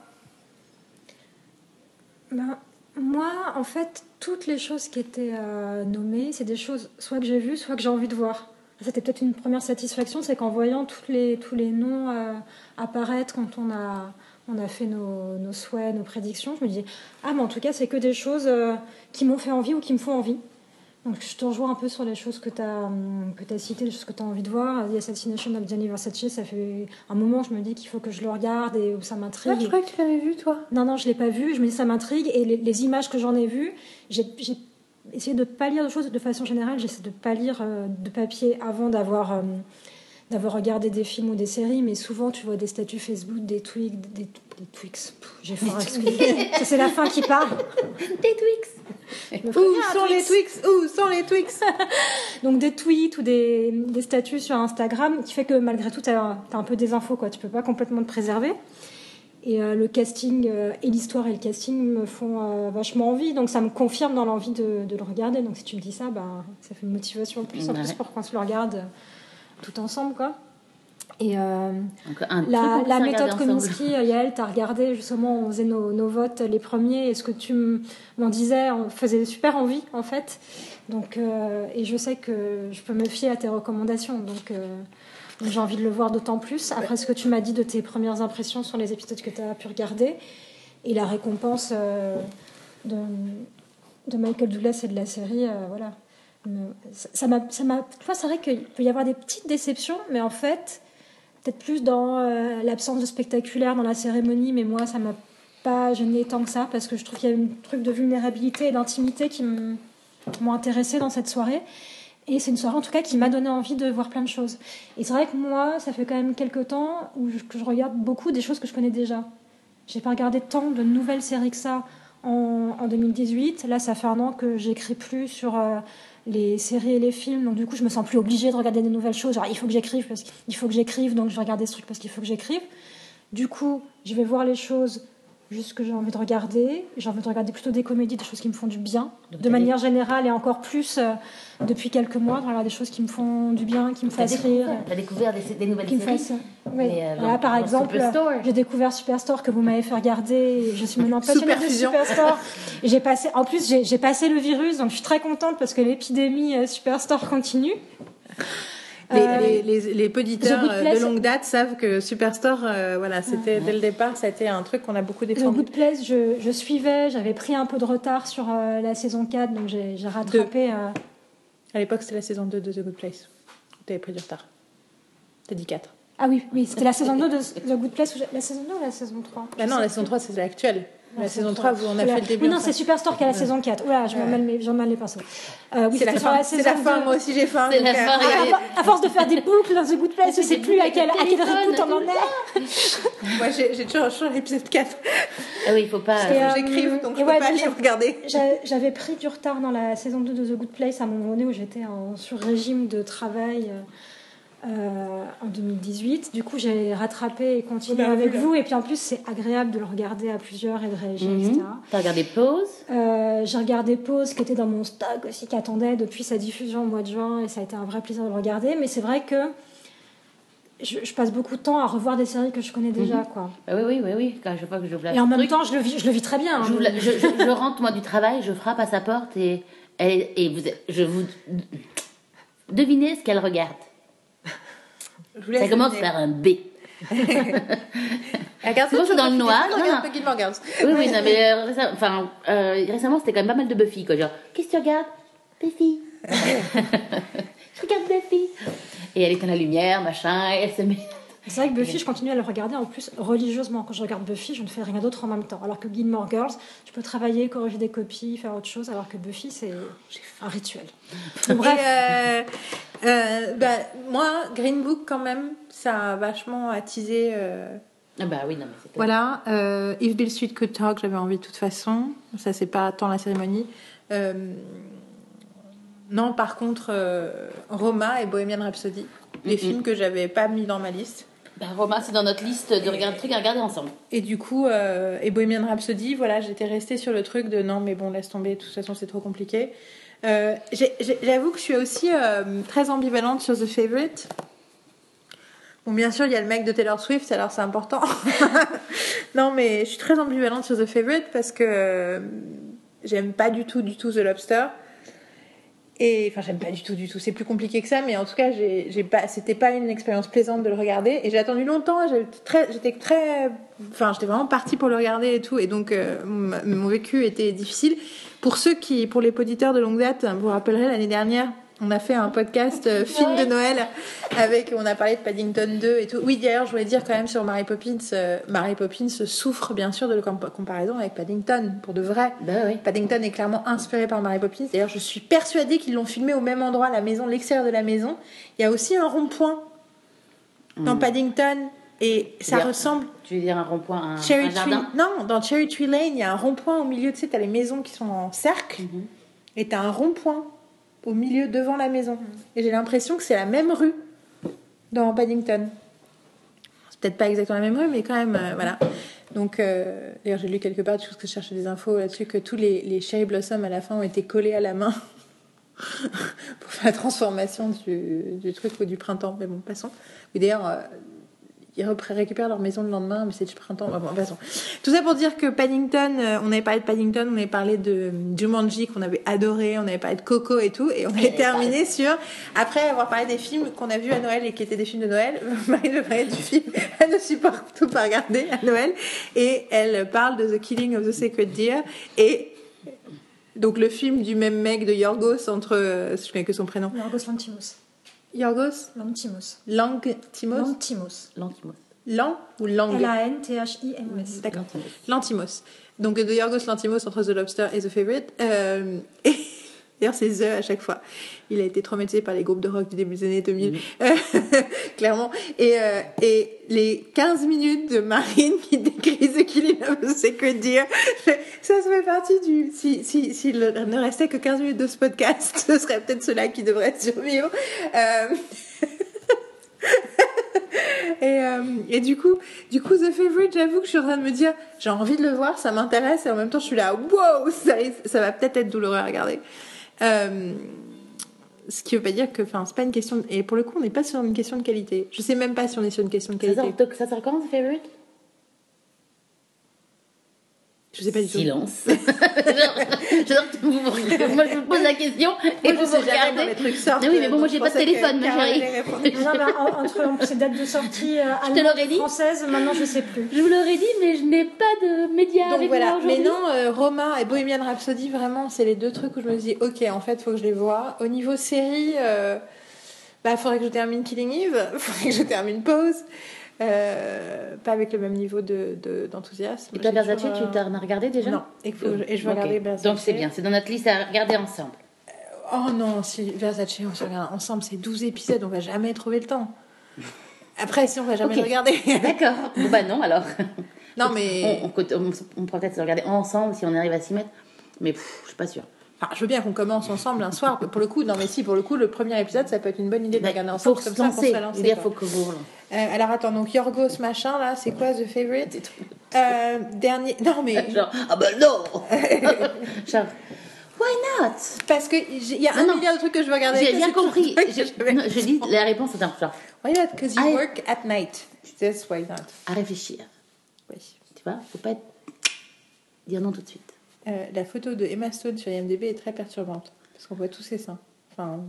[2.32, 2.58] Ben,
[3.00, 7.26] moi, en fait, toutes les choses qui étaient euh, nommées, c'est des choses soit que
[7.26, 8.50] j'ai vues, soit que j'ai envie de voir.
[8.82, 12.34] C'était peut-être une première satisfaction, c'est qu'en voyant toutes les, tous les noms euh,
[12.78, 14.14] apparaître quand on a,
[14.48, 16.84] on a fait nos, nos souhaits, nos prédictions, je me dis,
[17.24, 18.76] ah, mais en tout cas, c'est que des choses euh,
[19.12, 20.38] qui m'ont fait envie ou qui me font envie.
[21.06, 22.90] Donc, je te rejoins un peu sur les choses que tu as,
[23.36, 24.90] que as citées, les choses que tu as envie de voir.
[24.90, 28.10] The Assassination of Gianni Versace, ça fait un moment, je me dis qu'il faut que
[28.10, 29.54] je le regarde et où ça m'intrigue.
[29.58, 30.60] Ah, je crois que tu l'avais vu, toi.
[30.72, 31.54] Non, non, je l'ai pas vu.
[31.56, 33.74] Je me dis ça m'intrigue et les, les images que j'en ai vues,
[34.10, 34.56] j'ai j'ai
[35.12, 36.80] essayé de pas lire de choses de façon générale.
[36.80, 39.42] J'essaie de pas lire euh, de papier avant d'avoir euh,
[40.32, 41.82] d'avoir regardé des films ou des séries.
[41.82, 44.30] Mais souvent, tu vois des statuts Facebook, des tweets, des, des.
[44.82, 45.80] Pff, J'ai faim.
[45.80, 47.50] Ça, C'est la fin qui parle.
[48.00, 51.60] Des Twix Où sont les Twix Où sont les Twix
[52.44, 56.10] Donc des tweets ou des, des statuts sur Instagram qui fait que malgré tout, tu
[56.12, 57.16] as, un peu des infos.
[57.16, 57.30] Quoi.
[57.30, 58.54] Tu peux pas complètement te préserver.
[59.46, 63.34] Et euh, le casting euh, et l'histoire et le casting me font euh, vachement envie.
[63.34, 65.42] Donc ça me confirme dans l'envie de, de le regarder.
[65.42, 67.82] Donc si tu me dis ça, bah, ça fait une motivation en plus, en Ouais.
[67.82, 68.86] plus pour qu'on se le regarde
[69.64, 70.14] tout ensemble.
[70.14, 70.34] Quoi.
[71.20, 71.72] Et euh,
[72.08, 72.20] Donc,
[72.50, 73.38] la, la méthode.
[73.38, 77.24] Kominsky, euh, Yael, t'as regardé justement, on faisait nos, nos votes les premiers, et ce
[77.24, 77.82] que tu
[78.18, 80.40] m'en disais on faisait super envie en fait.
[80.90, 84.82] Donc, euh, et je sais que je peux me fier à tes recommandations, donc, euh,
[85.42, 86.72] j'ai envie de le voir d'autant plus.
[86.72, 89.42] Après ce que tu m'as dit de tes premières impressions sur les épisodes que tu
[89.42, 90.16] as pu regarder,
[90.84, 91.72] et la récompense
[92.86, 92.96] de,
[94.08, 95.92] de Michael Douglas et de la série, voilà.
[96.92, 100.30] Ça m'a, ça m'a, c'est vrai qu'il peut y avoir des petites déceptions, mais en
[100.30, 100.82] fait,
[101.44, 105.16] peut-être plus dans euh, l'absence de spectaculaire dans la cérémonie, mais moi, ça m'a
[105.64, 107.92] pas gêné tant que ça, parce que je trouve qu'il y a un truc de
[107.92, 111.62] vulnérabilité et d'intimité qui m'ont intéressée dans cette soirée.
[112.28, 114.28] Et c'est une soirée, en tout cas, qui m'a donné envie de voir plein de
[114.28, 114.58] choses.
[114.98, 117.64] Et c'est vrai que moi, ça fait quand même quelques temps où je, que je
[117.64, 119.26] regarde beaucoup des choses que je connais déjà.
[119.88, 121.84] J'ai pas regardé tant de nouvelles séries que ça
[122.24, 123.66] en, en 2018.
[123.68, 125.80] Là, ça fait un an que j'écris plus sur euh,
[126.26, 128.82] les séries et les films, donc du coup, je me sens plus obligée de regarder
[128.82, 129.36] des nouvelles choses.
[129.36, 131.74] Genre, il faut que j'écrive parce qu'il faut que j'écrive, donc je vais regarder ce
[131.74, 132.62] truc parce qu'il faut que j'écrive.
[133.34, 135.06] Du coup, je vais voir les choses
[135.54, 136.86] juste ce que j'ai envie de regarder.
[136.98, 139.42] J'ai envie de regarder plutôt des comédies, des choses qui me font du bien, Donc,
[139.42, 141.14] de manière générale et encore plus euh,
[141.66, 144.42] depuis quelques mois, de regarder des choses qui me font du bien, qui me fassent
[144.42, 144.68] rire.
[144.88, 146.34] t'as découvert des, des nouvelles Qui me séries fassent...
[146.76, 146.88] Oui.
[146.92, 148.32] Euh, Voilà, dans- par exemple, Superstore.
[148.44, 150.72] j'ai découvert Superstore que vous m'avez fait regarder.
[150.76, 151.70] Je suis maintenant passionnée de.
[151.70, 152.38] Superstore.
[152.82, 155.58] Et j'ai passé, en plus, j'ai j'ai passé le virus, donc je suis très contente
[155.60, 157.74] parce que l'épidémie euh, Superstore continue.
[159.14, 163.60] Les, Euh, les, les, les poditeurs de longue date savent que Superstore, euh, voilà, c'était
[163.60, 165.58] dès le départ, ça a été un truc qu'on a beaucoup The défendu.
[165.58, 169.26] Good Place, je, je suivais, j'avais pris un peu de retard sur euh, la saison
[169.26, 170.72] 4, donc j'ai rattrapé.
[170.72, 170.90] euh,
[171.74, 173.30] À l'époque, c'était la saison 2 de The Good Place.
[173.86, 174.48] T'avais pris du retard.
[175.48, 175.94] T'as dit 4.
[176.20, 178.16] Ah oui, oui, c'était la saison 2 de The Good Place.
[178.34, 180.86] La saison 2 ou la saison 3 Bah non, la saison 3, c'est l'actuelle.
[181.16, 182.16] La saison 3, vous, on a Oula.
[182.16, 182.46] fait le début.
[182.46, 183.86] Oui, non, c'est Superstore qui a la saison 4.
[183.86, 184.38] Oula, je m'en Ouais.
[184.38, 185.20] mêle les pinceaux.
[185.76, 186.32] Euh, oui, C'est la fin.
[186.38, 186.98] la C'est saison la fin.
[187.00, 187.04] 2.
[187.06, 187.70] Moi aussi, j'ai faim.
[187.72, 188.52] C'est la fin, euh, regardez.
[188.76, 190.80] À, à- force de faire des boucles dans The Good Place, je sais Des plus
[190.80, 193.38] à quel, à quel reboot on en est.
[193.38, 194.98] Moi, j'ai toujours, l'épisode 4.
[195.68, 196.18] Ah oui, il faut pas.
[196.32, 198.20] Euh, J'écrive, donc je peux ouais, pas lire, regarder.
[198.28, 201.08] J'a- J'avais pris du retard dans la saison 2 de The Good Place à un
[201.08, 203.72] moment donné où j'étais en sur-régime de travail
[204.66, 206.32] euh, en 2018.
[206.34, 208.56] Du coup, j'ai rattrapé et continué avec vous.
[208.56, 211.40] Et puis en plus, c'est agréable de le regarder à plusieurs et de réagir, Mhm.
[211.42, 211.60] etc.
[211.92, 215.96] T'as regardé Pause Euh, j'ai regardé Pause qui était dans mon stock aussi, qui attendait
[215.96, 218.30] depuis sa diffusion au mois de juin et ça a été un vrai plaisir de
[218.30, 218.76] le regarder.
[218.80, 219.50] Mais c'est vrai que
[220.82, 223.18] je, je passe beaucoup de temps à revoir des séries que je connais déjà.
[223.18, 223.26] Mhm.
[223.34, 223.50] quoi.
[223.68, 224.40] Bah oui, oui, oui, oui.
[224.44, 226.12] Quand je vois que la Et en même truc, temps, je le vis, je le
[226.12, 226.62] vis très bien.
[226.62, 226.68] hein.
[226.80, 229.64] la- je, je- je rentre moi du travail, je frappe à sa porte et,
[229.98, 231.24] elle, et vous, je vous
[232.72, 233.72] devinez ce qu'elle regarde.
[235.36, 236.08] Je commence deviner.
[236.08, 236.48] par un B.
[238.66, 239.66] Regarde Souvent, c'est dans le noir.
[239.72, 240.54] Regarde un peu Gilmore Girls.
[240.84, 243.76] Oui, oui, non, mais euh, récem- enfin, euh, récemment, c'était quand même pas mal de
[243.76, 244.16] Buffy, quoi.
[244.16, 245.08] Genre, qu'est-ce que tu regardes?
[245.62, 246.00] Buffy.
[246.30, 248.50] je regarde Buffy.
[249.16, 250.98] Et elle éteint la lumière, machin, et elle se met.
[251.48, 253.84] C'est vrai que Buffy, je continue à le regarder en plus religieusement.
[253.84, 255.60] Quand je regarde Buffy, je ne fais rien d'autre en même temps.
[255.64, 256.54] Alors que Gilmore Girls,
[256.86, 258.90] je peux travailler, corriger des copies, faire autre chose.
[258.90, 259.72] Alors que Buffy, c'est
[260.42, 260.86] un rituel.
[261.50, 262.44] Et, euh,
[263.06, 263.76] euh, bah,
[264.10, 267.32] moi, Green Book, quand même, ça a vachement attisé.
[267.34, 267.78] euh,
[268.20, 271.38] Ah bah oui, non, mais c'est Voilà, euh, If Bill Street Could Talk, j'avais envie
[271.40, 272.12] de toute façon.
[272.38, 273.68] Ça, c'est pas tant la cérémonie.
[274.12, 274.54] Euh,
[276.10, 279.06] non, par contre, euh, Roma et Bohemian Rhapsody,
[279.46, 281.28] les films que j'avais pas mis dans ma liste.
[281.64, 283.90] Bah, Romain, c'est dans notre liste de regarder, trucs à regarder ensemble.
[284.12, 287.80] Et du coup, euh, et Bohemian Rhapsody, voilà, j'étais restée sur le truc de non,
[287.80, 289.72] mais bon, laisse tomber, de toute façon, c'est trop compliqué.
[290.26, 290.56] Euh,
[291.22, 294.28] J'avoue que je suis aussi euh, très ambivalente sur The Favorite.
[295.86, 298.02] Bon, bien sûr, il y a le mec de Taylor Swift, alors c'est important.
[299.36, 302.20] non, mais je suis très ambivalente sur The Favorite parce que euh,
[303.06, 304.66] j'aime pas du tout, du tout The Lobster.
[306.00, 307.20] Et enfin, j'aime pas du tout, du tout.
[307.20, 310.28] C'est plus compliqué que ça, mais en tout cas, j'ai, pas, c'était pas une expérience
[310.28, 311.20] plaisante de le regarder.
[311.24, 312.00] Et j'ai attendu longtemps.
[312.72, 313.52] J'étais très,
[313.92, 315.60] enfin, j'étais vraiment partie pour le regarder et tout.
[315.60, 317.96] Et donc, euh, mon vécu était difficile.
[318.42, 321.50] Pour ceux qui, pour les auditeurs de longue date, vous vous rappellerez l'année dernière,
[321.82, 323.88] on a fait un podcast euh, film de Noël
[324.38, 326.18] avec, on a parlé de Paddington 2 et tout.
[326.24, 329.92] Oui, d'ailleurs, je voulais dire quand même sur Mary Poppins, euh, Mary Poppins souffre bien
[329.92, 332.34] sûr de la compa- comparaison avec Paddington, pour de vrai.
[332.42, 332.78] Bah oui.
[332.84, 334.66] Paddington est clairement inspiré par Mary Poppins.
[334.72, 337.84] D'ailleurs, je suis persuadée qu'ils l'ont filmé au même endroit, la maison, l'extérieur de la
[337.84, 338.18] maison.
[338.58, 339.60] Il y a aussi un rond-point
[340.78, 341.70] dans Paddington
[342.02, 343.06] et ça ressemble.
[343.24, 344.78] Tu veux dire un rond-point, un, Cherry un jardin?
[344.90, 344.98] Tree.
[344.98, 347.12] Non, dans Cherry Tree Lane, il y a un rond-point au milieu.
[347.12, 349.06] Tu sais, t'as les maisons qui sont en cercle Mhm.
[349.56, 350.46] et t'as un rond-point
[351.06, 352.18] au milieu devant la maison.
[352.56, 353.94] Et j'ai l'impression que c'est la même rue
[354.92, 355.68] dans Paddington.
[356.90, 358.80] C'est peut-être pas exactement la même rue, mais quand même, euh, voilà.
[359.34, 362.26] Donc, euh, d'ailleurs, j'ai lu quelque part, je pense que je cherchais des infos là-dessus,
[362.26, 364.94] que tous les, cherry blossoms à la fin ont été collés à la main
[366.60, 369.36] pour faire la transformation du, du truc ou du printemps.
[369.40, 369.90] Mais bon, passons.
[370.36, 370.82] D'ailleurs, euh,
[371.76, 373.88] ils récupèrent leur maison le lendemain, mais c'est du printemps.
[373.88, 374.38] Bah, bon.
[374.84, 377.78] Tout ça pour dire que Paddington, euh, on avait parlé de Paddington, on avait parlé
[377.78, 381.34] de Jumanji qu'on avait adoré, on avait parlé de Coco et tout, et on avait
[381.34, 382.16] terminé sur,
[382.54, 385.02] après avoir parlé des films qu'on a vus à Noël et qui étaient des films
[385.02, 386.64] de Noël, Marie veut parler du film,
[387.00, 388.94] elle ne supporte tout pas regarder à Noël,
[389.36, 391.82] et elle parle de The Killing of the Sacred Deer,
[392.18, 392.54] et
[393.56, 396.92] donc le film du même mec de Yorgos entre, euh, je connais que son prénom,
[396.96, 397.83] Yorgos Lantimos.
[398.34, 398.90] Yorgos?
[398.96, 399.58] Lantimos.
[399.68, 401.30] Lantimos, Lantimos.
[401.36, 401.76] Lentimos.
[402.06, 404.42] Lan ou Lang L-A-N-T-H-I-M-O-S.
[404.42, 404.66] D'accord.
[405.08, 405.64] Lantimos.
[406.00, 408.34] Donc de Yorgos Lantimos entre The Lobster et The Favorite.
[408.42, 409.36] Euh, et
[410.04, 411.02] d'ailleurs, c'est The à chaque fois.
[411.50, 413.80] Il a été traumatisé par les groupes de rock du début des années 2000.
[414.02, 414.10] Euh,
[414.98, 415.32] clairement.
[415.60, 420.60] Et, euh, et les 15 minutes de Marine qui décrit The Killing of the Sacred
[420.60, 420.86] Deer,
[421.62, 422.72] ça se fait partie du...
[422.74, 426.48] Si, si, s'il ne restait que 15 minutes de ce podcast, ce serait peut-être cela
[426.48, 427.50] qui devrait survivre.
[427.96, 428.28] Euh,
[431.22, 432.40] et, euh, et du coup,
[432.72, 435.16] du coup, The Favorite, j'avoue que je suis en train de me dire, j'ai envie
[435.16, 437.76] de le voir, ça m'intéresse, et en même temps, je suis là, wow, ça,
[438.06, 439.40] ça va peut-être être douloureux à regarder.
[440.04, 440.54] Euh,
[441.70, 443.64] ce qui veut pas dire que, enfin, c'est pas une question, de- et pour le
[443.64, 445.08] coup, on n'est pas sur une question de qualité.
[445.12, 446.84] Je sais même pas si on est sur une question de Ça qualité.
[446.84, 447.82] sort, ça sort The Favorite
[450.94, 451.40] Je sais pas du tout.
[451.40, 451.72] Silence.
[451.88, 452.76] J'adore
[453.28, 453.72] j'adore que vous.
[454.36, 455.32] Moi, je vous pose la question
[455.64, 456.46] et Moi, vous vous regardez.
[456.46, 457.04] les trucs sortent.
[457.04, 458.62] Ah oui, mais bon, moi, j'ai pas de téléphone, ma chérie.
[459.24, 461.96] Non, entre en- ces dates de sortie euh, dit.
[461.96, 463.28] françaises, maintenant je sais plus.
[463.34, 466.20] Je vous l'aurais dit, mais je n'ai pas de médias Donc avec voilà, moi mais
[466.20, 469.58] non, euh, Roma et Bohemian Rhapsody, vraiment, c'est les deux trucs où je me dis,
[469.62, 470.96] ok, en fait, faut que je les vois.
[471.00, 472.38] Au niveau série, euh,
[473.24, 476.04] bah, faudrait que je termine Killing Eve, faudrait que je termine Pause.
[476.62, 479.76] Euh, pas avec le même niveau de, de- d'enthousiasme.
[479.76, 482.32] Et toi, toujours, tu euh, t'as regardé déjà Non, et, faut je- et je vais
[482.32, 482.38] Ok.
[482.38, 482.84] regarder Versace.
[482.84, 484.72] Donc c'est bien, c'est dans notre liste à regarder ensemble.
[485.52, 489.20] Oh non, si Versace, on se regarde ensemble, c'est 12 épisodes, on va jamais trouver
[489.20, 489.52] le temps.
[490.60, 491.80] Après, si on va jamais le regarder.
[492.04, 492.52] D'accord.
[492.56, 493.24] bon bah non alors.
[493.98, 494.62] non, mais.
[494.64, 497.30] On, on, on, on pourra peut-être se regarder ensemble si on arrive à s'y mettre.
[497.82, 498.64] Mais pff, je suis pas sûre.
[499.04, 500.58] Enfin, je veux bien qu'on commence ensemble un soir.
[500.60, 502.80] Pour le coup, non, mais si, pour le coup, le premier épisode, ça peut être
[502.80, 503.78] une bonne idée de regarder ensemble.
[503.82, 504.32] se Comme ça, lancer.
[504.32, 504.76] quoi.
[504.82, 505.34] faut que vous.
[505.74, 508.72] Euh, alors attends, donc Yorgos machin là, c'est quoi The Favorite?
[509.16, 510.18] Euh, Dernier.
[510.26, 510.72] Non mais.
[510.74, 511.64] Genre, ah bah non
[512.88, 513.06] Genre,
[513.80, 514.32] why not?
[514.68, 515.76] Parce que il y a Non, un non.
[515.76, 516.66] milliard de trucs que je veux regarder.
[516.66, 517.36] J'ai bien compris.
[517.38, 519.32] Je, dis la réponse, c'est un genre
[519.64, 519.90] Why not?
[519.94, 521.28] Because you Ah, work at night.
[521.60, 522.16] That's why not?
[522.48, 523.06] à réfléchir.
[523.70, 523.78] Oui.
[524.16, 524.82] Tu vois, faut pas être...
[526.08, 526.73] dire non tout de suite.
[527.08, 529.74] Euh, la photo de Emma Stone sur IMDb est très perturbante.
[529.94, 530.80] Parce qu'on voit tous ses seins.
[531.12, 531.44] Enfin,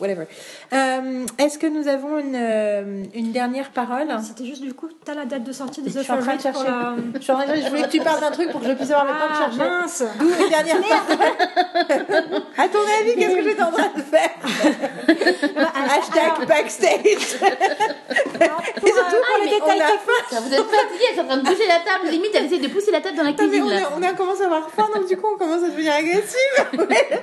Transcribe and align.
whatever. 0.00 0.26
Euh, 0.72 1.26
Est-ce 1.38 1.58
que 1.58 1.66
nous 1.66 1.86
avons 1.88 2.18
une, 2.18 2.34
euh, 2.36 3.04
une 3.14 3.32
dernière 3.32 3.70
parole? 3.70 4.08
C'était 4.26 4.44
juste 4.46 4.62
du 4.62 4.72
coup, 4.74 4.88
t'as 5.04 5.14
la 5.14 5.24
date 5.26 5.44
de 5.44 5.52
sortie 5.52 5.82
de 5.82 5.88
Je 5.90 5.98
The 5.98 6.02
suis 6.02 6.12
en 6.12 6.18
train 6.18 6.36
de 6.36 6.42
pour 6.42 6.52
chercher. 6.52 6.64
la... 6.70 6.94
Je 7.14 7.20
suis 7.20 7.32
en 7.32 7.36
train 7.42 7.46
de- 7.54 7.60
je 7.60 7.68
voulais 7.68 7.82
que 7.82 7.88
tu 7.88 8.00
parles 8.00 8.20
d'un 8.20 8.30
truc 8.30 8.50
pour 8.50 8.60
que 8.60 8.66
je 8.68 8.72
puisse 8.72 8.90
avoir 8.90 9.04
le 9.06 9.12
temps 9.12 9.28
de 9.28 9.32
Ah, 9.32 9.44
chercher. 9.44 9.58
mince 9.58 10.04
D'où 10.18 10.28
une 10.44 10.48
dernière 10.50 10.80
parole? 10.80 12.42
À 12.56 12.68
ton 12.68 12.78
avis, 13.00 13.14
qu'est-ce 13.16 13.34
que 13.36 13.42
j'étais 13.42 13.62
en 13.62 13.72
train 13.72 13.90
de 13.96 14.02
faire? 14.02 14.30
Hashtag 15.74 16.46
backstage. 16.48 17.38
Alors, 18.40 18.62
Et 18.76 18.80
pour, 18.80 18.88
surtout 18.88 19.16
pour 19.16 19.44
les 19.44 19.50
détails 19.50 19.80
on 19.80 20.36
a. 20.36 20.40
Vous 20.40 20.52
êtes 20.54 20.60
fatigués, 20.64 21.04
elle 21.12 21.18
est 21.18 21.20
en 21.20 21.26
train 21.26 21.36
de 21.38 21.42
bouger 21.44 21.66
la 21.68 21.78
table. 21.80 22.10
Limite, 22.10 22.30
elle 22.34 22.46
essaie 22.46 22.58
de 22.58 22.68
pousser 22.68 22.90
la 22.90 23.00
table 23.00 23.16
dans 23.16 23.22
la 23.24 23.30
Non, 23.32 23.36
mais 23.40 23.48
cuisine. 23.48 23.64
on, 23.64 23.70
a, 23.70 23.98
on 23.98 24.02
a 24.02 24.12
commencé 24.14 24.42
à 24.42 24.46
avoir 24.46 24.70
faim, 24.70 24.88
donc 24.94 25.06
du 25.08 25.16
coup, 25.16 25.26
on 25.34 25.38
commence 25.38 25.62
à 25.62 25.68
devenir 25.68 25.92
agressif. 25.94 26.36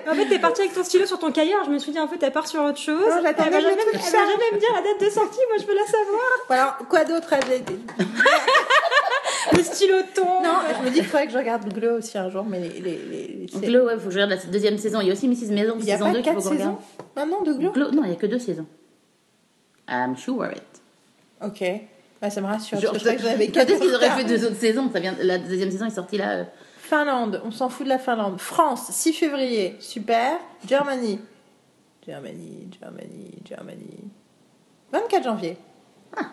En 0.10 0.16
fait, 0.16 0.26
t'es 0.30 0.40
parti 0.40 0.62
avec 0.62 0.74
ton 0.74 0.84
stylo 0.84 1.06
sur 1.06 1.20
ton 1.20 1.32
cahier, 1.32 1.54
alors 1.54 1.66
je 1.66 1.72
me 1.72 1.80
suis 1.80 1.92
dit, 1.92 2.00
en 2.00 2.08
fait, 2.08 2.22
elle 2.22 2.32
part 2.44 2.50
sur 2.50 2.64
autre 2.64 2.78
chose. 2.80 3.02
Non, 3.02 3.18
elle 3.18 3.24
va 3.36 3.60
jamais, 3.60 3.76
me 3.76 4.60
dire 4.60 4.70
la 4.74 4.82
date 4.82 5.02
de 5.02 5.10
sortie, 5.10 5.40
moi 5.50 5.58
je 5.60 5.66
veux 5.66 5.76
la 5.76 5.86
savoir. 5.86 6.22
Alors, 6.50 6.78
quoi 6.88 7.04
d'autre 7.04 7.34
Le 9.56 9.62
stylo 9.64 9.96
tombe. 10.16 10.44
Non, 10.44 10.60
je 10.80 10.86
me 10.86 10.90
dis 10.90 10.96
qu'il 11.00 11.06
faudrait 11.06 11.28
que 11.28 11.34
je 11.34 11.38
regarde 11.38 11.72
Glow 11.74 11.98
aussi 11.98 12.18
un 12.18 12.30
jour, 12.30 12.46
mais 12.48 12.60
les. 12.60 12.70
les, 12.70 12.80
les- 12.82 13.28
les- 13.28 13.46
Donc, 13.48 13.62
Glow, 13.64 13.86
ouais, 13.86 13.98
faut 14.00 14.06
que 14.06 14.12
je 14.12 14.20
regarde 14.20 14.32
la 14.32 14.38
deuxième 14.52 14.78
saison. 14.78 15.02
Il 15.02 15.08
y 15.08 15.10
a 15.10 15.14
aussi 15.14 15.28
Mrs. 15.28 15.52
Maison, 15.52 15.76
Il 15.80 15.86
n'y 15.86 15.92
a 15.92 15.98
saison 15.98 16.06
pas 16.12 16.14
2 16.14 16.22
qu'il 16.22 16.32
faut 16.32 16.40
quatre 16.40 16.44
qu'on 16.44 16.50
regarde. 16.56 16.76
saisons 16.78 17.06
maintenant 17.16 17.42
de 17.42 17.54
Glow 17.54 17.72
Glow, 17.72 17.92
non, 17.92 18.04
il 18.04 18.10
n'y 18.10 18.16
a 18.16 18.20
que 18.20 18.26
deux 18.26 18.40
saisons. 18.40 18.66
I'm 19.90 20.16
sure 20.16 20.46
it. 20.56 20.64
Ok. 21.44 21.64
Bah, 22.22 22.30
ça 22.30 22.40
me 22.40 22.48
rassure. 22.48 22.80
Genre, 22.80 22.92
parce 22.94 23.04
que 23.04 23.10
je 23.10 23.16
croyais 23.16 23.18
que 23.18 23.24
j'en 23.24 23.30
avais 23.36 23.48
quatre 23.48 23.68
Peut-être 23.68 23.82
qu'ils 23.82 23.96
auraient 23.96 24.10
fait 24.12 24.24
deux 24.24 24.46
autres 24.46 24.56
saisons. 24.60 24.90
Ça 24.94 25.00
vient, 25.02 25.14
la 25.22 25.38
deuxième 25.38 25.72
saison 25.72 25.86
est 25.88 25.96
sortie 25.96 26.18
là. 26.18 26.32
euh, 26.32 26.44
Finlande, 26.80 27.42
on 27.46 27.52
s'en 27.52 27.68
fout 27.70 27.84
de 27.86 27.90
la 27.90 28.00
Finlande. 28.00 28.40
France, 28.40 28.90
6 28.92 29.12
février, 29.14 29.76
super. 29.82 30.38
Germany. 30.66 31.20
Germany, 32.06 32.70
Germany, 32.80 33.32
Germany. 33.46 34.12
24 34.92 35.24
janvier. 35.24 35.58
Ah 36.16 36.32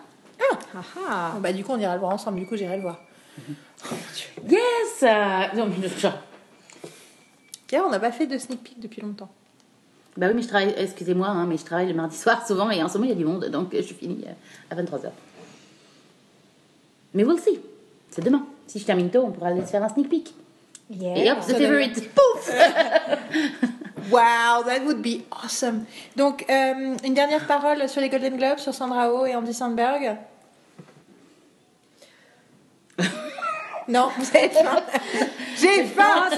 ah. 0.75 1.31
Bon, 1.35 1.41
bah, 1.41 1.53
du 1.53 1.65
coup, 1.65 1.73
on 1.73 1.79
ira 1.79 1.95
le 1.95 2.01
voir 2.01 2.13
ensemble. 2.13 2.39
Du 2.39 2.47
coup, 2.47 2.57
j'irai 2.57 2.77
le 2.77 2.83
voir. 2.83 3.01
Yes 4.49 5.03
euh, 5.03 5.57
non, 5.57 5.67
mais 5.67 5.89
genre, 5.89 6.19
D'ailleurs, 7.71 7.87
on 7.87 7.91
n'a 7.91 8.01
pas 8.01 8.13
fait 8.13 8.27
de 8.27 8.37
sneak 8.37 8.63
peek 8.63 8.81
depuis 8.81 9.01
longtemps. 9.01 9.31
Bah 10.17 10.27
oui, 10.29 10.35
mais 10.35 10.43
je 10.43 10.49
travaille, 10.49 10.75
excusez-moi, 10.77 11.29
hein, 11.29 11.47
mais 11.47 11.57
je 11.57 11.65
travaille 11.65 11.87
le 11.87 11.95
mardi 11.95 12.17
soir 12.17 12.47
souvent 12.47 12.69
et 12.71 12.83
en 12.83 12.89
ce 12.89 12.99
moment 12.99 13.05
il 13.05 13.11
y 13.11 13.13
a 13.13 13.17
du 13.17 13.25
monde, 13.25 13.47
donc 13.47 13.69
je 13.73 13.81
finis 13.81 14.25
euh, 14.27 14.33
à 14.71 14.83
23h. 14.83 15.11
Mais 17.15 17.25
we'll 17.25 17.39
see. 17.39 17.61
C'est 18.11 18.25
demain. 18.25 18.45
Si 18.67 18.81
je 18.81 18.85
termine 18.85 19.09
tôt, 19.09 19.23
on 19.25 19.31
pourra 19.31 19.49
aller 19.49 19.65
se 19.65 19.69
faire 19.69 19.83
un 19.83 19.89
sneak 19.89 20.09
peek. 20.09 20.35
Et 21.01 21.31
hop, 21.31 21.39
the 21.41 21.53
favorite. 21.53 22.11
Pouf 22.13 22.51
Wow, 24.09 24.65
that 24.65 24.85
would 24.85 25.03
be 25.03 25.23
awesome. 25.31 25.85
Donc, 26.17 26.45
euh, 26.49 26.97
une 27.05 27.15
dernière 27.15 27.47
parole 27.47 27.89
sur 27.89 28.01
les 28.01 28.09
Golden 28.09 28.37
Globes, 28.37 28.59
sur 28.59 28.75
Sandra 28.75 29.13
Oh 29.13 29.27
et 29.27 29.35
Andy 29.35 29.53
Sandberg. 29.53 30.17
non, 33.89 34.09
vous 34.17 34.37
avez 34.37 34.49
faim. 34.49 34.83
J'ai 35.57 35.85
faim. 35.85 36.29
Non, 36.31 36.37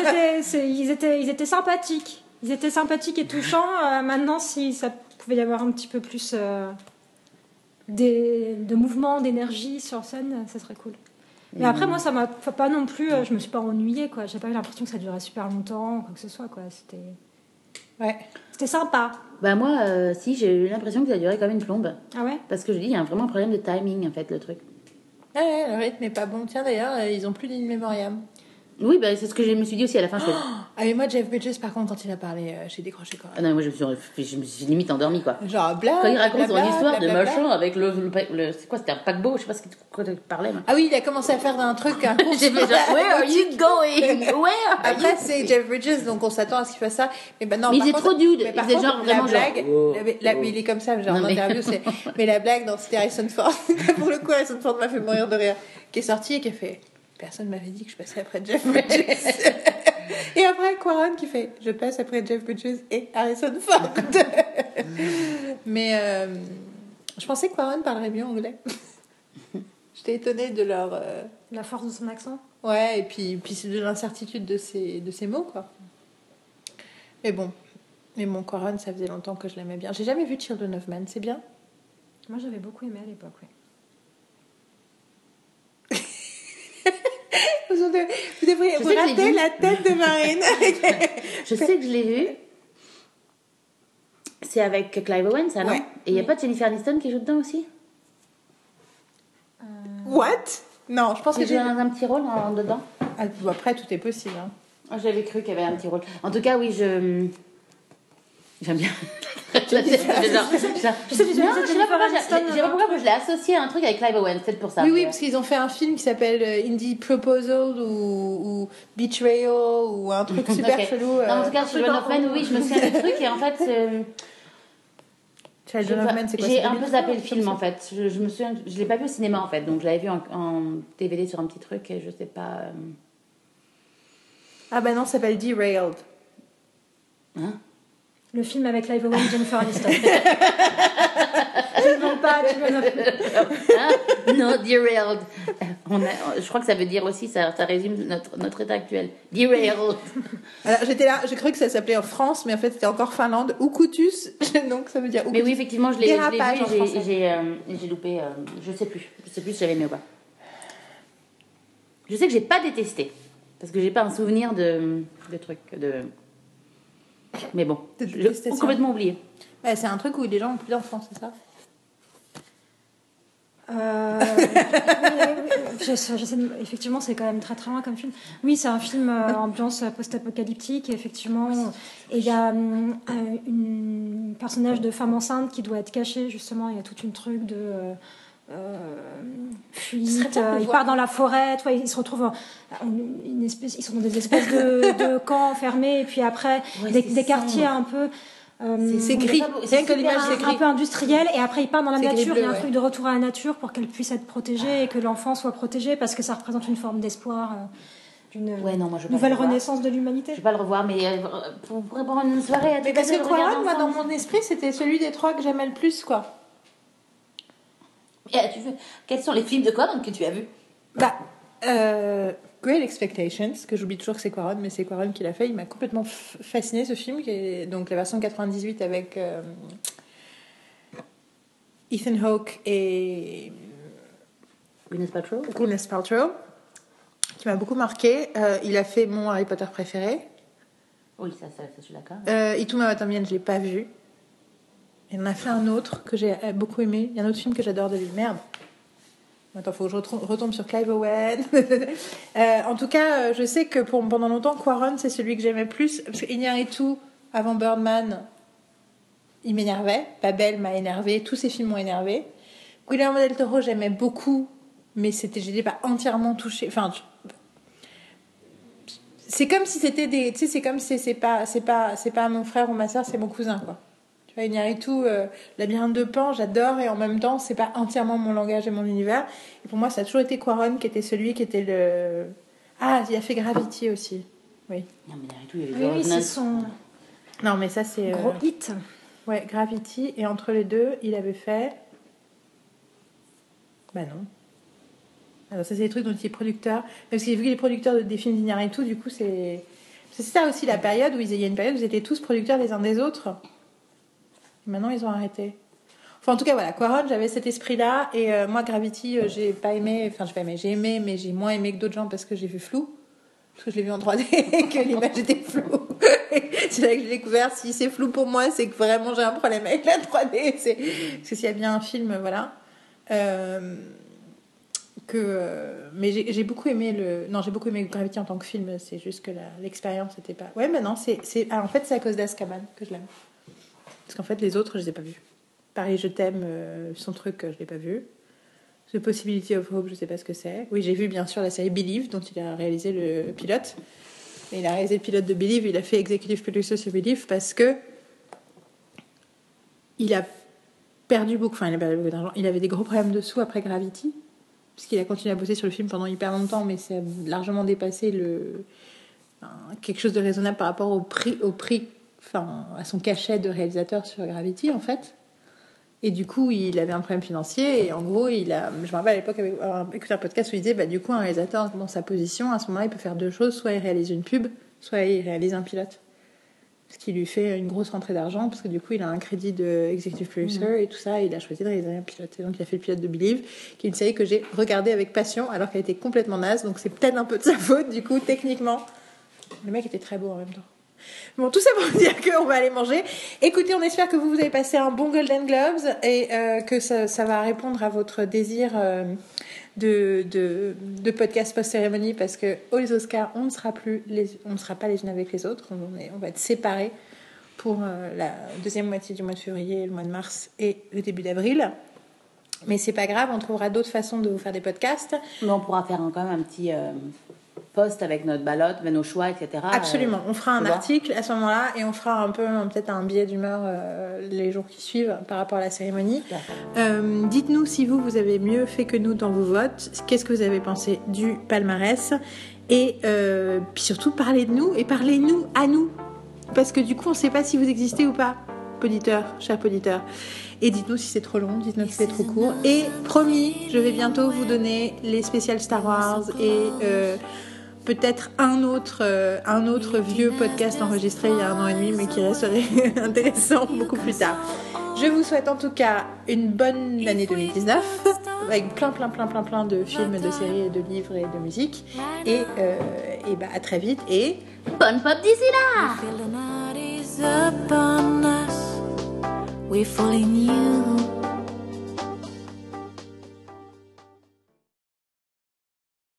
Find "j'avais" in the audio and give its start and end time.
82.41-82.59, 105.02-105.23, 159.59-159.73, 307.08-307.26